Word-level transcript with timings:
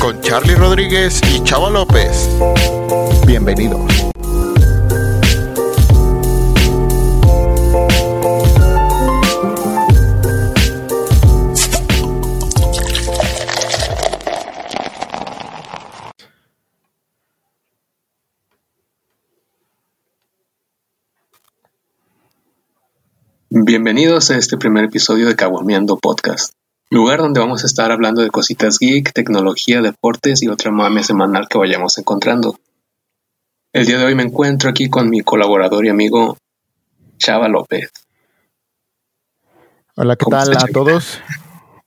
Con 0.00 0.20
Charlie 0.20 0.56
Rodríguez 0.56 1.20
y 1.32 1.40
Chava 1.44 1.70
López. 1.70 2.28
Bienvenidos. 3.24 3.80
Bienvenidos 23.50 24.32
a 24.32 24.36
este 24.36 24.56
primer 24.56 24.86
episodio 24.86 25.28
de 25.28 25.36
Caguameando 25.36 25.96
Podcast, 25.96 26.54
lugar 26.94 27.18
donde 27.18 27.40
vamos 27.40 27.64
a 27.64 27.66
estar 27.66 27.90
hablando 27.90 28.22
de 28.22 28.30
cositas 28.30 28.78
geek, 28.78 29.12
tecnología, 29.12 29.82
deportes 29.82 30.42
y 30.42 30.48
otra 30.48 30.70
mame 30.70 31.02
semanal 31.02 31.48
que 31.48 31.58
vayamos 31.58 31.98
encontrando. 31.98 32.56
El 33.72 33.86
día 33.86 33.98
de 33.98 34.04
hoy 34.04 34.14
me 34.14 34.22
encuentro 34.22 34.70
aquí 34.70 34.88
con 34.88 35.10
mi 35.10 35.20
colaborador 35.20 35.84
y 35.84 35.88
amigo 35.88 36.38
Chava 37.18 37.48
López. 37.48 37.90
Hola, 39.96 40.14
¿qué 40.14 40.26
tal 40.30 40.56
a 40.56 40.66
todos? 40.72 41.20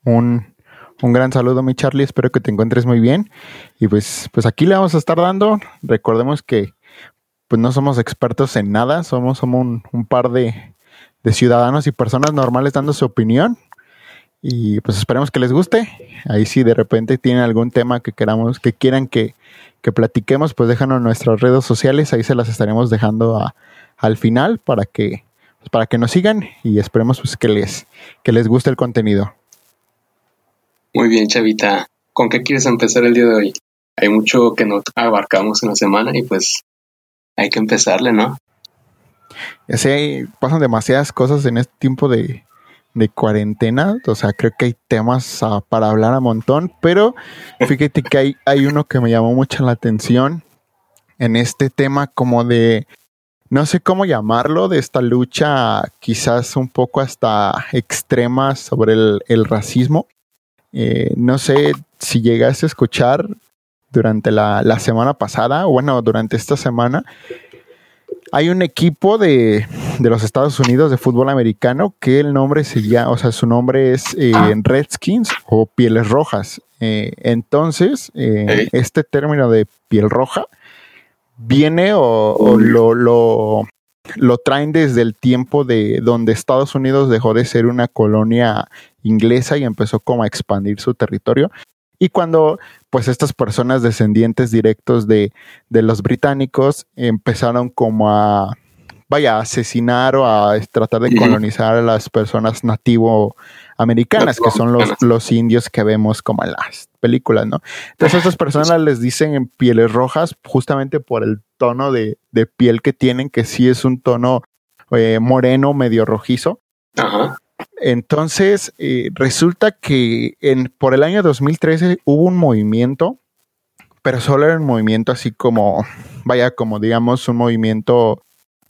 Un, 0.04 0.54
un, 1.02 1.14
gran 1.14 1.32
saludo, 1.32 1.64
mi 1.64 1.74
Charlie. 1.74 2.04
Espero 2.04 2.30
que 2.30 2.42
te 2.42 2.52
encuentres 2.52 2.86
muy 2.86 3.00
bien. 3.00 3.30
Y 3.80 3.88
pues, 3.88 4.30
pues 4.34 4.46
aquí 4.46 4.66
le 4.66 4.76
vamos 4.76 4.94
a 4.94 4.98
estar 4.98 5.18
dando. 5.18 5.60
Recordemos 5.82 6.44
que 6.44 6.74
pues 7.48 7.62
no 7.62 7.72
somos 7.72 7.98
expertos 7.98 8.58
en 8.58 8.74
nada, 8.74 9.04
somos, 9.04 9.38
somos 9.38 9.62
un, 9.62 9.84
un 9.94 10.06
par 10.06 10.32
de, 10.32 10.76
de 11.24 11.34
ciudadanos 11.34 11.88
y 11.88 11.94
personas 11.94 12.34
normales 12.34 12.74
dando 12.74 12.92
su 12.92 13.06
opinión. 13.06 13.58
Y 14.42 14.80
pues 14.82 14.98
esperemos 14.98 15.32
que 15.32 15.40
les 15.40 15.52
guste. 15.52 15.90
Ahí 16.30 16.46
si 16.46 16.64
de 16.64 16.74
repente 16.74 17.18
tienen 17.18 17.44
algún 17.44 17.72
tema 17.72 18.00
que 18.00 18.12
queramos, 18.12 18.60
que 18.60 18.74
quieran 18.74 19.08
que, 19.08 19.36
que 19.82 19.92
platiquemos, 19.92 20.54
pues 20.54 20.70
déjanos 20.70 20.98
en 20.98 21.04
nuestras 21.04 21.42
redes 21.42 21.66
sociales. 21.66 22.14
Ahí 22.14 22.24
se 22.24 22.36
las 22.36 22.50
estaremos 22.50 22.90
dejando 22.90 23.38
a, 23.38 23.56
al 23.98 24.18
final 24.18 24.60
para 24.60 24.86
que, 24.86 25.24
pues, 25.60 25.70
para 25.70 25.88
que 25.88 25.98
nos 25.98 26.12
sigan 26.12 26.48
y 26.64 26.80
esperemos 26.80 27.20
pues 27.20 27.36
que 27.36 27.48
les, 27.48 27.88
que 28.24 28.32
les 28.32 28.48
guste 28.48 28.70
el 28.70 28.76
contenido. 28.76 29.34
Muy 30.94 31.10
bien, 31.10 31.28
Chavita. 31.28 31.88
¿Con 32.14 32.30
qué 32.30 32.42
quieres 32.42 32.66
empezar 32.66 33.04
el 33.04 33.14
día 33.14 33.26
de 33.26 33.36
hoy? 33.36 33.54
Hay 33.96 34.10
mucho 34.10 34.54
que 34.54 34.66
no 34.66 34.82
abarcamos 34.96 35.64
en 35.64 35.70
la 35.70 35.76
semana 35.76 36.12
y 36.16 36.22
pues 36.22 36.62
hay 37.36 37.50
que 37.50 37.60
empezarle, 37.60 38.14
¿no? 38.14 38.38
Ya 39.68 39.78
sé, 39.78 40.28
pasan 40.40 40.60
demasiadas 40.60 41.12
cosas 41.12 41.46
en 41.46 41.58
este 41.58 41.74
tiempo 41.78 42.08
de, 42.08 42.44
de 42.98 43.10
cuarentena. 43.10 43.98
O 44.08 44.16
sea, 44.16 44.34
creo 44.34 44.52
que 44.58 44.66
hay 44.66 44.76
temas 44.88 45.42
uh, 45.42 45.62
para 45.68 45.90
hablar 45.90 46.14
a 46.14 46.20
montón. 46.20 46.72
Pero 46.82 47.16
fíjate 47.60 48.02
que 48.02 48.18
hay, 48.18 48.36
hay 48.46 48.66
uno 48.66 48.86
que 48.86 49.00
me 49.00 49.10
llamó 49.10 49.34
mucho 49.34 49.64
la 49.64 49.74
atención 49.74 50.44
en 51.20 51.36
este 51.36 51.70
tema 51.70 52.08
como 52.08 52.44
de, 52.44 52.88
no 53.50 53.66
sé 53.66 53.80
cómo 53.80 54.06
llamarlo, 54.06 54.68
de 54.68 54.80
esta 54.80 55.02
lucha 55.02 55.84
quizás 56.00 56.56
un 56.56 56.68
poco 56.68 57.02
hasta 57.02 57.66
extrema 57.72 58.56
sobre 58.56 58.94
el, 58.94 59.22
el 59.28 59.46
racismo. 59.46 60.08
Eh, 60.74 61.14
no 61.16 61.38
sé 61.38 61.74
si 62.00 62.22
llegaste 62.22 62.66
a 62.66 62.68
escuchar 62.68 63.28
durante 63.90 64.32
la, 64.32 64.62
la 64.64 64.80
semana 64.80 65.14
pasada, 65.14 65.66
o 65.66 65.72
bueno, 65.72 66.02
durante 66.02 66.36
esta 66.36 66.58
semana, 66.58 67.04
hay 68.32 68.50
un 68.50 68.62
equipo 68.62 69.18
de, 69.18 69.66
de, 70.00 70.10
los 70.10 70.24
Estados 70.24 70.60
Unidos 70.60 70.92
de 70.92 70.98
fútbol 70.98 71.30
americano 71.30 71.96
que 72.00 72.20
el 72.20 72.34
nombre 72.34 72.64
se 72.64 72.82
llama, 72.82 73.12
o 73.12 73.18
sea, 73.18 73.32
su 73.32 73.48
nombre 73.48 73.94
es 73.94 74.16
eh, 74.18 74.34
Redskins 74.64 75.30
o 75.46 75.66
Pieles 75.66 76.10
Rojas. 76.10 76.62
Eh, 76.80 77.14
entonces, 77.18 78.12
eh, 78.14 78.68
este 78.72 79.04
término 79.04 79.50
de 79.50 79.66
piel 79.88 80.10
roja 80.10 80.46
viene 81.38 81.94
o, 81.94 82.36
o 82.36 82.58
lo, 82.58 82.94
lo, 82.94 83.64
lo, 84.16 84.38
traen 84.38 84.72
desde 84.72 85.02
el 85.02 85.16
tiempo 85.16 85.64
de 85.64 86.00
donde 86.02 86.34
Estados 86.34 86.76
Unidos 86.76 87.10
dejó 87.10 87.34
de 87.34 87.46
ser 87.46 87.66
una 87.66 87.88
colonia 87.88 88.68
inglesa 89.02 89.58
y 89.58 89.64
empezó 89.64 90.00
como 90.00 90.24
a 90.24 90.28
expandir 90.28 90.80
su 90.80 90.94
territorio. 90.94 91.50
Y 92.00 92.10
cuando 92.10 92.60
pues 92.90 93.08
estas 93.08 93.34
personas 93.34 93.82
descendientes 93.82 94.52
directos 94.52 95.08
de, 95.08 95.32
de 95.70 95.82
los 95.82 96.02
británicos 96.02 96.88
empezaron 96.96 97.70
como 97.70 98.10
a, 98.12 98.54
vaya, 99.10 99.38
a 99.38 99.42
asesinar 99.42 100.16
o 100.16 100.26
a 100.26 100.60
tratar 100.60 101.02
de 101.02 101.16
colonizar 101.16 101.76
a 101.76 101.82
las 101.82 102.10
personas 102.10 102.64
nativo 102.64 103.36
americanas, 103.78 104.40
que 104.40 104.52
son 104.52 104.74
los, 104.74 105.02
los 105.02 105.32
indios 105.32 105.70
que 105.70 105.84
vemos 105.84 106.22
como 106.22 106.44
en 106.44 106.52
las 106.52 106.90
películas, 107.00 107.48
¿no? 107.48 107.62
Entonces 107.92 108.20
estas 108.20 108.36
personas 108.36 108.82
les 108.82 109.00
dicen 109.00 109.34
en 109.34 109.48
pieles 109.48 109.92
rojas 109.92 110.36
justamente 110.46 111.00
por 111.00 111.24
el 111.24 111.42
tono 111.58 111.92
de, 111.92 112.18
de 112.32 112.46
piel 112.46 112.82
que 112.82 112.94
tienen, 112.94 113.30
que 113.30 113.46
sí 113.46 113.70
es 113.70 113.86
un 113.86 114.02
tono 114.02 114.42
eh, 114.92 115.20
moreno, 115.22 115.74
medio 115.74 116.06
rojizo. 116.06 116.62
Ajá. 116.98 117.38
Entonces, 117.80 118.74
eh, 118.78 119.10
resulta 119.14 119.72
que 119.72 120.36
en, 120.42 120.74
por 120.78 120.94
el 120.94 121.04
año 121.04 121.22
2013 121.22 122.00
hubo 122.06 122.24
un 122.24 122.36
movimiento, 122.38 123.20
pero 124.02 124.20
solo 124.20 124.46
era 124.46 124.58
un 124.58 124.66
movimiento 124.66 125.12
así 125.12 125.32
como, 125.32 125.86
vaya, 126.26 126.52
como 126.52 126.80
digamos, 126.80 127.28
un 127.28 127.38
movimiento 127.38 128.24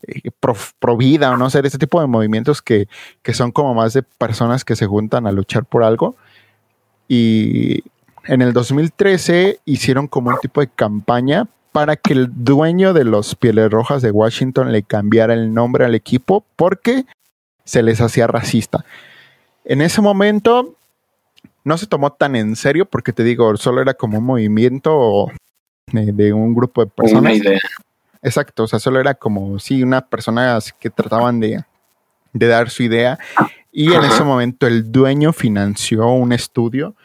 eh, 0.07 0.31
pro, 0.39 0.97
vida 0.97 1.31
o 1.31 1.37
no 1.37 1.49
sé, 1.49 1.61
ese 1.63 1.77
tipo 1.77 2.01
de 2.01 2.07
movimientos 2.07 2.61
que, 2.61 2.87
que 3.21 3.33
son 3.33 3.51
como 3.51 3.73
más 3.73 3.93
de 3.93 4.03
personas 4.03 4.65
que 4.65 4.75
se 4.75 4.87
juntan 4.87 5.25
a 5.25 5.31
luchar 5.31 5.65
por 5.65 5.83
algo. 5.83 6.15
Y 7.07 7.83
en 8.25 8.41
el 8.41 8.51
2013 8.51 9.61
hicieron 9.63 10.07
como 10.07 10.31
un 10.31 10.39
tipo 10.39 10.59
de 10.59 10.67
campaña 10.67 11.47
para 11.71 11.95
que 11.95 12.13
el 12.13 12.29
dueño 12.43 12.93
de 12.93 13.05
los 13.05 13.35
Pieles 13.35 13.71
Rojas 13.71 14.01
de 14.01 14.11
Washington 14.11 14.71
le 14.71 14.83
cambiara 14.83 15.33
el 15.33 15.53
nombre 15.53 15.85
al 15.85 15.95
equipo 15.95 16.43
porque 16.55 17.05
se 17.67 17.83
les 17.83 17.99
hacía 18.01 18.27
racista. 18.27 18.85
En 19.65 19.81
ese 19.81 20.01
momento 20.01 20.75
no 21.63 21.77
se 21.77 21.85
tomó 21.85 22.13
tan 22.13 22.35
en 22.35 22.55
serio 22.55 22.85
porque 22.85 23.11
te 23.11 23.23
digo, 23.23 23.55
solo 23.57 23.81
era 23.81 23.93
como 23.93 24.19
un 24.19 24.23
movimiento 24.23 25.27
de, 25.91 26.13
de 26.13 26.33
un 26.33 26.55
grupo 26.55 26.85
de 26.85 26.89
personas. 26.89 27.21
Una 27.21 27.33
idea. 27.33 27.59
Exacto, 28.23 28.63
o 28.63 28.67
sea, 28.67 28.79
solo 28.79 28.99
era 28.99 29.13
como, 29.13 29.59
sí, 29.59 29.83
unas 29.83 30.03
personas 30.03 30.73
que 30.73 30.89
trataban 30.89 31.39
de, 31.39 31.63
de 32.33 32.47
dar 32.47 32.69
su 32.69 32.83
idea. 32.83 33.19
Y 33.71 33.93
en 33.93 34.03
ese 34.05 34.23
momento 34.23 34.65
el 34.65 34.91
dueño 34.91 35.33
financió 35.33 36.07
un 36.07 36.31
estudio 36.31 36.95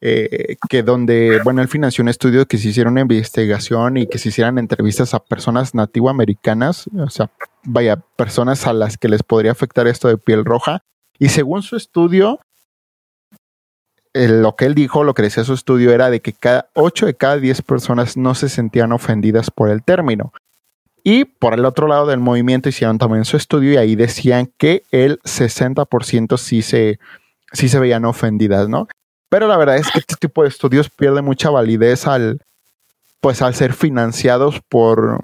eh, 0.00 0.56
que 0.68 0.82
donde, 0.82 1.40
bueno, 1.44 1.62
él 1.62 1.68
financió 1.68 2.02
un 2.02 2.08
estudio 2.08 2.44
que 2.46 2.58
se 2.58 2.68
hiciera 2.68 2.90
una 2.90 3.02
investigación 3.02 3.96
y 3.96 4.08
que 4.08 4.18
se 4.18 4.30
hicieran 4.30 4.58
entrevistas 4.58 5.14
a 5.14 5.20
personas 5.20 5.76
nativoamericanas, 5.76 6.88
o 6.98 7.08
sea, 7.08 7.30
vaya, 7.64 7.96
personas 8.16 8.66
a 8.66 8.72
las 8.72 8.96
que 8.96 9.08
les 9.08 9.22
podría 9.22 9.52
afectar 9.52 9.86
esto 9.86 10.08
de 10.08 10.18
piel 10.18 10.44
roja. 10.44 10.82
Y 11.18 11.28
según 11.28 11.62
su 11.62 11.76
estudio, 11.76 12.40
lo 14.14 14.56
que 14.56 14.66
él 14.66 14.74
dijo, 14.74 15.04
lo 15.04 15.14
que 15.14 15.22
decía 15.22 15.44
su 15.44 15.54
estudio 15.54 15.92
era 15.92 16.10
de 16.10 16.20
que 16.20 16.32
cada 16.32 16.68
8 16.74 17.06
de 17.06 17.14
cada 17.14 17.38
10 17.38 17.62
personas 17.62 18.16
no 18.16 18.34
se 18.34 18.48
sentían 18.48 18.92
ofendidas 18.92 19.50
por 19.50 19.70
el 19.70 19.82
término. 19.82 20.32
Y 21.04 21.24
por 21.24 21.54
el 21.54 21.64
otro 21.64 21.88
lado 21.88 22.06
del 22.06 22.20
movimiento 22.20 22.68
hicieron 22.68 22.98
también 22.98 23.24
su 23.24 23.36
estudio 23.36 23.72
y 23.72 23.76
ahí 23.76 23.96
decían 23.96 24.52
que 24.56 24.84
el 24.92 25.18
60% 25.22 26.38
sí 26.38 26.62
se, 26.62 27.00
sí 27.52 27.68
se 27.68 27.80
veían 27.80 28.04
ofendidas, 28.04 28.68
¿no? 28.68 28.86
Pero 29.28 29.48
la 29.48 29.56
verdad 29.56 29.78
es 29.78 29.90
que 29.90 29.98
este 29.98 30.14
tipo 30.16 30.42
de 30.42 30.50
estudios 30.50 30.90
pierde 30.90 31.22
mucha 31.22 31.50
validez 31.50 32.06
al, 32.06 32.40
pues 33.20 33.42
al 33.42 33.54
ser 33.54 33.72
financiados 33.72 34.60
por, 34.68 35.22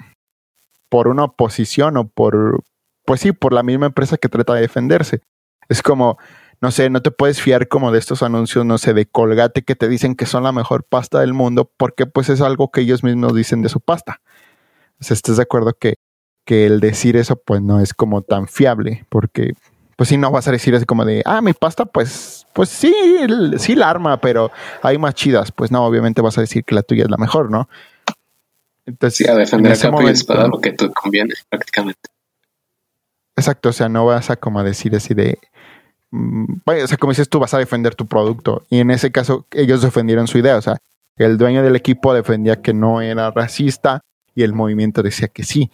por 0.89 1.09
una 1.09 1.25
oposición 1.25 1.97
o 1.97 2.09
por, 2.09 2.63
pues 3.05 3.21
sí, 3.21 3.33
por 3.33 3.53
la 3.53 3.63
misma 3.63 3.87
empresa 3.87 4.17
que 4.17 4.29
trata 4.29 4.55
de 4.55 4.63
defenderse. 4.63 5.21
Es 5.69 5.83
como, 5.83 6.19
no 6.61 6.71
sé, 6.71 6.91
no 6.91 7.03
te 7.03 7.11
puedes 7.11 7.41
fiar 7.41 7.69
como 7.69 7.93
de 7.93 7.99
estos 7.99 8.23
anuncios, 8.23 8.65
no 8.65 8.79
sé, 8.79 8.95
de 8.95 9.07
Colgate 9.07 9.63
que 9.63 9.77
te 9.77 9.89
dicen 9.89 10.15
que 10.15 10.27
son 10.27 10.43
la 10.43 10.53
mejor 10.53 10.85
pasta 10.85 11.21
del 11.21 11.35
mundo 11.35 11.71
porque 11.77 12.07
pues 12.07 12.29
es 12.29 12.41
algo 12.41 12.71
que 12.71 12.81
ellos 12.81 13.05
mismos 13.05 13.35
dicen 13.35 13.63
de 13.63 13.69
su 13.69 13.81
pasta. 13.81 14.21
O 15.01 15.13
¿estás 15.13 15.37
de 15.37 15.43
acuerdo 15.43 15.75
que, 15.75 15.95
que 16.45 16.67
el 16.67 16.81
decir 16.81 17.17
eso 17.17 17.37
pues 17.37 17.63
no 17.63 17.81
es 17.81 17.95
como 17.95 18.23
tan 18.23 18.49
fiable? 18.49 19.07
Porque 19.09 19.53
pues 19.99 20.11
sí, 20.11 20.17
no 20.17 20.31
vas 20.31 20.47
a 20.47 20.53
decir 20.53 20.77
así 20.77 20.87
como 20.87 21.05
de, 21.05 21.23
ah, 21.25 21.41
mi 21.41 21.53
pasta, 21.55 21.85
pues, 21.85 22.47
pues 22.53 22.69
sí, 22.69 22.95
sí 23.59 23.75
la 23.75 23.91
arma, 23.91 24.21
pero 24.21 24.53
hay 24.81 24.97
más 24.97 25.13
chidas. 25.17 25.51
Pues 25.51 25.73
no, 25.73 25.85
obviamente 25.85 26.23
vas 26.23 26.39
a 26.39 26.41
decir 26.41 26.63
que 26.63 26.77
la 26.77 26.85
tuya 26.85 27.03
es 27.03 27.11
la 27.11 27.17
mejor, 27.17 27.51
¿no? 27.51 27.69
Entonces, 28.89 29.19
sí, 29.19 29.31
a 29.31 29.35
defender 29.35 29.73
a 29.73 29.77
capa 29.77 30.03
y 30.03 30.07
espada 30.07 30.49
lo 30.49 30.61
que 30.61 30.73
te 30.73 30.91
conviene, 30.91 31.35
prácticamente. 31.51 32.09
Exacto, 33.37 33.69
o 33.69 33.73
sea, 33.73 33.91
no 33.91 34.07
vas 34.07 34.31
a 34.31 34.37
como 34.37 34.65
decir 34.65 34.97
así 34.97 35.13
de, 35.13 35.39
vaya, 36.11 36.85
o 36.85 36.87
sea, 36.87 36.97
como 36.97 37.13
dices 37.13 37.29
tú, 37.29 37.39
vas 37.39 37.53
a 37.53 37.59
defender 37.59 37.95
tu 37.95 38.07
producto. 38.07 38.65
Y 38.71 38.79
en 38.79 38.91
ese 38.91 39.13
caso, 39.13 39.47
ellos 39.53 39.83
defendieron 39.83 40.27
su 40.27 40.39
idea, 40.39 40.57
o 40.57 40.63
sea, 40.63 40.79
el 41.17 41.37
dueño 41.37 41.63
del 41.63 41.77
equipo 41.77 42.15
defendía 42.15 42.63
que 42.63 42.73
no 42.73 43.03
era 43.03 43.31
racista 43.31 44.01
y 44.35 44.43
el 44.43 44.55
movimiento 44.55 45.03
decía 45.03 45.29
que 45.29 45.45
sí. 45.45 45.71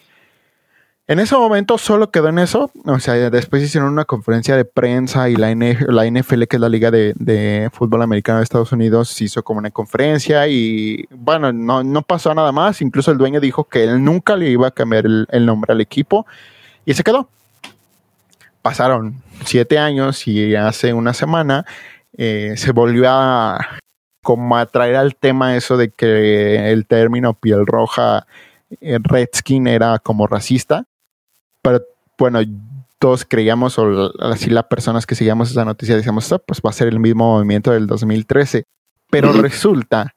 En 1.06 1.19
ese 1.19 1.37
momento 1.37 1.77
solo 1.77 2.11
quedó 2.11 2.29
en 2.29 2.39
eso. 2.39 2.71
O 2.87 2.99
sea, 2.99 3.29
después 3.29 3.62
hicieron 3.62 3.93
una 3.93 4.06
conferencia 4.06 4.56
de 4.56 4.65
prensa 4.65 5.29
y 5.29 5.37
la, 5.37 5.55
NFL, 5.55 6.45
que 6.45 6.56
es 6.56 6.61
la 6.61 6.71
Liga 6.71 6.91
de, 6.91 7.69
Fútbol 7.75 8.01
Americano 8.01 8.39
de 8.39 8.45
Estados 8.45 8.73
Unidos, 8.73 9.21
hizo 9.21 9.43
como 9.45 9.59
una 9.59 9.71
conferencia 9.71 10.49
y 10.49 11.06
bueno, 11.11 11.53
no, 11.53 12.03
pasó 12.03 12.35
nada 12.35 12.53
más. 12.53 12.81
Incluso 12.81 13.11
el 13.11 13.19
dueño 13.19 13.39
dijo 13.39 13.65
que 13.65 13.85
él 13.85 14.03
nunca 14.03 14.35
le 14.35 14.49
iba 14.49 14.69
a 14.69 14.71
cambiar 14.71 15.05
el, 15.05 15.47
nombre 15.47 15.75
al 15.75 15.83
equipo 15.83 16.27
y 16.87 16.95
se 16.95 17.05
quedó. 17.05 17.29
Pasaron 18.62 19.23
siete 19.45 19.79
años 19.79 20.27
y 20.27 20.55
hace 20.56 20.95
una 20.95 21.12
semana 21.12 21.67
eh, 22.17 22.55
se 22.56 22.73
volvió 22.73 23.11
a 23.11 23.61
como 24.23 24.56
a 24.56 24.65
traer 24.65 24.97
al 24.97 25.17
tema 25.17 25.55
eso 25.55 25.77
de 25.77 25.91
que 25.91 26.73
el 26.73 26.87
término 26.87 27.35
piel 27.35 27.67
roja 27.67 28.27
eh, 28.81 28.99
redskin 29.03 29.67
era 29.67 29.99
como 29.99 30.27
racista 30.27 30.87
pero 31.65 31.83
bueno, 32.19 32.41
todos 32.99 33.25
creíamos, 33.25 33.79
o 33.79 34.13
así 34.21 34.51
las 34.51 34.65
personas 34.65 35.07
que 35.07 35.15
seguíamos 35.15 35.51
esa 35.51 35.65
noticia, 35.65 35.97
decíamos, 35.97 36.31
ah, 36.31 36.39
pues 36.39 36.61
va 36.61 36.69
a 36.69 36.75
ser 36.75 36.89
el 36.89 37.01
mismo 37.01 37.37
movimiento 37.37 37.73
del 37.73 37.87
2013. 37.87 38.65
Pero 39.11 39.33
resulta 39.33 40.15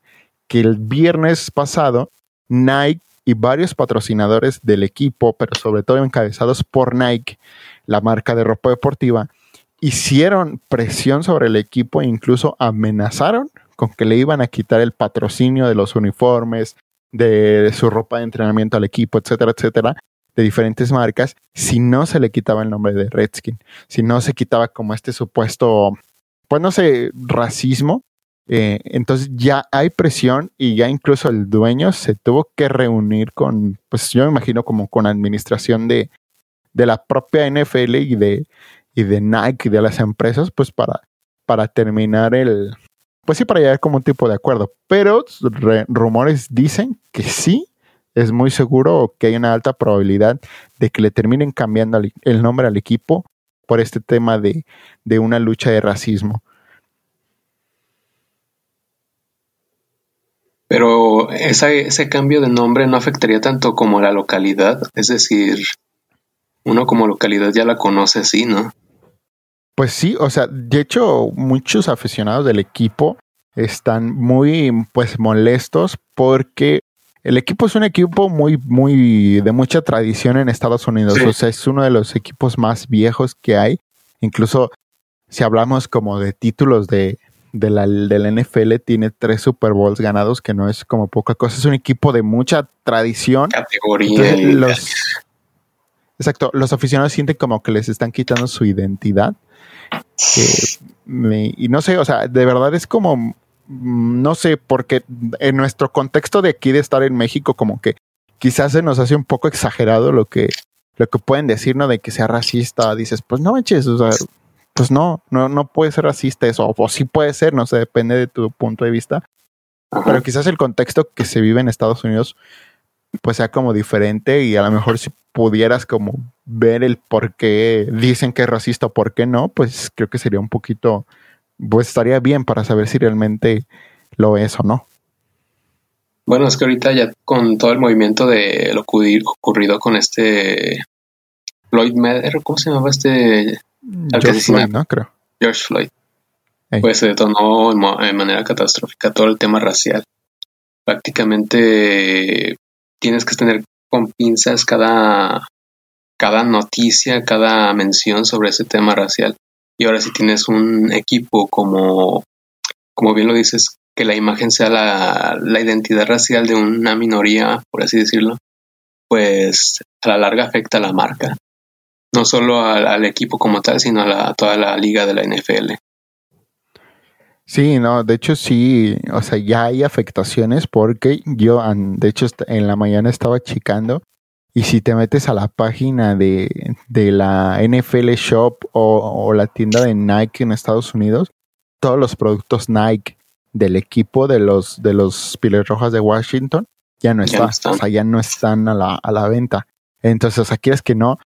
que 0.50 0.60
el 0.60 0.76
viernes 0.76 1.50
pasado, 1.50 2.12
Nike 2.50 3.02
y 3.24 3.34
varios 3.34 3.74
patrocinadores 3.76 4.60
del 4.62 4.84
equipo, 4.84 5.34
pero 5.38 5.56
sobre 5.58 5.84
todo 5.84 6.04
encabezados 6.04 6.66
por 6.66 6.96
Nike, 6.96 7.38
la 7.86 8.02
marca 8.02 8.36
de 8.36 8.44
ropa 8.44 8.70
deportiva, 8.70 9.30
hicieron 9.80 10.60
presión 10.68 11.24
sobre 11.24 11.48
el 11.48 11.56
equipo 11.56 12.02
e 12.02 12.06
incluso 12.06 12.58
amenazaron 12.60 13.50
con 13.78 13.90
que 13.90 14.04
le 14.04 14.18
iban 14.18 14.42
a 14.42 14.48
quitar 14.48 14.82
el 14.82 14.92
patrocinio 14.92 15.68
de 15.68 15.76
los 15.76 15.96
uniformes, 15.96 16.76
de 17.14 17.72
su 17.74 17.90
ropa 17.90 18.18
de 18.18 18.24
entrenamiento 18.26 18.76
al 18.76 18.84
equipo, 18.84 19.18
etcétera, 19.18 19.54
etcétera, 19.56 19.96
de 20.38 20.44
diferentes 20.44 20.92
marcas 20.92 21.36
si 21.54 21.80
no 21.80 22.06
se 22.06 22.20
le 22.20 22.30
quitaba 22.30 22.62
el 22.62 22.70
nombre 22.70 22.94
de 22.94 23.10
Redskin, 23.10 23.58
si 23.88 24.04
no 24.04 24.22
se 24.22 24.34
quitaba 24.34 24.68
como 24.68 24.94
este 24.94 25.12
supuesto, 25.12 25.94
pues 26.48 26.62
no 26.62 26.72
sé, 26.72 27.10
racismo. 27.14 28.04
Eh, 28.50 28.80
entonces 28.86 29.30
ya 29.34 29.66
hay 29.74 29.90
presión 29.90 30.52
y 30.58 30.76
ya 30.76 30.88
incluso 30.88 31.28
el 31.28 31.50
dueño 31.50 31.92
se 31.92 32.16
tuvo 32.16 32.50
que 32.56 32.70
reunir 32.70 33.34
con, 33.34 33.78
pues 33.90 34.12
yo 34.12 34.24
me 34.24 34.32
imagino 34.32 34.64
como 34.64 34.88
con 34.88 35.06
administración 35.06 35.90
de, 35.90 36.10
de 36.72 36.86
la 36.86 37.04
propia 37.04 37.50
NFL 37.50 37.96
y 37.96 38.16
de, 38.16 38.46
y 38.94 39.04
de 39.04 39.20
Nike 39.20 39.68
y 39.68 39.72
de 39.72 39.82
las 39.82 40.00
empresas, 40.00 40.52
pues 40.52 40.72
para, 40.72 41.02
para 41.46 41.68
terminar 41.68 42.36
el, 42.36 42.76
pues 43.26 43.40
sí, 43.40 43.44
para 43.44 43.60
llegar 43.60 43.80
como 43.80 43.98
un 43.98 44.04
tipo 44.04 44.30
de 44.30 44.36
acuerdo. 44.36 44.72
Pero 44.88 45.26
rumores 45.90 46.48
dicen 46.52 47.02
que 47.12 47.24
sí 47.24 47.68
es 48.18 48.32
muy 48.32 48.50
seguro 48.50 49.14
que 49.20 49.28
hay 49.28 49.36
una 49.36 49.54
alta 49.54 49.74
probabilidad 49.74 50.40
de 50.80 50.90
que 50.90 51.04
le 51.04 51.12
terminen 51.12 51.52
cambiando 51.52 52.02
el 52.24 52.42
nombre 52.42 52.66
al 52.66 52.76
equipo 52.76 53.24
por 53.68 53.80
este 53.80 54.00
tema 54.00 54.40
de, 54.40 54.66
una 55.20 55.38
lucha 55.38 55.70
de 55.70 55.82
racismo. 55.82 56.42
Pero 60.68 61.30
ese 61.30 62.10
cambio 62.10 62.42
de 62.42 62.50
nombre 62.50 62.88
no 62.88 62.98
afectaría 62.98 63.40
tanto 63.40 63.76
como 63.76 64.02
la 64.02 64.12
localidad, 64.12 64.82
es 64.96 65.08
decir, 65.08 65.60
uno 66.64 66.88
como 66.88 67.06
localidad 67.06 67.52
ya 67.54 67.66
la 67.66 67.76
conoce 67.76 68.20
así, 68.20 68.46
¿no? 68.46 68.72
Pues 69.76 69.94
sí, 69.94 70.16
o 70.20 70.32
sea, 70.32 70.48
de 70.48 70.82
hecho 70.82 71.30
muchos 71.36 71.88
aficionados 71.88 72.46
del 72.46 72.58
equipo 72.58 73.18
están 73.56 74.12
muy 74.16 74.72
pues 74.92 75.20
molestos 75.20 75.98
porque 76.16 76.82
el 77.28 77.36
equipo 77.36 77.66
es 77.66 77.76
un 77.76 77.84
equipo 77.84 78.30
muy, 78.30 78.56
muy 78.56 79.42
de 79.42 79.52
mucha 79.52 79.82
tradición 79.82 80.38
en 80.38 80.48
Estados 80.48 80.88
Unidos. 80.88 81.20
O 81.20 81.34
sea, 81.34 81.50
es 81.50 81.68
uno 81.68 81.84
de 81.84 81.90
los 81.90 82.16
equipos 82.16 82.58
más 82.58 82.88
viejos 82.88 83.36
que 83.36 83.58
hay. 83.58 83.82
Incluso 84.22 84.72
si 85.28 85.44
hablamos 85.44 85.90
como 85.90 86.22
de 86.22 86.32
títulos 86.32 86.88
de, 86.88 87.20
de 87.52 87.70
la, 87.70 87.86
NFL, 87.86 88.76
tiene 88.76 89.12
tres 89.12 89.42
Super 89.42 89.74
Bowls 89.74 90.00
ganados, 90.00 90.42
que 90.42 90.54
no 90.54 90.70
es 90.70 90.86
como 90.86 91.10
poca 91.10 91.36
cosa. 91.36 91.58
Es 91.58 91.66
un 91.66 91.74
equipo 91.74 92.14
de 92.14 92.22
mucha 92.22 92.70
tradición. 92.86 93.50
Categoría. 93.50 94.38
los, 94.38 94.90
exacto. 96.18 96.50
Los 96.54 96.72
aficionados 96.72 97.12
sienten 97.12 97.36
como 97.36 97.62
que 97.62 97.74
les 97.74 97.90
están 97.90 98.14
quitando 98.14 98.48
su 98.48 98.64
identidad. 98.64 99.36
y 101.06 101.68
no 101.68 101.82
sé, 101.82 101.98
o 101.98 102.06
sea, 102.06 102.30
de 102.30 102.46
verdad 102.46 102.74
es 102.74 102.88
como 102.88 103.36
no 103.68 104.36
sé, 104.36 104.58
porque 104.58 105.04
en 105.40 105.58
nuestro 105.58 105.92
contexto 105.92 106.42
de 106.42 106.50
aquí 106.50 106.72
de 106.72 106.80
estar 106.80 107.04
en 107.04 107.16
México, 107.16 107.54
como 107.56 107.82
que 107.82 107.96
quizás 108.40 108.72
se 108.72 108.82
nos 108.82 109.00
hace 109.00 109.16
un 109.16 109.26
poco 109.26 109.48
exagerado 109.48 110.12
lo 110.12 110.26
que, 110.26 110.50
lo 110.98 111.08
que 111.08 111.20
pueden 111.20 111.48
decir, 111.48 111.76
¿no? 111.76 111.88
De 111.88 112.00
que 112.00 112.12
sea 112.12 112.28
racista. 112.28 112.96
Dices, 112.96 113.22
pues 113.22 113.42
no 113.42 113.54
manches, 113.54 113.88
o 113.88 113.98
sea, 113.98 114.28
pues 114.74 114.92
no, 114.92 115.24
no, 115.32 115.50
no 115.50 115.68
puede 115.68 115.92
ser 115.92 116.06
racista 116.06 116.48
eso, 116.48 116.74
o, 116.76 116.90
sí 116.90 117.06
puede 117.06 117.34
ser, 117.34 117.54
no 117.54 117.66
sé, 117.66 117.78
depende 117.78 118.16
de 118.16 118.28
tu 118.28 118.52
punto 118.52 118.86
de 118.86 118.92
vista. 118.92 119.24
Pero 120.06 120.22
quizás 120.22 120.46
el 120.48 120.58
contexto 120.58 121.10
que 121.14 121.26
se 121.26 121.42
vive 121.42 121.62
en 121.62 121.70
Estados 121.70 122.04
Unidos, 122.04 122.36
pues 123.22 123.38
sea 123.38 123.50
como 123.50 123.74
diferente 123.74 124.44
y 124.44 124.56
a 124.56 124.62
lo 124.62 124.70
mejor 124.72 125.00
si 125.00 125.12
pudieras 125.32 125.86
como 125.86 126.14
ver 126.46 126.84
el 126.84 126.98
por 126.98 127.36
qué 127.36 127.88
dicen 127.92 128.34
que 128.34 128.44
es 128.44 128.50
racista 128.50 128.88
o 128.88 128.94
por 128.94 129.14
qué 129.14 129.26
no, 129.26 129.48
pues 129.48 129.92
creo 129.96 130.10
que 130.10 130.18
sería 130.18 130.40
un 130.40 130.50
poquito 130.50 131.06
pues 131.58 131.88
estaría 131.88 132.20
bien 132.20 132.46
para 132.46 132.64
saber 132.64 132.88
si 132.88 132.98
realmente 132.98 133.66
lo 134.16 134.38
es 134.38 134.60
o 134.60 134.64
no. 134.64 134.88
Bueno, 136.26 136.48
es 136.48 136.58
que 136.58 136.66
ahorita 136.66 136.92
ya 136.92 137.12
con 137.24 137.58
todo 137.58 137.72
el 137.72 137.80
movimiento 137.80 138.28
de 138.28 138.72
lo 138.74 138.82
ocurrido 138.82 139.80
con 139.80 139.96
este 139.96 140.84
Floyd 141.70 141.94
Mayweather, 141.94 142.44
¿cómo 142.44 142.58
se 142.58 142.70
llamaba 142.70 142.90
este? 142.90 143.60
George 144.12 144.42
Floyd, 144.42 144.68
¿no? 144.68 144.84
Creo. 144.86 145.10
George 145.40 145.64
Floyd. 145.64 145.88
Pues 146.82 146.98
se 146.98 147.08
detonó 147.08 147.72
en 147.72 148.16
manera 148.18 148.44
catastrófica 148.44 149.14
todo 149.14 149.28
el 149.28 149.38
tema 149.38 149.60
racial. 149.60 150.04
Prácticamente 150.84 152.58
tienes 153.00 153.24
que 153.24 153.36
tener 153.36 153.64
con 153.90 154.12
pinzas 154.12 154.66
cada, 154.66 155.48
cada 156.18 156.44
noticia, 156.44 157.24
cada 157.24 157.74
mención 157.74 158.26
sobre 158.26 158.50
ese 158.50 158.66
tema 158.66 158.96
racial. 158.96 159.38
Y 159.78 159.86
ahora 159.86 160.02
si 160.02 160.12
tienes 160.12 160.48
un 160.48 160.92
equipo 160.92 161.48
como, 161.48 162.24
como 162.96 163.14
bien 163.14 163.28
lo 163.28 163.34
dices, 163.34 163.78
que 163.96 164.06
la 164.06 164.16
imagen 164.16 164.52
sea 164.52 164.70
la, 164.70 165.38
la 165.42 165.60
identidad 165.60 166.08
racial 166.08 166.48
de 166.48 166.56
una 166.56 166.96
minoría, 166.96 167.62
por 167.72 167.84
así 167.84 167.98
decirlo, 167.98 168.38
pues 169.10 169.80
a 170.04 170.10
la 170.10 170.18
larga 170.18 170.46
afecta 170.46 170.78
a 170.78 170.82
la 170.82 170.94
marca. 170.94 171.36
No 172.16 172.26
solo 172.26 172.62
al, 172.62 173.06
equipo 173.06 173.38
como 173.38 173.62
tal, 173.62 173.80
sino 173.80 174.02
a, 174.02 174.34
toda 174.34 174.58
la 174.58 174.78
liga 174.78 175.06
de 175.06 175.14
la 175.14 175.24
NFL. 175.24 175.74
Sí, 177.46 177.80
no, 177.80 178.04
de 178.04 178.16
hecho 178.16 178.36
sí, 178.36 178.98
o 179.14 179.22
sea, 179.22 179.38
ya 179.38 179.66
hay 179.66 179.84
afectaciones 179.84 180.68
porque 180.68 181.22
yo, 181.26 181.62
de 181.76 182.10
hecho, 182.10 182.28
en 182.48 182.68
la 182.68 182.76
mañana 182.76 183.10
estaba 183.10 183.40
checando 183.40 184.02
y 184.58 184.64
si 184.64 184.82
te 184.82 184.96
metes 184.96 185.30
a 185.30 185.36
la 185.36 185.50
página 185.50 186.16
de, 186.16 186.50
la 186.90 187.60
NFL 187.62 188.10
Shop 188.14 188.58
o, 188.72 189.32
la 189.36 189.46
tienda 189.46 189.86
de 189.86 189.94
Nike 189.94 190.44
en 190.44 190.52
Estados 190.52 190.96
Unidos, 190.96 191.30
todos 191.80 192.00
los 192.00 192.16
productos 192.16 192.68
Nike 192.68 193.18
del 193.54 193.76
equipo 193.76 194.28
de 194.28 194.40
los 194.40 194.82
de 194.82 194.96
los 194.96 195.38
Piles 195.40 195.68
Rojas 195.68 195.92
de 195.92 196.00
Washington 196.00 196.66
ya 197.00 197.14
no 197.14 197.24
están, 197.24 197.52
o 197.66 197.76
sea, 197.76 197.88
ya 197.88 198.04
no 198.04 198.20
están 198.20 198.68
a 198.68 198.74
la, 198.74 198.96
a 198.96 199.12
la 199.12 199.30
venta. 199.30 199.68
Entonces, 200.02 200.40
o 200.40 200.46
sea, 200.46 200.58
quieres 200.58 200.82
que 200.82 200.96
no, 200.96 201.20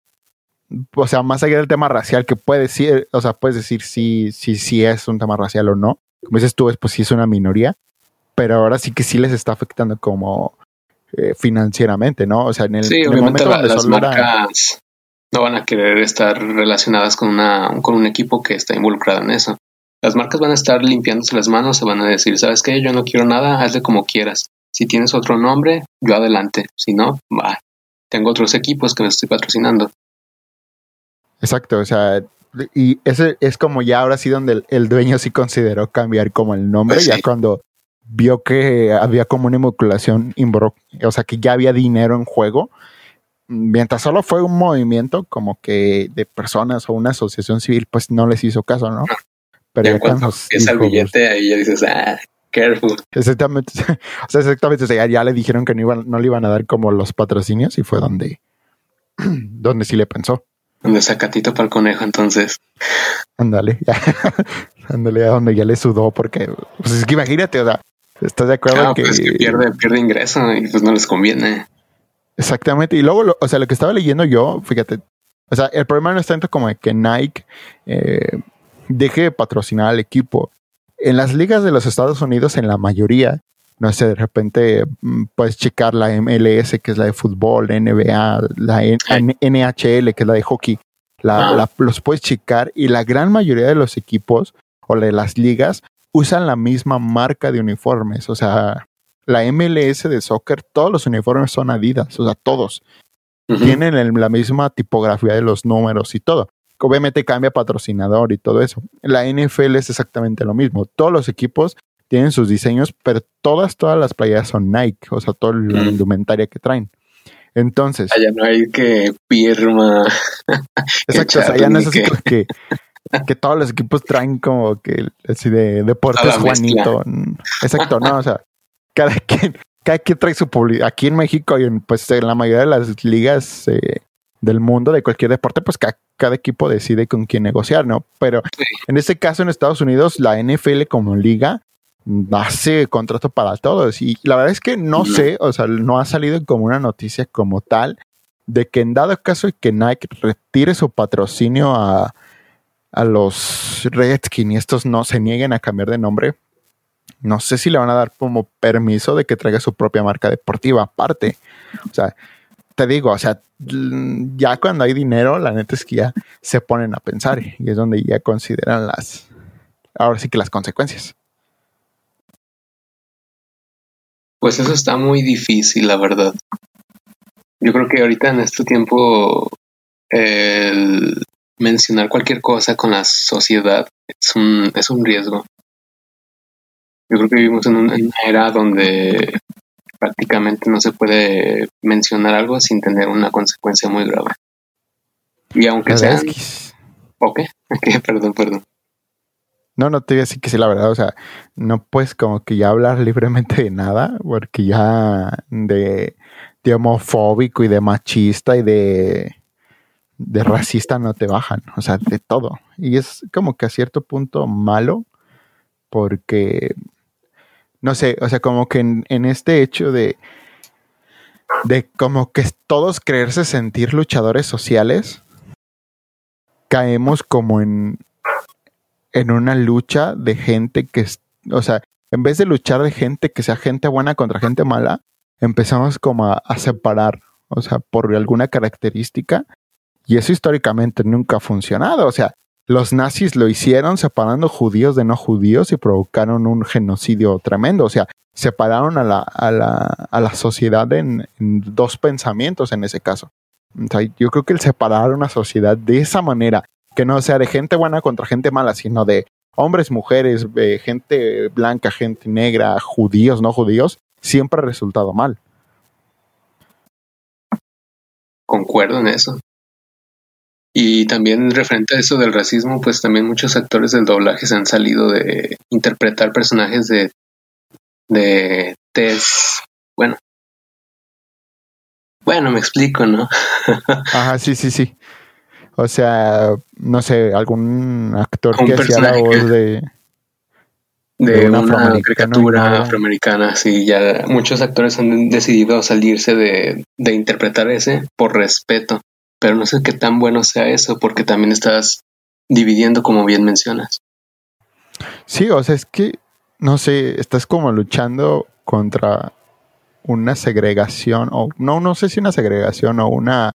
o 0.93 1.07
sea, 1.07 1.23
más 1.23 1.41
allá 1.41 1.55
del 1.55 1.69
tema 1.69 1.87
racial, 1.87 2.25
que 2.25 2.35
puedes 2.35 2.63
decir, 2.63 3.07
o 3.13 3.21
sea, 3.21 3.31
puedes 3.31 3.55
decir 3.55 3.81
si, 3.81 4.33
si, 4.33 4.55
si 4.55 4.83
es 4.83 5.07
un 5.07 5.19
tema 5.19 5.37
racial 5.37 5.69
o 5.69 5.75
no. 5.77 5.99
Como 6.21 6.37
dices 6.37 6.53
tú, 6.53 6.69
pues 6.81 6.91
sí 6.91 7.03
es 7.03 7.11
una 7.11 7.27
minoría, 7.27 7.77
pero 8.35 8.55
ahora 8.55 8.77
sí 8.77 8.91
que 8.91 9.03
sí 9.03 9.17
les 9.17 9.31
está 9.31 9.53
afectando 9.53 9.95
como 9.95 10.57
eh, 11.17 11.33
financieramente, 11.37 12.25
¿no? 12.25 12.45
O 12.45 12.53
sea, 12.53 12.65
en 12.65 12.75
el, 12.75 12.83
sí, 12.83 13.05
obviamente 13.05 13.45
las 13.45 13.85
marcas 13.85 14.79
no 15.33 15.41
van 15.41 15.55
a 15.55 15.65
querer 15.65 15.97
estar 15.99 16.37
relacionadas 16.41 17.15
con, 17.15 17.29
una, 17.29 17.71
con 17.81 17.95
un 17.95 18.05
equipo 18.05 18.41
que 18.41 18.55
está 18.55 18.75
involucrado 18.75 19.21
en 19.21 19.31
eso. 19.31 19.57
Las 20.03 20.15
marcas 20.15 20.39
van 20.39 20.51
a 20.51 20.55
estar 20.55 20.83
limpiándose 20.83 21.35
las 21.35 21.47
manos, 21.47 21.77
se 21.77 21.85
van 21.85 22.01
a 22.01 22.07
decir, 22.07 22.37
¿sabes 22.37 22.61
qué? 22.61 22.81
Yo 22.81 22.91
no 22.91 23.03
quiero 23.03 23.25
nada, 23.25 23.61
hazle 23.61 23.81
como 23.81 24.03
quieras. 24.03 24.47
Si 24.73 24.87
tienes 24.87 25.13
otro 25.13 25.37
nombre, 25.37 25.83
yo 26.01 26.15
adelante. 26.15 26.65
Si 26.75 26.93
no, 26.93 27.19
va. 27.31 27.59
Tengo 28.09 28.31
otros 28.31 28.53
equipos 28.55 28.95
que 28.95 29.03
me 29.03 29.09
estoy 29.09 29.29
patrocinando. 29.29 29.91
Exacto, 31.39 31.79
o 31.79 31.85
sea, 31.85 32.23
y 32.73 32.99
ese 33.03 33.37
es 33.39 33.57
como 33.57 33.81
ya 33.81 34.01
ahora 34.01 34.17
sí 34.17 34.29
donde 34.29 34.63
el, 34.67 34.89
dueño 34.89 35.17
sí 35.17 35.31
consideró 35.31 35.91
cambiar 35.91 36.31
como 36.31 36.53
el 36.53 36.69
nombre, 36.69 36.97
pues 36.97 37.05
ya 37.05 37.21
cuando 37.21 37.61
vio 38.03 38.43
que 38.43 38.93
había 38.93 39.25
como 39.25 39.47
una 39.47 39.57
inoculación, 39.57 40.33
o 41.03 41.11
sea, 41.11 41.23
que 41.23 41.37
ya 41.37 41.53
había 41.53 41.73
dinero 41.73 42.15
en 42.15 42.25
juego, 42.25 42.69
mientras 43.47 44.01
solo 44.01 44.23
fue 44.23 44.41
un 44.41 44.57
movimiento 44.57 45.25
como 45.25 45.59
que 45.61 46.09
de 46.13 46.25
personas 46.25 46.89
o 46.89 46.93
una 46.93 47.11
asociación 47.11 47.61
civil, 47.61 47.85
pues 47.89 48.09
no 48.09 48.27
les 48.27 48.43
hizo 48.43 48.63
caso, 48.63 48.89
¿no? 48.89 49.05
Pero 49.73 49.91
ya 49.91 49.99
cuando 49.99 50.29
es 50.29 50.67
el 50.67 50.79
billete, 50.79 51.27
ahí 51.29 51.49
ya 51.49 51.57
dices, 51.57 51.83
ah, 51.83 52.19
careful. 52.51 52.95
Exactamente, 53.11 53.73
o 53.77 54.29
sea, 54.29 54.41
exactamente, 54.41 54.83
o 54.83 54.87
sea, 54.87 55.05
ya, 55.05 55.23
le 55.23 55.33
dijeron 55.33 55.65
que 55.65 55.75
no, 55.75 55.81
iban, 55.81 56.09
no 56.09 56.19
le 56.19 56.25
iban 56.25 56.45
a 56.45 56.49
dar 56.49 56.65
como 56.65 56.91
los 56.91 57.13
patrocinios 57.13 57.77
y 57.77 57.83
fue 57.83 57.99
donde, 57.99 58.39
donde 59.17 59.85
sí 59.85 59.95
le 59.95 60.05
pensó. 60.05 60.45
Donde 60.81 61.01
sacatito 61.01 61.53
para 61.53 61.65
el 61.65 61.69
conejo, 61.69 62.03
entonces. 62.03 62.57
Ándale, 63.37 63.77
ándale 64.89 65.25
a 65.25 65.29
donde 65.29 65.55
ya 65.55 65.63
le 65.63 65.75
sudó, 65.75 66.11
porque 66.11 66.49
pues 66.77 66.93
es 66.93 67.05
que 67.05 67.13
imagínate, 67.13 67.61
o 67.61 67.65
sea, 67.65 67.81
¿estás 68.21 68.47
de 68.47 68.53
acuerdo? 68.55 68.89
Ah, 68.89 68.93
que... 68.93 69.03
Pues 69.03 69.19
que 69.19 69.33
pierde, 69.33 69.71
pierde 69.71 69.99
ingreso 69.99 70.51
y 70.53 70.67
pues 70.67 70.83
no 70.83 70.91
les 70.91 71.07
conviene. 71.07 71.67
Exactamente. 72.37 72.95
Y 72.95 73.01
luego, 73.01 73.37
o 73.39 73.47
sea, 73.47 73.59
lo 73.59 73.67
que 73.67 73.73
estaba 73.73 73.93
leyendo 73.93 74.23
yo, 74.23 74.61
fíjate, 74.63 74.99
o 75.49 75.55
sea, 75.55 75.65
el 75.67 75.85
problema 75.85 76.13
no 76.13 76.19
es 76.19 76.27
tanto 76.27 76.49
como 76.49 76.69
que 76.79 76.93
Nike 76.93 77.45
eh, 77.85 78.39
deje 78.87 79.23
de 79.23 79.31
patrocinar 79.31 79.89
al 79.89 79.99
equipo. 79.99 80.49
En 80.97 81.17
las 81.17 81.33
ligas 81.33 81.63
de 81.63 81.71
los 81.71 81.85
Estados 81.85 82.21
Unidos, 82.21 82.57
en 82.57 82.67
la 82.67 82.77
mayoría, 82.77 83.41
no 83.79 83.91
sé, 83.91 84.07
de 84.07 84.15
repente 84.15 84.85
mm, 85.01 85.25
puedes 85.35 85.57
checar 85.57 85.93
la 85.93 86.09
MLS, 86.21 86.79
que 86.81 86.91
es 86.91 86.97
la 86.97 87.05
de 87.05 87.13
fútbol, 87.13 87.67
la 87.67 87.79
NBA, 87.79 88.47
la 88.57 88.81
NHL, 88.81 90.13
que 90.13 90.23
es 90.23 90.27
la 90.27 90.33
de 90.33 90.41
hockey. 90.43 90.79
La, 91.21 91.69
los 91.77 92.01
puedes 92.01 92.21
checar 92.21 92.71
y 92.73 92.87
la 92.87 93.03
gran 93.03 93.31
mayoría 93.31 93.67
de 93.67 93.75
los 93.75 93.97
equipos 93.97 94.55
o 94.87 94.95
de 94.95 95.11
las 95.11 95.37
ligas 95.37 95.83
usan 96.13 96.47
la 96.47 96.55
misma 96.55 96.99
marca 96.99 97.51
de 97.51 97.59
uniformes. 97.59 98.29
O 98.29 98.35
sea, 98.35 98.87
la 99.25 99.49
MLS 99.51 100.03
de 100.03 100.21
soccer, 100.21 100.63
todos 100.63 100.91
los 100.91 101.05
uniformes 101.07 101.51
son 101.51 101.69
Adidas, 101.69 102.19
o 102.19 102.25
sea, 102.25 102.35
todos. 102.35 102.83
Tienen 103.47 104.17
la 104.17 104.29
misma 104.29 104.69
tipografía 104.69 105.33
de 105.33 105.41
los 105.41 105.65
números 105.65 106.15
y 106.15 106.21
todo. 106.21 106.49
Obviamente 106.79 107.25
cambia 107.25 107.51
patrocinador 107.51 108.31
y 108.31 108.37
todo 108.37 108.61
eso. 108.61 108.81
La 109.01 109.25
NFL 109.25 109.75
es 109.75 109.89
exactamente 109.89 110.45
lo 110.45 110.53
mismo. 110.53 110.85
Todos 110.85 111.11
los 111.11 111.27
equipos 111.27 111.75
tienen 112.07 112.31
sus 112.31 112.47
diseños, 112.47 112.93
pero 113.03 113.21
todas, 113.41 113.75
todas 113.75 113.97
las 113.97 114.13
playas 114.13 114.47
son 114.47 114.71
Nike, 114.71 115.07
o 115.11 115.19
sea, 115.19 115.33
toda 115.33 115.53
la 115.53 115.83
indumentaria 115.83 116.47
que 116.47 116.59
traen. 116.59 116.91
Entonces. 117.53 118.11
Allá 118.15 118.31
no 118.33 118.43
hay 118.45 118.69
que 118.69 119.13
firma. 119.29 120.03
Exacto, 121.07 121.39
o 121.39 121.41
sea, 121.41 121.57
ya 121.57 121.69
no 121.69 121.79
es 121.79 121.87
así 121.87 122.03
que, 122.23 122.47
que, 123.25 123.35
todos 123.35 123.57
los 123.57 123.69
equipos 123.71 124.03
traen 124.03 124.39
como 124.39 124.81
que 124.81 125.07
así 125.27 125.49
de 125.49 125.83
deportes 125.83 126.35
Juanito. 126.35 127.03
Exacto, 127.61 127.99
no, 127.99 128.17
o 128.17 128.23
sea, 128.23 128.41
cada 128.93 129.15
quien, 129.15 129.57
cada 129.83 129.99
quien 129.99 130.17
trae 130.17 130.33
su 130.33 130.47
publicidad. 130.47 130.87
Aquí 130.87 131.07
en 131.07 131.15
México 131.15 131.59
y 131.59 131.65
en, 131.65 131.81
pues 131.81 132.09
en 132.11 132.25
la 132.25 132.35
mayoría 132.35 132.61
de 132.61 132.65
las 132.67 133.03
ligas 133.03 133.67
eh, 133.67 134.01
del 134.41 134.59
mundo 134.59 134.91
de 134.91 135.03
cualquier 135.03 135.31
deporte, 135.31 135.61
pues 135.61 135.77
cada, 135.77 135.95
equipo 136.35 136.69
decide 136.69 137.07
con 137.07 137.25
quién 137.25 137.41
negociar, 137.41 137.87
¿no? 137.87 138.05
Pero 138.19 138.43
en 138.87 138.97
este 138.97 139.17
caso 139.17 139.41
en 139.41 139.49
Estados 139.49 139.81
Unidos, 139.81 140.19
la 140.19 140.41
NFL 140.41 140.83
como 140.87 141.15
liga 141.15 141.63
hace 142.31 142.85
contrato 142.85 143.29
para 143.29 143.57
todos. 143.57 144.03
Y 144.03 144.17
la 144.21 144.35
verdad 144.35 144.51
es 144.51 144.59
que 144.59 144.77
no 144.77 145.05
sé, 145.05 145.37
o 145.39 145.51
sea, 145.51 145.65
no 145.65 145.99
ha 145.99 146.05
salido 146.05 146.43
como 146.45 146.65
una 146.65 146.79
noticia 146.79 147.25
como 147.25 147.61
tal 147.61 147.97
de 148.45 148.67
que 148.67 148.81
en 148.81 148.93
dado 148.93 149.15
caso 149.17 149.47
de 149.47 149.53
que 149.53 149.71
Nike 149.71 150.07
retire 150.21 150.75
su 150.75 150.89
patrocinio 150.89 151.73
a, 151.73 152.13
a 152.91 153.03
los 153.05 153.87
Redskins 153.91 154.53
y 154.53 154.57
estos 154.57 154.85
no 154.85 155.03
se 155.03 155.19
nieguen 155.19 155.53
a 155.53 155.59
cambiar 155.59 155.89
de 155.89 155.97
nombre, 155.97 156.35
no 157.21 157.39
sé 157.39 157.57
si 157.57 157.69
le 157.69 157.77
van 157.77 157.89
a 157.89 157.93
dar 157.93 158.11
como 158.17 158.45
permiso 158.59 159.15
de 159.15 159.25
que 159.25 159.37
traiga 159.37 159.59
su 159.59 159.73
propia 159.73 160.03
marca 160.03 160.29
deportiva 160.29 160.83
aparte. 160.83 161.37
O 161.89 161.93
sea, 161.93 162.15
te 162.75 162.87
digo, 162.87 163.11
o 163.11 163.17
sea, 163.17 163.41
ya 163.59 164.57
cuando 164.57 164.83
hay 164.83 164.93
dinero, 164.93 165.37
la 165.37 165.51
neta 165.51 165.75
es 165.75 165.85
que 165.85 165.97
ya 165.97 166.13
se 166.41 166.61
ponen 166.61 166.95
a 166.95 166.99
pensar 166.99 167.39
y 167.41 167.69
es 167.69 167.75
donde 167.75 168.01
ya 168.03 168.19
consideran 168.19 168.87
las, 168.87 169.27
ahora 169.97 170.19
sí 170.19 170.29
que 170.29 170.37
las 170.37 170.49
consecuencias. 170.49 171.15
Pues 174.39 174.59
eso 174.59 174.73
está 174.73 174.97
muy 174.97 175.21
difícil, 175.21 175.87
la 175.87 175.97
verdad. 175.97 176.33
Yo 177.59 177.73
creo 177.73 177.87
que 177.87 178.01
ahorita 178.01 178.29
en 178.29 178.39
este 178.39 178.63
tiempo 178.63 179.47
el 180.09 181.23
mencionar 181.61 182.09
cualquier 182.09 182.41
cosa 182.41 182.75
con 182.75 182.91
la 182.91 183.03
sociedad 183.03 183.87
es 184.07 184.35
un, 184.35 184.71
es 184.75 184.89
un 184.89 185.05
riesgo. 185.05 185.45
Yo 187.09 187.17
creo 187.17 187.29
que 187.29 187.35
vivimos 187.35 187.65
en 187.65 187.75
una 187.75 187.95
era 188.25 188.51
donde 188.51 189.39
prácticamente 189.99 190.69
no 190.69 190.81
se 190.81 190.91
puede 190.91 191.69
mencionar 191.81 192.33
algo 192.33 192.59
sin 192.59 192.81
tener 192.81 193.07
una 193.07 193.31
consecuencia 193.31 193.89
muy 193.89 194.05
grave. 194.05 194.31
Y 195.53 195.67
aunque 195.67 195.97
sea... 195.97 196.19
¿Ok? 197.19 197.41
perdón, 198.03 198.33
perdón. 198.33 198.63
No, 199.75 199.89
no 199.89 200.01
te 200.01 200.15
voy 200.15 200.19
a 200.19 200.23
decir 200.23 200.41
que 200.41 200.49
sí, 200.49 200.57
la 200.57 200.67
verdad, 200.67 200.91
o 200.91 200.95
sea, 200.95 201.15
no 201.55 201.85
puedes 201.85 202.15
como 202.15 202.43
que 202.43 202.57
ya 202.57 202.69
hablar 202.69 202.99
libremente 202.99 203.63
de 203.63 203.71
nada, 203.71 204.17
porque 204.23 204.65
ya 204.65 205.31
de, 205.49 206.15
homofóbico 206.73 207.63
y 207.63 207.67
de 207.67 207.79
machista 207.79 208.57
y 208.57 208.63
de, 208.63 209.35
de 210.27 210.43
racista 210.43 210.99
no 210.99 211.13
te 211.13 211.27
bajan, 211.27 211.63
o 211.75 211.81
sea, 211.81 211.97
de 211.97 212.19
todo. 212.19 212.59
Y 212.77 212.97
es 212.97 213.25
como 213.33 213.57
que 213.57 213.65
a 213.65 213.69
cierto 213.69 214.01
punto 214.01 214.47
malo, 214.47 215.05
porque, 215.89 216.75
no 217.81 217.95
sé, 217.95 218.17
o 218.21 218.29
sea, 218.29 218.39
como 218.39 218.67
que 218.67 218.79
en, 218.79 219.25
este 219.25 219.61
hecho 219.61 219.91
de, 219.91 220.17
de 221.63 221.89
como 221.97 222.31
que 222.31 222.45
todos 222.67 222.99
creerse 222.99 223.45
sentir 223.45 223.93
luchadores 223.93 224.45
sociales, 224.45 225.21
caemos 226.67 227.23
como 227.23 227.61
en, 227.61 227.99
en 229.11 229.31
una 229.31 229.55
lucha 229.55 230.15
de 230.15 230.35
gente 230.35 230.85
que, 230.85 231.05
o 231.51 231.61
sea, 231.61 231.81
en 232.11 232.23
vez 232.23 232.37
de 232.37 232.45
luchar 232.45 232.81
de 232.81 232.91
gente 232.91 233.31
que 233.31 233.43
sea 233.43 233.55
gente 233.55 233.87
buena 233.87 234.15
contra 234.15 234.39
gente 234.39 234.63
mala, 234.63 235.01
empezamos 235.39 235.99
como 235.99 236.25
a, 236.25 236.57
separar, 236.57 237.21
o 237.47 237.61
sea, 237.61 237.79
por 237.79 238.13
alguna 238.15 238.47
característica. 238.47 239.45
Y 240.05 240.17
eso 240.17 240.31
históricamente 240.31 241.03
nunca 241.03 241.37
ha 241.37 241.39
funcionado. 241.39 242.07
O 242.07 242.11
sea, 242.11 242.33
los 242.67 242.93
nazis 242.93 243.35
lo 243.35 243.47
hicieron 243.47 243.97
separando 243.97 244.47
judíos 244.47 244.95
de 244.95 245.03
no 245.03 245.15
judíos 245.15 245.71
y 245.71 245.77
provocaron 245.77 246.47
un 246.47 246.63
genocidio 246.63 247.39
tremendo. 247.39 247.85
O 247.85 247.89
sea, 247.89 248.07
separaron 248.33 248.97
a 248.97 249.03
la, 249.03 249.19
a 249.19 249.51
la, 249.51 249.77
a 250.09 250.21
la 250.21 250.33
sociedad 250.33 250.91
en, 250.93 251.27
dos 251.39 251.97
pensamientos 251.97 252.71
en 252.71 252.83
ese 252.83 252.99
caso. 252.99 253.31
O 253.77 253.87
sea, 253.89 254.01
yo 254.01 254.29
creo 254.29 254.43
que 254.43 254.53
el 254.53 254.59
separar 254.59 255.11
una 255.11 255.29
sociedad 255.29 255.77
de 255.77 255.99
esa 255.99 256.21
manera 256.21 256.63
que 256.95 257.05
no 257.05 257.21
sea 257.21 257.39
de 257.39 257.47
gente 257.47 257.75
buena 257.75 258.01
contra 258.01 258.25
gente 258.25 258.51
mala, 258.51 258.73
sino 258.73 259.05
de 259.05 259.25
hombres, 259.55 259.91
mujeres, 259.91 260.47
eh, 260.55 260.79
gente 260.83 261.47
blanca, 261.49 261.91
gente 261.91 262.29
negra, 262.29 262.79
judíos, 262.79 263.41
no 263.41 263.53
judíos, 263.53 263.97
siempre 264.21 264.59
ha 264.59 264.65
resultado 264.65 265.13
mal. 265.13 265.37
Concuerdo 268.45 268.99
en 268.99 269.07
eso. 269.07 269.39
Y 270.73 271.05
también 271.05 271.51
referente 271.51 271.95
a 271.95 271.99
eso 271.99 272.17
del 272.17 272.33
racismo, 272.33 272.79
pues 272.79 273.01
también 273.01 273.27
muchos 273.27 273.55
actores 273.55 273.91
del 273.91 274.05
doblaje 274.05 274.45
se 274.45 274.55
han 274.55 274.65
salido 274.65 275.09
de 275.11 275.57
interpretar 275.69 276.31
personajes 276.31 276.87
de, 276.87 277.11
de 278.07 278.75
test, 278.93 279.65
bueno. 279.97 280.17
Bueno, 282.23 282.51
me 282.51 282.59
explico, 282.59 283.05
¿no? 283.05 283.27
Ajá, 284.13 284.39
sí, 284.39 284.55
sí, 284.55 284.71
sí. 284.71 284.95
O 285.75 285.87
sea, 285.87 286.51
no 286.77 287.01
sé, 287.01 287.33
algún 287.33 288.13
actor 288.17 288.55
que 288.63 288.73
hacía 288.73 288.99
la 288.99 289.17
voz 289.17 289.49
de, 289.49 289.81
de, 291.17 291.49
una, 291.49 292.01
caricatura 292.01 292.81
afroamericana. 292.81 293.55
Sí, 293.55 293.85
ya 293.85 294.25
muchos 294.27 294.61
actores 294.61 294.99
han 294.99 295.29
decidido 295.29 295.81
salirse 295.81 296.35
de, 296.35 296.83
de 296.97 297.13
interpretar 297.13 297.69
ese 297.71 298.07
por 298.15 298.35
respeto. 298.35 299.01
Pero 299.41 299.55
no 299.55 299.65
sé 299.65 299.81
qué 299.81 299.93
tan 299.93 300.19
bueno 300.19 300.43
sea 300.43 300.67
eso, 300.67 300.99
porque 300.99 301.23
también 301.23 301.51
estás 301.51 302.01
dividiendo, 302.47 303.01
como 303.01 303.25
bien 303.25 303.43
mencionas. 303.43 303.99
Sí, 305.25 305.49
o 305.49 305.63
sea, 305.63 305.73
es 305.73 305.85
que, 305.85 306.19
no 306.59 306.77
sé, 306.77 307.19
estás 307.19 307.47
como 307.47 307.71
luchando 307.71 308.45
contra 308.65 309.33
una 310.03 310.35
segregación, 310.35 311.29
o 311.31 311.49
no, 311.57 311.79
no 311.79 311.95
sé 311.95 312.09
si 312.09 312.19
una 312.19 312.31
segregación 312.31 312.99
o 312.99 313.07
una 313.07 313.51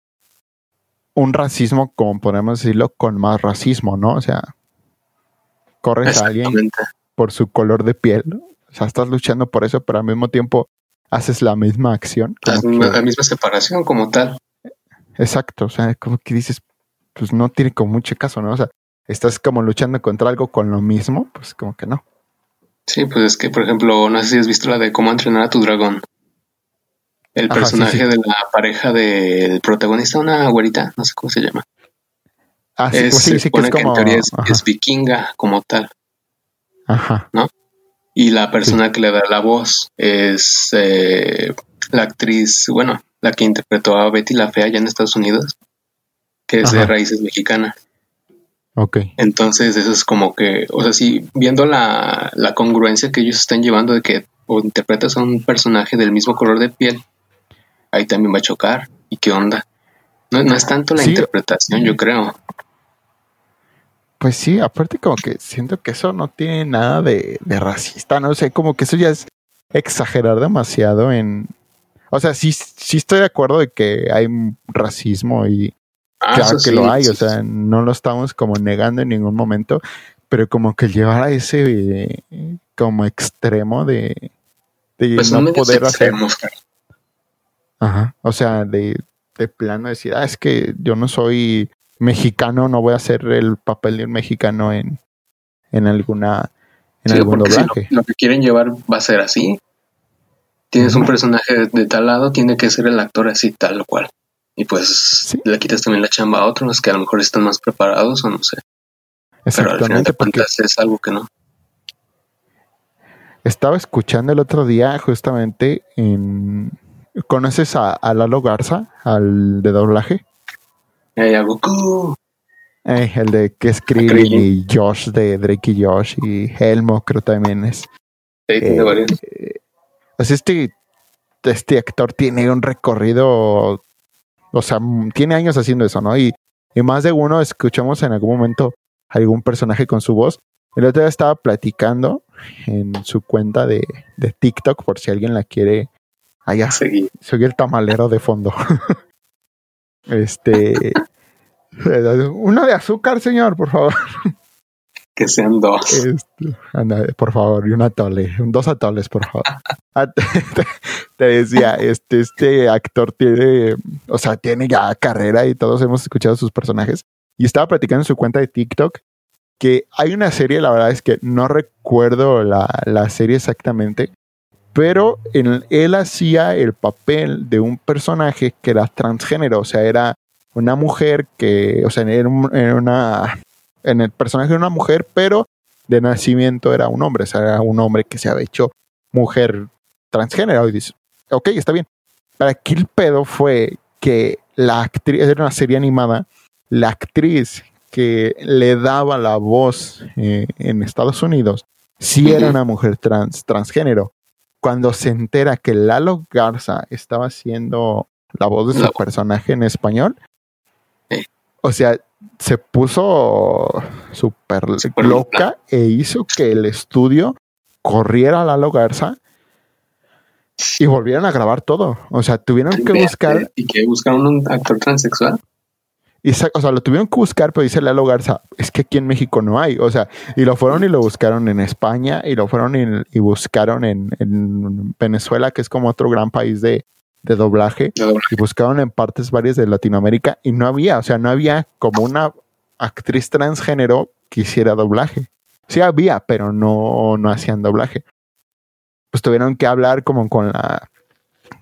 un 1.12 1.34
racismo, 1.34 1.92
como 1.94 2.18
podemos 2.18 2.60
decirlo, 2.60 2.88
con 2.88 3.20
más 3.20 3.42
racismo, 3.42 3.98
¿no? 3.98 4.14
O 4.14 4.22
sea, 4.22 4.42
corres 5.82 6.22
a 6.22 6.26
alguien 6.26 6.70
por 7.14 7.30
su 7.30 7.48
color 7.48 7.84
de 7.84 7.94
piel, 7.94 8.24
o 8.68 8.72
sea, 8.72 8.86
estás 8.86 9.08
luchando 9.08 9.50
por 9.50 9.64
eso, 9.64 9.84
pero 9.84 9.98
al 9.98 10.04
mismo 10.06 10.28
tiempo 10.28 10.66
haces 11.10 11.42
la 11.42 11.56
misma 11.56 11.92
acción. 11.92 12.36
la 12.42 13.02
misma 13.02 13.22
separación 13.22 13.84
como 13.84 14.10
tal. 14.10 14.38
Exacto, 15.18 15.66
o 15.66 15.68
sea, 15.68 15.94
como 15.94 16.18
que 16.18 16.34
dices, 16.34 16.60
pues 17.12 17.32
no 17.32 17.48
tiene 17.48 17.72
como 17.72 17.92
mucho 17.92 18.16
caso, 18.16 18.42
¿no? 18.42 18.52
O 18.52 18.56
sea, 18.56 18.68
estás 19.06 19.38
como 19.38 19.62
luchando 19.62 20.00
contra 20.02 20.28
algo 20.28 20.48
con 20.48 20.70
lo 20.70 20.80
mismo, 20.80 21.30
pues 21.32 21.54
como 21.54 21.76
que 21.76 21.86
no. 21.86 22.04
Sí, 22.86 23.06
pues 23.06 23.24
es 23.24 23.36
que, 23.36 23.50
por 23.50 23.62
ejemplo, 23.62 24.10
no 24.10 24.22
sé 24.22 24.28
si 24.28 24.38
has 24.38 24.46
visto 24.46 24.68
la 24.68 24.78
de 24.78 24.92
cómo 24.92 25.10
entrenar 25.10 25.44
a 25.44 25.50
tu 25.50 25.60
dragón. 25.60 26.02
El 27.32 27.48
personaje 27.48 28.06
de 28.06 28.16
la 28.16 28.36
pareja 28.52 28.92
del 28.92 29.60
protagonista, 29.60 30.18
una 30.18 30.48
güerita, 30.50 30.92
no 30.96 31.04
sé 31.04 31.12
cómo 31.14 31.30
se 31.30 31.40
llama. 31.40 31.64
Ah, 32.76 32.90
sí, 32.90 32.98
es, 32.98 33.14
pues 33.14 33.22
sí, 33.24 33.50
que 33.50 33.60
es 33.60 33.70
como... 33.70 33.88
en 33.88 33.94
teoría 33.94 34.20
es, 34.46 34.64
vikinga 34.64 35.32
como 35.36 35.62
tal. 35.62 35.88
Ajá. 36.86 37.28
¿No? 37.32 37.48
Y 38.14 38.30
la 38.30 38.50
persona 38.50 38.92
que 38.92 39.00
le 39.00 39.10
da 39.10 39.22
la 39.28 39.40
voz 39.40 39.88
es 39.96 40.68
eh, 40.72 41.52
la 41.90 42.02
actriz, 42.02 42.66
bueno, 42.68 43.00
la 43.24 43.32
que 43.32 43.44
interpretó 43.44 43.96
a 43.96 44.10
Betty 44.10 44.34
la 44.34 44.52
Fea 44.52 44.66
allá 44.66 44.76
en 44.76 44.86
Estados 44.86 45.16
Unidos, 45.16 45.56
que 46.46 46.60
es 46.60 46.72
de 46.72 46.84
raíces 46.84 47.22
mexicanas. 47.22 47.74
Ok. 48.74 48.98
Entonces, 49.16 49.76
eso 49.76 49.90
es 49.90 50.04
como 50.04 50.34
que, 50.34 50.66
o 50.70 50.82
sea, 50.82 50.92
sí, 50.92 51.26
viendo 51.32 51.64
la, 51.64 52.30
la 52.34 52.52
congruencia 52.52 53.10
que 53.10 53.22
ellos 53.22 53.36
están 53.36 53.62
llevando 53.62 53.94
de 53.94 54.02
que 54.02 54.26
o 54.44 54.60
interpretas 54.60 55.16
a 55.16 55.22
un 55.22 55.42
personaje 55.42 55.96
del 55.96 56.12
mismo 56.12 56.34
color 56.34 56.58
de 56.58 56.68
piel, 56.68 57.02
ahí 57.90 58.04
también 58.04 58.34
va 58.34 58.38
a 58.38 58.42
chocar. 58.42 58.88
¿Y 59.08 59.16
qué 59.16 59.32
onda? 59.32 59.66
No, 60.30 60.42
no 60.42 60.54
es 60.54 60.66
tanto 60.66 60.94
la 60.94 61.02
Sí. 61.02 61.10
interpretación, 61.10 61.82
yo 61.82 61.96
creo. 61.96 62.34
Pues 64.18 64.36
sí, 64.36 64.60
aparte 64.60 64.98
como 64.98 65.16
que 65.16 65.36
siento 65.38 65.80
que 65.80 65.92
eso 65.92 66.12
no 66.12 66.28
tiene 66.28 66.66
nada 66.66 67.00
de, 67.00 67.38
de 67.42 67.58
racista, 67.60 68.20
no 68.20 68.34
sé, 68.34 68.50
como 68.50 68.74
que 68.74 68.84
eso 68.84 68.96
ya 68.96 69.08
es 69.08 69.26
exagerar 69.72 70.40
demasiado 70.40 71.10
en... 71.10 71.48
O 72.14 72.20
sea, 72.20 72.32
sí, 72.34 72.52
sí 72.52 72.96
estoy 72.96 73.18
de 73.18 73.24
acuerdo 73.26 73.58
de 73.58 73.68
que 73.68 74.08
hay 74.12 74.28
racismo 74.68 75.46
y 75.46 75.74
Ah, 76.20 76.36
claro 76.36 76.58
que 76.64 76.70
lo 76.72 76.84
sí, 76.84 76.88
hay, 76.90 77.06
o 77.08 77.14
sea, 77.14 77.42
no 77.42 77.82
lo 77.82 77.92
estamos 77.92 78.32
como 78.32 78.54
negando 78.54 79.02
en 79.02 79.08
ningún 79.10 79.34
momento, 79.34 79.80
pero 80.28 80.48
como 80.48 80.74
que 80.74 80.88
llevar 80.88 81.22
a 81.22 81.30
ese 81.30 82.22
eh, 82.30 82.56
como 82.76 83.04
extremo 83.04 83.84
de, 83.84 84.30
de 84.96 85.16
Pues 85.16 85.32
no 85.32 85.52
poder 85.52 85.84
hacer... 85.84 86.12
Ajá, 87.78 88.14
o 88.22 88.32
sea, 88.32 88.64
de, 88.64 88.96
de 89.36 89.48
plano 89.48 89.88
decir, 89.88 90.14
ah, 90.14 90.24
es 90.24 90.36
que 90.36 90.74
yo 90.78 90.96
no 90.96 91.08
soy 91.08 91.68
mexicano, 91.98 92.68
no 92.68 92.80
voy 92.80 92.94
a 92.94 92.96
hacer 92.96 93.24
el 93.26 93.56
papel 93.58 93.98
de 93.98 94.04
un 94.04 94.12
mexicano 94.12 94.72
en, 94.72 94.98
en 95.72 95.86
alguna 95.86 96.50
en 97.04 97.12
Sí, 97.12 97.18
algún 97.18 97.44
si 97.44 97.50
doblaje. 97.50 97.88
lo, 97.90 97.96
lo 97.98 98.04
que 98.04 98.14
quieren 98.14 98.40
llevar 98.40 98.70
va 98.70 98.96
a 98.96 99.00
ser 99.02 99.20
así. 99.20 99.58
Tienes 100.74 100.96
un 100.96 101.06
personaje 101.06 101.68
de, 101.72 101.86
tal 101.86 102.06
lado, 102.06 102.32
tiene 102.32 102.56
que 102.56 102.68
ser 102.68 102.88
el 102.88 102.98
actor 102.98 103.28
así 103.28 103.52
tal 103.52 103.84
cual. 103.86 104.08
Y 104.56 104.64
pues 104.64 104.88
Sí. 104.88 105.40
le 105.44 105.58
quitas 105.60 105.82
también 105.82 106.02
la 106.02 106.08
chamba 106.08 106.40
a 106.40 106.46
otros 106.46 106.80
que 106.80 106.90
a 106.90 106.94
lo 106.94 106.98
mejor 106.98 107.20
están 107.20 107.44
más 107.44 107.60
preparados 107.60 108.24
o 108.24 108.30
no 108.30 108.42
sé. 108.42 108.56
Pero 109.30 109.36
al 109.46 109.52
final 109.52 109.70
Exactamente, 109.72 110.10
de 110.10 110.14
porque 110.14 110.32
cuentas 110.32 110.58
es 110.58 110.76
algo 110.80 110.98
que 110.98 111.12
no. 111.12 111.28
estaba 113.44 113.76
escuchando 113.76 114.32
el 114.32 114.40
otro 114.40 114.66
día 114.66 114.98
justamente 114.98 115.84
en... 115.96 116.72
¿Conoces 117.28 117.76
a, 117.76 117.92
a 117.92 118.12
Lalo 118.12 118.42
Garza, 118.42 118.92
al 119.04 119.62
de 119.62 119.70
doblaje? 119.70 120.24
Hay 121.14 121.34
algo 121.34 121.54
Goku. 121.62 122.14
Eh, 122.84 123.12
el 123.14 123.26
de 123.30 123.54
que 123.56 123.68
es 123.68 123.80
Krillin 123.80 124.32
y 124.32 124.66
Josh 124.74 125.10
de 125.10 125.38
Drake 125.38 125.70
y 125.70 125.84
Josh 125.84 126.16
y 126.20 126.52
Helmo 126.58 127.02
creo 127.02 127.20
también 127.22 127.64
es. 127.64 127.82
Sí, 128.48 128.60
tiene 128.60 128.76
Eh, 128.78 128.82
varios. 128.82 129.10
O 129.12 129.16
sea, 130.22 130.34
este, 130.34 130.72
este 131.42 131.78
actor 131.78 132.12
tiene 132.12 132.50
un 132.50 132.62
recorrido, 132.62 133.82
o 134.52 134.62
sea, 134.62 134.78
tiene 135.14 135.34
años 135.34 135.56
haciendo 135.56 135.84
eso, 135.84 136.00
¿no? 136.00 136.16
Y, 136.16 136.32
y 136.74 136.82
más 136.82 137.02
de 137.02 137.12
uno 137.12 137.40
escuchamos 137.40 138.02
en 138.02 138.12
algún 138.12 138.36
momento 138.36 138.74
algún 139.08 139.42
personaje 139.42 139.86
con 139.86 140.00
su 140.00 140.14
voz. 140.14 140.38
El 140.76 140.84
otro 140.84 141.02
día 141.02 141.08
estaba 141.08 141.36
platicando 141.36 142.24
en 142.66 142.92
su 143.04 143.20
cuenta 143.20 143.66
de, 143.66 143.86
de 144.16 144.32
TikTok, 144.32 144.84
por 144.84 144.98
si 144.98 145.10
alguien 145.10 145.34
la 145.34 145.44
quiere. 145.44 145.88
Allá, 146.44 146.70
Seguí. 146.70 147.08
soy 147.20 147.44
el 147.44 147.54
tamalero 147.54 148.08
de 148.08 148.18
fondo. 148.18 148.52
este. 150.06 150.92
Uno 152.32 152.66
de 152.66 152.72
azúcar, 152.72 153.20
señor, 153.20 153.56
por 153.56 153.70
favor. 153.70 153.94
Que 155.16 155.28
sean 155.28 155.60
dos. 155.60 156.04
Este, 156.04 156.56
anda, 156.72 157.04
por 157.16 157.32
favor, 157.32 157.68
y 157.68 157.72
un 157.72 157.82
atole, 157.82 158.34
dos 158.38 158.66
atoles, 158.68 159.08
por 159.08 159.24
favor. 159.26 159.44
Ah, 159.96 160.08
te, 161.16 161.24
decía, 161.24 161.76
este, 161.76 162.18
este 162.18 162.68
actor 162.68 163.12
tiene, 163.12 163.76
o 164.08 164.18
sea, 164.18 164.36
tiene 164.36 164.66
ya 164.66 164.92
carrera 164.96 165.46
y 165.46 165.54
todos 165.54 165.80
hemos 165.82 166.02
escuchado 166.02 166.34
sus 166.34 166.50
personajes. 166.50 167.04
Y 167.38 167.44
estaba 167.44 167.68
platicando 167.68 168.00
en 168.00 168.06
su 168.06 168.16
cuenta 168.16 168.40
de 168.40 168.48
TikTok 168.48 168.98
que 169.56 169.84
hay 169.96 170.12
una 170.14 170.32
serie, 170.32 170.60
la 170.60 170.72
verdad 170.72 170.90
es 170.90 171.00
que 171.00 171.20
no 171.22 171.46
recuerdo 171.46 172.42
la, 172.42 172.68
la 172.86 173.08
serie 173.08 173.36
exactamente, 173.36 174.10
pero 174.72 175.20
en- 175.32 175.64
él 175.70 175.94
hacía 175.94 176.56
el 176.56 176.72
papel 176.74 177.48
de 177.48 177.60
un 177.60 177.78
personaje 177.78 178.52
que 178.60 178.72
era 178.72 178.88
transgénero, 178.88 179.60
o 179.60 179.64
sea, 179.64 179.82
era 179.82 180.14
una 180.54 180.74
mujer 180.74 181.28
que, 181.36 181.84
o 181.86 181.90
sea, 181.90 182.02
era, 182.02 182.28
un- 182.28 182.50
era 182.52 182.74
una, 182.74 183.38
en 183.84 184.00
el 184.00 184.10
personaje 184.10 184.50
era 184.50 184.58
una 184.58 184.70
mujer, 184.70 185.06
pero 185.14 185.46
de 185.86 186.00
nacimiento 186.00 186.74
era 186.74 186.88
un 186.88 187.02
hombre, 187.02 187.24
o 187.24 187.26
sea, 187.26 187.42
era 187.42 187.60
un 187.60 187.78
hombre 187.78 188.04
que 188.04 188.18
se 188.18 188.28
había 188.28 188.42
hecho 188.42 188.72
mujer 189.12 189.68
transgénero. 190.10 190.68
Y 190.68 190.72
dices, 190.72 190.94
ok, 191.30 191.48
está 191.48 191.72
bien. 191.72 191.86
Para 192.36 192.52
aquí 192.52 192.74
el 192.74 192.86
pedo 192.86 193.24
fue 193.24 193.78
que 194.00 194.38
la 194.56 194.82
actriz, 194.82 195.22
era 195.22 195.44
una 195.44 195.52
serie 195.52 195.76
animada, 195.76 196.26
la 196.68 196.88
actriz 196.88 197.64
que 197.90 198.34
le 198.40 198.76
daba 198.76 199.18
la 199.18 199.36
voz 199.36 200.04
eh, 200.16 200.46
en 200.58 200.82
Estados 200.82 201.22
Unidos, 201.22 201.64
sí 201.98 202.32
era 202.32 202.48
una 202.50 202.64
mujer 202.64 202.96
trans, 202.96 203.44
transgénero. 203.44 204.12
Cuando 204.60 204.92
se 204.92 205.10
entera 205.10 205.56
que 205.56 205.74
Lalo 205.74 206.24
Garza 206.30 206.84
estaba 206.90 207.26
haciendo 207.26 208.08
la 208.32 208.46
voz 208.46 208.74
de 208.74 208.84
su 208.84 208.92
personaje 208.92 209.52
en 209.52 209.62
español, 209.62 210.16
o 211.60 211.72
sea, 211.72 211.98
se 212.38 212.58
puso 212.58 213.68
súper 214.12 214.64
loca 214.96 215.58
e 215.68 215.80
hizo 215.84 216.26
que 216.26 216.52
el 216.52 216.64
estudio 216.66 217.36
corriera 217.82 218.42
a 218.42 218.44
Lalo 218.44 218.70
Garza 218.70 219.18
y 220.78 220.86
volvieran 220.86 221.24
a 221.24 221.32
grabar 221.32 221.60
todo. 221.60 221.98
O 222.10 222.22
sea, 222.22 222.38
tuvieron 222.38 222.84
que 222.84 222.92
buscar, 222.92 223.50
Y 223.54 223.66
que 223.66 223.86
buscaron 223.86 224.26
un 224.26 224.50
actor 224.50 224.78
transexual. 224.78 225.38
y 226.22 226.30
o 226.30 226.60
sea, 226.60 226.70
lo 226.70 226.80
tuvieron 226.80 227.06
que 227.06 227.16
buscar, 227.16 227.52
pero 227.52 227.62
dice 227.62 227.80
Lalo 227.80 228.04
Garza, 228.04 228.42
es 228.56 228.70
que 228.70 228.82
aquí 228.82 228.98
en 228.98 229.06
México 229.06 229.42
no 229.42 229.60
hay. 229.60 229.78
O 229.78 229.90
sea, 229.90 230.08
y 230.36 230.44
lo 230.44 230.56
fueron 230.56 230.84
y 230.84 230.88
lo 230.88 231.00
buscaron 231.00 231.48
en 231.48 231.60
España 231.60 232.22
y 232.24 232.34
lo 232.34 232.48
fueron 232.48 232.76
y, 232.76 233.16
y 233.16 233.18
buscaron 233.20 233.84
en, 233.84 234.10
en 234.18 234.94
Venezuela, 234.98 235.50
que 235.50 235.60
es 235.60 235.68
como 235.68 235.88
otro 235.88 236.08
gran 236.08 236.30
país 236.30 236.60
de, 236.60 236.86
de 237.24 237.36
doblaje. 237.36 237.92
de 237.94 238.04
doblaje. 238.04 238.26
y 238.30 238.36
buscaron 238.36 238.80
en 238.80 238.90
partes 238.90 239.30
varias 239.30 239.56
de 239.56 239.66
Latinoamérica 239.66 240.38
y 240.42 240.52
no 240.52 240.66
había, 240.66 240.98
o 240.98 241.02
sea, 241.02 241.18
no 241.18 241.30
había 241.30 241.66
como 241.78 242.02
una 242.02 242.32
actriz 242.78 243.30
transgénero 243.30 244.10
que 244.28 244.42
hiciera 244.42 244.74
doblaje. 244.74 245.28
Sí 245.68 245.80
había, 245.80 246.20
pero 246.20 246.52
no, 246.52 247.16
no 247.18 247.30
hacían 247.30 247.62
doblaje. 247.62 248.04
Pues 249.10 249.22
tuvieron 249.22 249.56
que 249.56 249.66
hablar 249.66 250.04
como 250.04 250.28
con 250.28 250.48
la, 250.48 250.90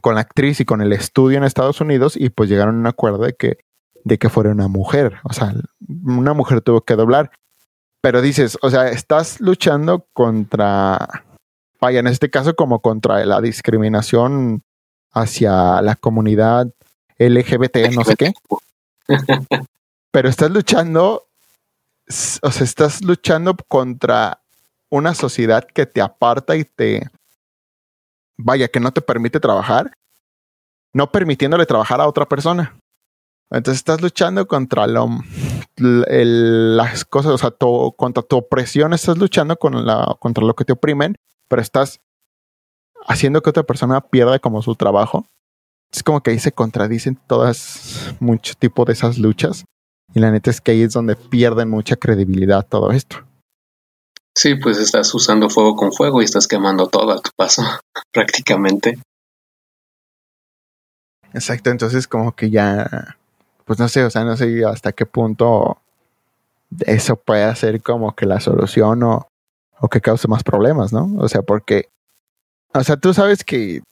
con 0.01 0.17
la 0.17 0.23
actriz 0.23 0.61
y 0.61 0.65
con 0.65 0.81
el 0.81 0.93
estudio 0.93 1.39
en 1.39 1.45
Estados 1.45 1.81
Unidos 1.81 2.17
y 2.17 2.31
pues 2.31 2.49
llegaron 2.49 2.77
a 2.77 2.79
un 2.81 2.87
acuerdo 2.87 3.25
de 3.25 3.35
que, 3.35 3.59
de 4.05 4.19
que 4.19 4.29
fuera 4.29 4.51
una 4.51 4.69
mujer. 4.69 5.19
O 5.23 5.33
sea, 5.33 5.55
una 6.05 6.33
mujer 6.33 6.61
tuvo 6.61 6.81
que 6.81 6.97
doblar. 6.97 7.31
Pero 8.01 8.21
dices, 8.21 8.59
o 8.63 8.71
sea, 8.71 8.89
estás 8.89 9.41
luchando 9.41 10.09
contra, 10.13 11.25
vaya, 11.81 12.01
en 12.01 12.09
este 12.09 12.31
caso 12.31 12.57
como 12.57 12.81
contra 12.81 13.25
la 13.25 13.41
discriminación 13.41 14.65
hacia 15.13 15.81
la 15.83 15.95
comunidad 15.97 16.69
LGBT, 17.19 17.91
no 17.95 18.05
sé 18.05 18.17
qué, 18.17 18.33
pero 20.11 20.29
estás 20.29 20.51
luchando, 20.51 21.29
o 22.43 22.51
sea, 22.51 22.65
estás 22.65 23.03
luchando 23.03 23.57
contra 23.69 24.41
una 24.91 25.15
sociedad 25.15 25.65
que 25.65 25.87
te 25.87 26.01
aparta 26.01 26.57
y 26.57 26.65
te, 26.65 27.09
vaya, 28.37 28.69
que 28.69 28.81
no 28.81 28.93
te 28.93 29.01
permite 29.01 29.41
trabajar, 29.41 29.93
no 30.93 31.11
permitiéndole 31.11 31.67
trabajar 31.67 32.01
a 32.01 32.09
otra 32.09 32.27
persona. 32.29 32.77
Entonces 33.51 33.81
estás 33.81 34.01
luchando 34.01 34.47
contra 34.47 34.87
lo, 34.87 35.09
el- 36.09 36.77
las 36.77 37.05
cosas, 37.05 37.33
o 37.33 37.39
sea, 37.39 37.51
tu- 37.51 37.93
contra 37.97 38.23
tu 38.23 38.37
opresión, 38.37 38.93
estás 38.95 39.19
luchando 39.19 39.57
con 39.57 39.87
la, 39.87 40.17
contra 40.21 40.45
lo 40.45 40.55
que 40.55 40.65
te 40.65 40.73
oprimen, 40.73 41.17
pero 41.49 41.61
estás 41.63 42.01
haciendo 43.07 43.43
que 43.43 43.51
otra 43.51 43.63
persona 43.63 44.01
pierda 44.01 44.39
como 44.39 44.63
su 44.63 44.75
trabajo. 44.75 45.27
Es 45.93 46.03
como 46.03 46.23
que 46.23 46.31
ahí 46.31 46.39
se 46.39 46.53
contradicen 46.53 47.19
todas, 47.27 48.15
mucho 48.21 48.55
tipo 48.59 48.85
de 48.85 48.95
esas 48.95 49.19
luchas. 49.19 49.65
Y 50.15 50.21
la 50.21 50.31
neta 50.31 50.51
es 50.51 50.61
que 50.61 50.73
ahí 50.73 50.83
es 50.83 50.93
donde 50.93 51.17
pierden 51.17 51.71
mucha 51.71 51.97
credibilidad 51.97 52.67
todo 52.67 52.91
esto. 52.91 53.17
Sí, 54.35 54.55
pues 54.55 54.79
estás 54.79 55.15
usando 55.15 55.51
fuego 55.51 55.77
con 55.77 55.93
fuego 55.93 56.23
y 56.23 56.25
estás 56.25 56.49
quemando 56.49 56.89
todo 56.89 57.13
a 57.13 57.21
tu 57.21 57.31
paso, 57.37 57.63
prácticamente. 58.13 58.99
Exacto, 61.35 61.71
entonces 61.71 62.07
como 62.07 62.35
que 62.35 62.51
ya, 62.51 63.17
pues 63.65 63.79
no 63.79 63.89
sé, 63.89 64.05
o 64.05 64.11
sea, 64.11 64.25
no 64.25 64.37
sé 64.37 64.65
hasta 64.65 64.93
qué 64.93 65.07
punto 65.07 65.79
eso 66.81 67.17
puede 67.17 67.55
ser 67.57 67.83
como 67.83 68.15
que 68.15 68.27
la 68.27 68.41
solución 68.41 69.03
o, 69.03 69.29
o 69.81 69.89
que 69.89 70.01
cause 70.01 70.29
más 70.29 70.43
problemas, 70.43 70.93
¿no? 70.93 71.11
O 71.19 71.29
sea, 71.29 71.43
porque, 71.43 71.89
o 72.75 72.85
sea, 72.85 72.97
tú 72.97 73.15
sabes 73.15 73.45
que 73.45 73.83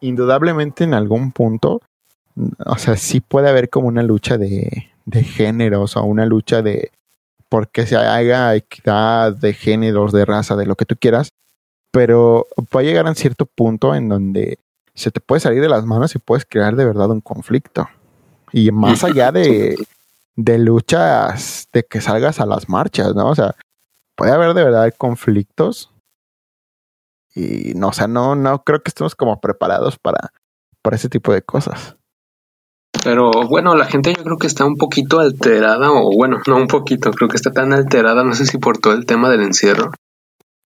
indudablemente 0.00 0.84
en 0.84 0.94
algún 0.94 1.32
punto, 1.32 1.80
o 2.66 2.78
sea, 2.78 2.96
sí 2.96 3.20
puede 3.20 3.48
haber 3.48 3.68
como 3.68 3.88
una 3.88 4.02
lucha 4.02 4.38
de, 4.38 4.90
de 5.04 5.24
géneros 5.24 5.96
o 5.96 6.04
una 6.04 6.26
lucha 6.26 6.62
de 6.62 6.90
porque 7.48 7.84
se 7.84 7.96
haga 7.96 8.54
equidad 8.54 9.34
de 9.34 9.52
géneros, 9.52 10.12
de 10.12 10.24
raza, 10.24 10.54
de 10.54 10.66
lo 10.66 10.76
que 10.76 10.86
tú 10.86 10.96
quieras, 10.96 11.30
pero 11.90 12.46
va 12.74 12.80
a 12.80 12.84
llegar 12.84 13.06
a 13.06 13.10
un 13.10 13.16
cierto 13.16 13.44
punto 13.44 13.94
en 13.94 14.08
donde 14.08 14.58
se 14.94 15.10
te 15.10 15.20
puede 15.20 15.40
salir 15.40 15.60
de 15.60 15.68
las 15.68 15.84
manos 15.84 16.14
y 16.14 16.18
puedes 16.18 16.44
crear 16.44 16.76
de 16.76 16.84
verdad 16.84 17.10
un 17.10 17.20
conflicto. 17.20 17.88
Y 18.52 18.70
más 18.70 19.02
allá 19.02 19.32
de, 19.32 19.76
de 20.36 20.58
luchas, 20.58 21.68
de 21.72 21.82
que 21.82 22.00
salgas 22.00 22.40
a 22.40 22.46
las 22.46 22.68
marchas, 22.68 23.14
¿no? 23.14 23.28
O 23.28 23.34
sea, 23.34 23.56
puede 24.14 24.32
haber 24.32 24.54
de 24.54 24.64
verdad 24.64 24.94
conflictos. 24.96 25.90
Y 27.34 27.74
no, 27.74 27.88
o 27.88 27.92
sea, 27.92 28.08
no, 28.08 28.34
no 28.34 28.62
creo 28.64 28.82
que 28.82 28.88
estemos 28.88 29.14
como 29.14 29.40
preparados 29.40 29.98
para, 29.98 30.32
para 30.82 30.96
ese 30.96 31.08
tipo 31.08 31.32
de 31.32 31.42
cosas. 31.42 31.96
Pero 33.04 33.30
bueno, 33.48 33.76
la 33.76 33.86
gente 33.86 34.12
yo 34.12 34.22
creo 34.22 34.36
que 34.36 34.46
está 34.46 34.64
un 34.64 34.76
poquito 34.76 35.20
alterada, 35.20 35.90
o 35.90 36.10
bueno, 36.14 36.38
no 36.46 36.56
un 36.56 36.66
poquito, 36.66 37.12
creo 37.12 37.28
que 37.28 37.36
está 37.36 37.52
tan 37.52 37.72
alterada, 37.72 38.24
no 38.24 38.34
sé 38.34 38.46
si 38.46 38.58
por 38.58 38.78
todo 38.78 38.92
el 38.92 39.06
tema 39.06 39.30
del 39.30 39.42
encierro. 39.42 39.92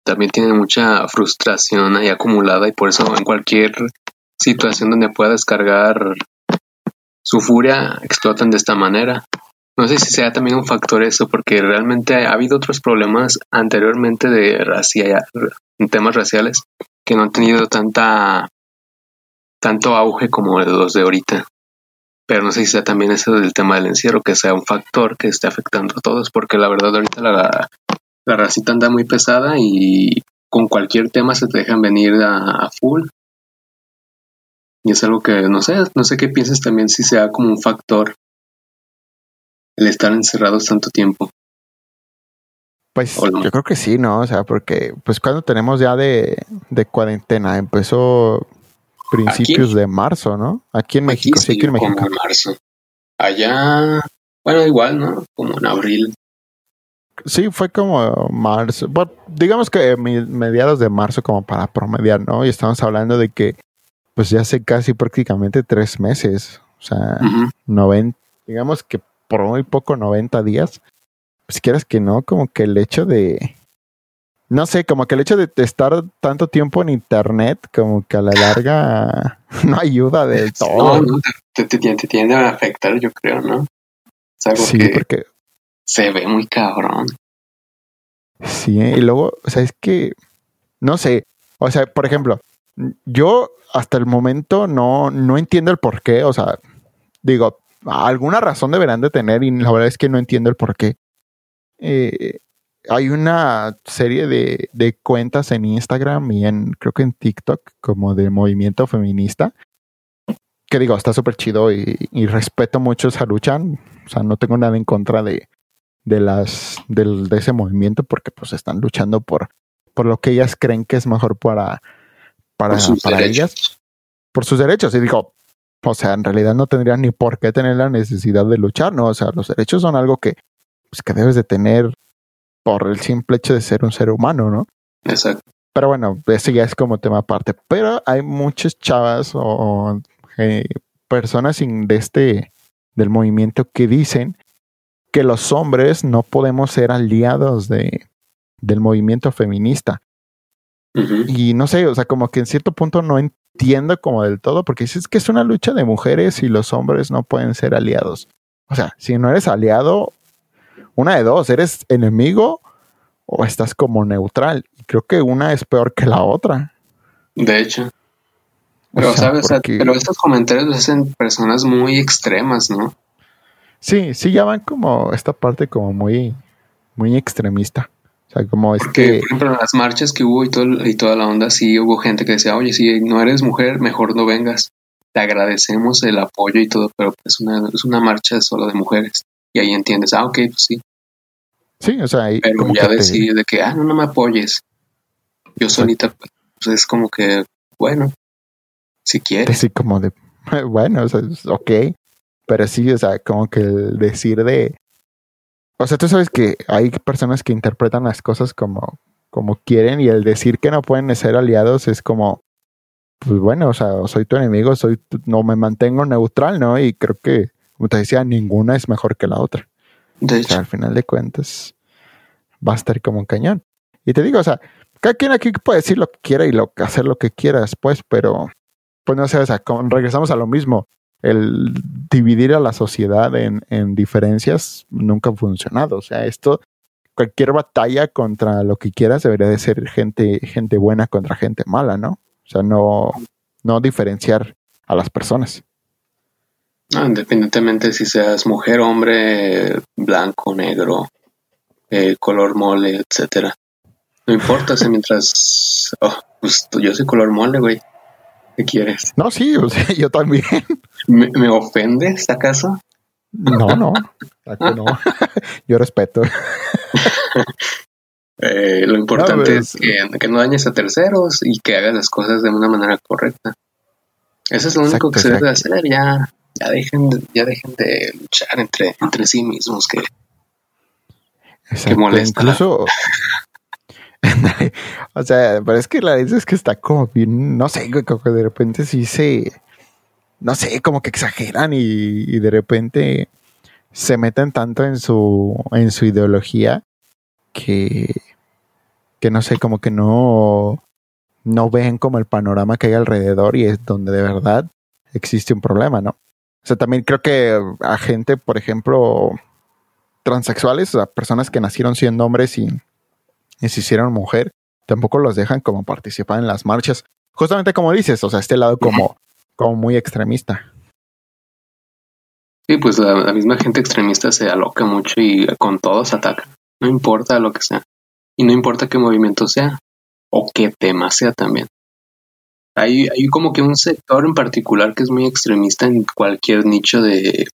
También 0.05 0.31
tiene 0.31 0.53
mucha 0.53 1.07
frustración 1.07 1.95
ahí 1.95 2.09
acumulada 2.09 2.67
y 2.67 2.71
por 2.71 2.89
eso 2.89 3.15
en 3.15 3.23
cualquier 3.23 3.73
situación 4.39 4.89
donde 4.89 5.09
pueda 5.09 5.31
descargar 5.31 6.15
su 7.23 7.39
furia 7.39 7.99
explotan 8.03 8.49
de 8.49 8.57
esta 8.57 8.75
manera. 8.75 9.23
No 9.77 9.87
sé 9.87 9.97
si 9.97 10.11
sea 10.11 10.31
también 10.31 10.57
un 10.57 10.65
factor 10.65 11.03
eso, 11.03 11.27
porque 11.27 11.61
realmente 11.61 12.13
ha 12.15 12.33
habido 12.33 12.57
otros 12.57 12.79
problemas 12.79 13.39
anteriormente 13.51 14.29
de 14.29 14.63
racia, 14.63 15.25
temas 15.89 16.15
raciales 16.15 16.61
que 17.05 17.15
no 17.15 17.23
han 17.23 17.31
tenido 17.31 17.67
tanta 17.67 18.47
tanto 19.59 19.95
auge 19.95 20.29
como 20.29 20.59
los 20.59 20.93
de 20.93 21.01
ahorita. 21.01 21.47
Pero 22.27 22.43
no 22.43 22.51
sé 22.51 22.61
si 22.61 22.71
sea 22.71 22.83
también 22.83 23.11
eso 23.11 23.33
del 23.33 23.53
tema 23.53 23.75
del 23.75 23.87
encierro, 23.87 24.21
que 24.21 24.35
sea 24.35 24.53
un 24.53 24.65
factor 24.65 25.17
que 25.17 25.27
esté 25.27 25.47
afectando 25.47 25.95
a 25.97 26.01
todos, 26.01 26.29
porque 26.31 26.57
la 26.57 26.69
verdad 26.69 26.95
ahorita 26.95 27.21
la, 27.21 27.67
la 28.25 28.37
racita 28.37 28.71
anda 28.71 28.89
muy 28.89 29.05
pesada 29.05 29.55
y 29.57 30.21
con 30.49 30.67
cualquier 30.67 31.09
tema 31.09 31.33
se 31.33 31.47
te 31.47 31.59
dejan 31.59 31.81
venir 31.81 32.13
a, 32.23 32.69
full. 32.79 33.07
Y 34.85 34.91
es 34.91 35.03
algo 35.03 35.21
que 35.21 35.49
no 35.49 35.61
sé, 35.61 35.75
no 35.95 36.03
sé 36.03 36.17
qué 36.17 36.27
piensas 36.29 36.59
también 36.59 36.89
si 36.89 37.03
sea 37.03 37.29
como 37.29 37.49
un 37.49 37.61
factor 37.61 38.15
el 39.75 39.87
estar 39.87 40.11
encerrados 40.11 40.65
tanto 40.65 40.89
tiempo. 40.89 41.29
Pues 42.93 43.15
yo 43.15 43.49
creo 43.49 43.63
que 43.63 43.75
sí, 43.75 43.97
¿no? 43.97 44.19
O 44.19 44.27
sea, 44.27 44.43
porque 44.43 44.93
pues 45.03 45.19
cuando 45.19 45.41
tenemos 45.41 45.79
ya 45.79 45.95
de, 45.95 46.37
de 46.69 46.85
cuarentena, 46.85 47.57
empezó 47.57 48.45
principios 49.09 49.73
de 49.73 49.87
marzo, 49.87 50.37
¿no? 50.37 50.63
Aquí 50.71 50.99
en 50.99 51.05
México, 51.05 51.39
sí, 51.39 51.53
aquí 51.53 51.65
en 51.65 51.73
México. 51.73 51.91
Como 51.95 52.07
en 52.07 52.13
marzo. 52.13 52.55
Allá, 53.17 54.01
bueno, 54.43 54.65
igual, 54.67 54.99
¿no? 54.99 55.25
Como 55.33 55.57
en 55.57 55.65
abril. 55.65 56.13
Sí, 57.25 57.49
fue 57.51 57.69
como 57.69 58.27
marzo. 58.29 58.87
Bueno, 58.87 59.11
digamos 59.27 59.69
que 59.69 59.95
mediados 59.97 60.77
de 60.79 60.89
marzo 60.89 61.23
como 61.23 61.41
para 61.41 61.65
promediar, 61.67 62.27
¿no? 62.27 62.45
Y 62.45 62.49
estamos 62.49 62.81
hablando 62.83 63.17
de 63.17 63.29
que 63.29 63.55
pues 64.13 64.29
ya 64.29 64.41
hace 64.41 64.63
casi 64.63 64.93
prácticamente 64.93 65.63
tres 65.63 65.99
meses. 65.99 66.61
O 66.79 66.83
sea, 66.83 67.17
digamos 68.45 68.83
que 68.83 68.99
por 69.33 69.41
muy 69.45 69.63
poco 69.63 69.95
90 69.95 70.43
días. 70.43 70.79
Si 71.49 71.59
quieres 71.59 71.85
que 71.85 71.99
no, 71.99 72.21
como 72.21 72.47
que 72.47 72.65
el 72.65 72.77
hecho 72.77 73.07
de 73.07 73.55
no 74.47 74.67
sé, 74.67 74.85
como 74.85 75.07
que 75.07 75.15
el 75.15 75.21
hecho 75.21 75.35
de 75.35 75.49
estar 75.55 76.03
tanto 76.19 76.47
tiempo 76.47 76.83
en 76.83 76.89
internet, 76.89 77.57
como 77.73 78.05
que 78.05 78.17
a 78.17 78.21
la 78.21 78.33
larga 78.33 79.39
no 79.63 79.79
ayuda 79.79 80.27
del 80.27 80.53
todo. 80.53 81.01
No, 81.01 81.19
te, 81.51 81.65
tiende 81.65 82.35
a 82.35 82.49
afectar, 82.49 82.99
yo 82.99 83.11
creo, 83.11 83.41
¿no? 83.41 83.65
Es 84.39 84.45
algo 84.45 84.63
sí, 84.63 84.89
porque 84.89 85.25
se 85.83 86.11
ve 86.11 86.27
muy 86.27 86.45
cabrón. 86.45 87.07
Sí, 88.43 88.77
y 88.77 89.01
luego, 89.01 89.33
o 89.43 89.49
sea, 89.49 89.63
es 89.63 89.73
que, 89.81 90.13
no 90.79 90.99
sé, 90.99 91.23
o 91.57 91.71
sea, 91.71 91.87
por 91.87 92.05
ejemplo, 92.05 92.39
yo 93.05 93.49
hasta 93.73 93.97
el 93.97 94.05
momento 94.05 94.67
no, 94.67 95.09
no 95.09 95.39
entiendo 95.39 95.71
el 95.71 95.77
por 95.77 96.03
qué, 96.03 96.23
o 96.23 96.33
sea, 96.33 96.59
digo, 97.23 97.62
alguna 97.85 98.39
razón 98.39 98.71
deberán 98.71 99.01
de 99.01 99.09
tener 99.09 99.43
y 99.43 99.51
la 99.51 99.71
verdad 99.71 99.87
es 99.87 99.97
que 99.97 100.09
no 100.09 100.17
entiendo 100.17 100.49
el 100.49 100.55
por 100.55 100.75
qué. 100.75 100.95
Eh, 101.79 102.39
hay 102.89 103.09
una 103.09 103.77
serie 103.85 104.27
de, 104.27 104.69
de, 104.73 104.97
cuentas 104.97 105.51
en 105.51 105.65
Instagram 105.65 106.31
y 106.31 106.45
en, 106.45 106.71
creo 106.73 106.91
que 106.91 107.03
en 107.03 107.13
TikTok, 107.13 107.61
como 107.79 108.13
de 108.15 108.29
movimiento 108.29 108.87
feminista, 108.87 109.53
que 110.69 110.79
digo, 110.79 110.95
está 110.97 111.13
súper 111.13 111.35
chido 111.35 111.71
y, 111.71 112.25
respeto 112.25 112.79
mucho 112.79 113.07
esa 113.07 113.25
lucha. 113.25 113.57
O 113.57 114.09
sea, 114.09 114.23
no 114.23 114.37
tengo 114.37 114.57
nada 114.57 114.75
en 114.75 114.83
contra 114.83 115.21
de, 115.21 115.47
de 116.03 116.19
las, 116.19 116.77
de, 116.87 117.05
de, 117.29 117.37
ese 117.37 117.53
movimiento 117.53 118.03
porque 118.03 118.31
pues 118.31 118.53
están 118.53 118.79
luchando 118.79 119.21
por, 119.21 119.49
por 119.93 120.05
lo 120.05 120.19
que 120.19 120.31
ellas 120.31 120.55
creen 120.59 120.83
que 120.85 120.95
es 120.95 121.05
mejor 121.05 121.37
para, 121.37 121.81
para, 122.57 122.77
para 123.03 123.23
ellas, 123.23 123.79
por 124.31 124.45
sus 124.45 124.59
derechos. 124.59 124.95
Y 124.95 124.99
digo, 124.99 125.35
o 125.83 125.93
sea, 125.95 126.13
en 126.13 126.23
realidad 126.23 126.55
no 126.55 126.67
tendrían 126.67 127.01
ni 127.01 127.11
por 127.11 127.39
qué 127.39 127.51
tener 127.51 127.75
la 127.75 127.89
necesidad 127.89 128.45
de 128.45 128.57
luchar, 128.57 128.93
¿no? 128.93 129.07
O 129.07 129.13
sea, 129.13 129.29
los 129.33 129.47
derechos 129.47 129.81
son 129.81 129.95
algo 129.95 130.17
que, 130.17 130.35
pues, 130.89 131.01
que 131.01 131.13
debes 131.13 131.35
de 131.35 131.43
tener 131.43 131.93
por 132.63 132.87
el 132.87 132.99
simple 132.99 133.37
hecho 133.37 133.53
de 133.53 133.61
ser 133.61 133.83
un 133.83 133.91
ser 133.91 134.09
humano, 134.09 134.49
¿no? 134.49 134.65
Exacto. 135.03 135.41
Pero 135.73 135.87
bueno, 135.87 136.21
eso 136.27 136.51
ya 136.51 136.63
es 136.63 136.75
como 136.75 136.99
tema 136.99 137.19
aparte. 137.19 137.53
Pero 137.67 138.01
hay 138.05 138.21
muchas 138.21 138.77
chavas 138.77 139.31
o 139.33 139.99
eh, 140.37 140.65
personas 141.07 141.59
de 141.59 141.95
este, 141.95 142.51
del 142.95 143.09
movimiento 143.09 143.69
que 143.71 143.87
dicen 143.87 144.37
que 145.11 145.23
los 145.23 145.51
hombres 145.51 146.03
no 146.03 146.23
podemos 146.23 146.71
ser 146.71 146.91
aliados 146.91 147.67
de, 147.67 148.07
del 148.61 148.79
movimiento 148.79 149.31
feminista. 149.31 150.01
Y 150.93 151.53
no 151.53 151.67
sé, 151.67 151.87
o 151.87 151.95
sea, 151.95 152.05
como 152.05 152.29
que 152.29 152.39
en 152.39 152.45
cierto 152.45 152.71
punto 152.71 153.01
no 153.01 153.17
entiendo 153.17 153.99
como 153.99 154.23
del 154.23 154.39
todo, 154.39 154.63
porque 154.63 154.83
dices 154.83 155.07
que 155.07 155.17
es 155.17 155.29
una 155.29 155.43
lucha 155.43 155.73
de 155.73 155.83
mujeres 155.83 156.43
y 156.43 156.47
los 156.47 156.71
hombres 156.73 157.09
no 157.09 157.23
pueden 157.23 157.55
ser 157.55 157.73
aliados. 157.73 158.27
O 158.67 158.75
sea, 158.75 158.93
si 158.97 159.17
no 159.17 159.29
eres 159.29 159.47
aliado, 159.47 160.13
una 160.95 161.15
de 161.15 161.23
dos, 161.23 161.49
¿eres 161.49 161.85
enemigo 161.89 162.61
o 163.25 163.45
estás 163.45 163.73
como 163.73 164.05
neutral? 164.05 164.65
Y 164.77 164.83
creo 164.83 165.01
que 165.01 165.21
una 165.21 165.53
es 165.53 165.65
peor 165.65 165.93
que 165.93 166.05
la 166.05 166.21
otra. 166.21 166.73
De 167.35 167.59
hecho. 167.59 167.89
Pero, 168.93 169.13
¿sabes? 169.13 169.47
Pero 169.63 169.93
estos 169.93 170.17
comentarios 170.17 170.67
los 170.67 170.77
hacen 170.77 171.11
personas 171.13 171.63
muy 171.63 171.97
extremas, 171.97 172.69
¿no? 172.69 172.93
Sí, 173.79 174.13
sí, 174.13 174.31
ya 174.31 174.43
van 174.43 174.59
como 174.59 175.11
esta 175.13 175.33
parte 175.33 175.67
como 175.67 175.91
muy, 175.91 176.35
muy 176.95 177.17
extremista. 177.17 177.89
O 178.33 178.39
sea, 178.39 178.47
como 178.47 178.75
es 178.75 178.81
que... 178.93 179.19
Por 179.19 179.25
ejemplo, 179.25 179.51
en 179.51 179.57
las 179.59 179.73
marchas 179.73 180.11
que 180.11 180.23
hubo 180.23 180.43
y, 180.43 180.49
todo, 180.49 180.85
y 180.85 180.95
toda 180.95 181.15
la 181.15 181.27
onda, 181.27 181.49
sí 181.49 181.79
hubo 181.79 181.97
gente 181.97 182.25
que 182.25 182.33
decía, 182.33 182.57
oye, 182.57 182.73
si 182.73 182.99
no 182.99 183.21
eres 183.21 183.43
mujer, 183.43 183.79
mejor 183.79 184.15
no 184.15 184.25
vengas. 184.25 184.69
Te 185.13 185.21
agradecemos 185.21 186.01
el 186.03 186.17
apoyo 186.17 186.59
y 186.59 186.67
todo, 186.67 186.89
pero 186.97 187.13
es 187.23 187.39
una, 187.39 187.69
es 187.71 187.85
una 187.85 187.99
marcha 187.99 188.41
solo 188.41 188.65
de 188.65 188.73
mujeres. 188.73 189.23
Y 189.53 189.59
ahí 189.59 189.71
entiendes, 189.71 190.13
ah, 190.13 190.25
ok, 190.25 190.39
pues 190.49 190.65
sí. 190.65 190.81
Sí, 191.79 192.01
o 192.01 192.07
sea, 192.07 192.23
ahí 192.23 192.39
Pero 192.39 192.73
ya 192.73 192.87
decir 192.87 193.35
de 193.35 193.43
que, 193.43 193.61
ah, 193.61 193.75
no, 193.75 193.83
no 193.83 193.93
me 193.93 194.03
apoyes. 194.03 194.61
Yo 195.55 195.69
solita, 195.69 196.15
pues 196.15 196.75
es 196.75 196.87
como 196.87 197.09
que, 197.09 197.43
bueno, 197.77 198.11
si 199.03 199.19
quieres. 199.19 199.59
Sí, 199.59 199.69
como 199.69 199.99
de, 199.99 200.11
bueno, 200.65 201.03
o 201.03 201.09
sea, 201.09 201.21
ok. 201.49 201.71
Pero 202.47 202.67
sí, 202.67 202.89
o 202.89 202.97
sea, 202.97 203.19
como 203.19 203.47
que 203.47 203.61
el 203.61 203.97
decir 203.97 204.43
de. 204.43 204.75
O 205.77 205.87
sea, 205.87 205.97
tú 205.97 206.07
sabes 206.07 206.29
que 206.29 206.55
hay 206.67 206.89
personas 206.91 207.43
que 207.43 207.53
interpretan 207.53 208.03
las 208.03 208.21
cosas 208.21 208.53
como, 208.53 208.99
como 209.29 209.55
quieren 209.65 209.99
y 209.99 210.07
el 210.07 210.23
decir 210.23 210.59
que 210.59 210.71
no 210.71 210.81
pueden 210.81 211.13
ser 211.15 211.35
aliados 211.35 211.87
es 211.87 212.01
como, 212.01 212.43
pues 213.19 213.39
bueno, 213.39 213.69
o 213.69 213.73
sea, 213.73 213.91
soy 214.07 214.25
tu 214.25 214.35
enemigo, 214.35 214.75
soy 214.75 214.99
no 215.25 215.43
me 215.43 215.55
mantengo 215.55 216.05
neutral, 216.05 216.59
¿no? 216.59 216.79
Y 216.79 216.93
creo 216.93 217.15
que 217.21 217.53
como 217.73 217.89
te 217.89 217.97
decía, 217.97 218.23
ninguna 218.23 218.75
es 218.75 218.87
mejor 218.87 219.17
que 219.17 219.27
la 219.27 219.39
otra. 219.39 219.67
De 220.19 220.39
hecho. 220.39 220.57
al 220.57 220.65
final 220.65 220.93
de 220.93 221.03
cuentas, 221.03 221.75
va 222.65 222.73
a 222.73 222.75
estar 222.75 223.01
como 223.01 223.19
un 223.19 223.25
cañón. 223.25 223.63
Y 224.05 224.13
te 224.13 224.23
digo, 224.23 224.39
o 224.39 224.43
sea, 224.43 224.61
cada 225.01 225.15
quien 225.15 225.31
aquí 225.31 225.51
puede 225.51 225.79
decir 225.79 225.97
lo 225.97 226.07
que 226.07 226.19
quiera 226.21 226.45
y 226.45 226.51
lo, 226.51 226.71
hacer 226.77 227.05
lo 227.05 227.17
que 227.17 227.31
quiera 227.31 227.61
después, 227.61 228.01
pero, 228.07 228.49
pues 229.03 229.17
no 229.17 229.27
sé, 229.27 229.39
o 229.39 229.45
sea, 229.45 229.61
regresamos 229.89 230.31
a 230.31 230.35
lo 230.35 230.47
mismo. 230.47 230.87
El 231.23 231.73
dividir 232.11 232.53
a 232.53 232.59
la 232.59 232.73
sociedad 232.73 233.35
en, 233.35 233.61
en 233.69 233.95
diferencias 233.95 234.85
nunca 234.91 235.31
ha 235.31 235.35
funcionado. 235.35 235.97
O 235.97 236.01
sea, 236.01 236.25
esto, 236.25 236.61
cualquier 237.15 237.53
batalla 237.53 238.07
contra 238.07 238.63
lo 238.63 238.75
que 238.75 238.91
quieras 238.91 239.23
debería 239.23 239.47
de 239.47 239.57
ser 239.57 239.87
gente, 239.87 240.39
gente 240.43 240.77
buena 240.77 241.07
contra 241.07 241.35
gente 241.35 241.63
mala, 241.65 241.97
¿no? 241.97 242.09
O 242.09 242.49
sea, 242.49 242.61
no, 242.61 243.11
no 243.63 243.79
diferenciar 243.79 244.55
a 244.85 244.95
las 244.95 245.09
personas. 245.09 245.63
Independientemente 246.89 247.91
si 247.91 248.05
seas 248.05 248.45
mujer, 248.45 248.79
hombre, 248.79 249.79
blanco, 249.95 250.53
negro, 250.53 251.07
eh, 251.89 252.15
color 252.19 252.55
mole, 252.55 252.97
etcétera. 252.97 253.55
No 254.27 254.33
importa, 254.33 254.77
si 254.77 254.87
mientras. 254.89 255.95
Oh, 255.99 256.15
pues 256.39 256.67
yo 256.79 256.93
soy 256.93 257.05
color 257.05 257.31
mole, 257.31 257.59
güey. 257.59 257.81
¿Qué 258.57 258.65
quieres? 258.65 259.13
No, 259.15 259.31
sí, 259.31 259.55
yo 259.97 260.09
también. 260.09 260.43
¿Me, 261.07 261.29
me 261.29 261.49
ofendes, 261.49 262.29
acaso? 262.29 262.79
No, 263.31 263.75
no, 263.75 263.93
no. 264.45 264.85
yo 265.67 265.77
respeto. 265.77 266.21
Eh, 268.37 268.85
lo 268.85 268.97
importante 268.97 269.57
es 269.57 269.73
que, 269.73 269.95
que, 270.19 270.27
no 270.27 270.39
dañes 270.39 270.67
a 270.67 270.73
terceros 270.73 271.39
y 271.43 271.59
que 271.59 271.77
hagas 271.77 271.95
las 271.95 272.09
cosas 272.09 272.43
de 272.43 272.49
una 272.49 272.67
manera 272.67 272.97
correcta. 273.01 273.53
Eso 274.49 274.67
es 274.67 274.75
lo 274.75 274.83
único 274.83 275.09
que 275.09 275.19
se 275.19 275.31
debe 275.31 275.49
hacer. 275.49 275.71
Ya, 275.85 276.29
ya 276.53 276.69
dejen, 276.69 277.09
de, 277.09 277.23
ya 277.33 277.45
dejen 277.45 277.73
de 277.75 278.11
luchar 278.19 278.59
entre, 278.59 278.95
entre 278.99 279.25
sí 279.25 279.43
mismos 279.43 279.87
que, 279.87 280.03
que 281.83 281.95
molesta. 281.95 282.41
Incluso, 282.41 282.85
o 285.13 285.23
sea, 285.23 285.61
pero 285.65 285.77
es 285.77 285.87
que 285.87 286.01
la 286.01 286.15
verdad 286.15 286.37
es 286.37 286.45
que 286.45 286.55
está 286.55 286.75
como 286.75 287.07
bien, 287.07 287.57
no 287.57 287.67
sé, 287.69 287.91
como 288.03 288.21
que 288.21 288.29
de 288.29 288.43
repente 288.43 288.85
sí 288.85 289.05
se, 289.05 289.51
no 290.39 290.55
sé, 290.55 290.81
como 290.81 291.01
que 291.01 291.09
exageran 291.09 291.73
y, 291.73 291.77
y 291.79 292.39
de 292.39 292.49
repente 292.49 293.29
se 293.91 294.17
meten 294.17 294.51
tanto 294.51 294.85
en 294.85 294.97
su, 294.97 295.61
en 295.71 295.91
su 295.91 296.05
ideología 296.05 296.83
que, 297.51 298.13
que 299.19 299.29
no 299.29 299.41
sé, 299.41 299.57
como 299.57 299.79
que 299.79 299.91
no, 299.91 300.83
no 301.43 301.69
ven 301.69 301.97
como 301.97 302.17
el 302.17 302.25
panorama 302.25 302.77
que 302.77 302.87
hay 302.87 302.93
alrededor 302.93 303.55
y 303.55 303.65
es 303.65 303.85
donde 303.85 304.11
de 304.11 304.21
verdad 304.21 304.65
existe 305.13 305.53
un 305.53 305.61
problema, 305.61 306.01
¿no? 306.01 306.11
O 306.11 306.65
sea, 306.65 306.77
también 306.77 307.03
creo 307.03 307.21
que 307.21 307.59
a 307.81 307.97
gente, 307.97 308.37
por 308.37 308.57
ejemplo, 308.57 309.31
transexuales, 310.23 310.95
o 310.95 310.99
sea, 310.99 311.05
personas 311.07 311.51
que 311.51 311.59
nacieron 311.59 311.95
siendo 311.95 312.25
hombres 312.25 312.57
y, 312.57 312.69
y 313.61 313.69
se 313.69 313.79
hicieron 313.81 314.13
mujer, 314.13 314.51
tampoco 314.87 315.19
los 315.19 315.35
dejan 315.35 315.61
como 315.61 315.83
participar 315.83 316.39
en 316.39 316.47
las 316.47 316.65
marchas. 316.65 317.05
Justamente 317.33 317.73
como 317.73 317.91
dices, 317.91 318.23
o 318.23 318.29
sea, 318.29 318.39
este 318.39 318.57
lado 318.57 318.77
como, 318.77 319.17
como 319.55 319.75
muy 319.75 319.95
extremista. 319.95 320.73
Sí, 322.67 322.77
pues 322.77 322.97
la, 322.99 323.13
la, 323.15 323.33
misma 323.33 323.57
gente 323.57 323.81
extremista 323.81 324.31
se 324.31 324.49
aloca 324.49 324.85
mucho 324.85 325.15
y 325.17 325.47
con 325.59 325.79
todos 325.79 326.13
ataca. 326.13 326.47
No 326.81 326.87
importa 326.87 327.39
lo 327.39 327.51
que 327.51 327.61
sea. 327.61 327.83
Y 328.37 328.43
no 328.45 328.53
importa 328.53 328.87
qué 328.87 328.97
movimiento 328.97 329.47
sea 329.47 329.79
o 330.31 330.49
qué 330.53 330.73
tema 330.79 331.11
sea 331.11 331.33
también. 331.33 331.67
Hay, 332.75 333.07
hay 333.07 333.27
como 333.27 333.53
que 333.53 333.61
un 333.61 333.75
sector 333.75 334.25
en 334.25 334.33
particular 334.33 334.95
que 334.95 335.03
es 335.03 335.11
muy 335.11 335.25
extremista 335.25 335.85
en 335.85 336.05
cualquier 336.15 336.65
nicho 336.65 337.01
de, 337.01 337.47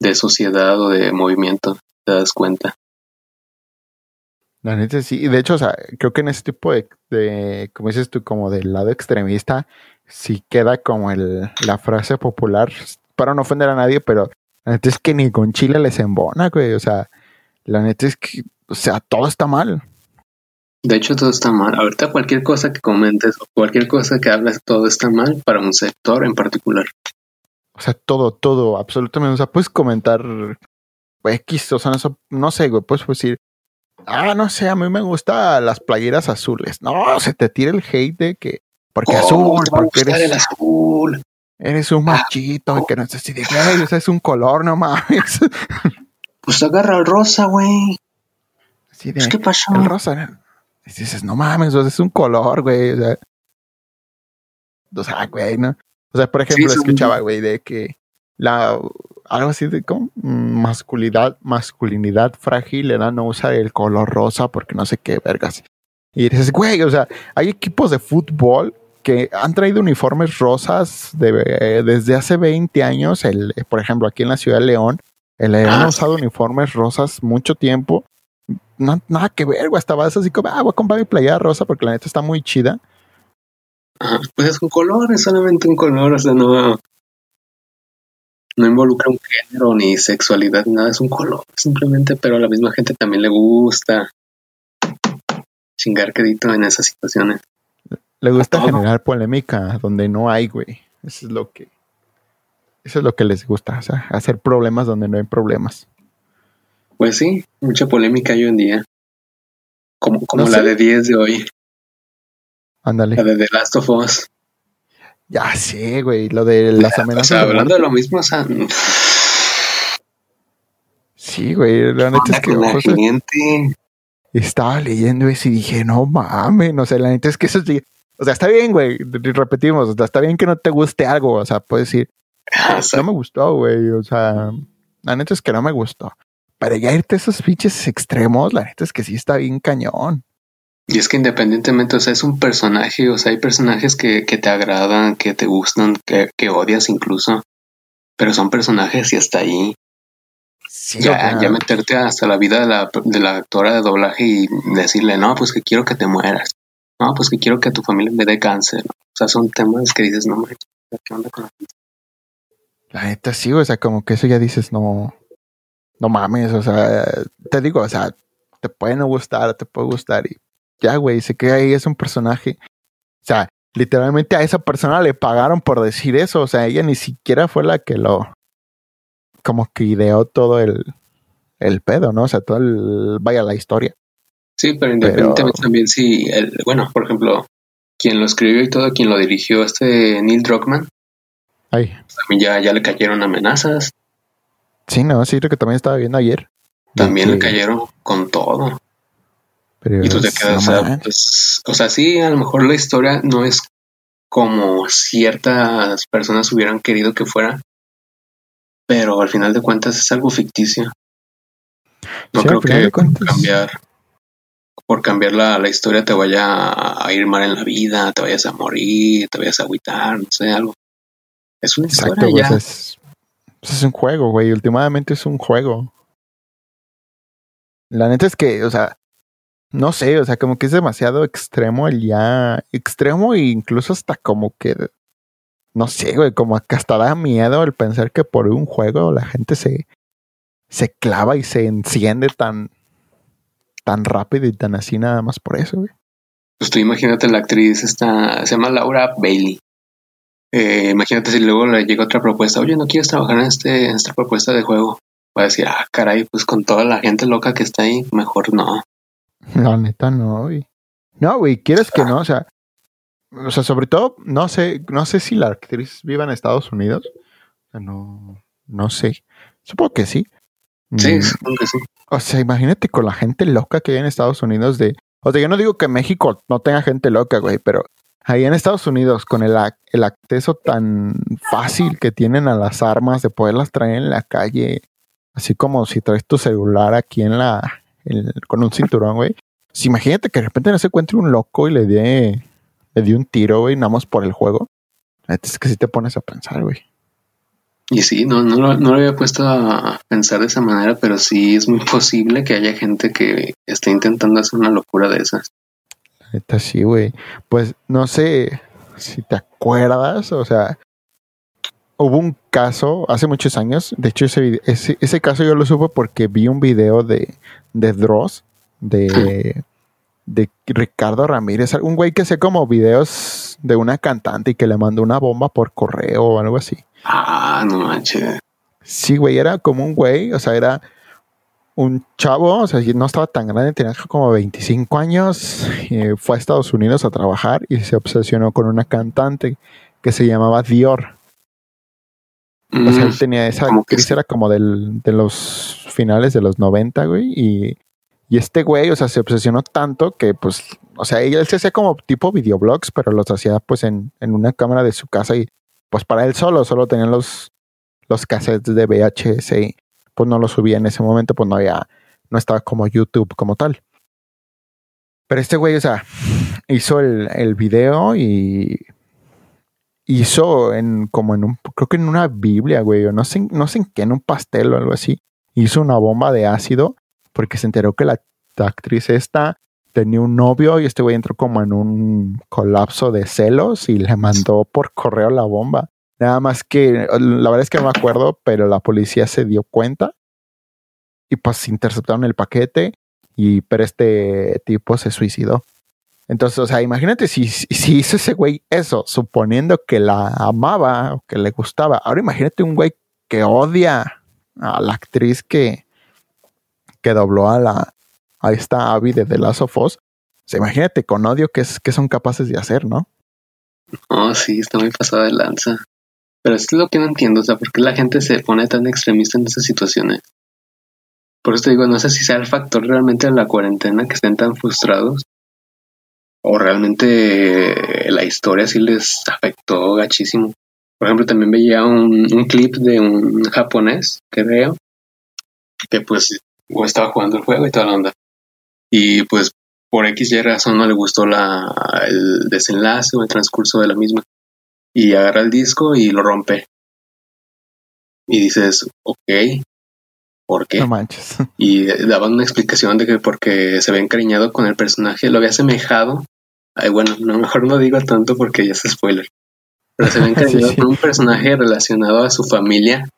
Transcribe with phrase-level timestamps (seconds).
[0.00, 2.76] de sociedad o de movimiento, te das cuenta.
[4.66, 7.70] La neta sí, y de hecho, o sea, creo que en ese tipo de, de,
[7.72, 9.68] como dices tú, como del lado extremista,
[10.08, 12.72] sí queda como el, la frase popular,
[13.14, 14.28] para no ofender a nadie, pero
[14.64, 17.08] la neta es que ni con Chile les embona, güey, o sea,
[17.64, 19.84] la neta es que, o sea, todo está mal.
[20.82, 21.76] De hecho, todo está mal.
[21.76, 25.74] Ahorita cualquier cosa que comentes o cualquier cosa que hables, todo está mal para un
[25.74, 26.86] sector en particular.
[27.72, 29.34] O sea, todo, todo, absolutamente.
[29.34, 30.24] O sea, puedes comentar
[31.22, 33.38] X, o sea, no, no sé, güey, puedes decir,
[34.06, 36.80] ah, no sé, a mí me gustan las playeras azules.
[36.82, 41.22] No, se te tira el hate de que, porque oh, azul, porque eres, el azul.
[41.58, 44.76] eres un machito, y que no sé si de güey, sea, es un color, no
[44.76, 45.40] mames.
[46.40, 47.98] Pues agarra el rosa, güey.
[48.92, 49.74] Así de, ¿Qué pasó?
[49.74, 50.38] El rosa,
[50.86, 52.92] y dices, no mames, o sea, es un color, güey.
[52.92, 53.18] O sea,
[54.94, 55.76] o sea, güey, ¿no?
[56.12, 57.98] O sea, por ejemplo, sí, escuchaba, güey, de que
[58.36, 58.78] la
[59.28, 64.86] algo así de como masculinidad, masculinidad frágil era no usar el color rosa porque no
[64.86, 65.64] sé qué vergas.
[66.14, 71.82] Y dices, güey, o sea, hay equipos de fútbol que han traído uniformes rosas de,
[71.84, 73.24] desde hace 20 años.
[73.24, 74.98] El, por ejemplo, aquí en la ciudad de León,
[75.38, 76.22] el León ah, ha usado sí.
[76.22, 78.04] uniformes rosas mucho tiempo
[78.78, 79.78] no, nada que ver, güey.
[79.78, 82.42] Estabas así como, ah, voy a comprar mi playera rosa porque la neta está muy
[82.42, 82.78] chida.
[83.98, 86.78] Ajá, pues es un color, es solamente un color, o sea, no,
[88.56, 92.72] no involucra un género ni sexualidad, nada, es un color, simplemente, pero a la misma
[92.72, 94.10] gente también le gusta
[95.78, 97.40] chingar quedito en esas situaciones.
[98.20, 100.80] Le gusta generar polémica donde no hay, güey.
[101.02, 101.68] Eso es lo que,
[102.82, 105.86] eso es lo que les gusta, o sea, hacer problemas donde no hay problemas.
[106.96, 108.84] Pues sí, mucha polémica hoy en día.
[109.98, 110.64] Como, como no la sé.
[110.64, 111.46] de 10 de hoy.
[112.82, 113.16] Ándale.
[113.16, 114.26] La de The Last of Us.
[115.28, 117.32] Ya sé, güey, lo de las amenazas.
[117.32, 118.46] O sea, hablando de, de lo mismo, o sea.
[121.14, 122.54] Sí, güey, la neta es que.
[122.54, 123.76] La gente.
[124.32, 127.82] Estaba leyendo eso y dije, no mames, o sea, la neta es que eso sí.
[128.18, 131.34] O sea, está bien, güey, repetimos, o sea, está bien que no te guste algo,
[131.34, 132.10] o sea, puedes decir,
[132.52, 134.50] Ah, no me gustó, güey, o sea,
[135.02, 136.12] la neta es que no me gustó.
[136.58, 140.24] Pero ya irte a esos pinches extremos, la neta es que sí está bien cañón.
[140.88, 144.38] Y es que independientemente, o sea, es un personaje, o sea, hay personajes que, que
[144.38, 147.42] te agradan, que te gustan, que, que, odias incluso,
[148.16, 149.74] pero son personajes y hasta ahí.
[150.68, 154.46] Sí, ya, ya meterte hasta la vida de la, de la actora de doblaje y
[154.76, 156.52] decirle, no, pues que quiero que te mueras.
[157.00, 158.84] No, pues que quiero que a tu familia le dé cáncer.
[158.86, 160.54] O sea, son temas que dices, no, man,
[161.04, 161.74] ¿qué onda con la gente?
[162.90, 165.12] La neta sí, o sea, como que eso ya dices, no,
[165.98, 167.04] no mames, o sea,
[167.50, 168.14] te digo, o sea,
[168.60, 170.36] te puede no gustar, te puede gustar y
[170.80, 172.58] ya, güey, sé que ahí es un personaje.
[172.60, 176.94] O sea, literalmente a esa persona le pagaron por decir eso, o sea, ella ni
[176.94, 178.32] siquiera fue la que lo,
[179.42, 180.84] como que ideó todo el,
[181.60, 182.24] el pedo, ¿no?
[182.24, 183.94] O sea, todo el, vaya la historia.
[184.56, 185.62] Sí, pero independientemente pero...
[185.62, 187.46] también si, el, bueno, por ejemplo,
[187.98, 190.88] quien lo escribió y todo, quien lo dirigió, este Neil Druckmann,
[191.70, 191.92] Ay.
[192.16, 193.90] también ya, ya le cayeron amenazas.
[194.88, 196.48] Sí, no, sí, lo que también estaba viendo ayer.
[196.94, 198.78] También le cayeron con todo.
[199.80, 202.64] Pero y tú te quedas, no o, sea, pues, o sea, sí, a lo mejor
[202.64, 203.62] la historia no es
[204.28, 207.60] como ciertas personas hubieran querido que fuera,
[208.86, 210.92] pero al final de cuentas es algo ficticio.
[212.32, 213.70] No sí, creo que por cambiar,
[214.86, 218.46] por cambiar la, la, historia te vaya a, ir mal en la vida, te vayas
[218.46, 220.74] a morir, te vayas a agüitar, no sé, algo.
[221.60, 222.48] Es una Exacto, historia ya.
[222.48, 222.98] Pues es,
[223.60, 224.52] pues es un juego, güey.
[224.52, 225.92] Últimamente es un juego.
[227.90, 228.96] La neta es que, o sea,
[229.72, 234.16] no sé, o sea, como que es demasiado extremo el ya extremo e incluso hasta
[234.16, 234.74] como que
[235.76, 239.26] no sé, güey, como que hasta da miedo el pensar que por un juego la
[239.26, 239.86] gente se,
[240.70, 242.70] se clava y se enciende tan,
[243.84, 245.90] tan rápido y tan así nada más por eso, güey.
[246.58, 249.58] Pues tú imagínate la actriz esta, se llama Laura Bailey.
[250.50, 253.96] Eh, imagínate si luego le llega otra propuesta, oye, ¿no quieres trabajar en, este, en
[253.96, 254.98] esta propuesta de juego?
[255.36, 258.54] Va a decir, ah, caray, pues con toda la gente loca que está ahí, mejor
[258.54, 258.82] no.
[259.54, 260.68] La neta no, güey.
[261.18, 262.46] No, güey, quieres que no, o sea,
[263.32, 267.10] o sea, sobre todo, no sé, no sé si la actriz viva en Estados Unidos.
[267.68, 269.24] O sea, no, no sé.
[269.62, 270.26] Supongo que sí.
[270.96, 271.22] Sí, mm.
[271.22, 271.78] supongo que sí.
[272.08, 274.94] O sea, imagínate con la gente loca que hay en Estados Unidos de...
[275.20, 277.84] O sea, yo no digo que México no tenga gente loca, güey, pero
[278.24, 279.56] ahí en Estados Unidos, con el,
[279.92, 281.14] el acceso tan
[281.50, 284.82] fácil que tienen a las armas, de poderlas traer en la calle,
[285.34, 287.82] así como si traes tu celular aquí en la...
[288.46, 289.34] con un cinturón, güey.
[289.68, 292.42] Pues imagínate que de repente no se encuentre un loco y le dé
[292.96, 294.68] le dio un tiro, güey, nada más por el juego.
[295.28, 296.82] Es que si te pones a pensar, güey.
[297.90, 301.18] Y sí, no, no, lo, no lo había puesto a pensar de esa manera, pero
[301.18, 305.52] sí es muy posible que haya gente que esté intentando hacer una locura de esas.
[306.32, 307.12] Neta, sí, güey.
[307.48, 308.60] Pues no sé
[308.96, 310.78] si te acuerdas, o sea,
[311.96, 313.94] hubo un caso hace muchos años.
[313.98, 317.34] De hecho, ese, ese, ese caso yo lo supe porque vi un video de,
[317.72, 318.44] de Dross,
[318.80, 319.62] de,
[320.26, 324.76] de Ricardo Ramírez, un güey que hace como videos de una cantante y que le
[324.76, 326.76] mandó una bomba por correo o algo así.
[327.04, 328.38] Ah, no manches.
[328.82, 330.80] Sí, güey, era como un güey, o sea, era
[331.74, 335.68] un chavo, o sea, no estaba tan grande, tenía como 25 años,
[336.16, 339.56] fue a Estados Unidos a trabajar y se obsesionó con una cantante
[340.02, 341.16] que se llamaba Dior.
[342.72, 346.58] O sea, él mm, tenía esa actriz, era como del, de los finales de los
[346.58, 347.76] 90, güey, y
[348.28, 350.64] y este güey, o sea, se obsesionó tanto que, pues,
[350.96, 354.52] o sea, él se hacía como tipo videoblogs, pero los hacía pues en, en una
[354.52, 355.46] cámara de su casa y
[355.90, 357.52] pues para él solo, solo tenían los,
[358.08, 359.76] los cassettes de VHS y
[360.14, 361.88] pues no los subía en ese momento, pues no había,
[362.30, 363.82] no estaba como YouTube como tal.
[365.28, 366.04] Pero este güey, o sea,
[366.66, 368.86] hizo el, el video y
[370.06, 373.66] hizo en como en un, creo que en una Biblia, güey, o no sé, no
[373.66, 375.20] sé en qué, en un pastel o algo así,
[375.54, 376.96] hizo una bomba de ácido
[377.32, 378.20] porque se enteró que la,
[378.58, 379.58] actriz esta
[379.92, 384.16] tenía un novio y este güey entró como en un colapso de celos y le
[384.16, 385.90] mandó por correo la bomba.
[386.18, 389.62] Nada más que, la verdad es que no me acuerdo, pero la policía se dio
[389.62, 390.14] cuenta
[391.28, 392.94] y pues interceptaron el paquete
[393.36, 395.62] y pero este tipo se suicidó.
[396.28, 401.24] Entonces, o sea, imagínate si, si hizo ese güey eso, suponiendo que la amaba o
[401.26, 401.98] que le gustaba.
[401.98, 402.94] Ahora imagínate un güey
[403.28, 404.22] que odia
[404.60, 405.86] a la actriz que,
[407.00, 407.94] que dobló a la
[408.40, 409.98] a esta Abby de The Last of Us.
[410.52, 413.08] imagínate con odio que, es, son capaces de hacer, ¿no?
[414.08, 415.84] Oh, sí, está muy pasada de lanza.
[416.42, 418.66] Pero esto es lo que no entiendo, o sea, ¿por qué la gente se pone
[418.68, 420.20] tan extremista en esas situaciones?
[421.42, 424.36] Por eso digo, no sé si sea el factor realmente de la cuarentena que estén
[424.36, 425.22] tan frustrados.
[426.48, 430.52] O realmente la historia sí les afectó gachísimo.
[430.96, 434.76] Por ejemplo, también veía un, un clip de un japonés, que veo,
[435.90, 436.38] que pues
[436.84, 438.12] estaba jugando el juego y toda la onda.
[438.92, 439.50] Y pues
[439.90, 441.74] por X y razón no le gustó la,
[442.06, 444.22] el desenlace o el transcurso de la misma.
[444.94, 446.66] Y agarra el disco y lo rompe.
[448.28, 449.64] Y dices, ok,
[450.46, 450.78] ¿por qué?
[450.78, 451.38] No manches.
[451.58, 455.50] Y daban una explicación de que porque se había encariñado con el personaje, lo había
[455.50, 456.24] asemejado.
[456.76, 459.26] Ay, bueno, no, mejor no digo tanto porque ya es spoiler.
[459.96, 463.08] Pero se había encariñado con un personaje relacionado a su familia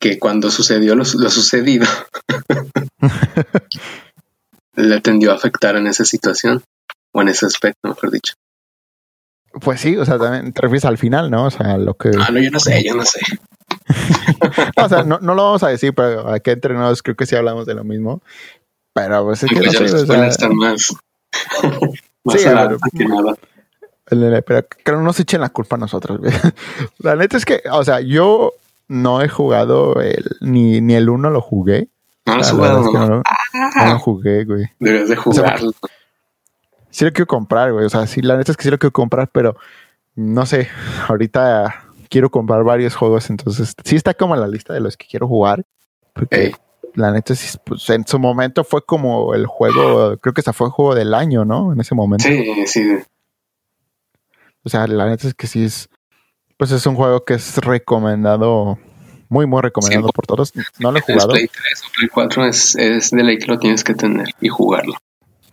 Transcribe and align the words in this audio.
que 0.00 0.18
cuando 0.18 0.50
sucedió 0.50 0.96
lo, 0.96 1.04
sucedido 1.04 1.86
le 4.74 5.00
tendió 5.02 5.30
a 5.30 5.34
afectar 5.34 5.76
en 5.76 5.86
esa 5.86 6.04
situación 6.04 6.64
o 7.12 7.22
en 7.22 7.28
ese 7.28 7.46
aspecto, 7.46 7.88
mejor 7.88 8.10
dicho. 8.10 8.34
Pues 9.60 9.80
sí, 9.80 9.96
o 9.96 10.04
sea, 10.04 10.18
también 10.18 10.52
te 10.52 10.62
refieres 10.62 10.84
al 10.86 10.96
final, 10.96 11.30
¿no? 11.30 11.44
O 11.44 11.50
sea, 11.50 11.76
lo 11.76 11.94
que... 11.94 12.10
Ah, 12.18 12.30
no, 12.32 12.40
yo 12.40 12.50
no 12.50 12.58
sé, 12.58 12.82
yo 12.82 12.94
no 12.94 13.04
sé. 13.04 13.20
o 14.76 14.88
sea, 14.88 15.02
no, 15.04 15.18
no, 15.20 15.34
lo 15.34 15.44
vamos 15.44 15.62
a 15.62 15.68
decir, 15.68 15.94
pero 15.94 16.32
aquí 16.32 16.50
entre 16.50 16.74
nosotros 16.74 17.02
creo 17.02 17.16
que 17.16 17.26
sí 17.26 17.36
hablamos 17.36 17.66
de 17.66 17.74
lo 17.74 17.84
mismo. 17.84 18.22
Pero 18.94 19.24
pues 19.24 19.42
es 19.42 19.50
que 19.50 19.56
pues 19.56 19.80
no 19.80 19.86
sé, 19.86 19.94
o 19.94 20.06
sea, 20.06 20.26
estar 20.26 20.52
más... 20.54 20.94
más 22.24 22.40
sí, 22.40 22.48
ver, 22.48 22.76
que 22.96 23.04
nada. 23.04 23.34
Pero 24.42 24.66
que 24.68 24.92
no 24.92 25.02
nos 25.02 25.20
echen 25.20 25.40
la 25.40 25.50
culpa 25.50 25.76
a 25.76 25.78
nosotros. 25.78 26.20
la 26.98 27.16
neta 27.16 27.36
es 27.36 27.44
que, 27.44 27.62
o 27.70 27.84
sea, 27.84 28.00
yo 28.00 28.52
no 28.88 29.22
he 29.22 29.28
jugado 29.28 30.00
el, 30.00 30.36
ni, 30.40 30.80
ni 30.80 30.94
el 30.94 31.08
uno 31.08 31.30
lo 31.30 31.40
jugué. 31.40 31.88
No 32.26 32.34
lo 32.34 32.40
has 32.40 32.50
jugado. 32.50 32.92
no, 32.92 33.06
lo 33.08 33.22
ah. 33.24 33.98
jugué, 33.98 34.44
güey. 34.44 34.66
Deberías 34.78 35.08
de 35.08 35.16
jugarlo. 35.16 35.72
sí 36.90 37.04
lo 37.04 37.12
quiero 37.12 37.26
comprar, 37.26 37.72
güey. 37.72 37.86
O 37.86 37.90
sea, 37.90 38.06
sí, 38.06 38.20
la 38.20 38.36
neta 38.36 38.50
es 38.50 38.56
que 38.56 38.64
sí 38.64 38.70
lo 38.70 38.78
quiero 38.78 38.92
comprar, 38.92 39.28
pero 39.32 39.56
no 40.16 40.44
sé. 40.44 40.68
Ahorita 41.08 41.84
quiero 42.08 42.30
comprar 42.30 42.64
varios 42.64 42.96
juegos, 42.96 43.30
entonces 43.30 43.74
sí 43.84 43.96
está 43.96 44.12
como 44.14 44.34
en 44.34 44.40
la 44.40 44.48
lista 44.48 44.74
de 44.74 44.80
los 44.80 44.96
que 44.96 45.06
quiero 45.06 45.28
jugar. 45.28 45.64
Porque 46.12 46.54
la 47.00 47.10
neta, 47.12 47.34
pues, 47.64 47.90
en 47.90 48.06
su 48.06 48.18
momento 48.18 48.64
fue 48.64 48.84
como 48.84 49.34
el 49.34 49.46
juego, 49.46 50.16
creo 50.18 50.34
que 50.34 50.40
ese 50.40 50.52
fue 50.52 50.68
el 50.68 50.72
juego 50.72 50.94
del 50.94 51.14
año, 51.14 51.44
¿no? 51.44 51.72
En 51.72 51.80
ese 51.80 51.94
momento. 51.94 52.24
Sí, 52.28 52.66
sí. 52.66 52.98
O 54.62 54.68
sea, 54.68 54.86
la 54.86 55.06
neta 55.06 55.26
es 55.26 55.34
que 55.34 55.46
sí 55.46 55.64
es, 55.64 55.88
pues 56.58 56.70
es 56.70 56.84
un 56.86 56.94
juego 56.94 57.24
que 57.24 57.34
es 57.34 57.56
recomendado, 57.58 58.78
muy, 59.28 59.46
muy 59.46 59.62
recomendado 59.62 60.08
por 60.12 60.26
todos. 60.26 60.52
No 60.78 60.92
lo 60.92 60.98
he 60.98 61.00
jugado. 61.00 61.30
Play 61.30 61.48
3 61.48 61.82
o 61.86 61.92
Play 61.96 62.08
4 62.08 62.46
es, 62.46 62.76
es 62.76 63.10
de 63.10 63.22
ley 63.22 63.38
que 63.38 63.46
lo 63.46 63.58
tienes 63.58 63.82
que 63.84 63.94
tener 63.94 64.28
y 64.40 64.48
jugarlo. 64.48 64.94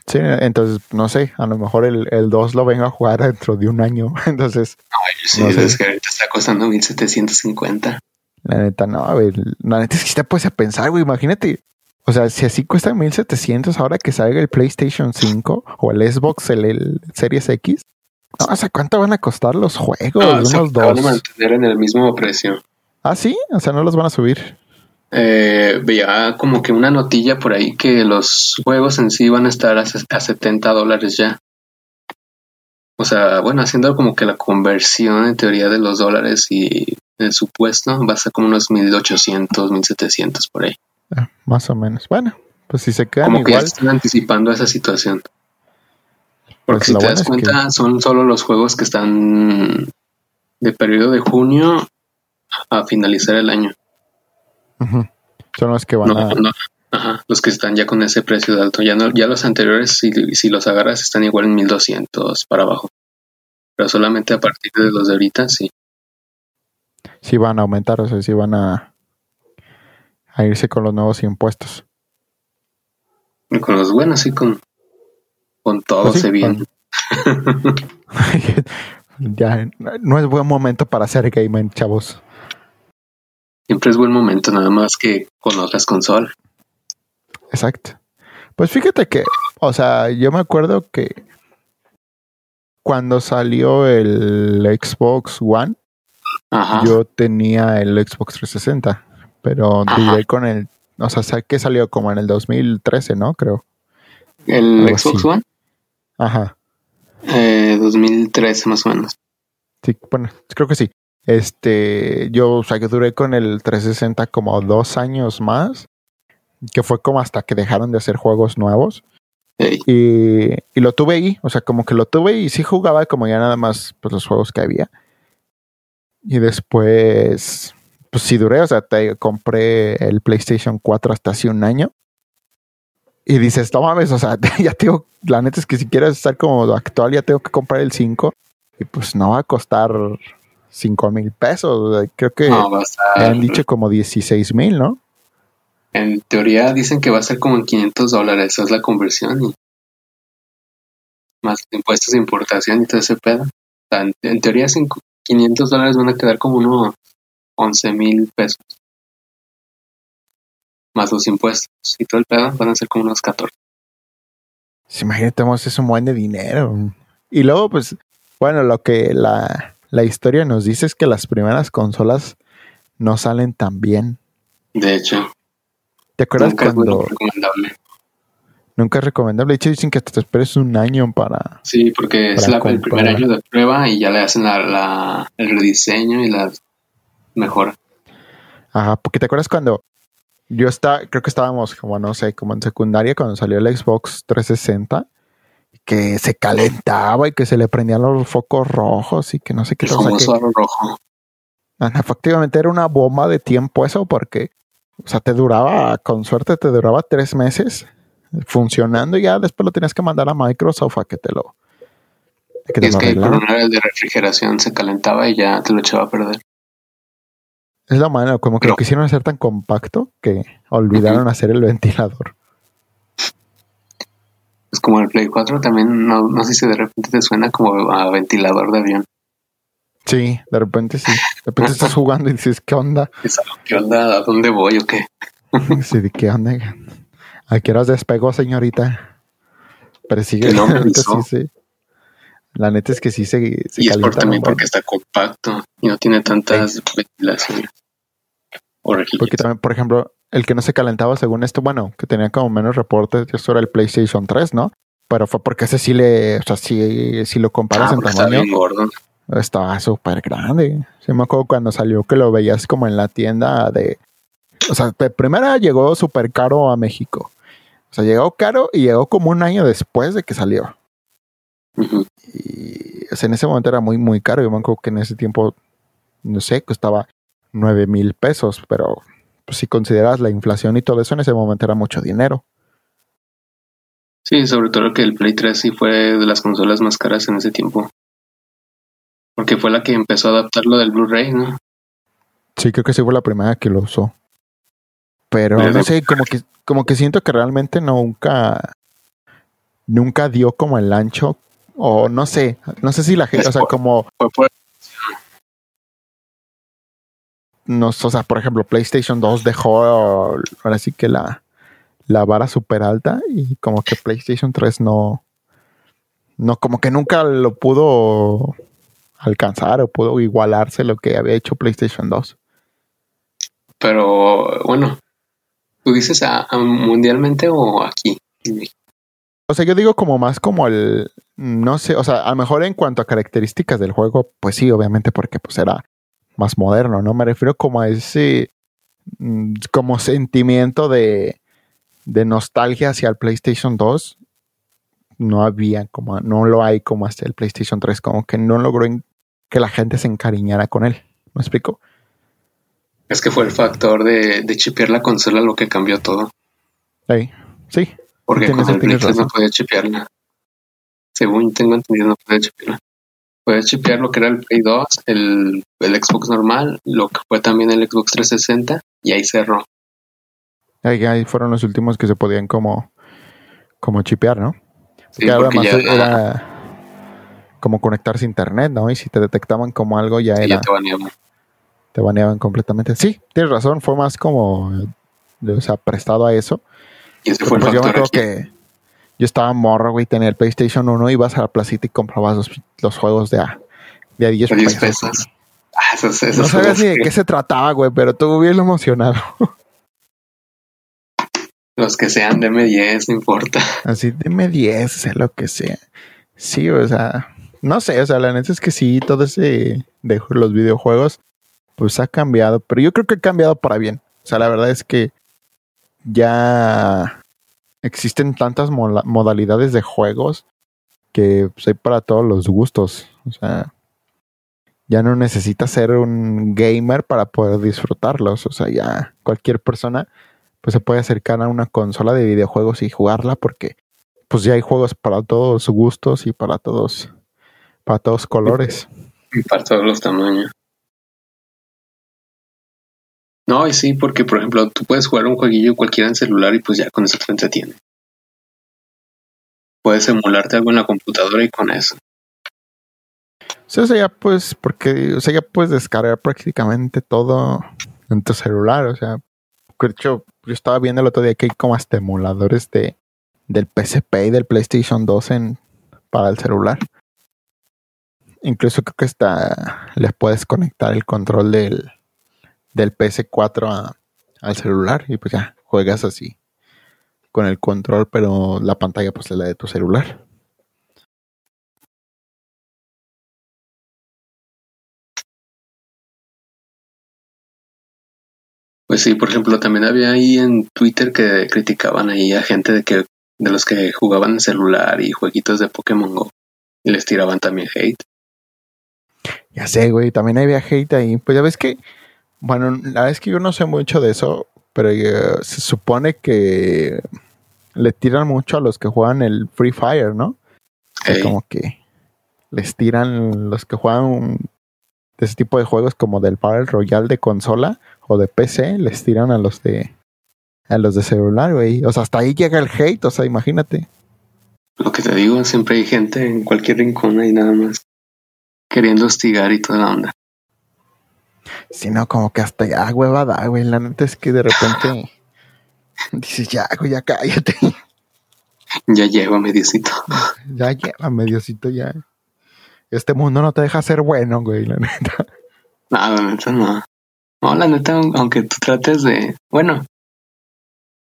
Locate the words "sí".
0.07-0.19, 5.25-5.43, 23.15-23.37, 29.11-29.27, 65.49-65.69, 67.21-67.37, 68.21-68.33, 74.19-74.31, 76.15-76.21, 109.83-109.97, 110.75-110.89, 122.49-122.61, 128.23-128.37, 164.87-165.03, 181.63-181.91, 230.05-230.39, 230.99-231.11, 235.83-235.99, 241.01-241.21, 243.11-243.25, 255.77-255.93, 256.57-257.25, 261.05-261.13, 284.23-284.45, 285.57-285.71, 292.57-292.73, 292.91-293.01, 310.79-310.93, 334.57-334.69, 357.07-357.31, 357.69-357.89, 375.11-375.29, 382.95-383.19, 406.35-406.69, 408.69-408.99, 443.73-443.93, 453.67-453.79, 489.03-489.15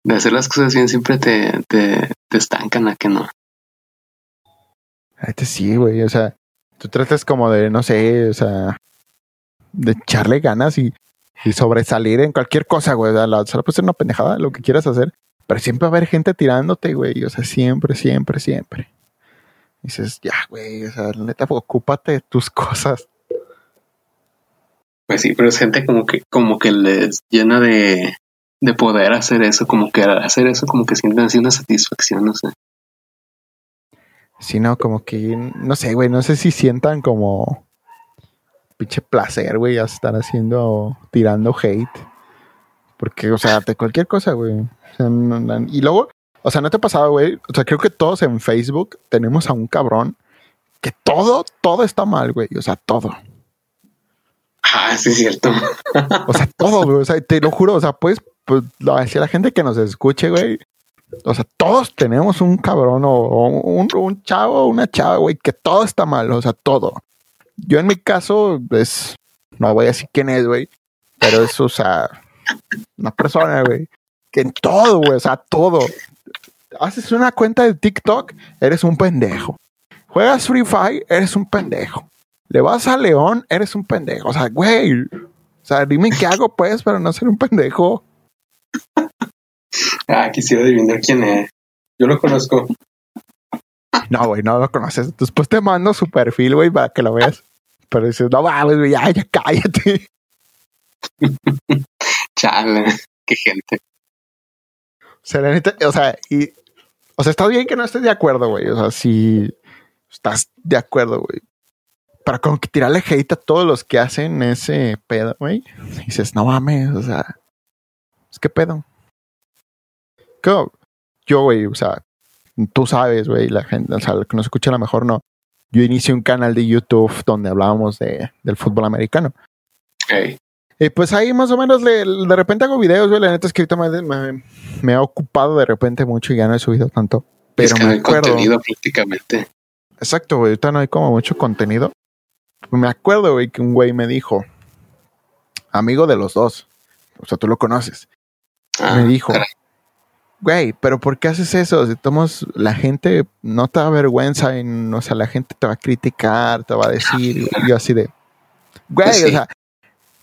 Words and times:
de 0.04 0.16
hacer 0.16 0.34
las 0.34 0.48
cosas 0.50 0.74
bien, 0.74 0.90
siempre 0.90 1.18
te, 1.18 1.62
te, 1.68 2.12
te 2.30 2.38
estancan 2.38 2.88
a 2.88 2.96
que 2.96 3.10
no. 3.10 3.30
Este 5.20 5.46
sí, 5.46 5.76
güey, 5.76 6.02
o 6.02 6.10
sea, 6.10 6.36
tú 6.78 6.90
tratas 6.90 7.24
como 7.24 7.50
de, 7.50 7.70
no 7.70 7.84
sé, 7.84 8.30
o 8.30 8.34
sea, 8.34 8.78
de 9.74 9.92
echarle 9.92 10.40
ganas 10.40 10.78
y, 10.78 10.94
y 11.44 11.54
sobresalir 11.54 12.22
en 12.22 12.32
cualquier 12.32 12.66
cosa, 12.66 12.94
güey. 12.94 13.14
O 13.14 13.46
sea, 13.46 13.62
puede 13.62 13.76
ser 13.76 13.84
una 13.84 13.94
pendejada, 13.94 14.40
lo 14.40 14.52
que 14.52 14.62
quieras 14.62 14.88
hacer, 14.88 15.14
pero 15.48 15.60
siempre 15.60 15.88
va 15.88 15.96
a 15.96 15.98
haber 15.98 16.08
gente 16.08 16.34
tirándote, 16.34 16.94
güey, 16.94 17.24
o 17.24 17.30
sea, 17.30 17.44
siempre, 17.44 17.96
siempre, 17.96 18.40
siempre. 18.40 18.90
dices, 19.82 20.20
ya, 20.22 20.34
güey, 20.50 20.86
o 20.86 20.92
sea, 20.92 21.12
neta, 21.18 21.46
ocúpate 21.50 22.14
de 22.14 22.22
tus 22.22 22.50
cosas. 22.50 23.08
Pues 25.06 25.22
sí, 25.22 25.36
pero 25.36 25.50
es 25.50 25.58
gente 25.58 25.86
como 25.86 26.06
que, 26.06 26.24
como 26.30 26.58
que 26.58 26.72
les 26.72 27.20
llena 27.30 27.60
de, 27.60 28.16
de 28.62 28.74
poder 28.74 29.12
hacer 29.12 29.44
eso, 29.44 29.68
como 29.68 29.92
que 29.92 30.04
hacer 30.04 30.48
eso, 30.48 30.66
como 30.66 30.86
que 30.86 30.96
sienten 30.96 31.26
así 31.26 31.38
una 31.38 31.52
satisfacción, 31.52 32.24
no 32.24 32.34
sé. 32.34 32.48
Sí, 34.40 34.60
no, 34.60 34.78
como 34.78 35.04
que, 35.04 35.36
no 35.56 35.76
sé, 35.76 35.94
güey, 35.94 36.10
no 36.10 36.22
sé 36.22 36.36
si 36.36 36.52
sientan 36.52 37.02
como 37.02 37.63
pinche 38.78 39.02
placer, 39.02 39.58
güey, 39.58 39.78
a 39.78 39.84
estar 39.86 40.16
haciendo, 40.16 40.98
tirando 41.12 41.56
hate. 41.62 41.90
Porque, 42.98 43.32
o 43.32 43.38
sea, 43.38 43.60
de 43.60 43.76
cualquier 43.76 44.08
cosa, 44.08 44.34
güey. 44.34 44.66
y 45.70 45.82
luego, 45.82 46.10
O 46.42 46.52
sea, 46.52 46.62
¿no 46.62 46.70
te 46.70 46.78
ha 46.78 46.82
pasado, 46.82 47.12
güey? 47.12 47.40
O 47.50 47.54
sea, 47.54 47.66
creo 47.66 47.80
que 47.80 47.90
todos 47.90 48.22
en 48.22 48.40
Facebook 48.40 48.98
tenemos 49.10 49.50
a 49.50 49.54
un 49.54 49.68
cabrón 49.68 50.18
que 50.84 50.92
todo, 51.04 51.46
todo 51.62 51.84
está 51.84 52.06
mal, 52.06 52.34
güey. 52.34 52.50
O 52.58 52.62
sea, 52.62 52.76
todo. 52.76 53.10
Ah, 54.62 54.96
sí, 54.98 55.10
es 55.10 55.18
cierto. 55.18 55.50
O 56.28 56.34
sea, 56.34 56.50
todo, 56.58 56.84
güey. 56.84 56.98
O 56.98 57.06
sea, 57.06 57.20
te 57.22 57.40
lo 57.40 57.52
juro. 57.52 57.74
O 57.74 57.82
sea, 57.82 57.94
pues, 57.94 58.20
pues, 58.46 58.64
decía 58.80 59.22
la 59.22 59.28
gente 59.28 59.54
que 59.54 59.64
nos 59.64 59.78
escuche, 59.78 60.30
güey. 60.30 60.60
O 61.24 61.34
sea, 61.34 61.46
todos 61.58 61.96
tenemos 61.96 62.42
un 62.42 62.58
cabrón 62.58 63.04
o, 63.06 63.48
un, 63.48 63.88
un, 63.96 64.24
chavo 64.24 64.64
o 64.64 64.68
una 64.68 64.88
chava, 64.88 65.18
güey, 65.18 65.38
que 65.42 65.54
todo 65.54 65.84
está 65.84 66.06
mal. 66.06 66.32
O 66.32 66.42
sea, 66.42 66.54
todo. 66.54 66.94
Yo 67.56 67.80
en 67.80 67.88
mi 67.88 67.96
caso, 67.96 68.60
es. 68.72 69.16
No 69.60 69.74
voy 69.74 69.86
a 69.86 69.90
decir 69.90 70.08
quién 70.12 70.30
es, 70.30 70.46
güey. 70.46 70.70
Pero 71.20 71.44
es, 71.44 71.60
o 71.60 71.70
sea, 71.70 72.10
una 72.98 73.12
persona, 73.12 73.64
güey. 73.64 73.88
Que 74.32 74.42
en 74.42 74.52
todo, 74.52 74.98
güey. 74.98 75.14
O 75.14 75.20
sea, 75.20 75.38
todo. 75.38 75.80
Haces 76.80 77.12
una 77.12 77.32
cuenta 77.32 77.64
de 77.64 77.76
TikTok, 77.76 78.34
eres 78.60 78.84
un 78.84 78.98
pendejo. 78.98 79.58
Juegas 80.08 80.48
Free 80.48 80.66
Fire, 80.66 81.06
eres 81.10 81.36
un 81.36 81.50
pendejo. 81.50 82.08
Le 82.50 82.62
vas 82.62 82.88
a 82.88 82.98
León, 82.98 83.46
eres 83.50 83.76
un 83.76 83.86
pendejo. 83.86 84.30
O 84.30 84.34
sea, 84.34 84.50
güey. 84.50 85.02
O 85.02 85.66
sea, 85.66 85.86
dime 85.86 86.10
qué 86.12 86.26
hago, 86.26 86.56
pues, 86.56 86.84
para 86.84 87.00
no 87.00 87.14
ser 87.14 87.28
un 87.28 87.38
pendejo. 87.38 88.04
Ah, 90.08 90.30
quisiera 90.32 90.64
adivinar 90.64 91.00
quién 91.00 91.24
es. 91.24 91.50
Yo 91.98 92.08
lo 92.08 92.20
conozco. 92.20 92.68
No, 94.10 94.28
güey, 94.28 94.44
no 94.44 94.60
lo 94.60 94.72
conoces. 94.72 95.16
Después 95.18 95.48
te 95.48 95.62
mando 95.62 95.94
su 95.94 96.10
perfil, 96.10 96.56
güey, 96.56 96.70
para 96.70 96.90
que 96.90 97.02
lo 97.02 97.14
veas. 97.14 97.44
Pero 97.90 98.08
dices, 98.08 98.30
no 98.32 98.42
mames, 98.42 98.78
güey, 98.78 98.92
ya, 98.92 99.10
ya 99.12 99.24
cállate. 99.26 100.08
Chale, 102.36 102.86
qué 103.26 103.36
gente. 103.36 103.80
O 105.02 105.26
sea, 105.26 105.42
neta, 105.42 105.76
o 105.88 105.92
sea, 105.92 106.18
y, 106.30 106.50
o 107.16 107.24
sea, 107.24 107.32
está 107.32 107.48
bien 107.48 107.68
que 107.68 107.76
no 107.76 107.84
estés 107.84 108.02
de 108.02 108.10
acuerdo, 108.10 108.50
güey. 108.50 108.68
O 108.68 108.76
sea, 108.76 108.92
si 108.92 109.54
estás 110.12 110.52
de 110.58 110.78
acuerdo, 110.78 111.22
güey. 111.22 111.42
Para 112.26 112.40
como 112.40 112.58
que 112.60 112.70
tirarle 112.70 113.04
hate 113.06 113.34
a 113.34 113.36
todos 113.36 113.66
los 113.66 113.84
que 113.84 114.00
hacen 114.00 114.42
ese 114.44 114.98
pedo, 115.08 115.36
güey. 115.40 115.64
Dices, 116.06 116.36
no 116.36 116.46
mames, 116.46 116.90
o 116.90 117.04
sea, 117.04 117.38
es 118.32 118.40
que 118.40 118.50
pedo. 118.50 118.86
¿Cómo? 120.42 120.72
Yo, 121.26 121.44
güey, 121.44 121.66
o 121.66 121.76
sea, 121.76 122.04
tú 122.74 122.86
sabes, 122.86 123.28
güey, 123.28 123.50
la 123.50 123.64
gente, 123.64 123.94
o 123.94 124.00
sea, 124.00 124.14
lo 124.16 124.26
que 124.26 124.38
nos 124.38 124.46
escucha 124.48 124.70
a 124.70 124.74
lo 124.74 124.80
mejor 124.80 125.06
no. 125.06 125.22
Yo 125.72 125.82
inicié 125.82 126.14
un 126.14 126.22
canal 126.22 126.54
de 126.54 126.68
YouTube 126.68 127.12
donde 127.26 127.50
hablábamos 127.50 127.98
de, 128.00 128.32
del 128.44 128.58
fútbol 128.58 128.86
americano. 128.86 129.34
Hey. 130.08 130.38
Y 130.80 130.90
pues 130.90 131.14
ahí 131.14 131.34
más 131.34 131.50
o 131.52 131.58
menos 131.58 131.82
le, 131.82 132.04
de 132.06 132.36
repente 132.36 132.66
hago 132.66 132.78
videos, 132.78 133.08
güey. 133.10 133.22
La 133.22 133.32
neta 133.32 133.48
es 133.48 133.54
que 133.54 133.62
ahorita 133.64 133.76
me, 133.76 134.02
me, 134.02 134.44
me, 134.82 134.94
he 134.94 134.98
ocupado 134.98 135.58
de 135.58 135.66
repente 135.66 136.06
mucho 136.06 136.34
y 136.34 136.38
ya 136.38 136.48
no 136.48 136.56
he 136.56 136.60
subido 136.60 136.90
tanto. 136.90 137.26
Pero 137.56 137.68
es 137.68 137.74
que 137.74 137.80
me 137.80 137.86
no 137.86 137.92
hay 137.94 138.00
acuerdo. 138.00 138.30
contenido 138.30 138.60
prácticamente. 138.60 139.48
Exacto, 139.98 140.38
güey. 140.38 140.52
Ahorita 140.52 140.72
no 140.72 140.80
hay 140.80 140.88
como 140.88 141.10
mucho 141.12 141.38
contenido. 141.38 141.92
Me 142.72 142.88
acuerdo, 142.88 143.34
güey, 143.34 143.50
que 143.50 143.62
un 143.62 143.74
güey 143.74 143.94
me 143.94 144.08
dijo, 144.08 144.46
amigo 145.72 146.08
de 146.08 146.16
los 146.16 146.34
dos, 146.34 146.68
o 147.20 147.26
sea, 147.26 147.38
tú 147.38 147.48
lo 147.48 147.58
conoces, 147.58 148.08
Ah, 148.80 148.96
me 148.96 149.06
dijo, 149.06 149.32
caray. 149.34 149.48
Güey, 150.44 150.74
pero 150.74 151.00
¿por 151.00 151.18
qué 151.18 151.30
haces 151.30 151.54
eso? 151.56 151.88
Si 151.88 151.96
tomamos, 151.96 152.46
la 152.54 152.74
gente 152.74 153.26
no 153.42 153.68
te 153.68 153.80
da 153.80 153.90
vergüenza, 153.90 154.58
en, 154.58 154.94
o 154.94 155.02
sea, 155.02 155.16
la 155.16 155.28
gente 155.28 155.56
te 155.58 155.66
va 155.68 155.74
a 155.74 155.78
criticar, 155.78 156.64
te 156.64 156.74
va 156.76 156.86
a 156.88 156.90
decir, 156.92 157.38
y 157.50 157.68
yo 157.68 157.76
así 157.76 157.94
de, 157.94 158.10
güey, 158.90 159.08
Pues 159.08 159.18
sí. 159.18 159.24
o 159.26 159.30
sea, 159.30 159.48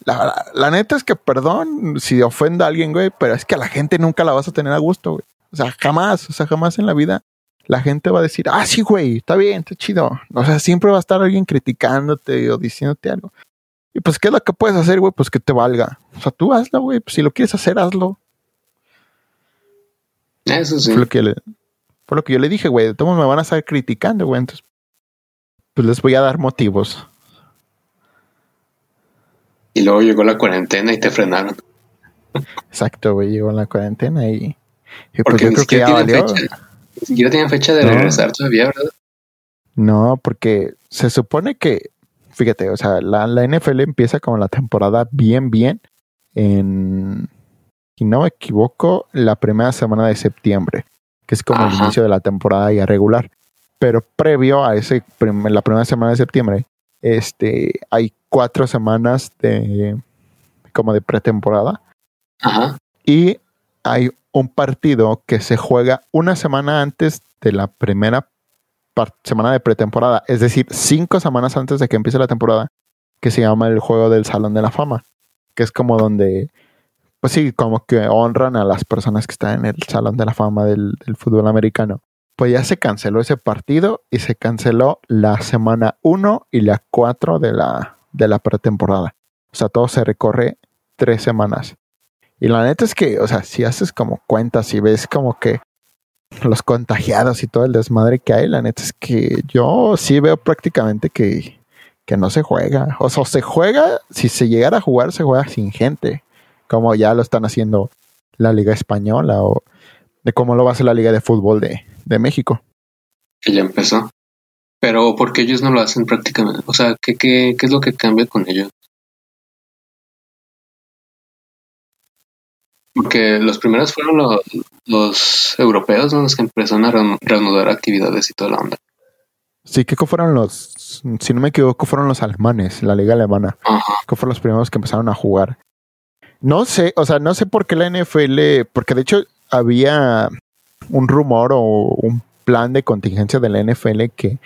la, 0.04 0.14
la- 0.26 0.44
la 0.54 0.70
neta 0.70 0.96
es 0.96 1.04
que 1.04 1.16
perdón 1.16 1.98
si 2.00 2.22
ofenda 2.22 2.66
a 2.66 2.68
alguien, 2.68 2.92
güey, 2.92 3.10
pero 3.18 3.34
es 3.34 3.44
que 3.44 3.54
a 3.54 3.58
la 3.58 3.68
gente 3.68 3.98
nunca 3.98 4.22
la 4.24 4.32
vas 4.32 4.46
a 4.48 4.52
tener 4.52 4.72
a 4.72 4.78
gusto, 4.78 5.12
güey. 5.12 5.24
O 5.52 5.56
sea, 5.56 5.74
jamás, 5.80 6.28
o 6.30 6.32
sea, 6.32 6.46
jamás 6.46 6.78
en 6.78 6.86
la 6.86 6.94
vida 6.94 7.22
la 7.66 7.80
gente 7.80 8.10
va 8.10 8.18
a 8.20 8.22
decir, 8.22 8.46
ah, 8.50 8.64
sí, 8.66 8.82
güey, 8.82 9.16
está 9.18 9.36
bien, 9.36 9.58
está 9.60 9.74
chido. 9.74 10.10
O 10.34 10.44
sea, 10.44 10.58
siempre 10.58 10.90
va 10.90 10.96
a 10.96 11.00
estar 11.00 11.20
alguien 11.22 11.44
criticándote 11.44 12.50
o 12.50 12.56
diciéndote 12.58 13.10
algo. 13.10 13.32
Y 13.92 14.00
pues, 14.00 14.18
¿qué 14.20 14.28
es 14.28 14.32
lo 14.32 14.40
que 14.40 14.52
puedes 14.52 14.76
hacer, 14.76 15.00
güey? 15.00 15.12
Pues 15.12 15.30
que 15.30 15.40
te 15.40 15.52
valga. 15.52 15.98
O 16.16 16.20
sea, 16.20 16.30
tú 16.30 16.52
hazlo, 16.54 16.80
güey. 16.80 17.00
Pues 17.00 17.14
si 17.14 17.22
lo 17.22 17.32
quieres 17.32 17.52
hacer, 17.54 17.76
hazlo. 17.80 18.19
Eso 20.50 20.78
sí. 20.80 20.90
Fue 20.92 21.00
lo 21.00 21.06
que, 21.06 21.22
le- 21.22 21.34
fue 22.06 22.16
lo 22.16 22.24
que 22.24 22.32
yo 22.32 22.38
le 22.38 22.48
dije, 22.48 22.68
güey. 22.68 22.86
De 22.86 22.94
todos 22.94 23.16
me 23.18 23.24
van 23.24 23.38
a 23.38 23.42
estar 23.42 23.64
criticando, 23.64 24.26
güey. 24.26 24.40
Entonces, 24.40 24.64
pues 25.74 25.86
les 25.86 26.02
voy 26.02 26.14
a 26.14 26.20
dar 26.20 26.38
motivos. 26.38 27.06
Y 29.72 29.82
luego 29.82 30.02
llegó 30.02 30.24
la 30.24 30.36
cuarentena 30.36 30.92
y 30.92 30.98
te 31.00 31.10
frenaron. 31.10 31.56
Exacto, 32.68 33.14
güey. 33.14 33.30
Llegó 33.30 33.52
la 33.52 33.66
cuarentena 33.66 34.28
y, 34.28 34.34
y 34.34 34.56
pues 35.22 35.24
Porque 35.24 35.44
yo 35.44 35.50
ni 35.50 35.54
creo 35.56 35.66
que 35.66 35.78
ya 35.78 35.86
siquiera 35.86 36.04
tienen 36.06 36.24
valió. 36.26 36.36
fecha. 36.36 36.58
Ni 37.00 37.06
siquiera 37.06 37.30
tienen 37.30 37.50
fecha 37.50 37.74
de 37.74 37.84
No. 37.84 37.90
regresar 37.90 38.32
todavía, 38.32 38.66
¿verdad? 38.66 38.90
No, 39.76 40.18
porque 40.22 40.74
se 40.90 41.08
supone 41.08 41.54
que, 41.54 41.90
fíjate, 42.30 42.68
o 42.70 42.76
sea, 42.76 43.00
la, 43.00 43.26
la 43.26 43.44
NFL 43.46 43.80
empieza 43.80 44.18
como 44.20 44.36
la 44.36 44.48
temporada 44.48 45.08
bien, 45.12 45.50
bien 45.50 45.80
en, 46.34 47.28
si 48.00 48.06
no 48.06 48.22
me 48.22 48.28
equivoco, 48.28 49.06
la 49.12 49.36
primera 49.36 49.72
semana 49.72 50.06
de 50.06 50.16
septiembre, 50.16 50.86
que 51.26 51.34
es 51.34 51.42
como 51.42 51.66
el 51.66 51.74
inicio 51.74 52.02
de 52.02 52.08
la 52.08 52.20
temporada 52.20 52.72
ya 52.72 52.86
regular. 52.86 53.30
Pero 53.78 54.00
previo 54.16 54.64
a 54.64 54.74
ese 54.74 55.02
prim- 55.18 55.44
la 55.48 55.60
primera 55.60 55.84
semana 55.84 56.12
de 56.12 56.16
septiembre, 56.16 56.64
este, 57.02 57.72
hay 57.90 58.14
cuatro 58.30 58.66
semanas 58.66 59.30
de 59.38 59.98
como 60.72 60.94
de 60.94 61.02
pretemporada 61.02 61.82
Ajá. 62.40 62.78
y 63.04 63.36
hay 63.82 64.08
un 64.32 64.48
partido 64.48 65.22
que 65.26 65.40
se 65.40 65.58
juega 65.58 66.00
una 66.10 66.36
semana 66.36 66.80
antes 66.80 67.20
de 67.42 67.52
la 67.52 67.66
primera 67.66 68.26
semana 69.24 69.52
de 69.52 69.60
pretemporada, 69.60 70.22
es 70.26 70.40
decir, 70.40 70.66
cinco 70.70 71.20
semanas 71.20 71.54
antes 71.58 71.80
de 71.80 71.88
que 71.88 71.96
empiece 71.96 72.18
la 72.18 72.28
temporada, 72.28 72.68
que 73.20 73.30
se 73.30 73.42
llama 73.42 73.68
el 73.68 73.78
Juego 73.78 74.08
del 74.08 74.24
Salón 74.24 74.54
de 74.54 74.62
la 74.62 74.70
Fama, 74.70 75.02
que 75.54 75.64
es 75.64 75.70
como 75.70 75.98
donde, 75.98 76.48
pues 77.20 77.34
sí, 77.34 77.52
como 77.52 77.84
que 77.84 78.08
honran 78.08 78.56
a 78.56 78.64
las 78.64 78.84
personas 78.84 79.26
que 79.26 79.32
están 79.32 79.60
en 79.60 79.66
el 79.66 79.82
Salón 79.86 80.16
de 80.16 80.24
la 80.24 80.32
Fama 80.32 80.64
del, 80.64 80.96
fútbol 81.16 81.46
americano. 81.46 82.00
Pues 82.34 82.52
ya 82.52 82.64
se 82.64 82.78
canceló 82.78 83.20
ese 83.20 83.36
partido 83.36 84.02
y 84.10 84.20
se 84.20 84.34
canceló 84.34 85.00
la 85.06 85.40
semana 85.42 85.98
1 86.00 86.46
y 86.50 86.62
la 86.62 86.82
4 86.90 87.38
de 87.38 87.52
la, 87.52 87.98
de 88.12 88.28
la 88.28 88.38
pretemporada. 88.38 89.14
O 89.52 89.56
sea, 89.56 89.68
todo 89.68 89.88
se 89.88 90.02
recorre 90.02 90.56
tres 90.96 91.22
semanas. 91.22 91.76
Y 92.38 92.48
la 92.48 92.64
neta 92.64 92.86
es 92.86 92.94
que, 92.94 93.20
o 93.20 93.28
sea, 93.28 93.42
si 93.42 93.64
haces 93.64 93.92
como 93.92 94.22
cuentas 94.26 94.72
y 94.72 94.80
ves 94.80 95.06
como 95.06 95.38
que 95.38 95.60
los 96.42 96.62
contagiados 96.62 97.42
y 97.42 97.48
todo 97.48 97.66
el 97.66 97.72
desmadre 97.72 98.18
que 98.18 98.32
hay, 98.32 98.48
la 98.48 98.62
neta 98.62 98.82
es 98.82 98.94
que 98.94 99.42
yo 99.46 99.96
sí 99.98 100.20
veo 100.20 100.38
prácticamente 100.38 101.10
que, 101.10 101.60
que 102.06 102.16
no 102.16 102.30
se 102.30 102.40
juega. 102.40 102.96
O 102.98 103.10
sea, 103.10 103.26
se 103.26 103.42
juega, 103.42 103.84
si 104.08 104.30
se 104.30 104.48
llegara 104.48 104.78
a 104.78 104.80
jugar, 104.80 105.12
se 105.12 105.22
juega 105.22 105.46
sin 105.48 105.70
gente, 105.70 106.24
como 106.70 106.94
ya 106.94 107.12
lo 107.14 107.20
están 107.22 107.44
haciendo 107.44 107.90
la 108.36 108.52
Liga 108.52 108.72
Española 108.72 109.42
o 109.42 109.64
de 110.22 110.32
cómo 110.32 110.54
lo 110.54 110.62
va 110.64 110.70
a 110.70 110.72
hacer 110.74 110.86
la 110.86 110.94
Liga 110.94 111.10
de 111.10 111.20
Fútbol 111.20 111.60
de, 111.60 111.84
de 112.04 112.18
México. 112.20 112.62
Que 113.42 113.52
ya 113.52 113.60
empezó. 113.60 114.08
Pero 114.80 115.14
¿por 115.16 115.32
qué 115.32 115.42
ellos 115.42 115.60
no 115.62 115.70
lo 115.72 115.80
hacen 115.80 116.06
prácticamente? 116.06 116.62
O 116.66 116.72
sea, 116.72 116.96
¿qué, 117.02 117.16
qué, 117.16 117.56
qué 117.58 117.66
es 117.66 117.72
lo 117.72 117.80
que 117.80 117.92
cambia 117.94 118.26
con 118.26 118.48
ellos? 118.48 118.70
Porque 122.94 123.38
los 123.38 123.58
primeros 123.58 123.92
fueron 123.94 124.16
los, 124.16 124.40
los 124.86 125.58
europeos, 125.58 126.12
¿no? 126.12 126.22
Los 126.22 126.34
que 126.36 126.42
empezaron 126.42 126.84
a 126.84 126.92
reanu- 126.92 127.18
reanudar 127.20 127.68
actividades 127.68 128.30
y 128.30 128.34
toda 128.34 128.50
la 128.50 128.58
onda. 128.58 128.76
Sí, 129.64 129.84
que 129.84 129.94
fueron 130.06 130.34
los, 130.34 131.02
si 131.20 131.34
no 131.34 131.40
me 131.40 131.48
equivoco, 131.48 131.86
fueron 131.86 132.08
los 132.08 132.22
alemanes, 132.22 132.82
la 132.82 132.94
Liga 132.94 133.14
Alemana. 133.14 133.58
Ajá. 133.62 133.94
que 134.08 134.16
fueron 134.16 134.30
los 134.30 134.40
primeros 134.40 134.70
que 134.70 134.78
empezaron 134.78 135.08
a 135.08 135.14
jugar. 135.14 135.58
No 136.40 136.64
sé, 136.64 136.92
o 136.96 137.04
sea, 137.04 137.18
no 137.18 137.34
sé 137.34 137.46
por 137.46 137.66
qué 137.66 137.76
la 137.76 137.90
NFL, 137.90 138.66
porque 138.72 138.94
de 138.94 139.02
hecho 139.02 139.24
había 139.50 140.28
un 140.88 141.08
rumor 141.08 141.52
o 141.52 141.60
un 141.60 142.22
plan 142.44 142.72
de 142.72 142.82
contingencia 142.82 143.40
de 143.40 143.48
la 143.48 143.62
NFL 143.62 144.04
que, 144.16 144.38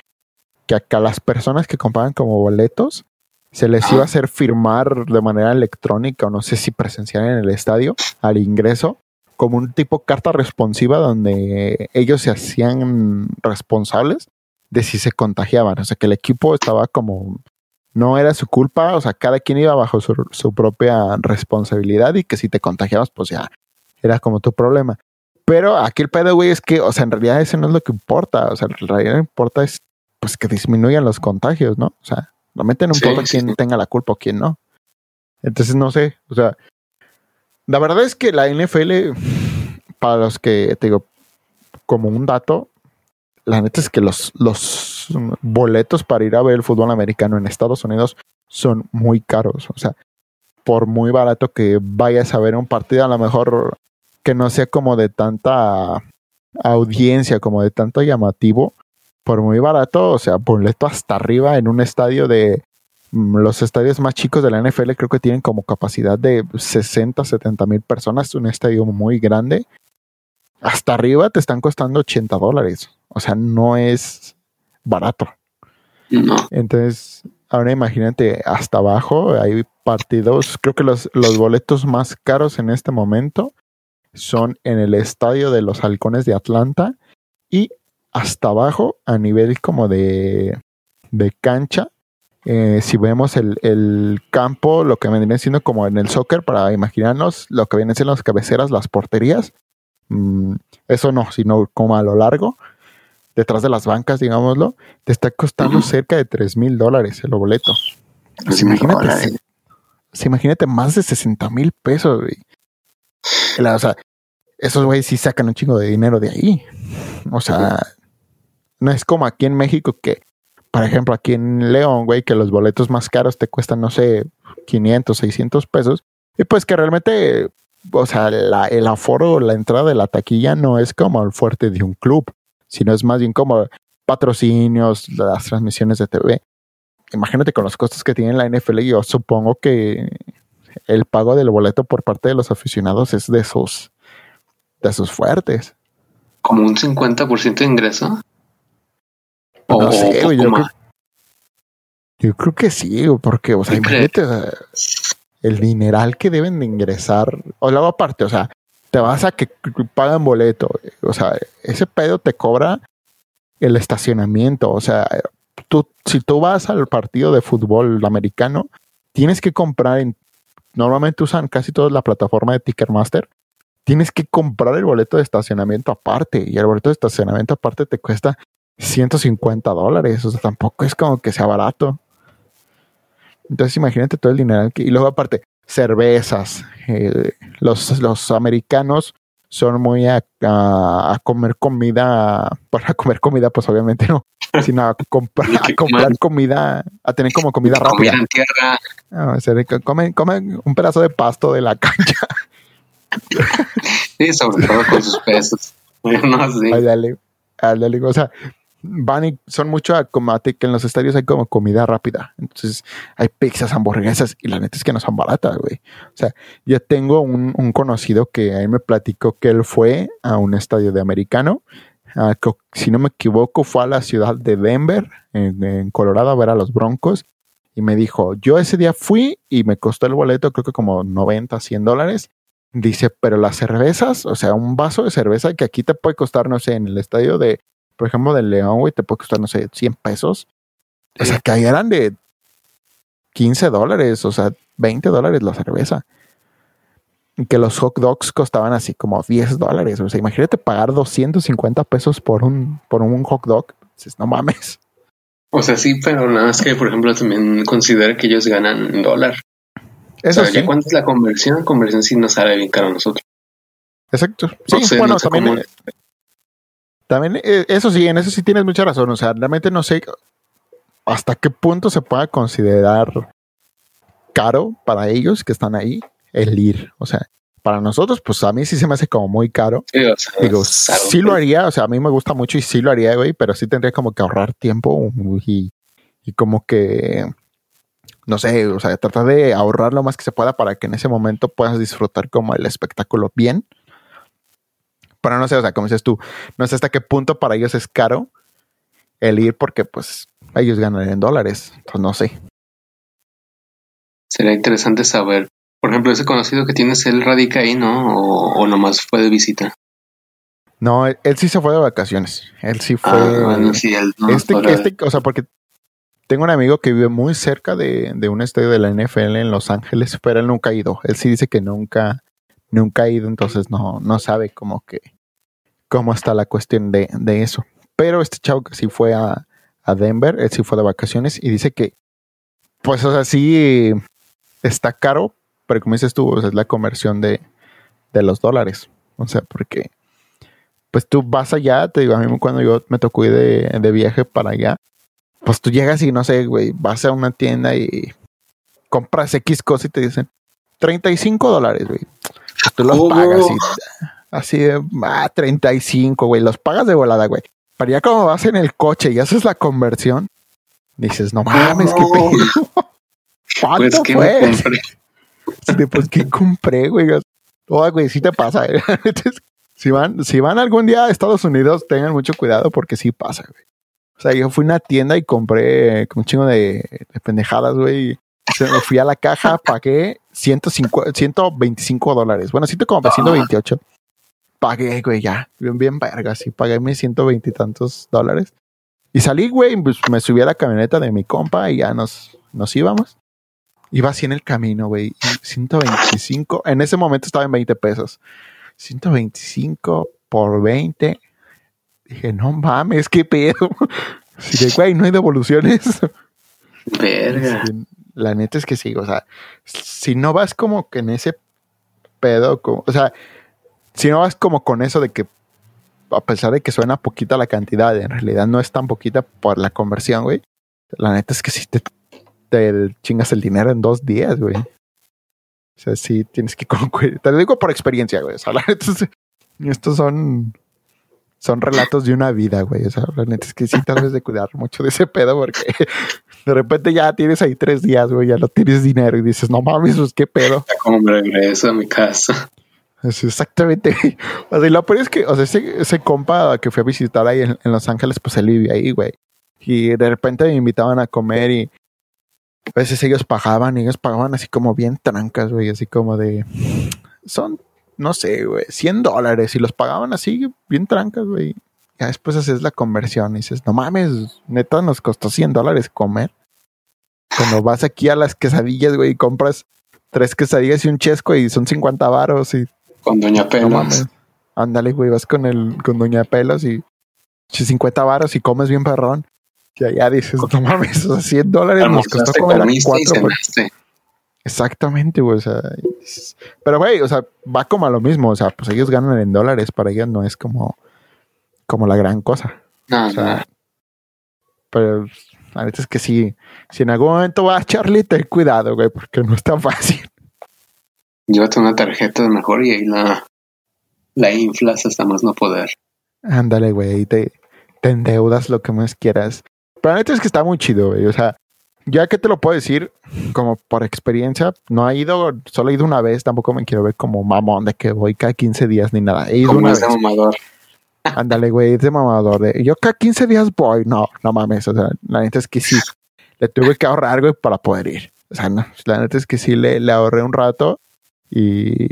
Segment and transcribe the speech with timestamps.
[0.66, 3.04] que a las personas que compraban como boletos
[3.52, 7.38] se les iba a hacer firmar de manera electrónica o no sé si presencial en
[7.38, 8.98] el estadio al ingreso
[9.36, 14.28] como un tipo carta responsiva donde ellos se hacían responsables
[14.70, 17.38] de si se contagiaban, o sea que el equipo estaba como
[17.94, 22.24] no era su culpa, o sea, cada quien iba bajo su, su propia responsabilidad y
[22.24, 23.50] que si te contagiabas, pues ya
[24.02, 24.98] era como tu problema.
[25.46, 27.80] Pero aquí el pedo, güey, es que, o sea, en realidad eso no es lo
[27.80, 29.78] que importa, o sea, en realidad lo que importa es
[30.18, 31.86] pues que disminuyan los contagios, ¿no?
[31.86, 33.54] O sea, realmente no Sí, importa sí, quién sí.
[33.56, 34.58] tenga la culpa o quién no.
[35.42, 36.56] Entonces, no sé, o sea,
[37.66, 39.12] la verdad es que la NFL,
[39.98, 41.06] para los que, te digo,
[41.86, 42.70] como un dato,
[43.44, 44.93] la neta es que los, los
[45.42, 48.16] boletos para ir a ver el fútbol americano en Estados Unidos
[48.48, 49.68] son muy caros.
[49.70, 49.96] O sea,
[50.64, 53.76] por muy barato que vayas a ver un partido, a lo mejor
[54.22, 56.02] que no sea como de tanta
[56.62, 58.72] audiencia, como de tanto llamativo,
[59.24, 62.62] por muy barato, o sea, boleto hasta arriba en un estadio de
[63.10, 67.24] mm, los estadios más chicos de la NFL creo que tienen como capacidad de 60,
[67.24, 69.66] 70 mil personas, un estadio muy grande.
[70.60, 72.90] Hasta arriba te están costando 80 dólares.
[73.08, 74.36] O sea, no es
[74.84, 75.28] barato.
[76.10, 76.36] No.
[76.50, 80.58] Entonces, ahora imagínate, hasta abajo hay partidos.
[80.60, 83.52] Creo que los, los boletos más caros en este momento
[84.12, 86.94] son en el estadio de los Halcones de Atlanta
[87.50, 87.70] y
[88.12, 90.58] hasta abajo a nivel como de,
[91.10, 91.88] de cancha.
[92.44, 96.72] Eh, si vemos el, el, campo, lo que vendría siendo como en el soccer, para
[96.72, 99.54] imaginarnos lo que vienen siendo las cabeceras, las porterías,
[100.08, 100.56] mm,
[100.86, 102.58] eso no, sino como a lo largo,
[103.34, 107.72] detrás de las bancas, digámoslo, te está costando cerca de 3 mil dólares el boleto.
[108.44, 109.36] Pues imagínate,
[110.24, 112.22] imagínate más de 60 mil pesos,
[113.58, 113.96] o sea,
[114.58, 116.62] esos güeyes sí sacan un chingo de dinero de ahí.
[117.30, 117.78] O sea,
[118.80, 120.22] no es como aquí en México que,
[120.70, 124.24] por ejemplo, aquí en León, güey, que los boletos más caros te cuestan, no sé,
[124.66, 126.04] 500, 600 pesos.
[126.36, 127.50] Y pues que realmente,
[127.92, 131.82] o sea, el aforo, la entrada de la taquilla no es como el fuerte de
[131.82, 132.24] un club,
[132.74, 133.68] sino es más bien como
[134.04, 136.42] patrocinios, las transmisiones de TV.
[137.12, 140.08] Imagínate con los costos que tiene la NFL, yo supongo que
[140.88, 143.92] el pago del boleto por parte de los aficionados es de esos,
[144.82, 145.76] de esos fuertes.
[146.42, 148.20] ¿Como un 50% de ingreso?
[149.68, 150.66] No sé, güey, yo, creo,
[152.18, 154.22] yo creo que sí, porque, o sea, imagínate
[155.42, 157.28] el dineral que deben de ingresar.
[157.60, 158.50] O luego aparte, o sea,
[158.94, 159.48] te vas a que
[159.92, 160.70] pagan boleto.
[161.02, 162.80] O sea, ese pedo te cobra
[163.58, 164.70] el estacionamiento.
[164.70, 165.04] O sea,
[165.66, 168.68] tú, si tú vas al partido de fútbol americano,
[169.10, 170.16] tienes que comprar en.
[170.74, 173.28] Normalmente usan casi toda la plataforma de Ticketmaster.
[173.82, 176.44] Tienes que comprar el boleto de estacionamiento aparte.
[176.46, 178.38] Y el boleto de estacionamiento aparte te cuesta
[178.78, 180.24] 150 dólares.
[180.24, 181.98] O sea, tampoco es como que sea barato.
[183.50, 184.70] Entonces imagínate todo el dinero.
[184.76, 186.64] Y luego aparte, cervezas.
[186.88, 189.14] Eh, los, los americanos
[189.54, 194.26] son muy a, a, comer comida, para comer comida pues obviamente no,
[194.64, 198.14] sino a, comprar, a comprar comida, a tener como comida rápida.
[198.14, 198.78] en tierra.
[199.10, 199.36] No,
[199.84, 202.26] comen, comen un pedazo de pasto de la cancha.
[204.18, 205.74] sí, sobre todo con sus pesos.
[206.04, 206.70] No, sí.
[206.70, 207.16] Ay, dale,
[207.56, 208.30] dale, o sea,
[208.86, 212.34] van y son mucho a que en los estadios hay como comida rápida.
[212.36, 212.84] Entonces
[213.16, 215.80] hay pizzas, hamburguesas y la neta es que no son baratas, güey.
[216.08, 216.34] O sea,
[216.66, 221.00] yo tengo un, conocido que ahí me platicó que él fue a un estadio de
[221.00, 221.62] americano.
[222.72, 226.54] si no me equivoco, fue a la ciudad de Denver, en, Colorado, a ver a
[226.54, 227.24] los Broncos.
[227.74, 231.02] Y me dijo, yo ese día fui y me costó el boleto creo que como
[231.02, 232.30] 90, 100 dólares.
[232.72, 236.48] Dice, pero las cervezas, o sea, un vaso de cerveza que aquí te puede costar,
[236.48, 237.60] no sé, en el estadio de
[237.96, 240.46] por ejemplo, del León, güey, te puede costar, no sé, 100 pesos.
[241.18, 242.14] O sea, que ahí eran de
[243.34, 246.04] 15 dólares, o sea, 20 dólares la cerveza.
[247.36, 250.00] Y que los hot dogs costaban así como 10 dólares.
[250.00, 253.66] O sea, imagínate pagar 250 pesos por un, por un hot dog.
[253.96, 254.78] Dices, no mames.
[255.50, 259.36] O sea, sí, pero nada más que, por ejemplo, también considera que ellos ganan dólar.
[260.22, 260.66] Eso o sea, sí.
[260.66, 261.58] ¿cuánto es la conversión?
[261.58, 263.24] La conversión sí nos sale bien caro a nosotros.
[264.10, 264.48] Exacto.
[264.66, 265.62] Sí, bueno, también,
[267.06, 269.10] también, eh, eso sí, en eso sí tienes mucha razón.
[269.10, 270.02] O sea, realmente no sé
[271.04, 273.32] hasta qué punto se pueda considerar
[274.32, 276.00] caro para ellos que están ahí
[276.32, 276.92] el ir.
[276.98, 277.28] O sea,
[277.62, 279.84] para nosotros, pues a mí sí se me hace como muy caro.
[279.92, 280.00] Sí,
[280.40, 283.14] Digo, sí lo haría, o sea, a mí me gusta mucho y sí lo haría,
[283.14, 285.12] güey, pero sí tendría como que ahorrar tiempo
[285.46, 285.72] y,
[286.22, 287.24] y como que,
[288.26, 290.94] no sé, o sea, tratar de ahorrar lo más que se pueda para que en
[290.94, 293.66] ese momento puedas disfrutar como el espectáculo bien
[295.24, 296.18] pero no sé, o sea, como dices tú,
[296.58, 298.30] no sé hasta qué punto para ellos es caro
[299.20, 302.38] el ir porque pues ellos ganan en dólares, pues no sé.
[304.30, 305.48] Sería interesante saber,
[305.80, 308.18] por ejemplo, ese conocido que tienes, él radica ahí, ¿no?
[308.18, 309.72] O, nomás fue de visita.
[310.78, 312.42] No, él, sí se fue de vacaciones.
[312.60, 313.12] Él sí fue.
[313.12, 315.44] Ah, bueno, sí, él no, este, este, o sea, porque
[316.26, 319.50] tengo un amigo que vive muy cerca de, de, un estadio de la NFL en
[319.50, 321.00] Los Ángeles, pero él nunca ha ido.
[321.04, 322.22] Él sí dice que nunca,
[322.70, 325.13] nunca ha ido, entonces no, no sabe como que
[325.88, 327.64] cómo está la cuestión de, eso.
[327.96, 329.46] Pero este chavo que sí fue a,
[329.96, 331.92] Denver, él sí fue de vacaciones y dice que,
[332.82, 333.92] pues, o sea, sí
[334.62, 335.34] está caro,
[335.66, 337.40] pero como dices tú, es la conversión de,
[338.12, 338.88] los dólares.
[339.16, 339.90] O sea, porque
[340.90, 343.92] pues tú vas allá, te digo, a mí cuando yo me tocó ir de, de
[343.92, 344.76] viaje para allá,
[345.40, 348.12] pues tú llegas y no sé, güey, vas a una tienda y
[348.88, 350.28] compras X cosas y te dicen
[350.78, 352.00] 35 dólares, güey.
[352.76, 357.42] Tú los pagas y así de, ah, 35, güey, los pagas de volada, güey.
[357.76, 360.28] Para ya como vas en el coche y haces la conversión,
[360.96, 362.30] dices, no mames, qué pedo.
[363.60, 364.40] ¿Cuánto pues, fue?
[365.66, 365.86] Compré?
[365.90, 367.08] pues, ¿qué compré, güey?
[367.68, 368.66] Oh, güey, sí te pasa.
[368.66, 368.82] ¿eh?
[369.74, 373.44] si, van, si van algún día a Estados Unidos, tengan mucho cuidado porque sí pasa,
[373.48, 373.64] güey.
[374.16, 378.16] O sea, yo fui a una tienda y compré un chingo de, pendejadas, güey.
[378.84, 382.52] fui a la caja, pagué 150, 125 dólares.
[382.52, 383.80] Bueno, sí te compré 128.
[384.64, 385.50] Pagué, güey, ya.
[385.58, 386.34] Bien, bien verga.
[386.34, 388.54] Sí, pagué mis 120 y tantos dólares.
[389.12, 392.38] Y salí, güey, pues me subí a la camioneta de mi compa y ya nos,
[392.50, 393.18] nos íbamos.
[393.90, 395.14] Iba así en el camino, güey.
[395.42, 396.62] 125.
[396.64, 398.20] En ese momento estaba en 20 pesos.
[398.76, 401.20] 125 por 20.
[402.06, 403.68] Dije, no mames, qué pedo.
[404.38, 406.00] Sí, güey, no hay devoluciones.
[406.86, 407.62] Verga.
[408.14, 409.26] La neta es que sí, o sea,
[409.64, 411.36] si no vas como que en ese
[412.18, 413.12] pedo, o sea,
[413.94, 415.26] si no vas como con eso de que
[416.10, 419.58] a pesar de que suena poquita la cantidad, en realidad no es tan poquita por
[419.58, 420.42] la conversión, güey.
[420.98, 421.82] La neta es que si te,
[423.02, 424.56] chingas el dinero en dos días, güey.
[424.56, 426.66] O sea, sí tienes que
[427.22, 428.36] Te lo digo por experiencia, güey.
[428.36, 429.08] O sea, la neta es,
[429.58, 430.54] estos son
[431.44, 432.86] son relatos de una vida, güey.
[432.86, 435.36] O sea, la neta es que sí tal vez de cuidar mucho de ese pedo
[435.38, 435.60] porque
[436.46, 439.60] de repente ya tienes ahí tres días, güey, ya no tienes dinero y dices, no
[439.60, 440.64] mames, pues qué pedo.
[440.82, 442.48] Como me regreso a mi casa.
[443.04, 443.96] Es exactamente.
[444.50, 447.26] O sea, y lo peor es que, o sea, ese, compa que fui a visitar
[447.26, 449.12] ahí en, Los Ángeles, pues él vive ahí, güey.
[449.60, 451.70] Y de repente me invitaban a comer y
[452.66, 456.44] a veces ellos pagaban y ellos pagaban así como bien trancas, güey, así como de...
[457.24, 457.58] Son
[457.96, 461.54] no sé, güey, 100 dólares y los pagaban así, bien trancas, güey.
[461.98, 466.32] Ya después haces la conversión y dices, no mames, neta nos costó 100 dólares comer.
[467.36, 469.66] Cuando vas aquí a las quesadillas, güey, y compras
[470.10, 472.66] tres quesadillas y un chesco y son 50 varos y...
[473.04, 474.06] Con Doña Pelos.
[474.56, 476.82] Ándale, güey, vas con el, con Doña Pelos y
[477.48, 479.26] 50 varos y comes bien perrón.
[479.76, 483.28] Y allá dices, no mames, 100 dólares nos costó comer a cuatro.
[484.44, 485.38] Exactamente, güey.
[485.38, 485.60] O sea,
[486.64, 488.30] pero, güey, o sea, va como a lo mismo.
[488.30, 489.72] O sea, pues ellos ganan en dólares.
[489.72, 490.76] Para ellos no es como,
[491.66, 492.62] como la gran cosa.
[492.88, 493.46] No, o sea,
[494.70, 495.06] Pero
[495.54, 496.36] a veces es que sí.
[496.70, 500.08] Si en algún momento va a Charlie, ten cuidado, güey, porque no es tan fácil.
[501.26, 503.24] Llévate una tarjeta de mejor y ahí la,
[504.14, 505.70] la inflas hasta más no poder.
[506.22, 507.32] Ándale, güey, te,
[507.80, 509.42] te endeudas lo que más quieras.
[509.80, 511.06] Pero la neta es que está muy chido, güey.
[511.06, 511.36] O sea,
[511.86, 512.92] ya que te lo puedo decir,
[513.32, 516.94] como por experiencia, no ha ido, solo he ido una vez, tampoco me quiero ver
[516.94, 519.28] como mamón de que voy cada 15 días ni nada.
[519.28, 519.80] He ido una vez.
[519.80, 520.34] mamador.
[521.04, 522.40] Ándale, güey, es de mamador.
[522.40, 523.84] De, yo cada 15 días voy.
[523.84, 524.66] No, no mames.
[524.68, 525.78] O sea, la neta es que sí.
[526.38, 528.12] Le tuve que ahorrar, güey, para poder ir.
[528.30, 530.80] O sea, no, la neta es que sí le, le ahorré un rato
[531.34, 531.88] y,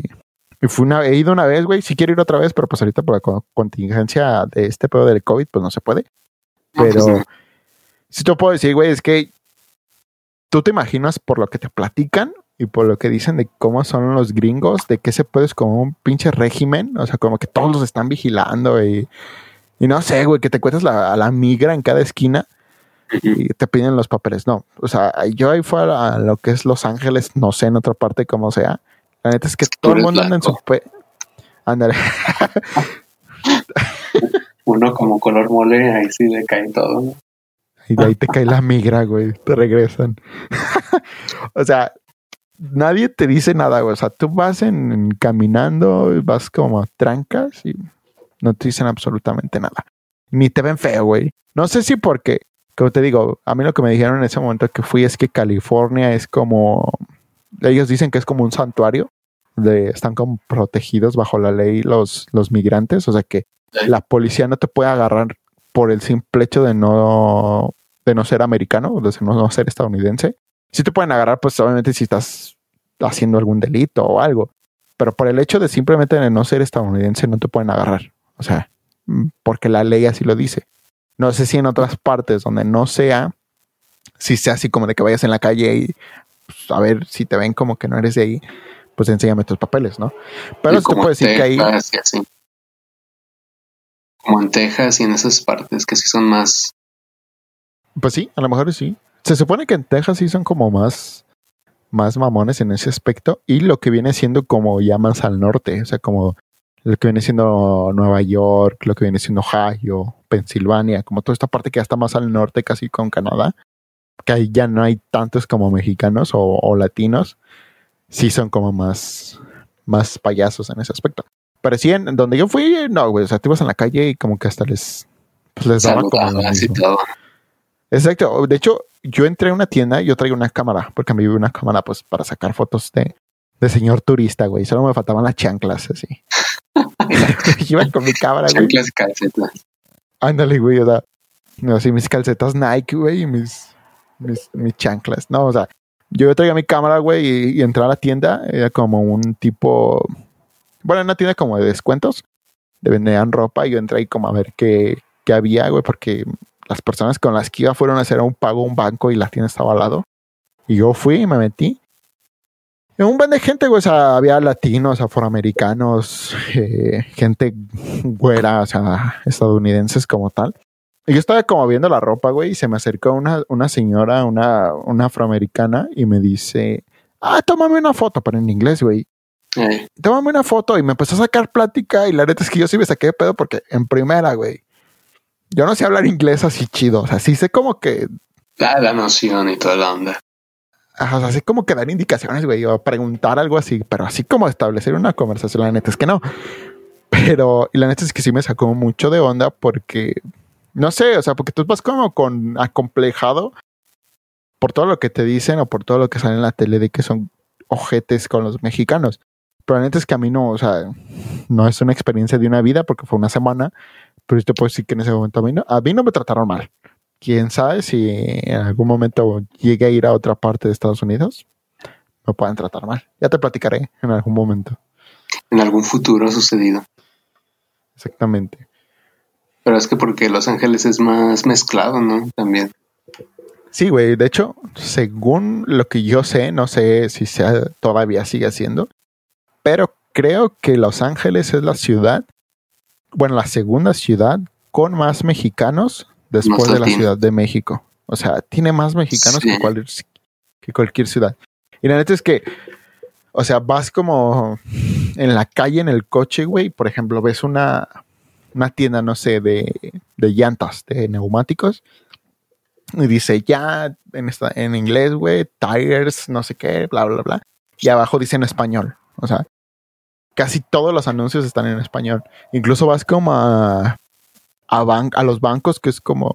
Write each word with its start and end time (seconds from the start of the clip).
y 0.60 0.68
fui 0.68 0.84
una, 0.84 1.04
he 1.04 1.16
ido 1.16 1.32
una 1.32 1.46
vez, 1.46 1.64
güey. 1.64 1.82
Si 1.82 1.96
quiero 1.96 2.12
ir 2.12 2.20
otra 2.20 2.38
vez, 2.38 2.52
pero 2.52 2.68
pues 2.68 2.80
ahorita 2.80 3.02
por 3.02 3.16
la 3.16 3.40
contingencia 3.54 4.46
de 4.46 4.66
este 4.66 4.88
pedo 4.88 5.04
del 5.04 5.24
COVID, 5.24 5.46
pues 5.50 5.62
no 5.62 5.70
se 5.70 5.80
puede. 5.80 6.04
Pues 6.72 6.94
pero 6.94 7.22
si 8.08 8.22
te 8.22 8.36
puedo 8.36 8.52
decir, 8.52 8.74
güey, 8.74 8.90
es 8.90 9.02
que 9.02 9.30
tú 10.48 10.62
te 10.62 10.70
imaginas 10.70 11.18
por 11.18 11.38
lo 11.38 11.48
que 11.48 11.58
te 11.58 11.68
platican 11.68 12.32
y 12.56 12.66
por 12.66 12.86
lo 12.86 12.98
que 12.98 13.08
dicen 13.08 13.36
de 13.36 13.48
cómo 13.58 13.82
son 13.82 14.14
los 14.14 14.32
gringos, 14.32 14.86
de 14.86 14.98
que 14.98 15.10
se 15.10 15.24
puedes 15.24 15.54
como 15.54 15.82
un 15.82 15.94
pinche 16.02 16.30
régimen, 16.30 16.96
o 16.98 17.06
sea, 17.06 17.18
como 17.18 17.38
que 17.38 17.48
todos 17.48 17.72
los 17.72 17.82
están 17.82 18.08
vigilando 18.08 18.84
y, 18.84 19.08
y 19.80 19.88
no 19.88 20.00
sé, 20.02 20.24
güey, 20.26 20.40
que 20.40 20.50
te 20.50 20.60
cuentas 20.60 20.84
a 20.84 21.16
la 21.16 21.32
migra 21.32 21.74
en 21.74 21.82
cada 21.82 22.00
esquina 22.00 22.46
y 23.22 23.48
te 23.48 23.66
piden 23.66 23.96
los 23.96 24.08
papeles. 24.08 24.46
No, 24.46 24.64
o 24.76 24.88
sea, 24.88 25.12
yo 25.34 25.50
ahí 25.50 25.62
fue 25.62 25.82
a, 25.82 26.18
lo 26.18 26.36
que 26.36 26.52
es 26.52 26.64
Los 26.64 26.84
Ángeles, 26.84 27.32
no 27.34 27.52
sé 27.52 27.66
en 27.66 27.76
otra 27.76 27.94
parte 27.94 28.26
cómo 28.26 28.50
sea. 28.50 28.80
La 29.22 29.30
neta 29.30 29.48
es 29.48 29.56
que 29.56 29.66
todo 29.80 29.94
el 29.94 30.02
mundo 30.02 30.22
anda 30.22 30.36
en 30.36 30.42
su... 30.42 30.56
Ándale. 31.64 31.94
Uno 34.64 34.94
como 34.94 35.18
color 35.18 35.50
mole, 35.50 35.92
ahí 35.92 36.10
sí 36.10 36.28
le 36.28 36.44
cae 36.44 36.70
todo. 36.72 37.14
Y 37.88 37.96
de 37.96 38.04
ahí 38.04 38.14
te 38.14 38.26
cae 38.26 38.44
la 38.44 38.60
migra, 38.60 39.04
güey. 39.04 39.32
Te 39.32 39.54
regresan. 39.54 40.16
o 41.54 41.64
sea, 41.64 41.92
nadie 42.58 43.08
te 43.08 43.26
dice 43.26 43.54
nada, 43.54 43.80
güey. 43.80 43.92
O 43.92 43.96
sea, 43.96 44.10
tú 44.10 44.28
vas 44.28 44.62
en, 44.62 45.10
caminando, 45.18 46.12
vas 46.24 46.50
como 46.50 46.84
trancas 46.96 47.64
y 47.64 47.74
no 48.40 48.54
te 48.54 48.68
dicen 48.68 48.86
absolutamente 48.86 49.60
nada. 49.60 49.84
Ni 50.30 50.50
te 50.50 50.62
ven 50.62 50.78
feo, 50.78 51.04
güey. 51.04 51.30
No 51.54 51.68
sé 51.68 51.82
si 51.82 51.96
porque, 51.96 52.40
como 52.76 52.90
te 52.90 53.02
digo, 53.02 53.40
a 53.44 53.54
mí 53.54 53.64
lo 53.64 53.72
que 53.72 53.82
me 53.82 53.90
dijeron 53.90 54.18
en 54.18 54.24
ese 54.24 54.40
momento 54.40 54.68
que 54.68 54.82
fui 54.82 55.04
es 55.04 55.16
que 55.16 55.28
California 55.28 56.14
es 56.14 56.26
como, 56.26 56.90
ellos 57.60 57.88
dicen 57.88 58.10
que 58.10 58.18
es 58.18 58.24
como 58.24 58.44
un 58.44 58.52
santuario, 58.52 59.10
de, 59.56 59.88
están 59.88 60.14
como 60.14 60.38
protegidos 60.48 61.14
bajo 61.16 61.38
la 61.38 61.52
ley 61.52 61.82
los, 61.82 62.26
los 62.32 62.50
migrantes, 62.50 63.06
o 63.08 63.12
sea 63.12 63.22
que 63.22 63.44
la 63.86 64.00
policía 64.00 64.48
no 64.48 64.56
te 64.56 64.68
puede 64.68 64.90
agarrar 64.90 65.36
por 65.72 65.90
el 65.90 66.00
simple 66.00 66.44
hecho 66.44 66.62
de 66.62 66.74
no, 66.74 67.74
de 68.04 68.14
no 68.14 68.24
ser 68.24 68.42
americano, 68.42 69.00
de 69.00 69.12
no, 69.20 69.50
ser 69.50 69.68
estadounidense. 69.68 70.36
Si 70.70 70.82
te 70.82 70.92
pueden 70.92 71.12
agarrar, 71.12 71.40
pues 71.40 71.58
obviamente 71.60 71.92
si 71.92 72.04
estás 72.04 72.56
haciendo 73.00 73.38
algún 73.38 73.60
delito 73.60 74.04
o 74.04 74.20
algo. 74.20 74.50
Pero 74.96 75.12
por 75.12 75.28
el 75.28 75.38
hecho 75.38 75.58
de 75.58 75.68
simplemente 75.68 76.16
de 76.16 76.30
no 76.30 76.44
ser 76.44 76.62
estadounidense 76.62 77.26
no 77.26 77.38
te 77.38 77.48
pueden 77.48 77.70
agarrar. 77.70 78.12
O 78.36 78.42
sea, 78.42 78.70
mm, 79.06 79.28
porque 79.42 79.68
la 79.68 79.84
ley 79.84 80.06
así 80.06 80.24
lo 80.24 80.36
dice. 80.36 80.64
No 81.16 81.32
sé 81.32 81.46
si 81.46 81.58
en 81.58 81.66
otras 81.66 81.96
partes 81.96 82.42
donde 82.42 82.64
no 82.64 82.86
sea, 82.86 83.34
si 84.18 84.36
sea 84.36 84.54
así 84.54 84.68
como 84.68 84.86
de 84.86 84.94
que 84.94 85.02
vayas 85.02 85.24
en 85.24 85.30
la 85.30 85.38
calle 85.38 85.76
y 85.76 85.94
pues, 86.52 86.70
a 86.70 86.80
ver 86.80 87.06
si 87.06 87.24
te 87.26 87.36
ven 87.36 87.52
como 87.52 87.76
que 87.76 87.88
no 87.88 87.98
eres 87.98 88.14
de 88.14 88.22
ahí, 88.22 88.40
pues 88.96 89.08
enséñame 89.08 89.44
tus 89.44 89.58
papeles, 89.58 89.98
¿no? 89.98 90.12
Pero 90.62 90.80
te 90.80 90.94
puedo 90.94 91.08
decir 91.08 91.28
que 91.28 91.42
ahí 91.42 91.58
como 94.22 94.40
en 94.40 94.50
Texas 94.50 95.00
y 95.00 95.04
en 95.04 95.12
esas 95.12 95.40
partes 95.40 95.84
que 95.84 95.96
sí 95.96 96.08
son 96.08 96.24
más. 96.24 96.72
Pues 98.00 98.14
sí, 98.14 98.30
a 98.36 98.40
lo 98.40 98.48
mejor 98.48 98.72
sí. 98.72 98.96
Se 99.24 99.36
supone 99.36 99.66
que 99.66 99.74
en 99.74 99.84
Texas 99.84 100.18
sí 100.18 100.28
son 100.28 100.44
como 100.44 100.70
más, 100.70 101.24
más 101.90 102.16
mamones 102.16 102.60
en 102.60 102.72
ese 102.72 102.88
aspecto 102.88 103.42
y 103.46 103.60
lo 103.60 103.78
que 103.78 103.90
viene 103.90 104.12
siendo 104.12 104.44
como 104.44 104.80
ya 104.80 104.98
más 104.98 105.24
al 105.24 105.38
norte, 105.38 105.82
o 105.82 105.84
sea, 105.84 105.98
como 105.98 106.36
lo 106.84 106.96
que 106.96 107.08
viene 107.08 107.20
siendo 107.20 107.92
Nueva 107.94 108.22
York, 108.22 108.86
lo 108.86 108.94
que 108.94 109.04
viene 109.04 109.18
siendo 109.18 109.42
Ohio, 109.42 110.16
Pensilvania, 110.28 111.02
como 111.02 111.22
toda 111.22 111.34
esta 111.34 111.46
parte 111.46 111.70
que 111.70 111.78
ya 111.78 111.82
está 111.82 111.96
más 111.96 112.16
al 112.16 112.32
norte, 112.32 112.64
casi 112.64 112.88
con 112.88 113.10
Canadá, 113.10 113.54
que 114.24 114.32
ahí 114.32 114.50
ya 114.50 114.68
no 114.68 114.82
hay 114.82 115.00
tantos 115.10 115.46
como 115.46 115.70
mexicanos 115.70 116.30
o, 116.32 116.76
latinos, 116.76 117.38
sí 118.08 118.30
son 118.30 118.50
como 118.50 118.72
más, 118.72 119.40
más 119.84 120.18
payasos 120.18 120.70
en 120.70 120.80
ese 120.80 120.92
aspecto. 120.92 121.24
Pero 121.60 121.78
sí, 121.78 121.90
en 121.92 122.16
donde 122.16 122.36
yo 122.36 122.48
fui, 122.48 122.86
no, 122.90 123.10
güey, 123.10 123.24
o 123.24 123.28
sea, 123.28 123.38
te 123.38 123.48
ibas 123.48 123.60
en 123.60 123.66
la 123.68 123.74
calle 123.74 124.10
y 124.10 124.14
como 124.14 124.38
que 124.38 124.48
hasta 124.48 124.64
les, 124.64 125.06
pues 125.54 125.66
les 125.66 125.82
daba 125.82 126.02
como 126.02 126.30
lo 126.30 126.50
mismo. 126.50 126.98
Exacto. 127.90 128.46
De 128.46 128.56
hecho, 128.56 128.80
yo 129.02 129.26
entré 129.26 129.50
a 129.50 129.54
una 129.54 129.66
tienda 129.66 130.00
y 130.00 130.06
yo 130.06 130.16
traigo 130.16 130.34
una 130.34 130.48
cámara, 130.48 130.90
porque 130.94 131.14
me 131.14 131.22
vive 131.22 131.36
una 131.36 131.50
cámara 131.50 131.82
pues 131.82 132.02
para 132.02 132.24
sacar 132.24 132.54
fotos 132.54 132.90
de, 132.92 133.14
de 133.60 133.68
señor 133.68 134.00
turista, 134.00 134.46
güey. 134.46 134.64
Solo 134.64 134.84
me 134.84 134.94
faltaban 134.94 135.24
las 135.24 135.34
chanclas, 135.36 135.90
así. 135.90 136.06
Iba 137.68 137.88
con 137.90 138.04
mi 138.04 138.12
cámara, 138.12 138.48
güey. 138.50 138.66
Chanclas 138.66 138.88
y 138.88 138.92
calcetas. 138.92 139.66
Ándale, 140.20 140.58
güey, 140.58 140.78
o 140.78 140.86
sea, 140.86 141.04
no, 141.60 141.76
así 141.76 141.92
mis 141.92 142.08
calcetas 142.08 142.54
Nike, 142.54 142.96
güey, 142.96 143.22
y 143.22 143.26
mis, 143.26 143.71
mis, 144.22 144.76
chanclas. 144.76 145.30
No, 145.30 145.46
o 145.46 145.52
sea, 145.52 145.68
yo 146.10 146.34
traía 146.34 146.54
mi 146.54 146.62
cámara, 146.62 146.98
güey, 146.98 147.26
y, 147.26 147.58
y 147.58 147.62
entré 147.62 147.82
a 147.82 147.88
la 147.88 147.96
tienda. 147.96 148.42
Era 148.50 148.70
como 148.70 149.02
un 149.02 149.34
tipo. 149.34 150.06
Bueno, 150.82 151.02
una 151.02 151.14
tienda 151.14 151.34
como 151.34 151.58
de 151.58 151.64
descuentos. 151.64 152.24
De 152.80 152.90
vendían 152.90 153.32
ropa. 153.32 153.66
Y 153.66 153.70
yo 153.70 153.78
entré 153.78 153.98
ahí 153.98 154.06
como 154.06 154.28
a 154.28 154.32
ver 154.32 154.52
qué, 154.56 154.98
qué 155.24 155.32
había, 155.32 155.68
güey, 155.68 155.82
porque 155.82 156.24
las 156.68 156.82
personas 156.82 157.18
con 157.18 157.34
las 157.34 157.50
que 157.50 157.64
iba 157.64 157.74
fueron 157.74 157.98
a 157.98 158.00
hacer 158.00 158.20
un 158.20 158.34
pago 158.34 158.62
a 158.62 158.66
un 158.66 158.76
banco 158.76 159.10
y 159.10 159.16
la 159.16 159.28
tienda 159.28 159.46
estaba 159.46 159.72
al 159.72 159.78
lado. 159.78 160.04
Y 160.66 160.76
yo 160.76 160.94
fui 160.94 161.16
y 161.16 161.26
me 161.26 161.38
metí 161.38 161.82
un 163.04 163.18
buen 163.18 163.30
de 163.30 163.40
gente, 163.40 163.68
güey, 163.68 163.78
o 163.78 163.82
sea, 163.82 164.16
había 164.16 164.40
latinos, 164.40 165.00
afroamericanos, 165.00 166.34
eh, 166.54 167.04
gente 167.14 167.54
güera, 168.04 168.60
o 168.62 168.66
sea, 168.66 169.22
estadounidenses 169.24 170.06
como 170.06 170.30
tal. 170.30 170.54
Y 171.06 171.14
yo 171.14 171.18
estaba 171.18 171.42
como 171.42 171.66
viendo 171.66 171.88
la 171.88 172.00
ropa, 172.00 172.30
güey, 172.30 172.50
y 172.50 172.54
se 172.54 172.68
me 172.68 172.76
acercó 172.76 173.12
una, 173.12 173.42
una 173.48 173.68
señora, 173.68 174.24
una, 174.24 174.72
una 174.74 175.06
afroamericana, 175.06 175.88
y 175.94 176.06
me 176.06 176.20
dice, 176.20 176.84
ah, 177.20 177.42
tómame 177.42 177.78
una 177.78 177.92
foto, 177.92 178.20
pero 178.20 178.38
en 178.38 178.48
inglés, 178.48 178.82
güey. 178.82 179.06
Eh. 179.56 179.88
Tómame 180.00 180.30
una 180.30 180.44
foto, 180.44 180.78
y 180.78 180.82
me 180.82 180.92
empezó 180.92 181.16
a 181.16 181.18
sacar 181.18 181.50
plática, 181.50 182.08
y 182.08 182.12
la 182.12 182.24
neta 182.24 182.44
es 182.44 182.50
que 182.50 182.58
yo 182.58 182.68
sí 182.68 182.78
me 182.78 182.86
saqué 182.86 183.08
de 183.08 183.12
pedo 183.12 183.34
porque 183.34 183.62
en 183.70 183.86
primera, 183.86 184.34
güey, 184.34 184.62
yo 185.50 185.66
no 185.66 185.74
sé 185.74 185.84
hablar 185.84 186.06
inglés 186.06 186.44
así 186.44 186.66
chido, 186.66 187.02
o 187.02 187.06
sea, 187.06 187.18
sí 187.18 187.34
sé 187.34 187.50
como 187.50 187.80
que... 187.80 188.06
La, 188.56 188.80
la 188.80 188.92
noción 188.92 189.48
y 189.48 189.56
toda 189.56 189.76
la 189.76 189.92
onda 189.92 190.20
así 190.94 191.40
como 191.40 191.64
que 191.64 191.74
dar 191.74 191.90
indicaciones, 191.90 192.44
güey, 192.44 192.64
o 192.64 192.82
preguntar 192.82 193.38
algo 193.38 193.58
así, 193.58 193.82
pero 193.88 194.04
así 194.04 194.24
como 194.24 194.48
establecer 194.48 194.94
una 194.94 195.12
conversación, 195.12 195.62
la 195.62 195.72
neta 195.72 195.90
es 195.90 195.96
que 195.96 196.06
no. 196.06 196.20
Pero, 197.10 197.68
y 197.72 197.78
la 197.78 197.88
neta 197.88 198.04
es 198.04 198.12
que 198.12 198.22
sí 198.22 198.32
me 198.32 198.42
sacó 198.42 198.72
mucho 198.74 199.10
de 199.10 199.20
onda 199.20 199.50
porque, 199.50 200.14
no 200.72 200.90
sé, 200.90 201.16
o 201.16 201.22
sea, 201.22 201.34
porque 201.34 201.52
tú 201.52 201.64
vas 201.66 201.82
como 201.82 202.14
con 202.14 202.58
acomplejado 202.58 203.52
por 204.58 204.72
todo 204.72 204.86
lo 204.86 204.98
que 204.98 205.10
te 205.10 205.24
dicen 205.24 205.58
o 205.58 205.66
por 205.66 205.84
todo 205.84 205.98
lo 205.98 206.08
que 206.08 206.18
sale 206.18 206.34
en 206.34 206.42
la 206.42 206.52
tele 206.52 206.78
de 206.78 206.90
que 206.90 207.02
son 207.02 207.30
ojetes 207.68 208.28
con 208.28 208.44
los 208.44 208.62
mexicanos. 208.62 209.20
Pero 209.64 209.78
la 209.78 209.84
neta 209.84 209.98
es 209.98 210.06
que 210.06 210.14
a 210.14 210.18
mí 210.18 210.30
no, 210.30 210.50
o 210.50 210.58
sea, 210.58 210.90
no 211.48 211.68
es 211.68 211.80
una 211.80 211.92
experiencia 211.92 212.38
de 212.38 212.46
una 212.46 212.62
vida 212.62 212.84
porque 212.84 213.06
fue 213.06 213.18
una 213.18 213.28
semana, 213.28 213.72
pero 214.26 214.40
yo 214.40 214.44
te 214.44 214.54
puedo 214.54 214.68
decir 214.68 214.86
que 214.86 214.94
en 214.94 215.00
ese 215.00 215.12
momento 215.12 215.40
a 215.40 215.42
mí 215.42 215.52
no, 215.52 215.64
a 215.68 215.80
mí 215.80 215.94
no 215.94 216.02
me 216.02 216.12
trataron 216.12 216.48
mal 216.48 216.70
quién 217.22 217.50
sabe 217.50 217.82
si 217.82 218.10
en 218.10 218.56
algún 218.56 218.88
momento 218.88 219.42
llegue 219.58 219.86
a 219.86 219.90
ir 219.90 220.06
a 220.06 220.12
otra 220.12 220.34
parte 220.34 220.66
de 220.66 220.72
Estados 220.72 221.02
Unidos, 221.02 221.46
me 222.26 222.34
puedan 222.34 222.56
tratar 222.56 222.84
mal. 222.84 223.04
Ya 223.20 223.28
te 223.28 223.38
platicaré 223.38 223.90
en 224.02 224.10
algún 224.10 224.34
momento. 224.34 224.76
En 225.48 225.60
algún 225.60 225.84
futuro 225.84 226.26
ha 226.26 226.32
sucedido. 226.32 226.84
Exactamente. 227.94 228.66
Pero 229.64 229.76
es 229.76 229.86
que 229.88 229.96
porque 229.96 230.28
Los 230.28 230.48
Ángeles 230.48 230.86
es 230.86 231.00
más 231.00 231.46
mezclado, 231.46 232.00
¿no? 232.00 232.28
También. 232.34 232.72
Sí, 233.70 233.88
güey. 233.88 234.16
De 234.16 234.26
hecho, 234.26 234.56
según 234.74 235.64
lo 235.66 235.88
que 235.88 236.02
yo 236.02 236.24
sé, 236.24 236.52
no 236.52 236.66
sé 236.66 237.08
si 237.08 237.26
sea, 237.26 237.64
todavía 237.80 238.24
sigue 238.24 238.50
siendo, 238.50 238.88
pero 239.62 239.94
creo 240.12 240.56
que 240.60 240.76
Los 240.76 241.00
Ángeles 241.00 241.54
es 241.54 241.62
la 241.62 241.74
ciudad, 241.74 242.24
bueno, 243.12 243.34
la 243.34 243.46
segunda 243.46 243.94
ciudad 243.94 244.40
con 244.70 244.94
más 244.94 245.24
mexicanos 245.24 246.08
después 246.30 246.72
de 246.72 246.80
la 246.80 246.86
Ciudad 246.86 247.16
de 247.16 247.30
México. 247.30 247.84
O 248.06 248.16
sea, 248.16 248.40
tiene 248.40 248.72
más 248.72 248.94
mexicanos 248.94 249.40
que, 249.40 249.58
que 250.60 250.72
cualquier 250.72 251.06
ciudad. 251.06 251.36
Y 251.80 251.88
la 251.88 251.96
neta 251.96 252.14
es 252.14 252.22
que, 252.22 252.42
o 253.32 253.44
sea, 253.44 253.58
vas 253.58 253.90
como 253.90 254.58
en 255.16 255.34
la 255.34 255.44
calle, 255.44 255.80
en 255.80 255.88
el 255.88 256.06
coche, 256.06 256.44
güey. 256.44 256.70
Por 256.70 256.86
ejemplo, 256.86 257.20
ves 257.22 257.42
una, 257.44 257.88
una 258.54 258.70
tienda, 258.70 259.02
no 259.02 259.14
sé, 259.14 259.40
de, 259.40 259.72
de 260.16 260.28
llantas, 260.28 260.84
de 260.86 261.08
neumáticos. 261.08 261.82
Y 262.94 263.06
dice 263.06 263.42
ya 263.42 263.96
en, 264.12 264.28
esta, 264.28 264.52
en 264.54 264.74
inglés, 264.74 265.14
güey, 265.14 265.48
tires, 265.58 266.28
no 266.28 266.42
sé 266.42 266.54
qué, 266.54 266.86
bla, 266.90 267.04
bla, 267.04 267.22
bla. 267.22 267.42
Y 267.78 267.88
abajo 267.88 268.18
dice 268.18 268.36
en 268.36 268.42
español. 268.42 268.96
O 269.16 269.26
sea, 269.26 269.46
casi 270.34 270.60
todos 270.60 270.92
los 270.92 271.08
anuncios 271.08 271.44
están 271.44 271.66
en 271.66 271.78
español. 271.78 272.22
Incluso 272.52 272.86
vas 272.86 273.04
como 273.04 273.32
a, 273.32 273.96
a, 274.68 275.22
los 275.22 275.40
bancos, 275.40 275.80
que 275.80 275.90
es 275.90 276.00
como 276.00 276.32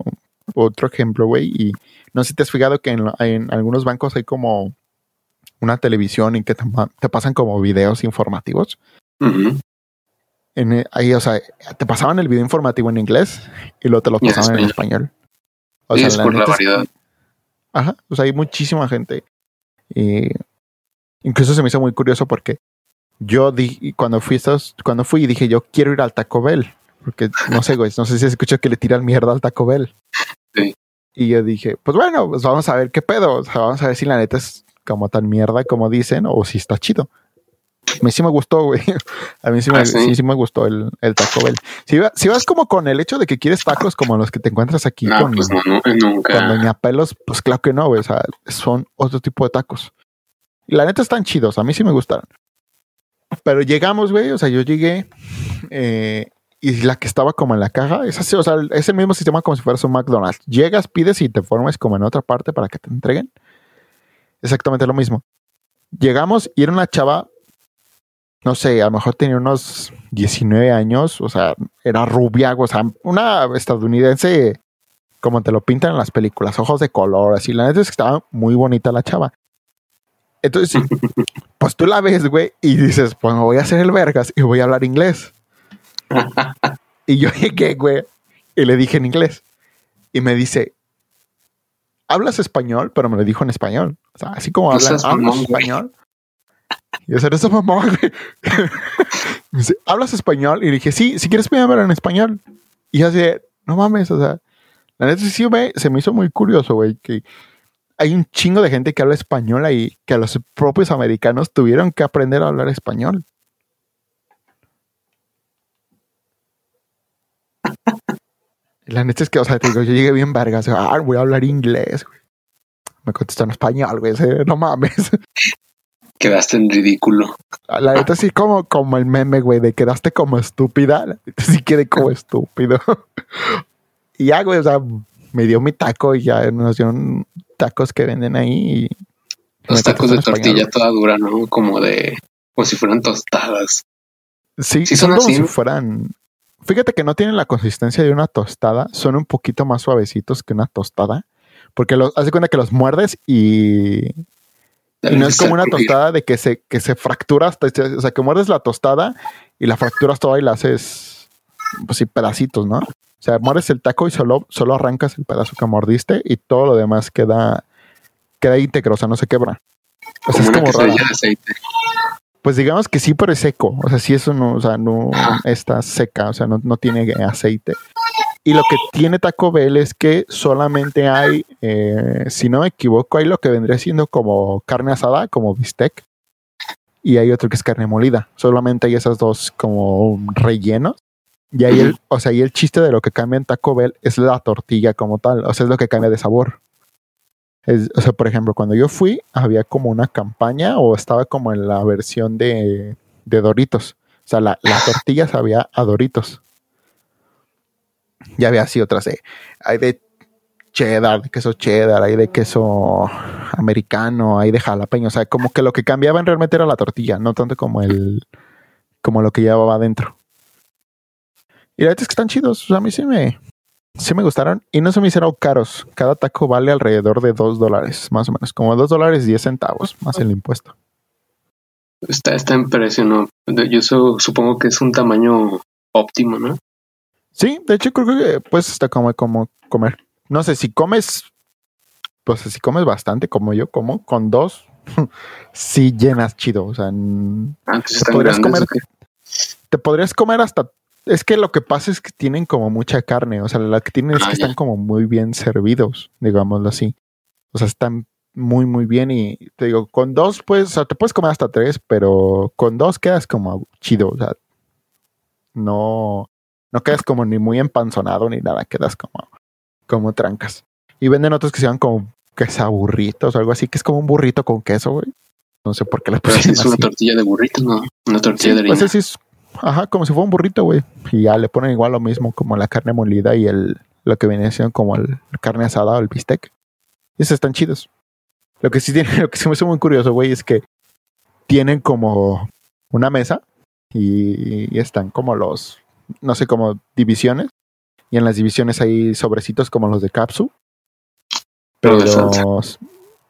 otro 0.55 0.87
ejemplo, 0.87 1.25
güey. 1.25 1.47
Y 1.47 1.71
no 2.13 2.23
sé 2.23 2.29
si 2.29 2.35
te 2.35 2.43
has 2.43 2.51
fijado 2.51 2.79
que 2.79 2.91
en, 2.91 3.53
algunos 3.53 3.83
bancos 3.83 4.15
hay 4.15 4.23
como 4.23 4.73
una 5.59 5.77
televisión 5.77 6.35
y 6.35 6.43
que 6.43 6.55
te, 6.55 7.09
pasan 7.09 7.33
como 7.33 7.59
videos 7.61 8.03
informativos. 8.03 8.77
En, 10.57 10.73
eh, 10.73 10.85
ahí, 10.91 11.13
o 11.13 11.19
sea, 11.19 11.39
te 11.77 11.85
pasaban 11.85 12.17
el 12.17 12.27
video 12.27 12.43
informativo 12.43 12.89
en 12.89 12.97
inglés 12.97 13.41
y 13.79 13.89
luego 13.89 14.01
te 14.01 14.09
lo 14.09 14.19
pasaban 14.19 14.57
en 14.57 14.65
español. 14.65 15.11
O 15.85 15.95
sea, 15.95 16.07
es 16.07 16.17
por 16.17 16.33
la 16.33 16.45
variedad. 16.45 16.85
ajá, 17.73 17.95
o 18.09 18.15
sea, 18.15 18.25
hay 18.25 18.33
muchísima 18.33 18.89
gente. 18.89 19.23
Y 19.93 20.29
incluso 21.21 21.53
se 21.53 21.61
me 21.61 21.67
hizo 21.67 21.79
muy 21.79 21.93
curioso 21.93 22.25
porque 22.25 22.57
yo 23.19 23.51
di, 23.51 23.93
cuando 23.93 24.19
fui, 24.19 24.41
cuando 24.83 25.03
fui 25.03 25.27
dije, 25.27 25.47
yo 25.47 25.61
quiero 25.61 25.93
ir 25.93 26.01
al 26.01 26.13
Taco 26.13 26.41
Bell. 26.41 26.73
Porque 27.05 27.29
no 27.51 27.61
sé, 27.61 27.75
güey, 27.75 27.91
no 27.95 28.05
sé 28.05 28.13
si 28.13 28.19
se 28.19 28.27
escucha 28.27 28.57
que 28.57 28.69
le 28.69 28.77
tiran 28.77 29.05
mierda 29.05 29.31
al 29.31 29.41
Taco 29.41 29.67
Bell. 29.67 29.93
Sí. 30.55 30.73
Y 31.13 31.27
yo 31.27 31.43
dije, 31.43 31.77
pues 31.83 31.95
bueno, 31.95 32.29
pues 32.29 32.41
vamos 32.41 32.67
a 32.67 32.75
ver 32.75 32.89
qué 32.89 33.03
pedo. 33.03 33.35
O 33.35 33.43
sea, 33.43 33.61
vamos 33.61 33.83
a 33.83 33.87
ver 33.87 33.95
si 33.95 34.05
la 34.05 34.17
neta 34.17 34.37
es 34.37 34.65
como 34.83 35.07
tan 35.07 35.29
mierda 35.29 35.63
como 35.65 35.87
dicen 35.91 36.25
o 36.27 36.43
si 36.45 36.57
está 36.57 36.79
chido. 36.79 37.11
A 38.01 38.05
mí 38.05 38.11
sí 38.11 38.23
me 38.23 38.29
gustó, 38.29 38.63
güey. 38.63 38.81
A 39.41 39.51
mí 39.51 39.61
sí 39.61 39.71
me, 39.71 39.79
ah, 39.79 39.85
sí? 39.85 40.23
me 40.23 40.33
gustó 40.33 40.65
el, 40.65 40.89
el, 41.01 41.15
Taco 41.15 41.43
Bell. 41.43 41.55
Si, 41.85 41.99
si, 42.15 42.27
vas 42.27 42.45
como 42.45 42.67
con 42.67 42.87
el 42.87 42.99
hecho 42.99 43.17
de 43.17 43.25
que 43.25 43.37
quieres 43.37 43.63
tacos 43.63 43.95
como 43.95 44.17
los 44.17 44.31
que 44.31 44.39
te 44.39 44.49
encuentras 44.49 44.85
aquí 44.85 45.05
no, 45.05 45.21
con, 45.21 45.31
pues 45.33 45.49
no, 45.49 45.61
no, 45.65 45.81
nunca. 45.95 46.33
con 46.33 46.47
Doña 46.47 46.73
Pelos, 46.73 47.15
pues 47.25 47.41
claro 47.41 47.61
que 47.61 47.73
no, 47.73 47.87
güey. 47.87 47.99
O 47.99 48.03
sea, 48.03 48.23
son 48.45 48.85
otro 48.95 49.19
tipo 49.19 49.43
de 49.43 49.49
tacos. 49.49 49.93
Y 50.67 50.75
la 50.75 50.85
neta 50.85 51.01
están 51.01 51.23
chidos. 51.23 51.57
A 51.57 51.63
mí 51.63 51.73
sí 51.73 51.83
me 51.83 51.91
gustaron. 51.91 52.25
Pero 53.43 53.61
llegamos, 53.61 54.11
güey. 54.11 54.31
O 54.31 54.37
sea, 54.37 54.49
yo 54.49 54.61
llegué 54.61 55.07
eh, 55.69 56.27
y 56.59 56.81
la 56.81 56.95
que 56.95 57.07
estaba 57.07 57.33
como 57.33 57.53
en 57.53 57.59
la 57.59 57.69
caja 57.69 58.05
es 58.05 58.19
así, 58.19 58.35
o 58.35 58.41
sea, 58.41 58.55
es 58.71 58.89
el 58.89 58.95
mismo 58.95 59.13
sistema 59.13 59.41
como 59.41 59.55
si 59.55 59.61
fueras 59.61 59.83
un 59.83 59.91
McDonald's. 59.91 60.39
Llegas, 60.45 60.87
pides 60.87 61.21
y 61.21 61.29
te 61.29 61.43
formes 61.43 61.77
como 61.77 61.95
en 61.95 62.03
otra 62.03 62.21
parte 62.21 62.51
para 62.51 62.67
que 62.67 62.79
te 62.79 62.89
entreguen. 62.89 63.31
Exactamente 64.41 64.87
lo 64.87 64.93
mismo. 64.93 65.23
Llegamos 65.91 66.51
y 66.55 66.63
era 66.63 66.71
una 66.71 66.87
chava, 66.87 67.29
no 68.47 68.55
sé, 68.55 68.81
a 68.81 68.85
lo 68.85 68.91
mejor 68.91 69.13
tenía 69.13 69.35
unos 69.35 69.91
19 70.11 70.71
años, 70.71 71.19
o 71.19 71.27
sea, 71.27 71.53
era 71.83 72.05
rubia, 72.05 72.55
o 72.57 72.65
sea, 72.65 72.81
una 73.03 73.45
estadounidense 73.53 74.61
como 75.19 75.41
te 75.41 75.51
lo 75.51 75.59
pintan 75.59 75.91
en 75.91 75.97
las 75.97 76.11
películas, 76.11 76.57
ojos 76.57 76.79
de 76.79 76.87
color, 76.87 77.35
así. 77.35 77.51
La 77.51 77.67
neta 77.67 77.81
es 77.81 77.87
que 77.87 77.91
estaba 77.91 78.23
muy 78.31 78.55
bonita 78.55 78.93
la 78.93 79.03
chava. 79.03 79.33
Entonces, 80.41 80.81
pues 81.57 81.75
tú 81.75 81.87
la 81.87 81.99
ves, 81.99 82.25
güey, 82.29 82.53
y 82.61 82.77
dices, 82.77 83.15
pues 83.15 83.35
me 83.35 83.41
voy 83.41 83.57
a 83.57 83.63
hacer 83.63 83.81
el 83.81 83.91
vergas 83.91 84.31
y 84.33 84.43
voy 84.43 84.61
a 84.61 84.63
hablar 84.63 84.85
inglés 84.85 85.33
y 87.05 87.17
yo 87.17 87.29
llegué, 87.31 87.73
güey, 87.73 88.05
y 88.55 88.63
le 88.63 88.77
dije 88.77 88.95
en 88.95 89.07
inglés. 89.07 89.43
Y 90.13 90.21
me 90.21 90.35
dice, 90.35 90.73
¿hablas 92.07 92.39
español? 92.39 92.93
Pero 92.95 93.09
me 93.09 93.17
lo 93.17 93.25
dijo 93.25 93.43
en 93.43 93.49
español. 93.49 93.97
O 94.13 94.19
sea, 94.19 94.29
así 94.29 94.53
como 94.53 94.71
hablas, 94.71 95.03
español. 95.03 95.91
Y 97.07 97.13
yo, 97.13 97.27
eso 97.27 97.49
mamá, 97.49 97.85
güey. 97.85 98.11
me 99.51 99.59
dice, 99.59 99.77
¿hablas 99.85 100.13
español? 100.13 100.63
Y 100.63 100.67
le 100.67 100.73
dije, 100.73 100.91
sí, 100.91 101.19
si 101.19 101.29
quieres, 101.29 101.49
voy 101.49 101.59
a 101.59 101.83
en 101.83 101.91
español. 101.91 102.41
Y 102.91 103.03
así, 103.03 103.21
no 103.65 103.77
mames, 103.77 104.11
o 104.11 104.19
sea, 104.19 104.39
la 104.97 105.07
neta 105.07 105.21
sí 105.21 105.47
me, 105.49 105.71
se 105.75 105.89
me 105.89 105.99
hizo 105.99 106.13
muy 106.13 106.29
curioso, 106.29 106.73
güey, 106.73 106.95
que 106.95 107.23
hay 107.97 108.13
un 108.13 108.25
chingo 108.25 108.61
de 108.61 108.69
gente 108.69 108.93
que 108.93 109.01
habla 109.01 109.15
español 109.15 109.65
ahí, 109.65 109.97
que 110.05 110.13
a 110.15 110.17
los 110.17 110.39
propios 110.53 110.91
americanos 110.91 111.51
tuvieron 111.51 111.91
que 111.91 112.03
aprender 112.03 112.43
a 112.43 112.47
hablar 112.47 112.67
español. 112.67 113.23
La 118.85 119.03
neta 119.03 119.23
es 119.23 119.29
que, 119.29 119.39
o 119.39 119.45
sea, 119.45 119.59
te 119.59 119.67
digo, 119.67 119.83
yo 119.83 119.93
llegué 119.93 120.11
bien 120.11 120.31
vergas. 120.31 120.67
Ah, 120.69 120.97
voy 120.99 121.17
a 121.17 121.21
hablar 121.21 121.43
inglés, 121.43 122.05
güey. 122.05 122.19
Me 123.03 123.13
contestó 123.13 123.43
en 123.43 123.51
español, 123.51 123.99
güey. 123.99 124.13
No 124.45 124.55
mames. 124.55 125.11
Quedaste 126.17 126.57
en 126.57 126.69
ridículo. 126.69 127.35
La 127.67 127.93
neta 127.93 128.15
sí 128.15 128.29
como, 128.31 128.63
como 128.63 128.97
el 128.97 129.05
meme, 129.05 129.41
güey, 129.41 129.59
de 129.59 129.73
quedaste 129.73 130.11
como 130.11 130.39
estúpida. 130.39 131.05
La 131.05 131.17
neta 131.25 131.43
sí 131.43 131.61
quedé 131.61 131.87
como 131.87 132.11
estúpido. 132.11 132.79
y 134.17 134.25
ya, 134.25 134.43
güey, 134.43 134.59
o 134.59 134.63
sea, 134.63 134.79
me 135.33 135.45
dio 135.45 135.61
mi 135.61 135.71
taco 135.71 136.15
y 136.15 136.23
ya 136.23 136.49
nos 136.51 136.77
dieron 136.77 137.27
tacos 137.57 137.93
que 137.93 138.05
venden 138.05 138.35
ahí. 138.35 138.89
Los 139.67 139.83
tacos 139.83 140.09
de 140.09 140.19
tortilla 140.19 140.67
toda 140.69 140.87
dura, 140.87 141.17
¿no? 141.17 141.47
Como 141.47 141.79
de, 141.79 142.17
como 142.53 142.65
si 142.65 142.75
fueran 142.75 143.01
tostadas. 143.01 143.83
Sí, 144.57 144.85
son, 144.87 145.11
como 145.11 145.21
si 145.21 145.43
fueran. 145.43 146.09
Fíjate 146.65 146.93
que 146.93 147.03
no 147.03 147.13
tienen 147.13 147.35
la 147.35 147.45
consistencia 147.45 148.03
de 148.03 148.11
una 148.11 148.27
tostada, 148.27 148.87
son 148.91 149.15
un 149.15 149.25
poquito 149.25 149.65
más 149.65 149.83
suavecitos 149.83 150.41
que 150.41 150.53
una 150.53 150.65
tostada, 150.65 151.27
porque 151.75 151.95
los, 151.95 152.11
hace 152.17 152.31
cuenta 152.31 152.47
que 152.47 152.57
los 152.57 152.71
muerdes 152.71 153.19
y, 153.27 154.09
y 155.11 155.15
no 155.15 155.27
es 155.27 155.37
como 155.37 155.53
una 155.53 155.65
tostada 155.65 156.11
de 156.11 156.23
que 156.23 156.37
se, 156.37 156.61
que 156.67 156.79
se 156.79 156.95
fractura 156.95 157.47
hasta, 157.47 157.67
o 157.67 158.01
sea, 158.01 158.11
que 158.11 158.21
muerdes 158.21 158.49
la 158.49 158.59
tostada 158.59 159.15
y 159.59 159.65
la 159.65 159.77
fracturas 159.77 160.19
toda 160.19 160.39
y 160.39 160.41
la 160.41 160.51
haces, 160.51 161.29
pues 161.85 161.97
sí, 161.97 162.05
pedacitos, 162.05 162.65
¿no? 162.65 162.77
O 162.79 163.21
sea, 163.21 163.39
mueres 163.39 163.69
el 163.69 163.81
taco 163.81 164.07
y 164.07 164.11
solo, 164.11 164.45
solo 164.49 164.75
arrancas 164.75 165.17
el 165.17 165.25
pedazo 165.25 165.55
que 165.57 165.65
mordiste 165.65 166.21
y 166.23 166.37
todo 166.37 166.67
lo 166.67 166.75
demás 166.75 167.09
queda, 167.09 167.63
queda 168.39 168.59
íntegro, 168.59 168.93
o 168.93 168.97
sea, 168.97 169.07
no 169.07 169.17
se 169.17 169.27
quebra. 169.27 169.59
O 170.27 170.33
sea, 170.33 170.51
como 170.51 170.67
es 170.67 170.75
como 170.75 170.87
de 170.87 171.01
aceite. 171.01 171.53
Pues 172.41 172.55
digamos 172.55 172.87
que 172.87 172.99
sí, 172.99 173.13
pero 173.13 173.33
es 173.33 173.39
seco. 173.39 173.77
O 173.83 173.89
sea, 173.89 173.99
sí, 173.99 174.13
eso 174.13 174.33
no, 174.33 174.53
o 174.53 174.61
sea, 174.61 174.77
no 174.77 175.11
está 175.43 175.81
seca, 175.81 176.29
o 176.29 176.33
sea, 176.33 176.47
no, 176.47 176.61
no 176.63 176.77
tiene 176.77 177.11
aceite. 177.25 177.73
Y 178.47 178.53
lo 178.53 178.61
que 178.69 178.77
tiene 178.93 179.19
Taco 179.19 179.51
Bell 179.51 179.77
es 179.77 179.93
que 179.93 180.25
solamente 180.29 181.07
hay, 181.07 181.45
eh, 181.61 182.25
si 182.29 182.49
no 182.49 182.61
me 182.61 182.67
equivoco, 182.67 183.17
hay 183.17 183.25
lo 183.25 183.37
que 183.39 183.49
vendría 183.49 183.77
siendo 183.77 184.07
como 184.07 184.61
carne 184.61 184.93
asada, 184.93 185.27
como 185.27 185.53
bistec. 185.53 186.03
Y 187.03 187.17
hay 187.17 187.31
otro 187.31 187.49
que 187.49 187.55
es 187.55 187.63
carne 187.63 187.87
molida. 187.87 188.29
Solamente 188.35 188.87
hay 188.87 188.95
esas 188.95 189.17
dos 189.17 189.51
como 189.55 190.19
rellenos. 190.33 190.95
Y 191.51 191.63
ahí 191.65 191.79
el, 191.79 191.97
o 192.07 192.19
sea, 192.19 192.31
y 192.31 192.41
el 192.41 192.51
chiste 192.51 192.81
de 192.81 192.91
lo 192.91 193.01
que 193.01 193.11
cambia 193.11 193.37
en 193.37 193.45
Taco 193.45 193.75
Bell 193.75 193.95
es 194.01 194.17
la 194.17 194.39
tortilla 194.39 194.93
como 194.93 195.17
tal. 195.17 195.45
O 195.45 195.53
sea, 195.53 195.65
es 195.65 195.69
lo 195.69 195.77
que 195.77 195.87
cambia 195.87 196.09
de 196.09 196.17
sabor 196.17 196.59
o 197.95 198.01
sea, 198.01 198.13
por 198.13 198.27
ejemplo, 198.27 198.53
cuando 198.53 198.75
yo 198.75 198.87
fui, 198.87 199.21
había 199.33 199.63
como 199.63 199.89
una 199.89 200.07
campaña 200.07 200.79
o 200.79 200.95
estaba 200.95 201.25
como 201.25 201.51
en 201.51 201.67
la 201.67 201.83
versión 201.83 202.37
de, 202.37 202.95
de 203.25 203.41
Doritos. 203.41 203.97
O 204.19 204.29
sea, 204.29 204.39
la, 204.39 204.57
la 204.61 204.79
tortilla 204.85 205.27
sabía 205.27 205.69
a 205.73 205.83
Doritos. 205.83 206.41
Ya 208.37 208.49
había 208.49 208.63
así 208.63 208.81
otras. 208.81 209.07
Eh. 209.07 209.19
Hay 209.59 209.77
de 209.77 210.01
cheddar, 210.71 211.21
de 211.21 211.29
queso 211.29 211.53
cheddar, 211.53 212.03
hay 212.03 212.15
de 212.15 212.27
queso 212.29 213.09
americano, 213.53 214.39
hay 214.39 214.51
de 214.51 214.59
jalapeño. 214.59 215.07
O 215.07 215.11
sea, 215.11 215.25
como 215.25 215.49
que 215.51 215.61
lo 215.61 215.73
que 215.73 215.83
cambiaban 215.83 216.25
realmente 216.25 216.55
era 216.55 216.65
la 216.65 216.75
tortilla, 216.75 217.17
no 217.19 217.33
tanto 217.33 217.55
como 217.55 217.81
el 217.81 218.21
como 219.01 219.21
lo 219.21 219.31
que 219.31 219.41
llevaba 219.41 219.75
adentro. 219.75 220.17
Y 221.77 221.83
la 221.83 221.89
verdad 221.89 222.01
es 222.01 222.07
que 222.07 222.11
están 222.11 222.27
chidos. 222.27 222.69
A 222.71 222.79
mí 222.79 222.91
sí 222.91 223.05
me, 223.05 223.39
sí 223.97 224.13
me 224.13 224.23
gustaron 224.23 224.63
y 224.71 224.81
no 224.81 224.91
se 224.91 225.01
me 225.01 225.07
hicieron 225.07 225.33
caros. 225.39 225.87
Cada 225.95 226.15
taco 226.15 226.47
vale 226.47 226.71
alrededor 226.71 227.21
de 227.21 227.33
2 227.33 227.59
dólares, 227.59 228.09
más 228.11 228.29
o 228.29 228.31
menos, 228.31 228.53
como 228.53 228.75
2 228.75 228.89
dólares 228.89 229.25
10 229.25 229.41
centavos, 229.41 229.95
más 230.01 230.19
el 230.19 230.31
impuesto. 230.31 230.75
Está, 232.01 232.35
está 232.35 232.53
en 232.53 232.69
precio. 232.69 233.27
Yo 233.47 233.81
supongo 234.19 234.57
que 234.57 234.67
es 234.67 234.81
un 234.81 234.91
tamaño 234.91 235.61
óptimo, 235.93 236.37
¿no? 236.37 236.57
Sí, 237.37 237.59
de 237.67 237.75
hecho 237.75 237.91
creo 237.93 238.07
que 238.07 238.41
pues 238.41 238.67
está 238.67 238.89
como, 238.89 239.13
como 239.13 239.47
comer. 239.69 239.95
No 240.27 240.41
sé, 240.41 240.55
si 240.55 240.71
comes, 240.71 241.23
pues 242.23 242.41
si 242.41 242.59
comes 242.59 242.83
bastante 242.83 243.27
como 243.27 243.53
yo 243.53 243.69
como, 243.69 244.03
con 244.03 244.31
dos, 244.31 244.65
sí 245.53 245.95
llenas 245.95 246.35
chido. 246.35 246.65
O 246.65 246.73
sea, 246.73 246.87
ah, 246.87 247.81
te, 247.81 248.11
podrías 248.11 248.39
comer, 248.39 248.63
te 249.69 249.77
podrías 249.77 250.15
comer 250.15 250.41
hasta 250.41 250.71
es 251.05 251.23
que 251.23 251.37
lo 251.37 251.51
que 251.51 251.61
pasa 251.61 251.91
es 251.91 252.01
que 252.01 252.09
tienen 252.17 252.47
como 252.47 252.71
mucha 252.71 253.03
carne. 253.03 253.43
O 253.43 253.47
sea, 253.47 253.59
la 253.59 253.81
que 253.81 253.91
tienen 253.91 254.17
es 254.17 254.23
ah, 254.23 254.27
que 254.29 254.33
están 254.33 254.55
como 254.55 254.75
muy 254.75 255.05
bien 255.05 255.35
servidos, 255.35 256.09
digámoslo 256.19 256.67
así. 256.67 256.95
O 257.51 257.59
sea, 257.59 257.67
están 257.67 258.07
muy, 258.33 258.65
muy 258.65 258.87
bien. 258.87 259.11
Y 259.11 259.37
te 259.55 259.65
digo, 259.65 259.85
con 259.85 260.15
dos, 260.15 260.41
pues, 260.41 260.65
o 260.65 260.69
sea, 260.69 260.85
te 260.85 260.95
puedes 260.95 261.13
comer 261.13 261.29
hasta 261.29 261.49
tres, 261.49 261.79
pero 261.85 262.51
con 262.55 262.79
dos 262.79 262.97
quedas 262.97 263.27
como 263.27 263.67
chido. 263.79 264.09
O 264.09 264.17
sea, 264.17 264.33
no, 265.53 266.31
no 266.71 266.81
quedas 266.81 267.03
como 267.03 267.25
ni 267.25 267.39
muy 267.39 267.59
empanzonado 267.59 268.29
ni 268.29 268.37
nada, 268.37 268.65
quedas 268.65 268.95
como, 268.95 269.29
como 269.85 270.13
trancas. 270.13 270.63
Y 270.99 271.07
venden 271.07 271.33
otros 271.33 271.51
que 271.51 271.59
se 271.59 271.65
llaman 271.65 271.79
como 271.79 272.13
quesaburritos 272.35 273.35
o 273.35 273.39
algo 273.39 273.51
así, 273.51 273.67
que 273.67 273.77
es 273.77 273.83
como 273.83 273.99
un 273.99 274.07
burrito 274.07 274.43
con 274.43 274.61
queso, 274.61 274.91
güey. 274.91 275.07
No 275.65 275.73
sé 275.73 275.85
por 275.85 276.01
qué 276.01 276.11
le 276.11 276.19
pusieron 276.19 276.51
es 276.51 276.65
una 276.65 276.77
tortilla 276.77 277.15
de 277.15 277.23
burrito, 277.23 277.61
¿no? 277.61 277.81
Una 278.05 278.19
tortilla 278.19 278.53
de 278.53 278.59
harina. 278.61 278.75
Pues 278.75 278.91
sí 278.91 278.97
es 278.99 279.17
Ajá, 279.61 279.87
como 279.87 280.05
si 280.05 280.13
fuera 280.13 280.25
un 280.25 280.29
burrito, 280.29 280.63
güey. 280.63 280.83
Y 281.11 281.23
ya 281.23 281.37
le 281.37 281.49
ponen 281.49 281.71
igual 281.71 281.91
lo 281.91 281.99
mismo, 281.99 282.31
como 282.31 282.55
la 282.57 282.67
carne 282.67 282.93
molida 282.93 283.35
y 283.35 283.47
el 283.47 283.77
lo 284.03 284.17
que 284.17 284.27
viene 284.27 284.51
siendo 284.51 284.71
como 284.71 284.95
el 284.95 285.19
carne 285.41 285.65
asada 285.65 285.91
o 285.91 285.99
el 285.99 286.07
bistec. 286.07 286.51
Y 287.17 287.23
esos 287.23 287.35
están 287.35 287.53
chidos. 287.53 287.89
Lo 288.61 288.71
que 288.71 288.79
sí 288.79 288.93
tiene, 288.93 289.09
lo 289.19 289.29
que 289.29 289.37
sí 289.37 289.47
me 289.47 289.53
hizo 289.53 289.65
muy 289.65 289.79
curioso, 289.79 290.13
güey, 290.13 290.31
es 290.31 290.43
que 290.43 290.63
tienen 291.45 291.79
como 291.81 292.49
una 292.91 293.09
mesa 293.09 293.41
y, 293.93 294.77
están 294.79 295.09
como 295.09 295.35
los, 295.35 295.79
no 296.21 296.35
sé, 296.35 296.47
como 296.47 296.79
divisiones. 296.95 297.49
Y 298.09 298.17
en 298.17 298.23
las 298.23 298.35
divisiones 298.37 298.81
hay 298.81 299.15
sobrecitos 299.15 299.69
como 299.69 299.87
los 299.87 300.01
de 300.01 300.09
Capsu. 300.09 300.51
Pero, 301.81 301.99
pero 301.99 302.07
salsa. 302.07 302.79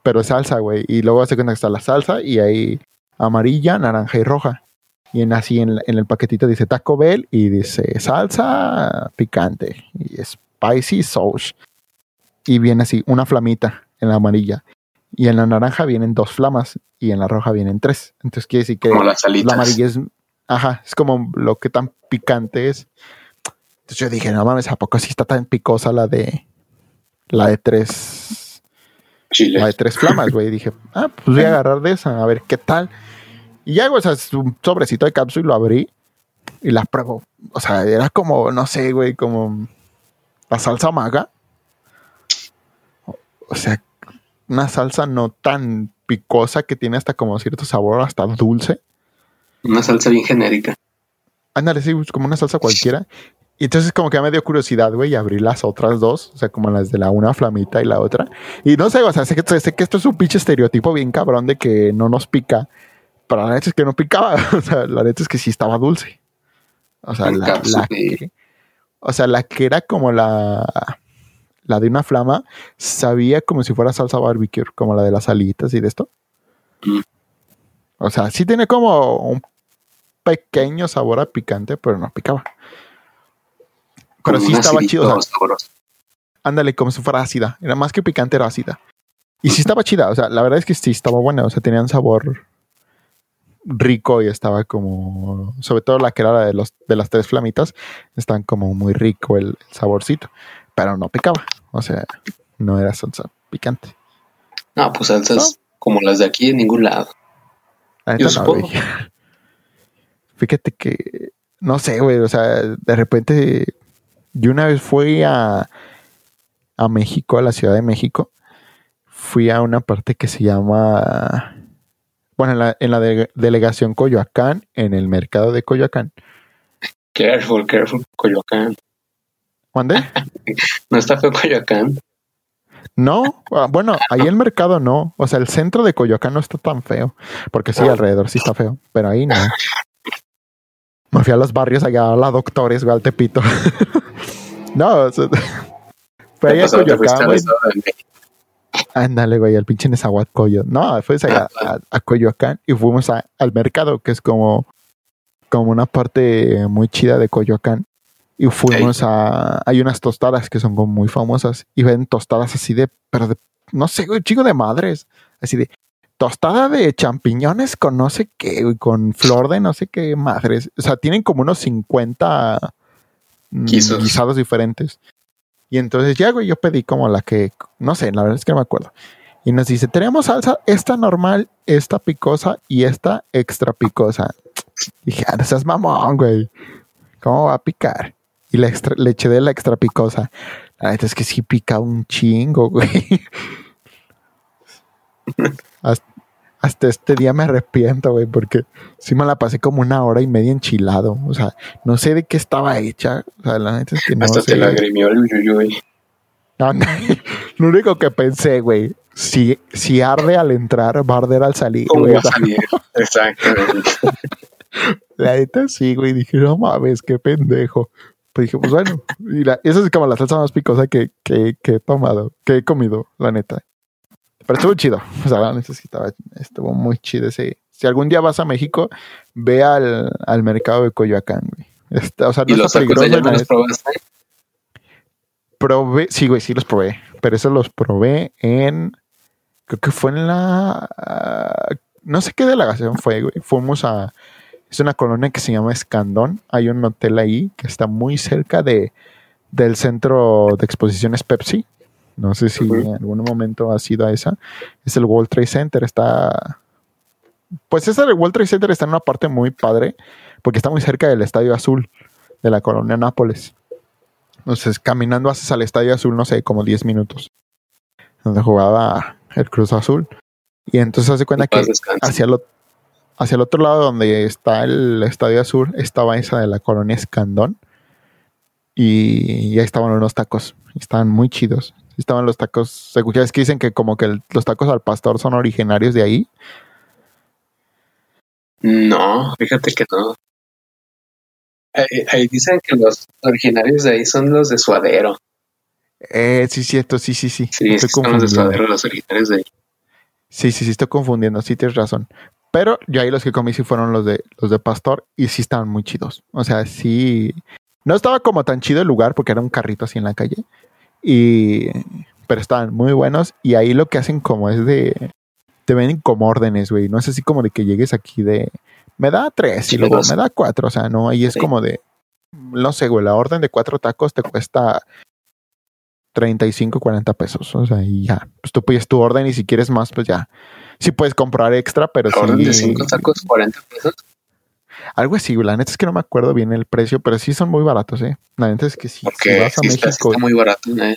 Pero 0.04 0.24
salsa, 0.24 0.60
güey. 0.60 0.86
Y 0.88 1.02
luego 1.02 1.22
hace 1.22 1.36
cuenta 1.36 1.52
que 1.52 1.56
está 1.56 1.70
la 1.70 1.80
salsa 1.80 2.22
y 2.22 2.40
hay 2.40 2.80
amarilla, 3.18 3.80
naranja 3.80 4.18
y 4.18 4.24
roja. 4.24 4.64
Y 5.14 5.22
en, 5.22 5.34
así 5.34 5.60
en, 5.60 5.80
el 5.86 6.06
paquetito 6.06 6.48
dice 6.48 6.66
Taco 6.66 6.98
Bell 6.98 7.28
y 7.32 7.50
dice 7.50 8.00
salsa 8.00 9.12
picante 9.16 9.86
y 9.94 10.18
spicy 10.24 11.04
sauce. 11.04 11.54
Y 12.46 12.60
viene 12.60 12.84
así 12.84 13.04
una 13.08 13.26
flamita 13.26 13.84
en 14.00 14.10
la 14.10 14.16
amarilla. 14.16 14.64
Y 15.16 15.28
en 15.28 15.38
la 15.38 15.46
naranja 15.46 15.86
vienen 15.86 16.14
dos 16.14 16.32
flamas 16.32 16.80
y 17.00 17.12
en 17.12 17.20
la 17.20 17.28
roja 17.28 17.52
vienen 17.52 17.80
tres. 17.80 18.14
Entonces 18.24 18.48
quiere 18.48 18.62
decir 18.62 18.80
que 18.80 18.90
la 18.90 19.54
amarilla 19.54 19.86
es, 19.86 20.00
ajá, 20.48 20.82
es 20.86 20.96
como 20.96 21.32
lo 21.36 21.58
que 21.58 21.70
tan 21.70 21.94
picante 22.10 22.70
es. 22.70 22.88
Entonces 23.82 23.98
yo 23.98 24.10
dije, 24.10 24.32
no 24.32 24.44
mames, 24.44 24.70
¿a 24.70 24.76
poco 24.76 24.98
así 24.98 25.08
está 25.10 25.26
tan 25.26 25.46
picosa 25.46 25.94
la 25.94 26.08
de 26.08 26.48
la 27.30 27.48
de 27.48 27.58
tres 27.58 28.62
Chile. 29.32 29.60
La 29.60 29.68
de 29.68 29.74
tres 29.74 29.98
flamas, 29.98 30.32
güey. 30.32 30.50
Dije, 30.50 30.72
ah, 30.94 31.10
pues 31.10 31.36
voy 31.36 31.44
a 31.44 31.50
agarrar 31.50 31.82
de 31.82 31.92
esa, 31.92 32.22
a 32.22 32.26
ver 32.26 32.44
qué 32.48 32.58
tal. 32.58 32.90
Y 33.66 33.76
ya, 33.76 33.88
güey, 33.88 34.00
o 34.00 34.02
sea, 34.02 34.14
es 34.14 34.34
un 34.34 34.58
sobrecito 34.62 35.06
de 35.06 35.12
cápsula 35.12 35.44
y 35.44 35.48
lo 35.48 35.54
abrí 35.54 35.90
y 36.62 36.72
la 36.72 36.86
pruebo. 36.86 37.24
O 37.52 37.60
sea, 37.60 37.84
era 37.84 38.10
como, 38.10 38.52
no 38.52 38.66
sé, 38.66 38.92
güey, 38.94 39.16
como 39.16 39.68
la 40.50 40.60
salsa 40.60 40.92
maga. 40.92 41.30
O 43.50 43.56
sea, 43.56 43.82
una 44.48 44.70
salsa 44.70 45.06
no 45.06 45.30
tan 45.30 45.94
picosa 46.06 46.64
que 46.64 46.76
tiene 46.76 46.98
hasta 46.98 47.14
como 47.14 47.38
cierto 47.40 47.66
sabor, 47.66 48.02
hasta 48.02 48.26
dulce. 48.26 48.82
Una 49.64 49.84
salsa 49.84 50.10
bien 50.10 50.24
genérica. 50.24 50.76
Ándale, 51.54 51.82
sí, 51.82 51.94
como 52.12 52.26
una 52.28 52.38
salsa 52.38 52.60
cualquiera. 52.60 53.08
Y 53.60 53.66
entonces 53.66 53.92
como 53.92 54.10
que 54.10 54.22
me 54.22 54.30
dio 54.30 54.44
curiosidad, 54.44 54.94
güey, 54.94 55.12
y 55.12 55.16
abrí 55.16 55.40
las 55.40 55.64
otras 55.64 56.00
dos, 56.00 56.32
o 56.36 56.38
sea, 56.38 56.50
como 56.50 56.70
las 56.70 56.92
de 56.92 57.00
la 57.00 57.10
una 57.10 57.34
flamita 57.34 57.82
y 57.82 57.86
la 57.86 58.00
otra. 58.00 58.30
Y 58.64 58.78
no 58.78 58.90
sé, 58.92 59.02
o 59.02 59.12
sea, 59.12 59.26
sé 59.26 59.36
que, 59.36 59.60
sé 59.60 59.74
que 59.74 59.84
esto 59.84 59.98
es 59.98 60.06
un 60.06 60.16
pinche 60.16 60.38
estereotipo 60.38 60.94
bien 60.94 61.12
cabrón 61.12 61.48
de 61.48 61.56
que 61.56 61.92
no 61.92 62.08
nos 62.08 62.28
pica. 62.28 62.70
Pero 63.26 63.48
la 63.48 63.56
neta 63.56 63.70
es 63.70 63.74
que 63.74 63.84
no 63.84 63.94
picaba. 63.94 64.36
O 64.54 64.62
sea, 64.62 64.86
la 64.86 65.04
neta 65.04 65.24
es 65.24 65.28
que 65.28 65.40
sí 65.40 65.50
estaba 65.50 65.78
dulce. 65.80 66.20
O 67.02 67.16
sea, 67.16 67.32
la, 67.32 67.60
que, 67.88 68.32
o 69.00 69.14
sea, 69.14 69.28
la 69.28 69.44
que 69.44 69.66
era 69.66 69.82
como 69.82 70.12
la, 70.12 70.66
la 71.64 71.80
de 71.80 71.88
una 71.88 72.04
flama, 72.04 72.44
sabía 72.78 73.42
como 73.42 73.64
si 73.64 73.74
fuera 73.74 73.94
salsa 73.94 74.20
barbecue, 74.20 74.66
como 74.76 74.94
la 74.96 75.04
de 75.04 75.12
las 75.12 75.30
alitas 75.30 75.74
y 75.74 75.80
de 75.80 75.88
esto. 75.88 76.10
Mm. 76.86 77.00
O 77.98 78.10
sea, 78.10 78.30
sí 78.32 78.46
tiene 78.46 78.68
como 78.68 79.18
un 79.18 79.42
pequeño 80.24 80.88
sabor 80.88 81.20
a 81.20 81.26
picante, 81.26 81.78
pero 81.78 81.98
no 81.98 82.10
picaba. 82.10 82.44
Pero 84.24 84.40
sí 84.40 84.54
estaba 84.54 84.82
chido. 84.82 85.18
ándale, 86.44 86.76
como 86.76 86.92
si 86.92 87.02
fuera 87.02 87.22
ácida. 87.22 87.58
Era 87.62 87.76
más 87.76 87.92
que 87.92 88.04
picante, 88.04 88.36
era 88.36 88.46
ácida. 88.46 88.80
Y 89.42 89.52
sí 89.52 89.62
estaba 89.62 89.84
chida. 89.84 90.10
O 90.10 90.16
sea, 90.16 90.30
la 90.30 90.42
verdad 90.42 90.60
es 90.60 90.66
que 90.66 90.74
sí 90.74 90.92
estaba 90.92 91.20
buena. 91.20 91.46
O 91.46 91.50
sea, 91.50 91.62
tenían 91.62 91.88
sabor 91.88 92.46
rico 93.68 94.22
y 94.22 94.28
estaba 94.28 94.64
como, 94.64 95.54
sobre 95.62 95.82
todo 95.82 96.00
la 96.00 96.12
que 96.12 96.22
era 96.22 96.46
de, 96.46 96.54
los, 96.54 96.74
de 96.88 96.96
las 96.96 97.10
tres 97.10 97.28
flamitas, 97.28 97.76
están 98.16 98.44
como 98.44 98.74
muy 98.74 98.94
rico 98.94 99.38
el, 99.38 99.58
saborcito, 99.72 100.30
pero 100.74 100.98
no 100.98 101.10
picaba, 101.10 101.46
o 101.72 101.82
sea, 101.82 102.06
no 102.58 102.80
era 102.80 102.94
salsa 102.94 103.30
picante. 103.50 103.96
No, 104.76 104.92
pues 104.94 105.08
salsas 105.08 105.60
como 105.80 106.00
las 106.02 106.20
de 106.20 106.26
aquí 106.26 106.50
en 106.50 106.58
ningún 106.58 106.84
lado. 106.84 107.10
Yo 108.18 108.30
supongo. 108.30 108.70
Fíjate 110.38 110.72
que, 110.72 111.32
no 111.60 111.80
sé, 111.80 112.00
güey, 112.00 112.20
o 112.20 112.28
sea, 112.28 112.62
de 112.62 112.96
repente, 112.96 113.66
yo 114.34 114.52
una 114.52 114.68
vez 114.68 114.82
fui 114.82 115.24
a, 115.24 115.68
a 116.78 116.88
México, 116.90 117.38
a 117.38 117.42
la 117.42 117.52
Ciudad 117.52 117.74
de 117.74 117.82
México, 117.82 118.32
fui 119.06 119.50
a 119.50 119.62
una 119.62 119.80
parte 119.80 120.14
que 120.16 120.28
se 120.28 120.44
llama 120.44 121.56
Bueno, 122.38 122.54
en 122.54 122.60
la, 122.60 122.78
en 122.80 122.92
la 122.92 123.00
de- 123.00 123.32
delegación 123.34 123.96
Coyoacán, 123.96 124.66
en 124.76 124.94
el 124.94 125.08
mercado 125.08 125.52
de 125.52 125.64
Coyoacán. 125.64 126.12
Careful, 127.14 127.66
careful, 127.66 128.04
Coyoacán. 128.16 128.76
¿Mande? 129.74 129.96
No 130.92 131.00
está 131.00 131.18
feo 131.20 131.32
Coyoacán. 131.32 131.98
No, 132.98 133.44
ah, 133.52 133.68
bueno, 133.70 133.96
ahí 134.10 134.22
el 134.22 134.36
mercado 134.36 134.80
no. 134.80 135.14
O 135.18 135.28
sea, 135.28 135.38
el 135.40 135.48
centro 135.48 135.84
de 135.84 135.94
Coyoacán 135.94 136.34
no 136.34 136.40
está 136.40 136.58
tan 136.58 136.82
feo. 136.82 137.16
Porque 137.52 137.72
sí, 137.72 137.84
Ah. 137.88 137.92
alrededor 137.92 138.28
sí 138.30 138.40
está 138.40 138.54
feo. 138.56 138.78
Pero 138.92 139.08
ahí 139.10 139.26
no. 139.28 139.36
Me 141.12 141.24
fui 141.24 141.32
a 141.32 141.38
los 141.38 141.54
barrios 141.54 141.84
allá 141.84 142.12
a 142.12 142.16
la 142.16 142.32
doctores, 142.32 142.84
güey, 142.84 142.96
al 142.96 143.02
Tepito. 143.02 143.42
no, 144.76 144.96
o 145.06 145.12
sea, 145.12 145.30
fue 146.40 146.52
ahí 146.52 146.62
a 146.62 146.68
Coyoacán, 146.68 147.26
güey. 147.28 147.40
Ándale, 148.94 149.38
güey, 149.40 149.56
al 149.56 149.66
pinche 149.66 149.90
Nezahualcóyotl. 149.90 150.70
No, 150.72 151.02
fuimos 151.02 151.24
allá 151.26 151.48
a, 151.62 151.78
a 151.92 152.00
Coyoacán 152.00 152.60
y 152.66 152.74
fuimos 152.74 153.10
a- 153.10 153.26
al 153.40 153.52
mercado, 153.54 154.00
que 154.00 154.12
es 154.12 154.22
como, 154.22 154.66
como 155.50 155.72
una 155.72 155.86
parte 155.86 156.68
muy 156.68 156.88
chida 156.88 157.18
de 157.18 157.30
Coyoacán. 157.30 157.86
Y 158.38 158.48
fuimos 158.48 159.02
a. 159.02 159.62
Hay 159.66 159.82
unas 159.82 160.00
tostadas 160.00 160.50
que 160.50 160.60
son 160.60 160.76
como 160.76 160.94
muy 160.94 161.08
famosas. 161.08 161.66
Y 161.76 161.84
ven 161.84 162.06
tostadas 162.06 162.54
así 162.54 162.74
de. 162.74 162.88
Pero 163.10 163.28
de. 163.28 163.36
No 163.72 163.88
sé, 163.88 164.06
güey, 164.06 164.22
chico 164.22 164.44
de 164.44 164.54
madres. 164.54 165.08
Así 165.42 165.58
de. 165.58 165.70
Tostada 166.18 166.70
de 166.70 166.94
champiñones 166.94 167.76
con 167.76 167.96
no 167.96 168.10
sé 168.10 168.30
qué, 168.38 168.64
güey, 168.64 168.76
con 168.76 169.14
flor 169.14 169.50
de 169.50 169.60
no 169.60 169.74
sé 169.74 169.86
qué 169.86 170.16
madres. 170.16 170.72
O 170.78 170.82
sea, 170.82 170.98
tienen 170.98 171.22
como 171.22 171.42
unos 171.42 171.60
50 171.60 172.74
mm, 173.52 173.66
Guisos. 173.66 174.04
guisados 174.04 174.36
diferentes. 174.36 175.00
Y 175.70 175.78
entonces 175.78 176.18
ya, 176.18 176.32
güey, 176.32 176.48
yo 176.48 176.56
pedí 176.56 176.82
como 176.82 177.08
la 177.08 177.22
que, 177.22 177.52
no 177.78 177.94
sé, 177.94 178.12
la 178.12 178.24
verdad 178.24 178.38
es 178.38 178.46
que 178.46 178.52
no 178.52 178.58
me 178.58 178.64
acuerdo. 178.64 178.94
Y 179.46 179.52
nos 179.52 179.68
dice, 179.68 179.88
tenemos 179.88 180.26
salsa, 180.26 180.60
esta 180.66 180.98
normal, 180.98 181.50
esta 181.68 182.00
picosa 182.00 182.60
y 182.68 182.84
esta 182.84 183.24
extra 183.32 183.74
picosa. 183.74 184.34
Dije, 185.04 185.24
ah, 185.28 185.36
no 185.38 185.44
seas 185.44 185.66
mamón, 185.66 186.18
güey. 186.18 186.50
¿Cómo 187.22 187.46
va 187.46 187.54
a 187.54 187.60
picar? 187.60 188.17
Y 188.58 188.60
la 188.60 188.68
extra, 188.70 188.96
le 188.98 189.12
eché 189.12 189.30
de 189.30 189.40
la 189.40 189.52
extra 189.52 189.78
picosa. 189.78 190.32
La 190.80 190.90
neta 190.90 191.06
es 191.06 191.14
que 191.14 191.24
sí 191.24 191.44
pica 191.44 191.80
un 191.80 192.06
chingo, 192.06 192.70
güey. 192.72 193.22
hasta, 195.84 196.06
hasta 196.60 196.88
este 196.88 197.14
día 197.16 197.34
me 197.34 197.44
arrepiento, 197.44 198.12
güey, 198.12 198.26
porque 198.26 198.62
sí 198.98 199.14
me 199.14 199.26
la 199.26 199.36
pasé 199.38 199.60
como 199.60 199.82
una 199.82 200.04
hora 200.04 200.22
y 200.22 200.28
media 200.28 200.52
enchilado. 200.52 201.20
O 201.28 201.34
sea, 201.36 201.56
no 201.86 201.98
sé 201.98 202.16
de 202.16 202.24
qué 202.24 202.38
estaba 202.38 202.80
hecha. 202.80 203.24
O 203.40 203.44
sea, 203.44 203.60
la 203.60 203.78
neta 203.78 203.96
es 203.96 204.04
que 204.06 204.16
no 204.16 204.26
Hasta 204.26 204.42
sé. 204.42 204.54
te 204.54 204.58
lagrimió 204.58 205.08
el 205.10 205.20
uyuyuy. 205.20 205.78
No, 206.58 206.74
no. 206.74 206.86
Lo 207.58 207.68
único 207.68 207.98
que 208.00 208.10
pensé, 208.10 208.62
güey, 208.62 208.96
si, 209.14 209.60
si 209.72 210.02
arde 210.02 210.36
al 210.36 210.50
entrar, 210.52 211.08
va 211.08 211.16
a 211.16 211.18
arder 211.20 211.44
al 211.44 211.54
salir, 211.54 211.88
¿Cómo 211.88 212.02
güey. 212.06 212.14
va 212.16 212.20
a 212.20 212.24
salir? 212.24 212.58
Exactamente. 212.96 213.92
La 215.18 215.36
neta 215.36 215.68
sí, 215.68 215.94
güey. 215.96 216.14
Dije, 216.14 216.38
no 216.38 216.58
mames, 216.58 217.04
qué 217.04 217.20
pendejo. 217.20 217.90
Pues 218.38 218.46
dije, 218.52 218.60
pues 218.60 218.72
bueno. 218.72 219.02
Y 219.20 219.44
la, 219.44 219.60
esa 219.64 219.80
es 219.80 219.90
como 219.90 220.06
la 220.06 220.16
salsa 220.16 220.38
más 220.38 220.52
picosa 220.52 220.86
que, 220.86 221.10
que, 221.24 221.58
que 221.64 221.76
he 221.76 221.80
tomado, 221.80 222.34
que 222.46 222.58
he 222.58 222.64
comido, 222.64 223.08
la 223.18 223.32
neta. 223.32 223.64
Pero 224.46 224.58
estuvo 224.60 224.76
chido. 224.76 225.02
O 225.26 225.28
sea, 225.28 225.40
la 225.40 225.60
estaba, 225.60 226.12
estuvo 226.36 226.72
muy 226.72 227.00
chido 227.00 227.30
ese. 227.30 227.58
Si 227.72 227.88
algún 227.88 228.10
día 228.10 228.22
vas 228.22 228.40
a 228.40 228.46
México, 228.46 228.90
ve 229.34 229.64
al, 229.64 230.12
al 230.28 230.44
mercado 230.44 230.84
de 230.84 230.92
Coyoacán, 230.92 231.42
güey. 231.56 231.68
Está- 231.90 232.28
o 232.30 232.34
sea, 232.34 232.44
¿Y 232.46 232.54
no 232.54 232.66
está 232.66 232.78
peligroso. 232.80 233.08
la 233.08 233.32
los 233.32 233.44
probaste? 233.46 233.90
Probé, 235.58 236.08
sí, 236.12 236.28
güey, 236.28 236.40
sí 236.40 236.54
los 236.54 236.66
probé. 236.66 237.00
Pero 237.22 237.36
eso 237.36 237.50
los 237.50 237.70
probé 237.70 238.34
en. 238.38 238.92
Creo 239.66 239.80
que 239.80 239.92
fue 239.92 240.12
en 240.12 240.28
la. 240.28 240.88
ah, 240.98 241.70
no 242.04 242.22
sé 242.22 242.34
qué 242.34 242.46
delegación 242.46 242.98
fue, 243.00 243.22
güey. 243.22 243.34
Fuimos 243.42 243.84
a. 243.84 244.14
Es 244.70 244.80
una 244.80 244.94
colonia 244.94 245.30
que 245.30 245.40
se 245.40 245.52
llama 245.52 245.72
Escandón. 245.72 246.42
Hay 246.50 246.70
un 246.70 246.84
hotel 246.84 247.20
ahí 247.20 247.52
que 247.56 247.68
está 247.68 247.88
muy 247.88 248.18
cerca 248.18 248.64
de 248.64 248.92
del 249.52 249.76
centro 249.76 250.50
de 250.58 250.66
exposiciones 250.66 251.24
Pepsi. 251.24 251.66
No 252.16 252.34
sé 252.34 252.50
si 252.50 252.64
en 252.64 252.96
algún 252.96 253.20
momento 253.20 253.72
ha 253.72 253.80
sido 253.80 254.06
a 254.06 254.12
esa. 254.12 254.38
Es 254.86 254.98
el 254.98 255.06
World 255.06 255.30
Trade 255.30 255.48
Center. 255.48 255.84
Está. 255.84 256.60
Pues 257.70 257.88
ese 257.88 258.06
del 258.06 258.16
World 258.16 258.34
Trade 258.34 258.48
Center 258.48 258.72
está 258.72 258.86
en 258.86 258.90
una 258.90 259.00
parte 259.00 259.28
muy 259.28 259.52
padre. 259.52 259.96
Porque 260.42 260.58
está 260.60 260.70
muy 260.70 260.82
cerca 260.82 261.08
del 261.08 261.22
Estadio 261.22 261.54
Azul 261.54 261.90
de 262.42 262.50
la 262.50 262.62
colonia 262.62 262.98
Nápoles. 262.98 263.56
Entonces, 264.40 264.80
caminando 264.80 265.30
haces 265.30 265.52
al 265.52 265.62
Estadio 265.62 265.94
Azul, 265.94 266.16
no 266.16 266.26
sé, 266.26 266.42
como 266.42 266.64
10 266.64 266.86
minutos. 266.86 267.30
Donde 268.24 268.42
jugaba 268.42 269.18
el 269.36 269.50
Cruz 269.50 269.74
Azul. 269.74 270.08
Y 270.66 270.80
entonces 270.80 271.14
hace 271.14 271.26
cuenta 271.26 271.46
En 271.52 271.66
que 271.66 271.72
hacia 272.02 272.26
el, 272.26 272.40
hacia 273.18 273.36
el 273.36 273.42
otro 273.42 273.62
lado 273.62 273.84
donde 273.84 274.26
está 274.26 274.64
el 274.64 275.04
Estadio 275.04 275.42
Azul 275.42 275.74
estaba 275.76 276.18
esa 276.18 276.40
de 276.40 276.48
la 276.48 276.60
colonia 276.60 276.96
Escandón. 276.96 277.58
Y 278.76 279.56
ya 279.56 279.64
estaban 279.64 279.92
unos 279.92 280.14
tacos. 280.14 280.56
Estaban 280.80 281.10
muy 281.10 281.30
chidos. 281.30 281.74
Estaban 281.98 282.26
los 282.28 282.38
tacos. 282.38 282.70
se 282.70 283.00
escucha- 283.00 283.24
Es 283.24 283.32
que 283.32 283.42
dicen 283.42 283.58
que 283.58 283.72
como 283.74 283.98
que 283.98 284.06
el- 284.06 284.22
los 284.30 284.46
tacos 284.46 284.70
al 284.70 284.82
pastor 284.82 285.18
son 285.18 285.34
originarios 285.34 285.96
de 285.96 286.04
ahí. 286.04 286.28
No, 288.62 289.34
fíjate 289.38 289.72
que 289.74 289.86
no. 289.92 290.16
Ahí, 291.74 292.06
ahí 292.12 292.28
dicen 292.28 292.60
que 292.64 292.76
los 292.76 293.06
originarios 293.22 293.84
de 293.84 293.92
ahí 293.92 294.06
son 294.06 294.32
los 294.32 294.50
de 294.50 294.58
Suadero. 294.58 295.18
Eh, 296.12 296.48
sí, 296.50 296.64
cierto, 296.64 296.98
sí, 297.00 297.14
sí, 297.14 297.30
sí. 297.30 297.50
Sí, 297.52 297.74
Estoy 297.74 297.90
son 297.90 298.14
los 298.14 298.22
de. 298.22 298.28
Suadero, 298.30 298.68
los 298.68 298.86
originarios 298.86 299.30
de 299.30 299.36
ahí. 299.38 299.44
Sí, 300.30 300.52
sí, 300.52 300.66
sí, 300.66 300.72
estoy 300.72 300.88
confundiendo, 300.88 301.42
sí 301.42 301.56
tienes 301.56 301.76
razón. 301.76 302.08
Pero 302.52 302.80
yo 302.88 303.02
ahí 303.02 303.12
los 303.12 303.24
que 303.24 303.32
comí 303.32 303.54
sí 303.54 303.64
fueron 303.64 303.92
los 303.92 304.06
de 304.06 304.24
los 304.42 304.50
de 304.50 304.60
Pastor 304.60 305.06
y 305.16 305.28
sí 305.28 305.42
estaban 305.42 305.68
muy 305.68 305.84
chidos. 305.84 306.24
O 306.32 306.44
sea, 306.44 306.66
sí. 306.66 307.34
No 307.86 307.96
estaba 307.96 308.20
como 308.20 308.44
tan 308.44 308.60
chido 308.62 308.82
el 308.82 308.88
lugar 308.88 309.14
porque 309.16 309.32
era 309.32 309.42
un 309.42 309.50
carrito 309.50 309.86
así 309.86 309.98
en 309.98 310.06
la 310.06 310.14
calle. 310.14 310.38
Y. 311.02 311.70
Pero 312.28 312.42
estaban 312.42 312.74
muy 312.74 312.92
buenos. 312.94 313.34
Y 313.44 313.56
ahí 313.56 313.74
lo 313.74 313.86
que 313.88 313.98
hacen 313.98 314.20
como 314.20 314.50
es 314.50 314.66
de. 314.66 315.12
Te 315.66 315.74
ven 315.74 316.00
como 316.02 316.28
órdenes, 316.28 316.72
güey. 316.72 316.90
No 316.90 316.98
es 316.98 317.08
así 317.10 317.22
como 317.22 317.42
de 317.44 317.50
que 317.50 317.66
llegues 317.66 317.94
aquí 317.94 318.24
de. 318.24 318.50
Me 318.98 319.12
da 319.12 319.30
tres 319.32 319.72
y 319.74 319.78
luego 319.78 320.00
me 320.10 320.16
da 320.16 320.30
cuatro. 320.30 320.68
O 320.68 320.72
sea, 320.72 320.90
no, 320.90 321.10
ahí 321.10 321.26
es 321.26 321.34
Sí. 321.34 321.40
como 321.40 321.62
de. 321.62 321.80
No 322.34 322.72
sé, 322.74 322.88
güey. 322.88 323.06
La 323.06 323.16
orden 323.16 323.42
de 323.42 323.50
cuatro 323.50 323.78
tacos 323.80 324.14
te 324.14 324.24
cuesta 324.24 324.82
35, 326.14 326.80
40 326.80 327.14
pesos. 327.14 327.54
O 327.56 327.66
sea, 327.66 327.84
y 327.84 328.06
ya. 328.08 328.28
Pues 328.42 328.52
tú 328.52 328.62
pides 328.64 328.88
tu 328.88 329.00
orden 329.00 329.28
y 329.28 329.34
si 329.34 329.46
quieres 329.46 329.70
más, 329.70 329.92
pues 329.92 330.08
ya. 330.08 330.30
Sí 330.80 330.92
puedes 330.92 331.14
comprar 331.16 331.54
extra, 331.54 331.88
pero 331.88 332.10
La 332.10 332.22
orden 332.22 332.38
de 332.38 332.54
sí. 332.54 332.66
5 332.66 332.86
tacos, 332.86 333.22
40 333.26 333.60
pesos. 333.70 333.94
Algo 334.96 335.16
así, 335.16 335.36
la 335.36 335.58
neta 335.58 335.72
es 335.72 335.78
que 335.78 335.86
no 335.86 335.94
me 335.94 336.00
acuerdo 336.00 336.34
bien 336.34 336.54
el 336.54 336.66
precio, 336.66 337.00
pero 337.00 337.18
sí 337.20 337.34
son 337.34 337.50
muy 337.50 337.64
baratos, 337.64 338.02
eh. 338.02 338.18
La 338.38 338.50
neta 338.50 338.66
es 338.68 338.78
que 338.78 338.90
sí. 338.90 339.02
Porque 339.04 339.34
si 339.34 339.40
vas 339.40 339.58
a 339.58 339.62
sí 339.62 339.68
México, 339.68 340.12
está 340.12 340.20
muy 340.20 340.34
barato. 340.34 340.70
¿eh? 340.82 340.96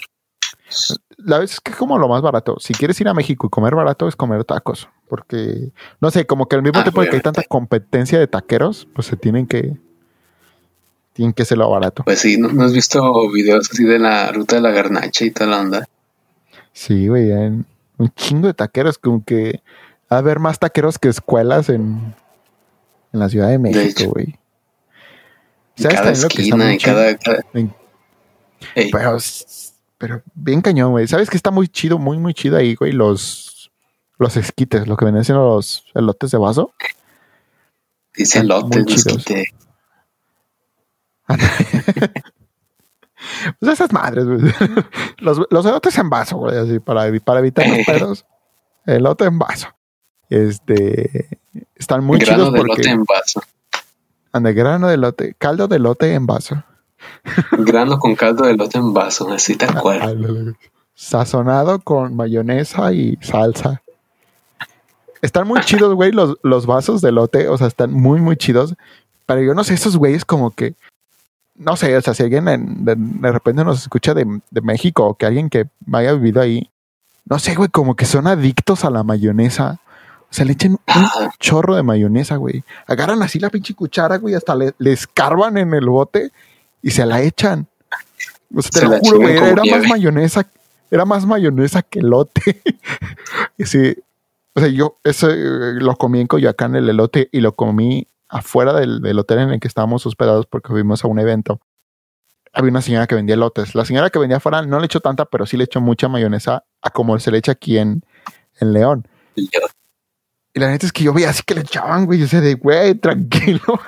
la 1.18 1.38
verdad 1.38 1.44
es 1.52 1.60
que 1.60 1.72
es 1.72 1.76
como 1.76 1.98
lo 1.98 2.08
más 2.08 2.22
barato. 2.22 2.56
Si 2.60 2.74
quieres 2.74 3.00
ir 3.00 3.08
a 3.08 3.14
México 3.14 3.46
y 3.46 3.50
comer 3.50 3.74
barato, 3.74 4.06
es 4.06 4.16
comer 4.16 4.44
tacos. 4.44 4.88
Porque, 5.08 5.72
no 6.00 6.10
sé, 6.10 6.26
como 6.26 6.46
que 6.46 6.56
al 6.56 6.62
mismo 6.62 6.78
Ah, 6.78 6.84
tiempo 6.84 7.02
de 7.02 7.08
que 7.08 7.16
hay 7.16 7.22
tanta 7.22 7.42
competencia 7.42 8.18
de 8.18 8.26
taqueros, 8.26 8.86
pues 8.94 9.06
se 9.06 9.16
tienen 9.16 9.46
que. 9.46 9.76
Tienen 11.12 11.32
que 11.32 11.42
hacerlo 11.42 11.68
barato. 11.68 12.04
Pues 12.04 12.20
sí, 12.20 12.36
¿no, 12.38 12.48
no 12.52 12.64
has 12.64 12.72
visto 12.72 13.28
videos 13.30 13.68
así 13.70 13.84
de 13.84 13.98
la 13.98 14.30
ruta 14.30 14.56
de 14.56 14.62
la 14.62 14.70
garnacha 14.70 15.24
y 15.24 15.30
tal 15.32 15.52
onda? 15.52 15.86
Sí, 16.72 17.08
güey. 17.08 17.32
hay 17.32 17.64
un 18.00 18.08
chingo 18.14 18.46
de 18.48 18.54
taqueros, 18.54 18.98
como 18.98 19.24
que. 19.24 19.62
Va 20.12 20.16
a 20.16 20.18
haber 20.20 20.40
más 20.40 20.58
taqueros 20.58 20.98
que 20.98 21.08
escuelas 21.08 21.68
en, 21.68 22.14
en 23.12 23.20
la 23.20 23.28
Ciudad 23.28 23.48
de 23.48 23.58
México, 23.60 24.10
güey. 24.12 24.36
¿Sabes 25.76 25.96
cada 25.98 26.10
que 26.12 26.18
esquina, 26.42 26.76
chido? 26.76 26.92
cada... 26.94 27.16
cada- 27.16 27.44
Pero, 28.90 29.18
pero 29.98 30.22
bien 30.34 30.60
cañón, 30.62 30.90
güey. 30.90 31.06
¿Sabes 31.06 31.30
que 31.30 31.36
está 31.36 31.50
muy 31.52 31.68
chido, 31.68 31.98
muy, 31.98 32.18
muy 32.18 32.34
chido 32.34 32.56
ahí, 32.56 32.74
güey? 32.74 32.92
Los, 32.92 33.70
los 34.18 34.36
esquites, 34.36 34.86
lo 34.88 34.96
que 34.96 35.04
vienen 35.04 35.24
siendo 35.24 35.44
los 35.46 35.84
elotes 35.94 36.30
de 36.32 36.38
vaso. 36.38 36.74
dice 38.14 38.40
están 38.40 38.48
lotes, 38.48 39.04
Pues 43.58 43.72
esas 43.72 43.92
madres, 43.92 44.24
güey. 44.24 44.40
Los, 45.18 45.40
los 45.50 45.66
elotes 45.66 45.96
en 45.98 46.08
vaso, 46.08 46.38
güey, 46.38 46.56
así, 46.56 46.78
para, 46.78 47.10
para 47.24 47.40
evitar 47.40 47.68
los 47.68 47.78
pedos. 47.86 48.26
Elote 48.86 49.26
en 49.26 49.38
vaso. 49.38 49.68
Este. 50.30 51.38
Están 51.74 52.04
muy 52.04 52.18
grano 52.18 52.44
chidos 52.44 52.52
de 52.52 52.58
porque. 52.58 52.76
lote 52.76 52.90
en 52.90 53.04
vaso. 53.04 53.42
Ande, 54.32 54.52
grano 54.52 54.88
de 54.88 54.94
elote. 54.94 55.34
Caldo 55.36 55.68
de 55.68 55.76
elote 55.76 56.14
en 56.14 56.26
vaso. 56.26 56.62
Grano 57.52 57.98
con 57.98 58.14
caldo 58.14 58.44
de 58.44 58.56
lote 58.56 58.78
en 58.78 58.92
vaso, 58.92 59.30
así 59.32 59.56
tal 59.56 59.74
cual. 59.80 60.02
Ándale. 60.02 60.54
Sazonado 60.94 61.80
con 61.80 62.14
mayonesa 62.14 62.92
y 62.92 63.16
salsa. 63.22 63.82
Están 65.22 65.48
muy 65.48 65.60
chidos, 65.60 65.94
güey, 65.94 66.12
los, 66.12 66.36
los 66.42 66.66
vasos 66.66 67.00
de 67.00 67.12
lote. 67.12 67.48
O 67.48 67.58
sea, 67.58 67.66
están 67.66 67.92
muy, 67.92 68.20
muy 68.20 68.36
chidos. 68.36 68.74
Pero 69.26 69.42
yo 69.42 69.54
no 69.54 69.64
sé, 69.64 69.74
esos 69.74 69.96
güeyes 69.96 70.24
como 70.24 70.50
que. 70.50 70.74
No 71.60 71.76
sé, 71.76 71.94
o 71.94 72.00
sea, 72.00 72.14
si 72.14 72.22
alguien 72.22 72.48
en- 72.48 72.84
de, 72.84 72.94
de 72.96 73.32
repente 73.32 73.64
nos 73.64 73.82
escucha 73.82 74.14
de, 74.14 74.40
de 74.50 74.60
México 74.62 75.04
o 75.06 75.14
que 75.14 75.26
alguien 75.26 75.50
que 75.50 75.66
haya 75.92 76.12
vivido 76.14 76.40
ahí. 76.40 76.70
No 77.26 77.38
sé, 77.38 77.54
güey, 77.54 77.68
como 77.68 77.94
que 77.94 78.06
son 78.06 78.26
adictos 78.26 78.84
a 78.84 78.90
la 78.90 79.02
mayonesa. 79.04 79.78
O 80.30 80.32
sea, 80.34 80.44
le 80.46 80.52
echan 80.52 80.72
un 80.72 81.30
chorro 81.38 81.76
de 81.76 81.82
mayonesa, 81.82 82.36
güey. 82.36 82.64
Agarran 82.86 83.22
así 83.22 83.38
la 83.38 83.50
pinche 83.50 83.74
cuchara, 83.74 84.16
güey, 84.16 84.34
hasta 84.34 84.54
le, 84.54 84.72
le 84.78 84.92
escarban 84.92 85.58
en 85.58 85.74
el 85.74 85.86
bote 85.86 86.30
y 86.82 86.90
se 86.92 87.04
la 87.04 87.20
echan. 87.20 87.66
O 88.54 88.62
sea, 88.62 88.70
te 88.70 88.86
lo 88.88 88.98
juro, 89.00 89.18
güey, 89.20 89.36
era 89.36 89.62
más 89.64 89.88
mayonesa, 89.88 90.46
era 90.90 91.04
más 91.04 91.26
mayonesa 91.26 91.82
que 91.82 91.98
elote. 91.98 92.62
y 93.58 93.64
sí, 93.66 93.94
o 94.54 94.60
sea, 94.60 94.68
yo 94.70 94.96
eso 95.04 95.30
eh, 95.30 95.74
lo 95.74 95.94
comí 95.96 96.20
en 96.20 96.26
Coyoacán, 96.26 96.74
el 96.74 96.88
elote, 96.88 97.28
y 97.32 97.40
lo 97.40 97.52
comí 97.52 98.06
afuera 98.30 98.72
del, 98.72 99.00
del, 99.00 99.18
hotel 99.18 99.40
en 99.40 99.50
el 99.50 99.60
que 99.60 99.68
estábamos 99.68 100.06
hospedados 100.06 100.46
porque 100.46 100.68
fuimos 100.68 101.04
a 101.04 101.08
un 101.08 101.18
evento. 101.18 101.60
Había 102.52 102.70
una 102.70 102.82
señora 102.82 103.06
que 103.06 103.14
vendía 103.14 103.34
elotes. 103.34 103.74
La 103.74 103.84
señora 103.84 104.10
que 104.10 104.18
vendía 104.18 104.38
afuera 104.38 104.62
no 104.62 104.78
le 104.80 104.86
echó 104.86 105.00
tanta, 105.00 105.24
pero 105.24 105.46
sí 105.46 105.56
le 105.56 105.64
echó 105.64 105.80
mucha 105.80 106.08
mayonesa 106.08 106.64
a 106.80 106.90
como 106.90 107.18
se 107.18 107.30
le 107.30 107.38
echa 107.38 107.52
aquí 107.52 107.78
en, 107.78 108.02
en 108.60 108.72
León. 108.72 109.06
Y 109.34 109.48
la 110.58 110.68
neta 110.68 110.86
es 110.86 110.92
que 110.92 111.04
yo 111.04 111.12
veía 111.12 111.30
así 111.30 111.42
que 111.44 111.54
le 111.54 111.60
echaban, 111.60 112.06
güey. 112.06 112.18
Yo 112.18 112.26
sé 112.26 112.40
de, 112.40 112.54
güey, 112.54 112.94
tranquilo. 112.94 113.60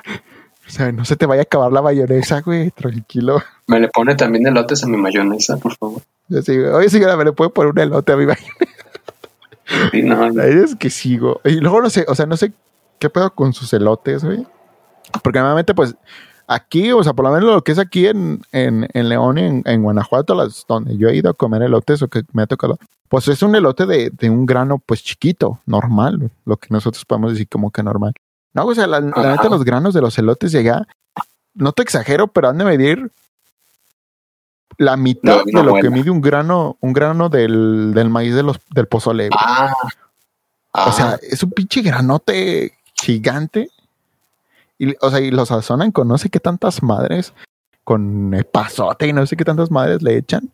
O 0.65 0.69
sea, 0.69 0.93
no 0.93 1.03
se 1.03 1.17
te 1.17 1.25
vaya 1.25 1.41
a 1.41 1.43
acabar 1.43 1.73
la 1.73 1.81
mayonesa, 1.81 2.39
güey, 2.39 2.71
tranquilo. 2.71 3.43
Me 3.67 3.81
le 3.81 3.89
pone 3.89 4.15
también 4.15 4.47
elotes 4.47 4.81
a 4.85 4.87
mi 4.87 4.95
mayonesa, 4.95 5.57
por 5.57 5.75
favor. 5.75 6.01
Yo 6.29 6.41
sí, 6.41 6.57
oye, 6.57 6.89
señora, 6.89 7.17
me 7.17 7.25
le 7.25 7.33
puede 7.33 7.49
poner 7.49 7.73
un 7.73 7.79
elote 7.79 8.13
a 8.13 8.15
mi 8.15 8.25
mayonesa. 8.27 9.91
Sí, 9.91 10.01
no, 10.03 10.29
La 10.29 10.47
idea 10.47 10.63
es 10.63 10.75
que 10.75 10.89
sigo. 10.89 11.41
Y 11.43 11.55
luego 11.55 11.81
no 11.81 11.89
sé, 11.89 12.05
o 12.07 12.15
sea, 12.15 12.27
no 12.27 12.37
sé 12.37 12.53
qué 13.03 13.09
pedo 13.09 13.35
con 13.35 13.51
sus 13.51 13.73
elotes, 13.73 14.23
güey. 14.23 14.47
Porque 15.21 15.39
normalmente, 15.39 15.75
pues, 15.75 15.93
aquí, 16.47 16.89
o 16.93 17.03
sea, 17.03 17.11
por 17.11 17.25
lo 17.25 17.31
menos 17.31 17.53
lo 17.53 17.61
que 17.61 17.73
es 17.73 17.79
aquí 17.79 18.07
en, 18.07 18.41
en, 18.53 18.87
en 18.93 19.09
León 19.09 19.37
y 19.37 19.61
en, 19.65 19.83
Guanajuato, 19.83 20.33
las, 20.35 20.65
donde 20.65 20.95
yo 20.97 21.09
he 21.09 21.15
ido 21.17 21.29
a 21.29 21.33
comer 21.33 21.63
elotes 21.63 22.01
o 22.01 22.07
que 22.07 22.21
me 22.31 22.43
ha 22.43 22.47
tocado, 22.47 22.79
pues 23.09 23.27
es 23.27 23.43
un 23.43 23.55
elote 23.55 23.85
de, 23.85 24.09
de 24.09 24.29
un 24.29 24.45
grano, 24.45 24.81
pues 24.85 25.03
chiquito, 25.03 25.59
normal, 25.65 26.31
lo 26.45 26.55
que 26.55 26.67
nosotros 26.69 27.03
podemos 27.03 27.33
decir 27.33 27.49
como 27.49 27.71
que 27.71 27.83
normal. 27.83 28.13
No, 28.53 28.67
o 28.67 28.73
sea, 28.73 28.87
la, 28.87 29.01
neta, 29.01 29.49
los 29.49 29.65
granos 29.65 29.93
de 29.93 29.99
los 29.99 30.17
elotes 30.17 30.53
de 30.53 30.59
allá, 30.59 30.87
no 31.53 31.73
te 31.73 31.83
exagero, 31.83 32.29
pero 32.29 32.47
han 32.47 32.57
de 32.57 32.63
medir 32.63 33.11
la 34.77 34.95
mitad 34.95 35.43
de 35.43 35.61
lo 35.61 35.75
que 35.75 35.89
mide 35.89 36.09
un 36.09 36.21
grano, 36.21 36.77
un 36.79 36.93
grano 36.93 37.27
del, 37.27 37.91
del 37.93 38.09
maíz 38.09 38.33
de 38.33 38.43
los, 38.43 38.61
del 38.73 38.87
pozole. 38.87 39.27
Ah, 39.37 39.73
o 40.71 40.91
sea, 40.93 41.11
ah. 41.11 41.19
es 41.21 41.43
un 41.43 41.51
pinche 41.51 41.81
granote 41.81 42.77
gigante. 43.03 43.69
Y, 44.79 44.95
o 45.01 45.09
sea, 45.09 45.19
y 45.19 45.31
los 45.31 45.49
sazonan 45.49 45.91
con 45.91 46.07
no 46.07 46.17
sé 46.17 46.29
qué 46.29 46.39
tantas 46.39 46.81
madres, 46.81 47.33
con 47.83 48.35
pasote 48.51 49.07
y 49.07 49.13
no 49.13 49.25
sé 49.25 49.37
qué 49.37 49.45
tantas 49.45 49.71
madres 49.71 50.01
le 50.01 50.17
echan. 50.17 50.49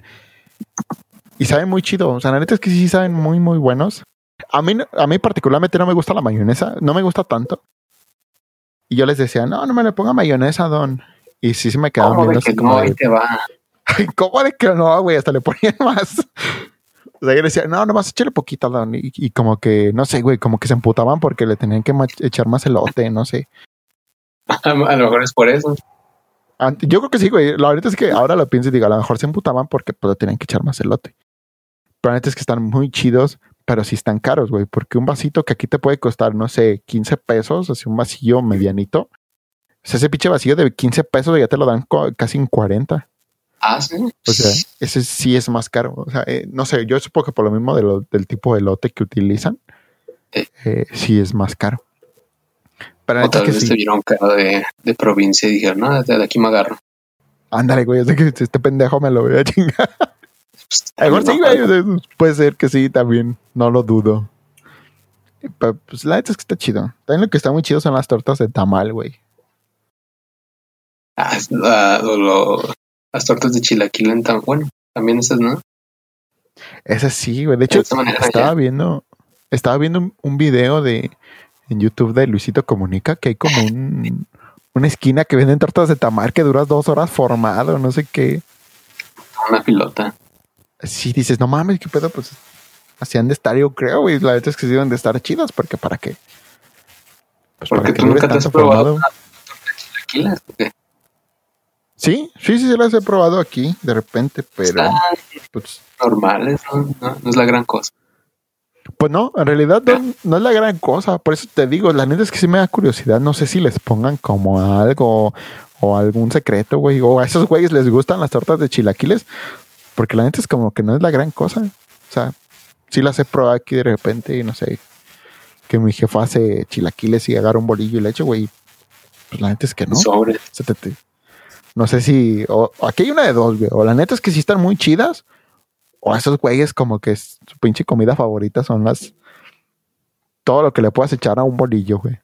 Y 1.37 1.45
saben 1.45 1.69
muy 1.69 1.81
chido. 1.81 2.09
O 2.09 2.19
sea, 2.19 2.31
la 2.31 2.39
neta 2.39 2.53
es 2.53 2.59
que 2.59 2.69
sí 2.69 2.89
saben 2.89 3.13
muy, 3.13 3.39
muy 3.39 3.57
buenos. 3.57 4.03
A 4.51 4.61
mí, 4.61 4.77
a 4.97 5.07
mí 5.07 5.19
particularmente 5.19 5.77
no 5.77 5.85
me 5.85 5.93
gusta 5.93 6.13
la 6.13 6.21
mayonesa, 6.21 6.75
no 6.81 6.93
me 6.93 7.01
gusta 7.01 7.23
tanto. 7.23 7.63
Y 8.89 8.95
yo 8.95 9.05
les 9.05 9.17
decía, 9.17 9.45
no, 9.45 9.65
no 9.65 9.73
me 9.73 9.83
le 9.83 9.91
ponga 9.91 10.13
mayonesa, 10.13 10.67
don. 10.67 11.01
Y 11.41 11.53
sí 11.53 11.71
se 11.71 11.77
me 11.77 11.91
viendo 11.91 12.39
así 12.39 12.55
como. 12.55 12.81
No, 12.81 12.93
te 12.93 13.07
va. 13.07 13.39
¿Cómo 14.15 14.43
de 14.43 14.51
que 14.53 14.67
no, 14.69 15.01
güey? 15.01 15.17
Hasta 15.17 15.31
le 15.31 15.41
ponían 15.41 15.75
más. 15.79 16.27
O 17.21 17.25
sea, 17.25 17.35
yo 17.35 17.41
decía, 17.41 17.65
no, 17.65 17.85
nomás 17.85 18.09
échale 18.09 18.31
poquito, 18.31 18.69
don. 18.69 18.91
Y, 18.93 19.29
como 19.31 19.57
que, 19.57 19.91
no 19.93 20.05
sé, 20.05 20.21
güey, 20.21 20.37
como 20.37 20.57
que 20.57 20.67
se 20.67 20.73
emputaban 20.73 21.19
porque 21.19 21.45
le 21.45 21.55
tenían 21.55 21.83
que 21.83 21.93
echar 22.19 22.47
más 22.47 22.65
elote, 22.65 23.09
no 23.09 23.25
sé. 23.25 23.47
A 24.47 24.73
lo 24.73 24.85
mejor 24.85 25.23
es 25.23 25.33
por 25.33 25.49
eso. 25.49 25.75
Yo 26.81 26.99
creo 26.99 27.09
que 27.09 27.19
sí, 27.19 27.29
güey. 27.29 27.57
La 27.57 27.69
verdad 27.69 27.87
es 27.87 27.95
que 27.95 28.11
ahora 28.11 28.35
lo 28.35 28.47
pienso 28.47 28.69
y 28.69 28.71
digo, 28.71 28.85
a 28.85 28.89
lo 28.89 28.97
mejor 28.97 29.17
se 29.17 29.25
emputaban 29.25 29.67
porque 29.67 29.93
pues, 29.93 30.11
le 30.11 30.15
tenían 30.15 30.37
que 30.37 30.45
echar 30.45 30.63
más 30.63 30.79
elote. 30.79 31.15
Pero 32.01 32.13
la 32.13 32.21
es 32.23 32.35
que 32.35 32.41
están 32.41 32.63
muy 32.63 32.89
chidos 32.89 33.39
pero 33.69 33.83
sí 33.83 33.93
están 33.93 34.17
caros, 34.17 34.49
güey, 34.49 34.65
porque 34.65 34.97
un 34.97 35.05
vasito 35.05 35.45
que 35.45 35.53
aquí 35.53 35.67
te 35.67 35.77
puede 35.77 35.99
costar, 35.99 36.33
no 36.33 36.47
sé, 36.47 36.81
15 36.87 37.17
pesos, 37.17 37.69
así 37.69 37.87
un 37.87 37.95
vasillo 37.95 38.41
medianito. 38.41 39.01
O 39.01 39.09
sea, 39.83 39.99
ese 39.99 40.09
pinche 40.09 40.27
vacío 40.27 40.55
de 40.55 40.73
15 40.73 41.03
pesos 41.03 41.37
ya 41.37 41.47
te 41.47 41.55
lo 41.55 41.67
dan 41.67 41.85
casi 42.17 42.39
en 42.39 42.47
40. 42.47 43.07
Ah, 43.61 43.81
sí. 43.81 43.95
O 44.27 44.31
sea, 44.31 44.51
ese 44.79 45.03
sí 45.03 45.35
es 45.35 45.49
más 45.49 45.69
caro. 45.69 45.93
O 45.95 46.09
sea, 46.09 46.23
eh, 46.27 46.47
no 46.51 46.65
sé, 46.65 46.85
yo 46.85 46.99
supongo 46.99 47.25
que 47.25 47.31
por 47.31 47.45
lo 47.45 47.51
mismo 47.51 48.01
del 48.09 48.27
tipo 48.27 48.55
de 48.55 48.61
lote 48.61 48.89
que 48.89 49.03
utilizan, 49.03 49.59
eh, 50.31 50.85
sí 50.93 51.19
es 51.19 51.33
más 51.33 51.55
caro. 51.55 51.83
Pero 53.05 53.25
o 53.25 53.29
tal 53.29 53.47
vez 53.47 53.59
se 53.59 53.73
vieron 53.73 54.01
cara 54.01 54.35
de, 54.35 54.63
de, 54.83 54.95
provincia 54.95 55.49
y 55.49 55.53
dijeron, 55.53 55.79
no, 55.79 56.03
de 56.03 56.23
aquí 56.23 56.39
me 56.39 56.47
agarro. 56.47 56.77
Ándale, 57.49 57.83
güey, 57.83 58.05
sé 58.05 58.15
que 58.15 58.27
este 58.27 58.59
pendejo 58.59 58.99
me 58.99 59.09
lo 59.09 59.23
voy 59.23 59.37
a 59.37 59.43
chingar. 59.43 59.89
puede 62.17 62.35
ser 62.35 62.55
que 62.55 62.69
sí, 62.69 62.89
también, 62.89 63.37
no 63.55 63.71
lo 63.71 63.83
dudo. 63.83 64.29
Pero, 65.57 65.77
pues 65.87 66.05
la 66.05 66.17
neta 66.17 66.31
es 66.31 66.37
que 66.37 66.41
está 66.41 66.55
chido. 66.55 66.93
También 67.05 67.21
lo 67.21 67.29
que 67.29 67.37
está 67.37 67.51
muy 67.51 67.63
chido 67.63 67.81
son 67.81 67.93
las 67.93 68.07
tortas 68.07 68.37
de 68.37 68.49
tamal, 68.49 68.93
güey. 68.93 69.15
Ah, 71.15 71.37
las 73.11 73.25
tortas 73.25 73.53
de 73.53 73.61
chilaquil 73.61 74.23
tan 74.23 74.41
bueno. 74.41 74.69
También 74.93 75.19
esas, 75.19 75.39
¿no? 75.39 75.61
Esas 76.83 77.13
sí, 77.13 77.45
güey. 77.45 77.57
De 77.57 77.65
hecho, 77.65 77.81
estaba 77.81 78.53
viendo, 78.53 79.05
estaba 79.49 79.77
viendo 79.77 80.11
un, 80.21 80.37
video 80.37 80.81
de 80.81 81.11
en 81.69 81.79
YouTube 81.79 82.13
de 82.13 82.27
Luisito 82.27 82.65
Comunica 82.65 83.15
que 83.15 83.29
hay 83.29 83.35
como 83.35 83.61
un, 83.61 84.27
una 84.73 84.87
esquina 84.87 85.25
que 85.25 85.35
venden 85.35 85.59
tortas 85.59 85.87
de 85.87 85.95
tamal 85.95 86.33
que 86.33 86.43
duras 86.43 86.67
dos 86.67 86.89
horas 86.89 87.09
formado, 87.09 87.77
no 87.79 87.91
sé 87.91 88.05
qué. 88.11 88.41
Una 89.49 89.63
pilota 89.63 90.15
si 90.83 91.13
dices, 91.13 91.39
no 91.39 91.47
mames, 91.47 91.79
qué 91.79 91.89
pedo, 91.89 92.09
pues 92.09 92.31
hacían 92.99 93.27
de 93.27 93.33
estar, 93.33 93.55
yo 93.55 93.71
creo, 93.71 94.01
güey. 94.01 94.19
La 94.19 94.33
verdad 94.33 94.49
es 94.49 94.55
que 94.55 94.65
sí 94.65 94.71
deben 94.71 94.89
de 94.89 94.95
estar 94.95 95.19
chidas, 95.21 95.51
porque 95.51 95.77
para 95.77 95.97
qué. 95.97 96.15
Pues 97.57 97.69
porque 97.69 97.93
tú 97.93 98.05
nunca 98.05 98.27
te 98.27 98.37
has 98.37 98.47
probado 98.47 98.99
Sí, 101.99 102.31
sí, 102.39 102.57
sí, 102.57 102.69
se 102.69 102.77
las 102.77 102.93
he 102.93 103.01
probado 103.01 103.41
aquí 103.41 103.75
de 103.81 103.93
repente, 103.93 104.41
pero. 104.55 104.89
pues, 105.51 105.81
normales, 105.99 106.61
¿no? 106.71 106.95
¿no? 107.01 107.29
es 107.29 107.35
la 107.35 107.43
gran 107.43 107.65
cosa. 107.65 107.91
Pues 108.97 109.11
no, 109.11 109.33
en 109.35 109.45
realidad 109.45 109.83
no, 110.23 110.37
es 110.37 110.41
la 110.41 110.53
gran 110.53 110.79
cosa. 110.79 111.17
Por 111.17 111.33
eso 111.33 111.49
te 111.53 111.67
digo, 111.67 111.91
la 111.91 112.05
neta 112.05 112.23
es 112.23 112.31
que 112.31 112.37
sí 112.37 112.47
me 112.47 112.57
da 112.57 112.69
curiosidad. 112.69 113.19
No 113.19 113.33
sé 113.33 113.47
si 113.47 113.59
les 113.59 113.79
pongan 113.79 114.15
como 114.15 114.61
algo 114.79 115.33
o 115.81 115.97
algún 115.97 116.31
secreto, 116.31 116.77
güey. 116.77 117.01
O 117.01 117.19
a 117.19 117.25
esos 117.25 117.47
güeyes 117.47 117.73
les 117.73 117.89
gustan 117.89 118.21
las 118.21 118.29
tortas 118.29 118.59
de 118.59 118.69
chilaquiles. 118.69 119.25
Porque 119.93 120.15
la 120.15 120.23
neta 120.23 120.39
es 120.39 120.47
como 120.47 120.71
que 120.71 120.83
no 120.83 120.95
es 120.95 121.01
la 121.01 121.11
gran 121.11 121.31
cosa. 121.31 121.59
O 121.59 122.13
sea, 122.13 122.31
sí 122.89 123.01
las 123.01 123.19
he 123.19 123.25
probado 123.25 123.55
aquí 123.55 123.75
de 123.75 123.83
repente 123.83 124.37
y 124.37 124.43
no 124.43 124.53
sé, 124.53 124.79
que 125.67 125.79
mi 125.79 125.91
jefa 125.91 126.23
hace 126.23 126.65
chilaquiles 126.69 127.27
y 127.27 127.35
agarra 127.35 127.59
un 127.59 127.67
bolillo 127.67 127.99
y 127.99 128.01
leche, 128.01 128.23
güey. 128.23 128.47
Pues 129.29 129.41
la 129.41 129.49
neta 129.49 129.65
es 129.65 129.75
que 129.75 129.85
no. 129.85 129.97
Sobre. 129.97 130.39
No 131.79 131.87
sé 131.87 132.01
si. 132.01 132.43
O, 132.49 132.71
aquí 132.81 133.03
hay 133.03 133.11
una 133.11 133.23
de 133.23 133.31
dos, 133.31 133.57
güey. 133.57 133.69
O 133.71 133.85
la 133.85 133.93
neta 133.93 134.13
es 134.13 134.19
que 134.19 134.31
sí 134.31 134.39
están 134.39 134.59
muy 134.59 134.75
chidas. 134.75 135.23
O 136.01 136.13
esos 136.13 136.37
güeyes, 136.37 136.73
como 136.73 136.99
que 136.99 137.15
su 137.15 137.57
pinche 137.61 137.85
comida 137.85 138.17
favorita 138.17 138.65
son 138.65 138.83
las. 138.83 139.13
Todo 140.43 140.61
lo 140.61 140.73
que 140.73 140.81
le 140.81 140.91
puedas 140.91 141.13
echar 141.13 141.39
a 141.39 141.43
un 141.43 141.55
bolillo, 141.55 141.99
güey. 141.99 142.19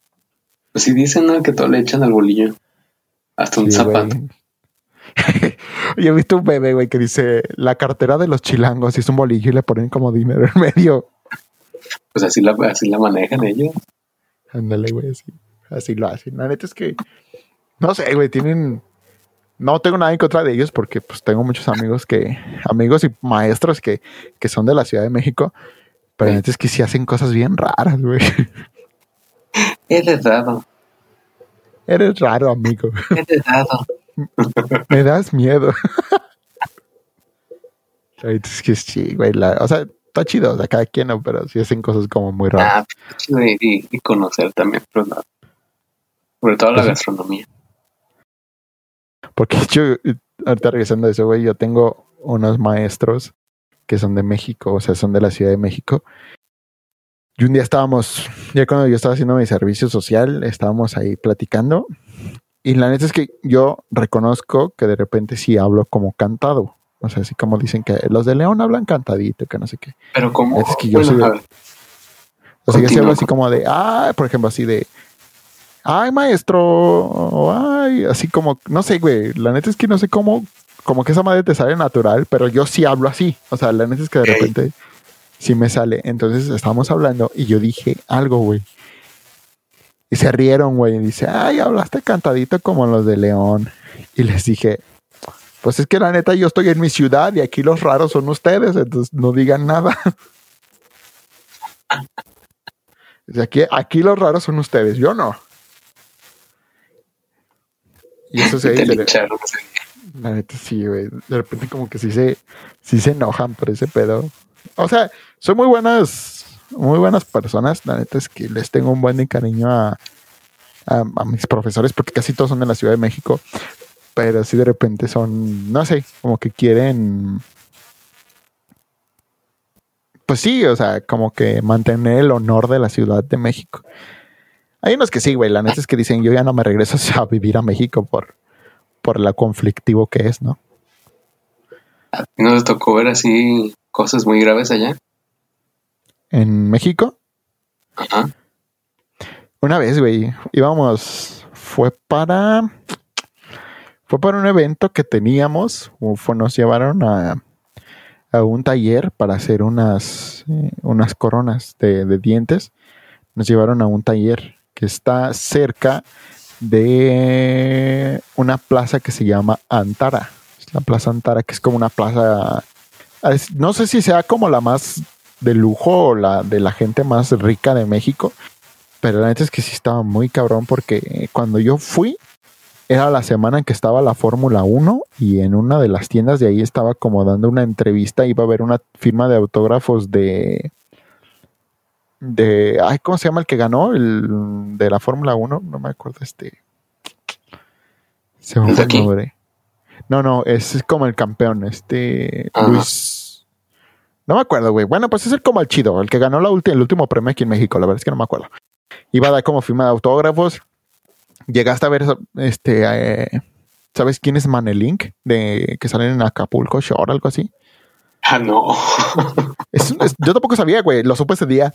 Pues 0.73 0.83
si 0.83 0.93
dicen, 0.93 1.25
¿no? 1.25 1.41
Que 1.41 1.53
todo 1.53 1.69
le 1.69 1.79
echan 1.79 2.03
al 2.03 2.11
bolillo. 2.11 2.53
Hasta 3.37 3.61
un 3.61 3.71
zapato. 3.71 4.17
Yo 5.95 6.11
he 6.11 6.11
visto 6.11 6.35
un 6.35 6.43
bebé, 6.43 6.73
güey, 6.73 6.89
que 6.89 6.99
dice 6.99 7.43
la 7.55 7.75
cartera 7.75 8.17
de 8.17 8.27
los 8.27 8.41
chilangos 8.41 8.97
y 8.97 8.99
es 8.99 9.07
un 9.07 9.15
bolillo 9.15 9.51
y 9.51 9.53
le 9.53 9.63
ponen 9.63 9.87
como 9.87 10.11
dinero 10.11 10.49
en 10.53 10.61
medio. 10.61 11.07
Pues 12.11 12.25
así 12.25 12.41
la, 12.41 12.57
así 12.69 12.89
la 12.89 12.99
manejan 12.99 13.41
ellos. 13.45 13.71
Ándale, 14.51 14.91
güey, 14.91 15.11
así, 15.11 15.23
así 15.69 15.95
lo 15.95 16.09
hacen. 16.09 16.35
La 16.35 16.49
neta 16.49 16.65
es 16.65 16.73
que, 16.73 16.97
no 17.79 17.95
sé, 17.95 18.13
güey, 18.15 18.27
tienen... 18.27 18.81
No 19.57 19.79
tengo 19.79 19.97
nada 19.97 20.11
en 20.11 20.17
contra 20.17 20.43
de 20.43 20.53
ellos 20.53 20.71
porque 20.71 21.01
pues 21.01 21.23
tengo 21.23 21.43
muchos 21.43 21.67
amigos 21.67 22.05
que, 22.05 22.37
amigos 22.69 23.03
y 23.03 23.15
maestros 23.21 23.79
que, 23.79 24.01
que 24.39 24.49
son 24.49 24.65
de 24.65 24.75
la 24.75 24.83
Ciudad 24.83 25.03
de 25.03 25.09
México, 25.09 25.53
pero 26.17 26.31
neta 26.31 26.51
es 26.51 26.57
que 26.57 26.67
sí 26.67 26.81
hacen 26.81 27.05
cosas 27.05 27.33
bien 27.33 27.55
raras, 27.57 28.01
güey. 28.01 28.19
Eres 29.89 30.23
raro. 30.23 30.65
Eres 31.87 32.19
raro, 32.19 32.51
amigo. 32.51 32.89
Eres 33.09 33.45
raro. 33.45 33.85
Me 34.89 35.03
das 35.03 35.33
miedo. 35.33 35.73
es 38.23 38.61
que 38.63 38.75
sí, 38.75 39.15
güey. 39.15 39.31
o 39.59 39.67
sea, 39.67 39.85
está 40.07 40.25
chido, 40.25 40.53
o 40.53 40.57
sea, 40.57 40.67
cada 40.67 40.85
quien, 40.85 41.07
no, 41.07 41.21
pero 41.21 41.47
sí 41.47 41.59
hacen 41.59 41.81
cosas 41.81 42.07
como 42.07 42.31
muy 42.31 42.49
raras. 42.49 42.85
Ah, 42.85 43.43
y, 43.59 43.99
conocer 43.99 44.53
también, 44.53 44.83
pero 44.91 45.05
no. 45.05 45.21
Sobre 46.39 46.57
todo 46.57 46.71
la 46.71 46.77
pues 46.77 46.87
gastronomía. 46.87 47.45
Porque 49.35 49.57
yo, 49.71 49.83
ahorita 50.45 50.71
regresando 50.71 51.07
a 51.07 51.11
eso, 51.11 51.25
güey, 51.25 51.43
yo 51.43 51.55
tengo 51.55 52.07
unos 52.19 52.57
maestros 52.57 53.33
que 53.85 53.99
son 53.99 54.15
de 54.15 54.23
México, 54.23 54.73
o 54.73 54.79
sea, 54.79 54.95
son 54.95 55.13
de 55.13 55.21
la 55.21 55.29
Ciudad 55.29 55.51
de 55.51 55.57
México. 55.57 56.03
Y 57.37 57.43
un 57.43 57.53
día 57.53 57.61
estábamos, 57.61 58.27
ya 58.53 58.65
cuando 58.65 58.87
yo 58.87 58.95
estaba 58.95 59.13
haciendo 59.13 59.35
mi 59.35 59.45
servicio 59.45 59.89
social, 59.89 60.43
estábamos 60.43 60.97
ahí 60.97 61.17
platicando 61.17 61.85
y 62.65 62.73
la 62.73 62.89
neta 62.89 63.05
es 63.05 63.13
que 63.13 63.29
yo 63.43 63.77
reconozco 63.91 64.73
que 64.75 64.87
de 64.87 64.95
repente 64.95 65.37
sí 65.37 65.55
hablo 65.55 65.85
como 65.85 66.13
cantado. 66.13 66.75
O 66.99 67.09
sea, 67.09 67.21
así 67.21 67.35
como 67.35 67.59
dicen 67.59 67.83
que 67.83 67.99
los 68.09 68.25
de 68.25 68.33
León 68.33 68.59
hablan 68.59 68.85
cantadito, 68.85 69.45
que 69.45 69.59
no 69.59 69.67
sé 69.67 69.77
qué. 69.77 69.91
Pero 70.15 70.33
como... 70.33 70.59
Es 70.61 70.75
que 70.79 70.89
yo 70.89 71.03
soy 71.03 71.21
O 71.21 72.71
sea, 72.71 72.81
yo 72.81 72.89
sí 72.89 72.97
hablo 72.97 73.11
así 73.11 73.27
como 73.27 73.47
de, 73.51 73.65
ay, 73.67 74.13
por 74.13 74.25
ejemplo, 74.25 74.47
así 74.47 74.65
de, 74.65 74.87
ay, 75.85 76.11
maestro, 76.11 77.53
ay, 77.53 78.05
así 78.05 78.27
como, 78.27 78.59
no 78.67 78.81
sé, 78.81 78.97
güey, 78.97 79.33
la 79.33 79.51
neta 79.51 79.69
es 79.69 79.75
que 79.75 79.87
no 79.87 79.99
sé 79.99 80.09
cómo, 80.09 80.43
como 80.83 81.03
que 81.03 81.11
esa 81.11 81.21
madre 81.21 81.43
te 81.43 81.53
sale 81.53 81.75
natural, 81.75 82.25
pero 82.27 82.47
yo 82.47 82.65
sí 82.65 82.85
hablo 82.85 83.07
así. 83.07 83.37
O 83.51 83.57
sea, 83.57 83.71
la 83.71 83.85
neta 83.85 84.01
es 84.01 84.09
que 84.09 84.19
de 84.19 84.25
repente 84.25 84.71
sí 85.37 85.53
me 85.53 85.69
sale. 85.69 86.01
Entonces 86.03 86.49
estábamos 86.49 86.89
hablando 86.89 87.31
y 87.35 87.45
yo 87.45 87.59
dije 87.59 87.97
algo, 88.07 88.39
güey. 88.39 88.63
Y 90.09 90.15
se 90.15 90.31
rieron, 90.31 90.75
güey. 90.75 90.95
Y 90.95 90.99
dice, 90.99 91.27
ay, 91.29 91.59
hablaste 91.59 92.01
cantadito 92.01 92.59
como 92.59 92.87
los 92.87 93.05
de 93.05 93.17
León. 93.17 93.69
Y 94.15 94.23
les 94.23 94.43
dije, 94.45 94.79
pues 95.61 95.79
es 95.79 95.85
que 95.85 95.99
la 95.99 96.11
neta 96.11 96.33
yo 96.33 96.47
estoy 96.47 96.69
en 96.69 96.79
mi 96.79 96.89
ciudad 96.89 97.31
y 97.33 97.41
aquí 97.41 97.61
los 97.61 97.81
raros 97.81 98.11
son 98.11 98.27
ustedes, 98.27 98.75
entonces 98.75 99.13
no 99.13 99.31
digan 99.31 99.67
nada. 99.67 99.97
Aquí, 103.41 103.63
aquí 103.71 104.03
los 104.03 104.19
raros 104.19 104.43
son 104.43 104.59
ustedes, 104.59 104.97
yo 104.97 105.15
no. 105.15 105.35
Y 108.31 108.41
eso 108.41 108.59
se 108.59 108.71
dice. 108.73 109.27
La 110.21 110.31
neta 110.31 110.55
sí, 110.57 110.85
güey. 110.85 111.07
De 111.27 111.37
repente 111.37 111.67
como 111.67 111.89
que 111.89 111.99
sí 111.99 112.11
se, 112.11 112.37
sí 112.81 112.99
se 112.99 113.11
enojan 113.11 113.53
por 113.53 113.69
ese 113.69 113.87
pedo. 113.87 114.29
O 114.75 114.87
sea, 114.87 115.11
son 115.39 115.57
muy 115.57 115.67
buenas, 115.67 116.45
muy 116.71 116.99
buenas 116.99 117.25
personas. 117.25 117.85
La 117.85 117.97
neta 117.97 118.17
es 118.17 118.29
que 118.29 118.49
les 118.49 118.71
tengo 118.71 118.91
un 118.91 119.01
buen 119.01 119.25
cariño 119.27 119.69
a, 119.69 119.97
a, 120.85 121.25
mis 121.25 121.45
profesores 121.47 121.93
porque 121.93 122.13
casi 122.13 122.33
todos 122.33 122.49
son 122.49 122.59
de 122.59 122.65
la 122.65 122.75
Ciudad 122.75 122.93
de 122.93 122.97
México. 122.97 123.39
Pero 124.13 124.43
sí 124.43 124.55
de 124.55 124.65
repente 124.65 125.07
son, 125.07 125.73
no 125.73 125.85
sé, 125.85 126.05
como 126.21 126.37
que 126.37 126.49
quieren 126.49 127.41
pues 130.25 130.39
sí, 130.39 130.65
o 130.65 130.75
sea, 130.75 131.01
como 131.01 131.31
que 131.31 131.61
mantener 131.61 132.19
el 132.19 132.31
honor 132.31 132.67
de 132.67 132.79
la 132.79 132.89
Ciudad 132.89 133.23
de 133.23 133.37
México. 133.37 133.83
Hay 134.85 134.93
unos 134.93 135.09
que 135.09 135.19
sí, 135.19 135.33
güey, 135.33 135.49
la 135.49 135.63
neta 135.63 135.81
es 135.81 135.87
que 135.87 135.97
dicen, 135.97 136.23
yo 136.23 136.31
ya 136.31 136.43
no 136.43 136.53
me 136.53 136.61
regreso 136.61 136.95
a 137.19 137.25
vivir 137.25 137.57
a 137.57 137.63
México 137.63 138.05
por, 138.05 138.35
por 139.01 139.19
lo 139.19 139.33
conflictivo 139.35 140.05
que 140.05 140.27
es, 140.27 140.43
¿no? 140.43 140.59
¿No 142.37 142.53
les 142.53 142.63
tocó 142.63 142.93
ver 142.93 143.07
así 143.07 143.73
cosas 143.89 144.27
muy 144.27 144.39
graves 144.39 144.69
allá? 144.69 144.95
¿En 146.29 146.69
México? 146.69 147.17
Ajá. 147.95 148.29
Una 149.59 149.79
vez, 149.79 149.99
güey, 149.99 150.31
íbamos, 150.51 151.47
fue 151.51 151.89
para, 152.07 152.71
fue 154.05 154.19
para 154.19 154.37
un 154.37 154.45
evento 154.45 154.93
que 154.93 155.03
teníamos, 155.03 155.91
fue, 156.15 156.35
nos 156.35 156.55
llevaron 156.55 157.01
a, 157.01 157.43
a 158.31 158.43
un 158.43 158.63
taller 158.63 159.09
para 159.09 159.33
hacer 159.33 159.63
unas, 159.63 160.45
eh, 160.47 160.69
unas 160.83 161.15
coronas 161.15 161.75
de, 161.79 162.05
dientes. 162.19 162.71
Nos 163.33 163.47
llevaron 163.47 163.81
a 163.81 163.87
un 163.87 164.03
taller 164.03 164.54
que 164.75 164.85
está 164.85 165.33
cerca 165.33 166.03
de 166.59 168.21
una 168.35 168.57
plaza 168.57 168.99
que 168.99 169.11
se 169.11 169.25
llama 169.25 169.59
Antara. 169.69 170.29
La 170.73 170.81
plaza 170.81 171.09
Antara, 171.09 171.41
que 171.41 171.53
es 171.53 171.61
como 171.61 171.77
una 171.77 171.89
plaza, 171.89 172.63
no 173.55 173.73
sé 173.73 173.87
si 173.87 174.01
sea 174.01 174.23
como 174.23 174.49
la 174.49 174.61
más 174.61 175.01
de 175.39 175.53
lujo 175.53 176.09
o 176.09 176.15
la 176.15 176.43
de 176.43 176.59
la 176.59 176.71
gente 176.71 177.03
más 177.03 177.31
rica 177.31 177.73
de 177.73 177.85
México, 177.85 178.33
pero 178.99 179.21
la 179.21 179.27
neta 179.27 179.43
es 179.43 179.51
que 179.51 179.61
sí 179.61 179.71
estaba 179.73 180.03
muy 180.03 180.29
cabrón 180.29 180.65
porque 180.65 181.29
cuando 181.31 181.59
yo 181.59 181.77
fui, 181.77 182.17
era 182.87 183.09
la 183.09 183.23
semana 183.23 183.59
en 183.59 183.63
que 183.63 183.73
estaba 183.73 184.01
la 184.01 184.13
Fórmula 184.13 184.63
1 184.63 185.01
y 185.19 185.39
en 185.39 185.55
una 185.55 185.79
de 185.79 185.87
las 185.87 186.07
tiendas 186.07 186.39
de 186.39 186.47
ahí 186.47 186.61
estaba 186.61 186.93
como 186.93 187.23
dando 187.23 187.49
una 187.49 187.63
entrevista, 187.63 188.25
iba 188.25 188.43
a 188.43 188.47
haber 188.47 188.61
una 188.61 188.79
firma 188.99 189.27
de 189.27 189.37
autógrafos 189.37 190.11
de 190.11 190.71
de 192.25 192.79
ay, 192.83 192.99
¿cómo 192.99 193.17
se 193.17 193.27
llama 193.27 193.41
el 193.41 193.45
que 193.45 193.57
ganó 193.57 193.93
el 193.93 194.77
de 194.77 194.89
la 194.89 194.99
Fórmula 194.99 195.35
1? 195.35 195.61
No 195.63 195.79
me 195.79 195.89
acuerdo 195.89 196.19
este. 196.21 196.61
Se 198.39 198.59
me 198.59 198.73
fue 198.73 198.83
el 198.83 198.89
nombre. 198.89 199.35
No, 200.09 200.21
no, 200.21 200.43
es 200.45 200.83
como 200.85 201.05
el 201.07 201.15
campeón, 201.15 201.63
este 201.65 202.51
Luis 202.67 203.45
No 204.27 204.35
me 204.35 204.41
acuerdo, 204.41 204.71
güey. 204.71 204.85
Bueno, 204.85 205.09
pues 205.09 205.25
es 205.25 205.33
el 205.33 205.41
como 205.41 205.61
el 205.61 205.67
chido, 205.67 206.01
el 206.01 206.09
que 206.09 206.19
ganó 206.19 206.39
la 206.39 206.49
el 206.49 206.81
último 206.81 207.07
premio 207.07 207.31
aquí 207.31 207.43
en 207.43 207.49
México, 207.49 207.79
la 207.79 207.87
verdad 207.87 207.97
es 207.99 208.05
que 208.05 208.11
no 208.11 208.17
me 208.17 208.23
acuerdo. 208.23 208.47
Iba 209.11 209.29
a 209.29 209.31
dar 209.31 209.43
como 209.43 209.61
firma 209.61 209.85
de 209.85 209.89
autógrafos 209.91 210.61
llegaste 211.47 211.85
a 211.85 211.89
ver 211.89 212.05
este 212.35 212.83
eh, 212.85 213.41
¿sabes 213.93 214.19
quién 214.19 214.37
es 214.37 214.47
Manelink? 214.47 215.11
De 215.23 215.77
que 215.79 215.89
salen 215.89 216.13
en 216.13 216.21
Acapulco 216.21 216.81
Shore, 216.81 217.11
algo 217.11 217.27
así. 217.27 217.51
Ah, 218.27 218.39
no. 218.39 218.73
yo 220.25 220.33
tampoco 220.33 220.55
sabía, 220.55 220.81
güey. 220.81 221.03
Lo 221.03 221.15
supe 221.15 221.35
ese 221.35 221.45
día. 221.45 221.73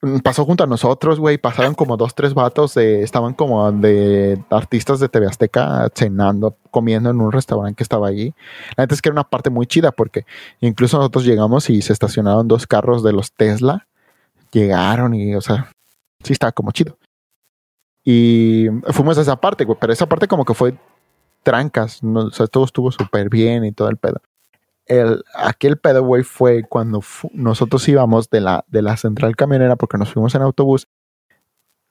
Mm, 0.00 0.20
pasó 0.20 0.46
junto 0.46 0.64
a 0.64 0.66
nosotros, 0.66 1.20
güey. 1.20 1.36
Pasaron 1.36 1.74
como 1.74 1.98
dos, 1.98 2.14
tres 2.14 2.32
vatos. 2.32 2.76
estaban 2.78 3.34
como 3.34 3.70
de 3.70 4.42
artistas 4.48 4.98
de 4.98 5.10
TV 5.10 5.26
Azteca 5.26 5.88
cenando, 5.94 6.56
comiendo 6.70 7.10
en 7.10 7.20
un 7.20 7.32
restaurante 7.32 7.76
que 7.76 7.82
estaba 7.82 8.08
allí. 8.08 8.34
La 8.76 8.84
neta 8.84 8.94
es 8.94 9.02
que 9.02 9.10
era 9.10 9.14
una 9.14 9.28
parte 9.28 9.50
muy 9.50 9.66
chida 9.66 9.92
porque 9.92 10.24
incluso 10.60 10.96
nosotros 10.96 11.24
llegamos 11.24 11.68
y 11.68 11.82
se 11.82 11.92
estacionaron 11.92 12.48
dos 12.48 12.66
carros 12.66 13.02
de 13.02 13.12
los 13.12 13.32
Tesla. 13.32 13.86
Llegaron 14.52 15.14
y, 15.14 15.34
o 15.34 15.42
sea, 15.42 15.70
sí 16.24 16.32
estaba 16.32 16.52
como 16.52 16.72
chido. 16.72 16.96
Y 18.04 18.68
fuimos 18.92 19.18
a 19.18 19.20
esa 19.20 19.36
parte, 19.36 19.66
güey, 19.66 19.78
pero 19.78 19.92
esa 19.92 20.06
parte 20.06 20.28
como 20.28 20.46
que 20.46 20.54
fue 20.54 20.74
trancas, 21.42 22.00
o 22.02 22.30
sea, 22.30 22.46
todo 22.46 22.64
estuvo 22.64 22.90
súper 22.90 23.28
bien 23.28 23.64
y 23.66 23.72
todo 23.72 23.90
el 23.90 23.98
pedo. 23.98 24.22
El, 24.90 25.22
aquel 25.34 25.78
pedo, 25.78 26.02
güey, 26.02 26.24
fue 26.24 26.64
cuando 26.68 27.02
nosotros 27.32 27.88
íbamos 27.88 28.28
de 28.28 28.40
la, 28.40 28.64
de 28.68 28.82
la 28.82 28.96
central 28.96 29.36
camionera, 29.36 29.76
porque 29.76 29.98
nos 29.98 30.12
fuimos 30.12 30.34
en 30.34 30.42
autobús, 30.42 30.88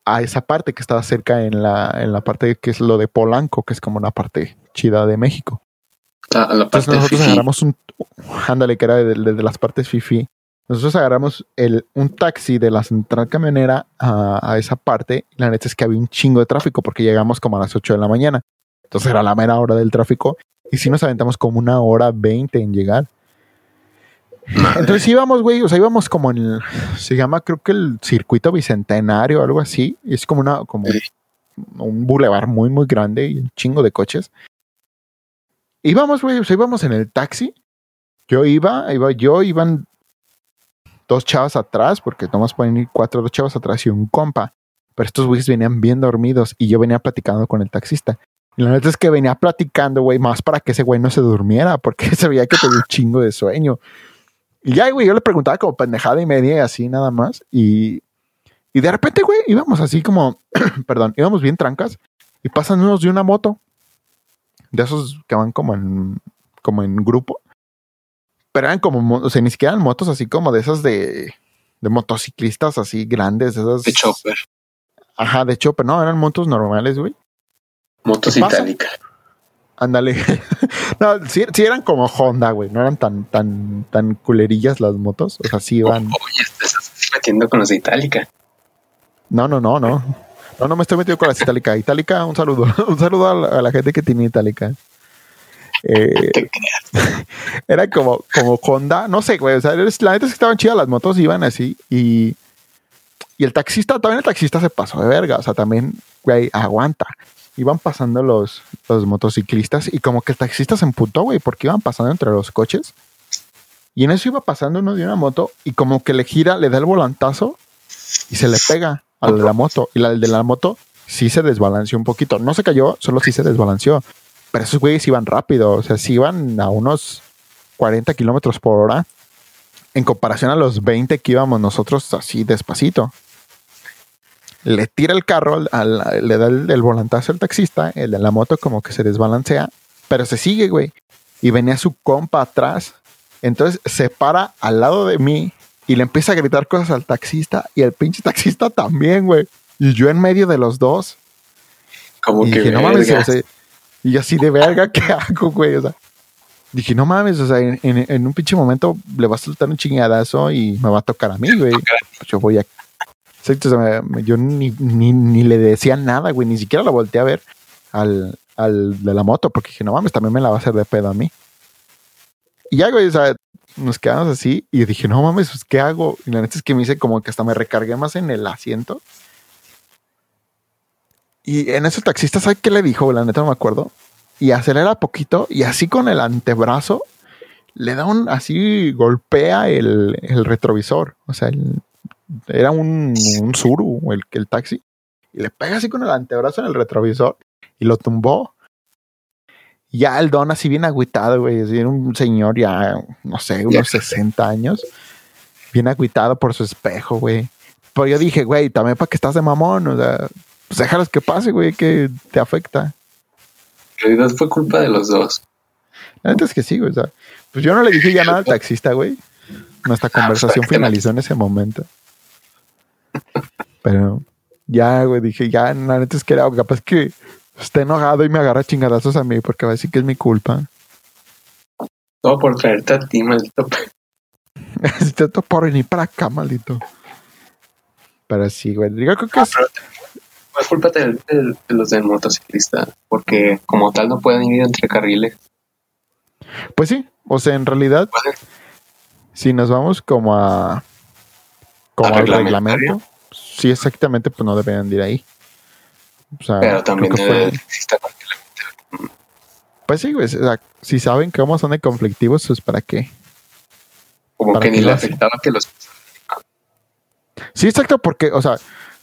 a 0.05 0.21
esa 0.21 0.41
parte 0.41 0.73
que 0.73 0.81
estaba 0.81 1.01
cerca 1.03 1.45
en 1.45 1.61
la, 1.61 1.91
en 1.95 2.11
la 2.11 2.21
parte 2.21 2.55
que 2.55 2.71
es 2.71 2.81
lo 2.81 2.97
de 2.97 3.07
Polanco, 3.07 3.63
que 3.63 3.73
es 3.73 3.81
como 3.81 3.97
una 3.97 4.11
parte 4.11 4.57
chida 4.73 5.05
de 5.05 5.17
México. 5.17 5.61
Ah, 6.35 6.49
la 6.53 6.69
parte 6.69 6.91
Entonces 6.91 6.95
nosotros 6.95 7.21
agarramos 7.21 7.61
un, 7.61 7.75
ándale, 8.47 8.77
que 8.77 8.85
era 8.85 8.95
de, 8.97 9.13
de 9.13 9.43
las 9.43 9.57
partes 9.57 9.87
fifi, 9.87 10.27
nosotros 10.69 10.95
agarramos 10.95 11.47
el, 11.55 11.87
un 11.95 12.09
taxi 12.09 12.59
de 12.59 12.69
la 12.69 12.83
central 12.83 13.27
camionera 13.27 13.87
a, 13.97 14.55
esa 14.59 14.75
parte. 14.75 15.25
La 15.35 15.49
neta 15.49 15.67
es 15.67 15.75
que 15.75 15.83
había 15.83 15.97
un 15.97 16.07
chingo 16.07 16.39
de 16.39 16.45
tráfico 16.45 16.83
porque 16.83 17.01
llegamos 17.01 17.39
como 17.39 17.57
a 17.57 17.59
las 17.59 17.75
8 17.75 17.93
de 17.93 17.99
la 17.99 18.07
mañana. 18.07 18.41
Entonces 18.89 19.11
era 19.11 19.21
la 19.21 19.35
mera 19.35 19.59
hora 19.59 19.75
del 19.75 19.91
tráfico. 19.91 20.35
Y 20.71 20.77
si 20.77 20.89
nos 20.89 21.03
aventamos 21.03 21.37
como 21.37 21.59
una 21.59 21.79
hora 21.79 22.11
20 22.11 22.59
en 22.59 22.73
llegar. 22.73 23.07
Entonces 24.47 25.07
íbamos, 25.07 25.43
güey, 25.43 25.61
o 25.61 25.69
sea, 25.69 25.77
íbamos 25.77 26.09
como 26.09 26.31
en 26.31 26.37
el, 26.37 26.59
se 26.97 27.15
llama 27.15 27.41
creo 27.41 27.59
que 27.59 27.71
el 27.71 27.99
circuito 28.01 28.51
bicentenario 28.51 29.41
o 29.41 29.43
algo 29.43 29.59
así. 29.59 29.95
Es 30.03 30.25
como 30.25 30.41
una, 30.41 30.65
como 30.65 30.87
un 31.77 32.07
bulevar 32.07 32.47
muy, 32.47 32.71
muy 32.71 32.87
grande 32.87 33.27
y 33.27 33.37
un 33.37 33.51
chingo 33.55 33.83
de 33.83 33.91
coches. 33.91 34.31
Íbamos, 35.83 36.23
güey, 36.23 36.39
o 36.39 36.43
sea, 36.43 36.55
íbamos 36.55 36.83
en 36.83 36.93
el 36.93 37.11
taxi. 37.11 37.53
Yo 38.27 38.43
iba, 38.43 38.91
iba 38.91 39.11
yo, 39.11 39.43
iban 39.43 39.85
dos 41.07 41.25
chavas 41.25 41.55
atrás, 41.55 42.01
porque 42.01 42.27
nomás 42.33 42.55
pueden 42.55 42.75
ir 42.77 42.87
cuatro, 42.91 43.21
dos 43.21 43.31
chavas 43.31 43.55
atrás 43.55 43.85
y 43.85 43.89
un 43.89 44.07
compa. 44.07 44.55
Pero 44.95 45.05
estos 45.05 45.27
güeyes 45.27 45.47
venían 45.47 45.79
bien 45.79 46.01
dormidos 46.01 46.55
y 46.57 46.67
yo 46.67 46.79
venía 46.79 46.97
platicando 46.97 47.45
con 47.45 47.61
el 47.61 47.69
taxista. 47.69 48.17
Y 48.57 48.63
la 48.63 48.71
neta 48.71 48.89
es 48.89 48.97
que 48.97 49.09
venía 49.09 49.35
platicando, 49.35 50.01
güey, 50.01 50.19
más 50.19 50.41
para 50.41 50.59
que 50.59 50.73
ese 50.73 50.83
güey 50.83 50.99
no 50.99 51.09
se 51.09 51.21
durmiera, 51.21 51.77
porque 51.77 52.09
se 52.15 52.27
veía 52.27 52.45
que 52.45 52.57
tenía 52.57 52.77
un 52.77 52.83
chingo 52.87 53.21
de 53.21 53.31
sueño. 53.31 53.79
Y 54.63 54.73
ya, 54.73 54.89
güey, 54.89 55.07
yo 55.07 55.13
le 55.13 55.21
preguntaba 55.21 55.57
como 55.57 55.77
pendejada 55.77 56.21
y 56.21 56.25
media 56.25 56.55
y 56.55 56.59
así 56.59 56.89
nada 56.89 57.11
más. 57.11 57.43
Y, 57.51 58.03
y 58.73 58.81
de 58.81 58.91
repente, 58.91 59.21
güey, 59.21 59.39
íbamos 59.47 59.79
así 59.79 60.01
como, 60.01 60.41
perdón, 60.87 61.13
íbamos 61.15 61.41
bien 61.41 61.57
trancas 61.57 61.97
y 62.43 62.49
pasan 62.49 62.81
unos 62.81 63.01
de 63.01 63.09
una 63.09 63.23
moto. 63.23 63.59
De 64.71 64.83
esos 64.83 65.19
que 65.27 65.35
van 65.35 65.51
como 65.51 65.73
en, 65.73 66.19
como 66.61 66.83
en 66.83 66.97
grupo 66.97 67.41
pero 68.51 68.67
eran 68.67 68.79
como, 68.79 69.17
o 69.17 69.29
sea, 69.29 69.41
ni 69.41 69.51
siquiera 69.51 69.73
eran 69.73 69.83
motos 69.83 70.07
así 70.07 70.25
como 70.25 70.51
de 70.51 70.59
esas 70.59 70.81
de, 70.81 71.33
de 71.81 71.89
motociclistas 71.89 72.77
así 72.77 73.05
grandes, 73.05 73.57
esas. 73.57 73.83
De 73.83 73.93
chopper. 73.93 74.35
Ajá, 75.15 75.45
de 75.45 75.57
chopper, 75.57 75.85
no, 75.85 76.01
eran 76.01 76.17
motos 76.17 76.47
normales, 76.47 76.97
güey. 76.97 77.15
Motos 78.09 78.37
itálicas. 78.37 78.89
Ándale. 79.77 80.15
no, 80.99 81.25
sí, 81.27 81.45
sí, 81.53 81.63
eran 81.63 81.81
como 81.81 82.05
Honda, 82.05 82.51
güey. 82.51 82.69
No 82.69 82.81
eran 82.81 82.97
tan, 82.97 83.23
tan, 83.25 83.85
tan 83.89 84.15
culerillas 84.15 84.81
las 84.81 84.95
motos. 84.95 85.39
O 85.43 85.47
sea, 85.47 85.59
sí 85.59 85.77
iban. 85.77 86.07
oye, 86.07 86.41
estás 86.41 86.91
metiendo 87.13 87.47
con 87.47 87.59
las 87.59 87.69
de 87.69 87.77
Itálica. 87.77 88.27
No, 89.29 89.47
no, 89.47 89.61
no, 89.61 89.79
no. 89.79 90.03
No, 90.59 90.67
no 90.67 90.75
me 90.75 90.81
estoy 90.81 90.97
metiendo 90.97 91.17
con 91.17 91.29
las 91.29 91.39
Itálica. 91.41 91.77
Itálica, 91.77 92.25
un 92.25 92.35
saludo. 92.35 92.65
un 92.87 92.99
saludo 92.99 93.29
a 93.29 93.33
la, 93.33 93.59
a 93.59 93.61
la 93.61 93.71
gente 93.71 93.93
que 93.93 94.01
tiene 94.01 94.25
Itálica. 94.25 94.73
Eh, 95.83 96.31
era 97.67 97.89
como, 97.89 98.25
como 98.33 98.55
Honda, 98.55 99.07
no 99.07 99.21
sé, 99.21 99.37
güey. 99.37 99.55
O 99.55 99.61
sea, 99.61 99.75
la 99.75 99.83
neta 100.11 100.25
es 100.25 100.31
que 100.31 100.33
estaban 100.33 100.57
chidas 100.57 100.75
las 100.75 100.89
motos, 100.89 101.17
iban 101.17 101.43
así. 101.43 101.77
Y, 101.89 102.35
y 103.37 103.45
el 103.45 103.53
taxista, 103.53 103.97
también 103.99 104.17
el 104.17 104.25
taxista 104.25 104.59
se 104.59 104.69
pasó 104.69 105.01
de 105.01 105.07
verga. 105.07 105.37
O 105.37 105.43
sea, 105.43 105.53
también, 105.53 105.93
güey, 106.23 106.49
aguanta. 106.51 107.05
Iban 107.59 107.77
pasando 107.77 108.23
los, 108.23 108.61
los 108.87 109.05
motociclistas 109.05 109.91
y 109.91 109.99
como 109.99 110.21
que 110.21 110.31
el 110.31 110.37
taxista 110.37 110.77
se 110.77 110.85
emputó, 110.85 111.23
güey, 111.23 111.39
porque 111.39 111.67
iban 111.67 111.81
pasando 111.81 112.11
entre 112.11 112.31
los 112.31 112.51
coches. 112.51 112.93
Y 113.95 114.05
en 114.05 114.11
eso 114.11 114.29
iba 114.29 114.41
pasando 114.41 114.79
uno 114.79 114.95
de 114.95 115.03
una 115.03 115.15
moto 115.15 115.51
y 115.65 115.73
como 115.73 116.03
que 116.03 116.13
le 116.13 116.23
gira, 116.23 116.57
le 116.57 116.69
da 116.69 116.77
el 116.77 116.85
volantazo 116.85 117.57
y 118.29 118.37
se 118.37 118.47
le 118.47 118.57
pega 118.67 119.03
al 119.19 119.37
de 119.37 119.43
la 119.43 119.53
moto. 119.53 119.89
Y 119.93 119.99
la 119.99 120.11
de 120.11 120.27
la 120.27 120.41
moto 120.43 120.77
sí 121.05 121.29
se 121.29 121.41
desbalanceó 121.41 121.97
un 121.97 122.05
poquito. 122.05 122.39
No 122.39 122.53
se 122.53 122.63
cayó, 122.63 122.97
solo 122.99 123.19
sí 123.19 123.31
se 123.31 123.43
desbalanceó. 123.43 124.01
Pero 124.51 124.63
esos 124.63 124.79
güeyes 124.79 125.05
iban 125.07 125.25
rápido, 125.25 125.73
o 125.73 125.83
sea, 125.83 125.97
sí 125.97 126.13
iban 126.13 126.59
a 126.59 126.69
unos 126.69 127.21
40 127.77 128.13
kilómetros 128.13 128.59
por 128.59 128.77
hora 128.79 129.05
en 129.93 130.03
comparación 130.03 130.51
a 130.51 130.55
los 130.55 130.83
20 130.83 131.19
que 131.19 131.31
íbamos 131.33 131.59
nosotros 131.59 132.13
así 132.13 132.43
despacito. 132.43 133.11
Le 134.63 134.87
tira 134.87 135.13
el 135.13 135.25
carro, 135.25 135.59
le 135.59 136.37
da 136.37 136.47
el, 136.47 136.81
volantazo 136.81 137.31
al 137.31 137.39
taxista, 137.39 137.91
el 137.95 138.11
de 138.11 138.19
la 138.19 138.31
moto 138.31 138.57
como 138.57 138.81
que 138.81 138.91
se 138.91 139.03
desbalancea, 139.03 139.69
pero 140.07 140.25
se 140.25 140.37
sigue, 140.37 140.67
güey. 140.67 140.91
Y 141.41 141.51
venía 141.51 141.77
su 141.77 141.95
compa 142.03 142.41
atrás. 142.41 142.93
Entonces 143.41 143.79
se 143.85 144.09
para 144.09 144.53
al 144.59 144.81
lado 144.81 145.07
de 145.07 145.17
mí 145.17 145.53
y 145.87 145.95
le 145.95 146.03
empieza 146.03 146.33
a 146.33 146.35
gritar 146.35 146.67
cosas 146.67 146.91
al 146.91 147.05
taxista 147.05 147.69
y 147.73 147.83
el 147.83 147.93
pinche 147.93 148.21
taxista 148.21 148.69
también, 148.69 149.25
güey. 149.25 149.47
Y 149.77 149.93
yo 149.93 150.09
en 150.09 150.19
medio 150.19 150.45
de 150.45 150.57
los 150.57 150.77
dos. 150.77 151.17
Como 152.21 152.43
que 152.43 152.59
dije, 152.59 152.71
no 152.71 152.81
mames, 152.81 153.09
y 154.03 154.17
así 154.17 154.37
de 154.37 154.49
verga, 154.49 154.91
¿qué 154.91 155.01
hago, 155.13 155.51
güey? 155.51 155.75
O 155.75 155.81
sea, 155.81 155.95
dije, 156.71 156.95
no 156.95 157.05
mames, 157.05 157.39
o 157.39 157.47
sea, 157.47 157.59
en, 157.59 158.27
un 158.27 158.33
pinche 158.33 158.55
momento 158.55 158.97
le 159.17 159.27
va 159.27 159.35
a 159.35 159.39
soltar 159.39 159.69
un 159.69 159.77
chingadazo 159.77 160.51
y 160.51 160.77
me 160.81 160.89
va 160.89 160.99
a 160.99 161.01
tocar 161.01 161.31
a 161.31 161.37
mí, 161.37 161.49
güey. 161.57 161.73
Yo 162.27 162.39
voy 162.39 162.57
a. 162.57 162.65
yo 164.23 164.37
ni, 164.37 164.71
ni, 164.71 165.43
le 165.43 165.57
decía 165.57 165.95
nada, 165.95 166.31
güey, 166.31 166.47
ni 166.47 166.57
siquiera 166.57 166.83
lo 166.83 166.91
volteé 166.91 167.21
a 167.21 167.25
ver 167.25 167.41
al, 167.91 168.37
al 168.55 169.03
de 169.03 169.13
la 169.13 169.23
moto, 169.23 169.49
porque 169.49 169.69
dije, 169.69 169.83
no 169.83 169.93
mames, 169.93 170.11
también 170.11 170.33
me 170.33 170.41
la 170.41 170.49
va 170.49 170.55
a 170.55 170.59
hacer 170.59 170.73
de 170.73 170.85
pedo 170.85 171.09
a 171.09 171.13
mí. 171.13 171.31
Y 172.71 172.77
ya, 172.77 172.91
güey, 172.91 173.07
o 173.07 173.11
sea, 173.11 173.35
nos 173.77 173.99
quedamos 173.99 174.27
así 174.27 174.65
y 174.71 174.85
dije, 174.85 175.07
no 175.07 175.21
mames, 175.21 175.49
pues, 175.49 175.63
¿qué 175.63 175.79
hago? 175.79 176.17
Y 176.25 176.31
la 176.31 176.41
neta 176.41 176.57
es 176.57 176.63
que 176.63 176.75
me 176.75 176.83
hice 176.83 176.97
como 176.97 177.21
que 177.21 177.29
hasta 177.29 177.43
me 177.43 177.53
recargué 177.53 177.95
más 177.95 178.15
en 178.15 178.29
el 178.29 178.45
asiento. 178.45 179.01
Y 181.43 181.71
en 181.71 181.85
ese 181.85 182.01
taxista, 182.01 182.39
¿sabe 182.39 182.57
qué 182.57 182.69
le 182.69 182.83
dijo? 182.83 183.11
La 183.11 183.25
neta 183.25 183.41
no 183.41 183.47
me 183.47 183.53
acuerdo. 183.53 183.91
Y 184.39 184.51
acelera 184.51 184.95
poquito 184.95 185.47
y 185.49 185.63
así 185.63 185.87
con 185.87 186.07
el 186.07 186.19
antebrazo 186.19 187.03
le 187.73 187.95
da 187.95 188.05
un, 188.05 188.29
así 188.29 188.91
golpea 188.91 189.69
el, 189.69 190.15
retrovisor. 190.45 191.15
O 191.27 191.33
sea, 191.33 191.49
era 192.47 192.71
un, 192.71 193.13
un 193.41 193.55
Suru, 193.55 194.11
el, 194.11 194.21
el 194.31 194.47
taxi. 194.47 194.81
Y 195.33 195.41
le 195.41 195.49
pega 195.49 195.77
así 195.77 195.89
con 195.89 196.03
el 196.03 196.09
antebrazo 196.09 196.61
en 196.61 196.67
el 196.67 196.73
retrovisor 196.73 197.37
y 197.77 197.85
lo 197.85 197.97
tumbó. 197.97 198.55
Ya 199.91 200.19
el 200.19 200.29
don 200.29 200.51
así 200.51 200.69
bien 200.69 200.85
agüitado, 200.85 201.41
güey. 201.41 201.77
Era 201.77 201.89
un 201.89 202.15
señor 202.15 202.57
ya, 202.59 202.95
no 203.23 203.39
sé, 203.39 203.65
unos 203.65 203.89
60 203.89 204.47
años. 204.47 204.85
Bien 205.73 205.87
agüitado 205.87 206.35
por 206.35 206.53
su 206.53 206.63
espejo, 206.63 207.17
güey. 207.17 207.47
Pero 207.93 208.07
yo 208.07 208.19
dije, 208.19 208.43
güey, 208.43 208.69
también 208.69 208.97
para 208.97 209.07
que 209.07 209.17
estás 209.17 209.33
de 209.33 209.41
mamón. 209.41 209.87
O 209.87 209.97
sea, 209.97 210.27
pues 210.67 210.77
déjalos 210.77 211.09
que 211.09 211.21
pase, 211.21 211.51
güey, 211.51 211.73
que 211.73 212.09
te 212.31 212.39
afecta. 212.39 212.93
En 213.97 214.15
realidad 214.15 214.29
fue 214.37 214.47
culpa 214.47 214.79
de 214.79 214.89
los 214.89 215.07
dos. 215.07 215.41
Antes 216.23 216.53
que 216.53 216.61
sí, 216.61 216.77
güey. 216.77 216.91
O 216.91 216.93
sea, 216.93 217.09
pues 217.51 217.65
yo 217.65 217.73
no 217.73 217.81
le 217.81 217.91
dije 217.91 218.13
ya 218.13 218.23
nada 218.23 218.39
al 218.39 218.45
taxista, 218.45 218.93
güey. 218.93 219.17
Nuestra 219.85 220.09
ah, 220.13 220.19
conversación 220.19 220.65
finalizó 220.67 221.09
en 221.09 221.17
ese 221.17 221.33
momento. 221.33 221.83
Pero 223.81 224.21
ya, 224.67 225.03
güey, 225.05 225.21
dije, 225.21 225.49
ya, 225.49 225.73
la 225.73 225.99
neta 225.99 226.17
es 226.17 226.23
que 226.23 226.33
era 226.33 226.49
capaz 226.51 226.81
que 226.81 227.11
esté 227.59 227.81
enojado 227.81 228.23
y 228.23 228.29
me 228.29 228.39
agarra 228.39 228.63
chingadazos 228.63 229.15
a 229.15 229.23
mí 229.23 229.41
porque 229.41 229.65
va 229.65 229.71
a 229.71 229.75
decir 229.75 229.89
que 229.89 229.99
es 229.99 230.05
mi 230.05 230.15
culpa. 230.15 230.63
Todo 232.21 232.37
por 232.37 232.55
traerte 232.55 232.93
a 232.93 232.99
ti, 232.99 233.23
maldito. 233.23 233.67
Todo 235.15 235.41
por 235.41 235.65
venir 235.65 235.85
para 235.85 236.03
acá, 236.03 236.29
maldito. 236.29 236.79
Pero 238.27 238.49
sí, 238.49 238.75
güey. 238.75 238.91
Digo, 238.91 239.15
creo 239.15 239.29
que 239.29 239.39
es... 239.39 239.51
es 240.59 240.67
culpa 240.67 240.89
de, 240.89 241.19
los 241.69 241.89
del 241.89 242.03
motociclista, 242.03 242.87
porque 243.07 243.59
como 243.65 243.91
tal 243.91 244.09
no 244.09 244.19
pueden 244.19 244.43
ir 244.43 244.61
entre 244.61 244.87
carriles. 244.87 245.37
Pues 246.75 246.89
sí, 246.89 247.07
o 247.27 247.39
sea, 247.39 247.55
en 247.55 247.65
realidad, 247.65 248.09
si 249.33 249.53
nos 249.53 249.69
vamos 249.69 250.01
como 250.01 250.35
a 250.35 250.83
como 251.95 252.15
al 252.15 252.27
reglamento, 252.27 253.01
sí, 253.59 253.69
exactamente, 253.69 254.29
pues 254.29 254.45
no 254.45 254.55
deberían 254.55 254.91
ir 254.91 255.01
ahí. 255.01 255.25
Pero 256.47 256.83
también 256.83 257.13
Pues 259.85 260.01
sí, 260.01 260.13
güey. 260.13 260.27
si 260.81 260.99
saben 260.99 261.31
cómo 261.31 261.57
son 261.57 261.71
de 261.71 261.79
conflictivos, 261.79 262.45
pues 262.47 262.61
para 262.61 262.81
qué. 262.81 263.11
Como 264.37 264.59
que 264.59 264.71
ni 264.71 264.81
le 264.81 264.91
afectaba 264.91 265.31
que 265.41 265.51
los. 265.51 265.67
Sí, 267.53 267.67
exacto, 267.67 267.97
porque, 267.97 268.31
o 268.31 268.41
sea, 268.41 268.55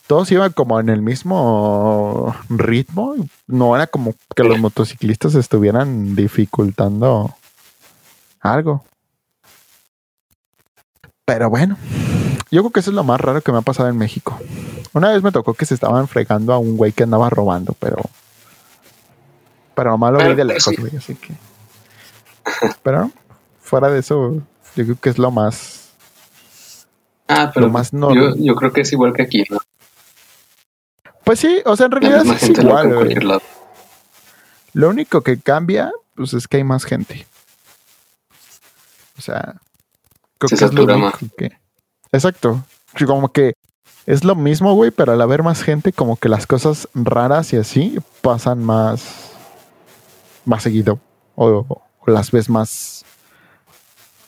todos 0.07 0.31
iban 0.31 0.53
como 0.53 0.79
en 0.81 0.89
el 0.89 1.03
mismo 1.03 2.35
ritmo. 2.49 3.17
No 3.47 3.75
era 3.75 3.87
como 3.87 4.15
que 4.35 4.45
los 4.45 4.59
motociclistas 4.59 5.35
estuvieran 5.35 6.15
dificultando 6.15 7.35
algo. 8.41 8.85
Pero 11.25 11.51
bueno, 11.51 11.77
yo 12.51 12.63
creo 12.63 12.71
que 12.71 12.81
eso 12.81 12.91
es 12.91 12.97
lo 12.97 13.05
más 13.05 13.21
raro 13.21 13.41
que 13.41 13.53
me 13.53 13.59
ha 13.59 13.63
pasado 13.63 13.89
en 13.89 13.99
México. 13.99 14.39
Una 14.93 15.11
vez 15.11 15.23
me 15.23 15.33
tocó 15.33 15.55
que 15.55 15.67
se 15.67 15.75
estaban 15.75 16.07
fregando 16.09 16.53
a 16.53 16.59
un 16.59 16.77
güey 16.77 16.93
que 16.93 17.03
andaba 17.03 17.29
robando, 17.29 17.75
pero. 17.79 18.03
Pero 19.75 19.91
nomás 19.91 20.13
lo 20.13 20.19
vi 20.19 20.35
de 20.35 20.45
lejos, 20.45 20.75
güey, 20.79 20.97
así 20.97 21.17
que. 21.17 21.35
Pero 22.83 23.11
fuera 23.61 23.89
de 23.89 23.99
eso, 23.99 24.43
yo 24.77 24.85
creo 24.85 24.97
que 25.01 25.11
es 25.11 25.19
lo 25.19 25.31
más. 25.31 25.91
Ah, 27.29 27.51
pero 27.53 27.69
más 27.69 27.93
no, 27.93 28.15
yo, 28.15 28.55
creo 28.55 28.73
que 28.73 28.83
es 28.83 28.93
igual 28.93 29.13
que 29.13 29.23
aquí, 29.23 29.45
¿no? 29.51 29.59
Pues 31.25 31.41
sí, 31.41 31.61
o 31.65 31.77
sea, 31.77 31.87
en 31.87 31.93
realidad 31.93 32.25
es 32.27 32.49
igual, 32.49 32.95
güey. 32.95 33.17
Lo 34.75 34.89
único 34.89 35.23
que 35.23 35.41
cambia, 35.41 35.91
pues 36.15 36.35
es 36.35 36.47
que 36.47 36.59
hay 36.59 36.65
más 36.65 36.85
gente. 36.85 37.27
O 39.19 39.23
sea, 39.23 39.57
creo 40.39 40.49
que 40.49 40.65
es 40.65 40.73
lo 40.73 40.85
único 40.85 41.19
que. 41.37 41.66
Exacto. 42.13 42.65
Como 43.07 43.31
que 43.31 43.55
es 44.07 44.23
lo 44.23 44.37
mismo, 44.37 44.75
güey, 44.75 44.93
pero 44.93 45.13
al 45.13 45.21
haber 45.21 45.43
más 45.43 45.63
gente, 45.63 45.93
como 45.93 46.17
que 46.17 46.29
las 46.29 46.47
cosas 46.47 46.89
raras 46.95 47.53
y 47.53 47.57
así 47.57 47.99
pasan 48.23 48.63
más, 48.63 49.33
más 50.45 50.63
seguido. 50.63 51.01
O, 51.35 51.83
las 52.07 52.31
ves 52.31 52.49
más, 52.49 53.05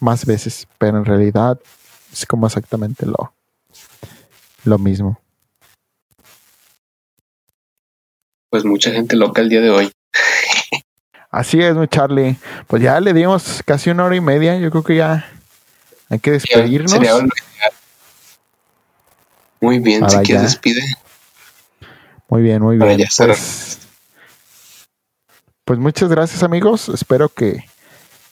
más 0.00 0.26
veces. 0.26 0.66
Pero 0.78 0.98
en 0.98 1.04
realidad 1.04 1.60
es 2.12 2.26
como 2.26 2.46
exactamente 2.46 3.06
lo, 3.06 3.32
lo 4.64 4.78
mismo. 4.78 5.20
Pues 8.50 8.64
mucha 8.64 8.90
gente 8.90 9.14
loca 9.14 9.42
el 9.42 9.48
día 9.48 9.60
de 9.60 9.70
hoy. 9.70 9.92
Así 11.30 11.60
es, 11.60 11.76
mi 11.76 11.86
Charlie. 11.86 12.36
Pues 12.66 12.82
ya 12.82 12.98
le 13.00 13.12
dimos 13.12 13.62
casi 13.64 13.90
una 13.90 14.04
hora 14.04 14.16
y 14.16 14.20
media. 14.20 14.58
Yo 14.58 14.70
creo 14.70 14.82
que 14.82 14.96
ya 14.96 15.30
hay 16.08 16.18
que 16.18 16.32
despedirnos. 16.32 16.98
Muy 19.60 19.78
bien, 19.78 20.08
si 20.08 20.16
quieres 20.18 20.42
despide. 20.42 20.82
Muy 22.28 22.42
bien, 22.42 22.62
muy 22.62 22.76
bien. 22.76 23.00
Pues, 23.16 23.78
pues, 25.64 25.78
muchas 25.78 26.08
gracias 26.10 26.42
amigos. 26.42 26.88
Espero 26.88 27.28
que, 27.28 27.64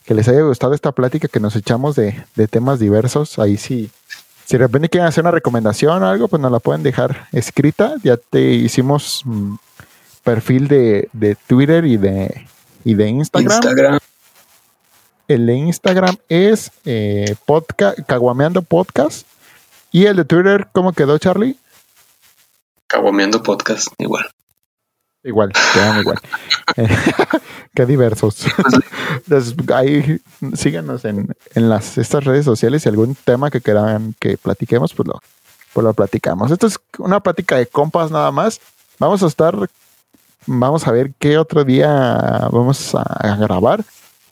les 0.06 0.28
haya 0.28 0.42
gustado 0.42 0.74
esta 0.74 0.92
plática 0.92 1.28
que 1.28 1.40
nos 1.40 1.56
echamos 1.56 1.96
de, 1.96 2.24
temas 2.50 2.78
diversos. 2.78 3.38
Ahí 3.38 3.56
sí. 3.56 3.90
Si 4.44 4.56
de 4.56 4.64
repente 4.64 4.88
quieren 4.88 5.08
hacer 5.08 5.24
una 5.24 5.32
recomendación 5.32 6.02
o 6.02 6.08
algo, 6.08 6.28
pues 6.28 6.40
nos 6.40 6.52
la 6.52 6.60
pueden 6.60 6.84
dejar 6.84 7.26
escrita. 7.32 7.94
Ya 8.04 8.16
te 8.16 8.40
hicimos 8.52 9.22
mm, 9.24 9.56
perfil 10.22 10.68
de, 10.68 11.36
Twitter 11.48 11.84
y 11.84 11.96
de, 11.96 12.46
y 12.84 12.94
de 12.94 13.08
Instagram. 13.08 13.98
El 15.26 15.46
de 15.46 15.54
Instagram 15.54 16.16
es 16.28 16.70
eh, 16.84 17.34
podcast, 17.46 17.98
Caguameando 18.06 18.62
Podcast. 18.62 19.26
¿Y 19.97 20.05
el 20.05 20.16
de 20.16 20.27
Twitter 20.27 20.68
cómo 20.73 20.93
quedó, 20.93 21.16
Charlie? 21.16 21.56
Caguameando 22.86 23.43
podcast, 23.43 23.89
igual. 23.97 24.27
Igual, 25.24 25.55
quedan 25.73 26.01
igual. 26.01 26.18
Qué 27.74 27.86
diversos. 27.86 28.44
Entonces, 29.24 29.55
ahí 29.74 30.20
síganos 30.52 31.06
en, 31.06 31.35
las, 31.55 31.97
estas 31.97 32.24
redes 32.24 32.44
sociales. 32.44 32.82
Si 32.82 32.90
algún 32.90 33.14
tema 33.14 33.51
que 33.51 33.62
quieran 33.62 34.14
que 34.20 34.36
platiquemos, 34.36 34.93
pues 34.93 35.09
lo, 35.09 35.23
pues 35.73 35.82
lo 35.82 35.94
platicamos. 35.94 36.51
Esto 36.51 36.66
es 36.66 36.78
una 36.98 37.20
plática 37.20 37.56
de 37.56 37.66
compas 37.66 38.10
nada 38.10 38.31
más. 38.31 38.60
Vamos 38.98 39.23
a 39.23 39.28
estar, 39.28 39.56
vamos 40.44 40.86
a 40.86 40.93
ver 40.93 41.14
qué 41.18 41.39
otro 41.39 41.64
día 41.64 42.51
vamos 42.52 42.94
a 42.94 43.35
grabar. 43.36 43.82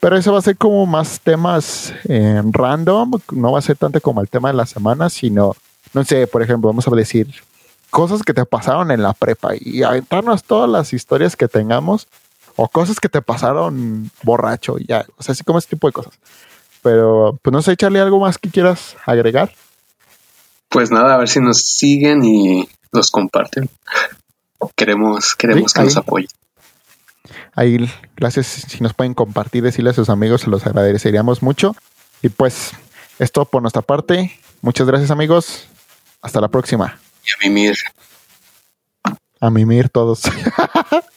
Pero 0.05 0.17
eso 0.17 0.33
va 0.33 0.37
a 0.37 0.43
ser 0.43 0.55
como 0.55 0.85
más 0.85 1.19
temas 1.19 1.91
eh, 2.07 2.39
random, 2.51 3.13
no 3.31 3.51
va 3.53 3.57
a 3.57 3.61
ser 3.63 3.75
tanto 3.75 3.99
como 4.01 4.21
el 4.21 4.29
tema 4.29 4.49
de 4.49 4.53
la 4.53 4.67
semana, 4.67 5.09
sino, 5.09 5.55
no 5.95 6.03
sé, 6.03 6.27
por 6.27 6.43
ejemplo, 6.43 6.69
vamos 6.69 6.87
a 6.87 6.91
decir 6.91 7.33
cosas 7.89 8.21
que 8.21 8.31
te 8.31 8.45
pasaron 8.45 8.91
en 8.91 9.01
la 9.01 9.13
prepa 9.13 9.53
y 9.59 9.81
aventarnos 9.81 10.43
todas 10.43 10.69
las 10.69 10.93
historias 10.93 11.35
que 11.35 11.47
tengamos 11.47 12.07
o 12.55 12.67
cosas 12.67 12.99
que 12.99 13.09
te 13.09 13.23
pasaron 13.23 14.11
borracho, 14.21 14.77
ya, 14.77 15.07
o 15.17 15.23
sea, 15.23 15.33
así 15.33 15.43
como 15.43 15.57
ese 15.57 15.69
tipo 15.69 15.87
de 15.87 15.93
cosas. 15.93 16.13
Pero, 16.83 17.39
pues 17.41 17.51
no 17.51 17.63
sé, 17.63 17.71
echarle 17.71 17.99
algo 17.99 18.19
más 18.19 18.37
que 18.37 18.51
quieras 18.51 18.97
agregar. 19.07 19.55
Pues 20.69 20.91
nada, 20.91 21.15
a 21.15 21.17
ver 21.17 21.29
si 21.29 21.39
nos 21.39 21.63
siguen 21.63 22.23
y 22.23 22.69
los 22.91 23.09
comparten. 23.09 23.71
Queremos, 24.75 25.33
queremos 25.33 25.71
Sí, 25.71 25.79
que 25.79 25.85
nos 25.85 25.97
apoyen. 25.97 26.29
Ahí, 27.55 27.89
gracias. 28.15 28.47
Si 28.47 28.83
nos 28.83 28.93
pueden 28.93 29.13
compartir, 29.13 29.63
decirle 29.63 29.91
a 29.91 29.93
sus 29.93 30.09
amigos, 30.09 30.41
se 30.41 30.49
los 30.49 30.65
agradeceríamos 30.67 31.41
mucho. 31.41 31.75
Y 32.21 32.29
pues, 32.29 32.71
es 33.17 33.31
todo 33.31 33.45
por 33.45 33.61
nuestra 33.61 33.81
parte. 33.81 34.37
Muchas 34.61 34.87
gracias, 34.87 35.11
amigos. 35.11 35.67
Hasta 36.21 36.41
la 36.41 36.49
próxima. 36.49 36.99
Y 37.23 37.31
a 37.31 37.49
mimir. 37.49 37.77
A 39.39 39.49
mimir 39.49 39.89
todos. 39.89 40.23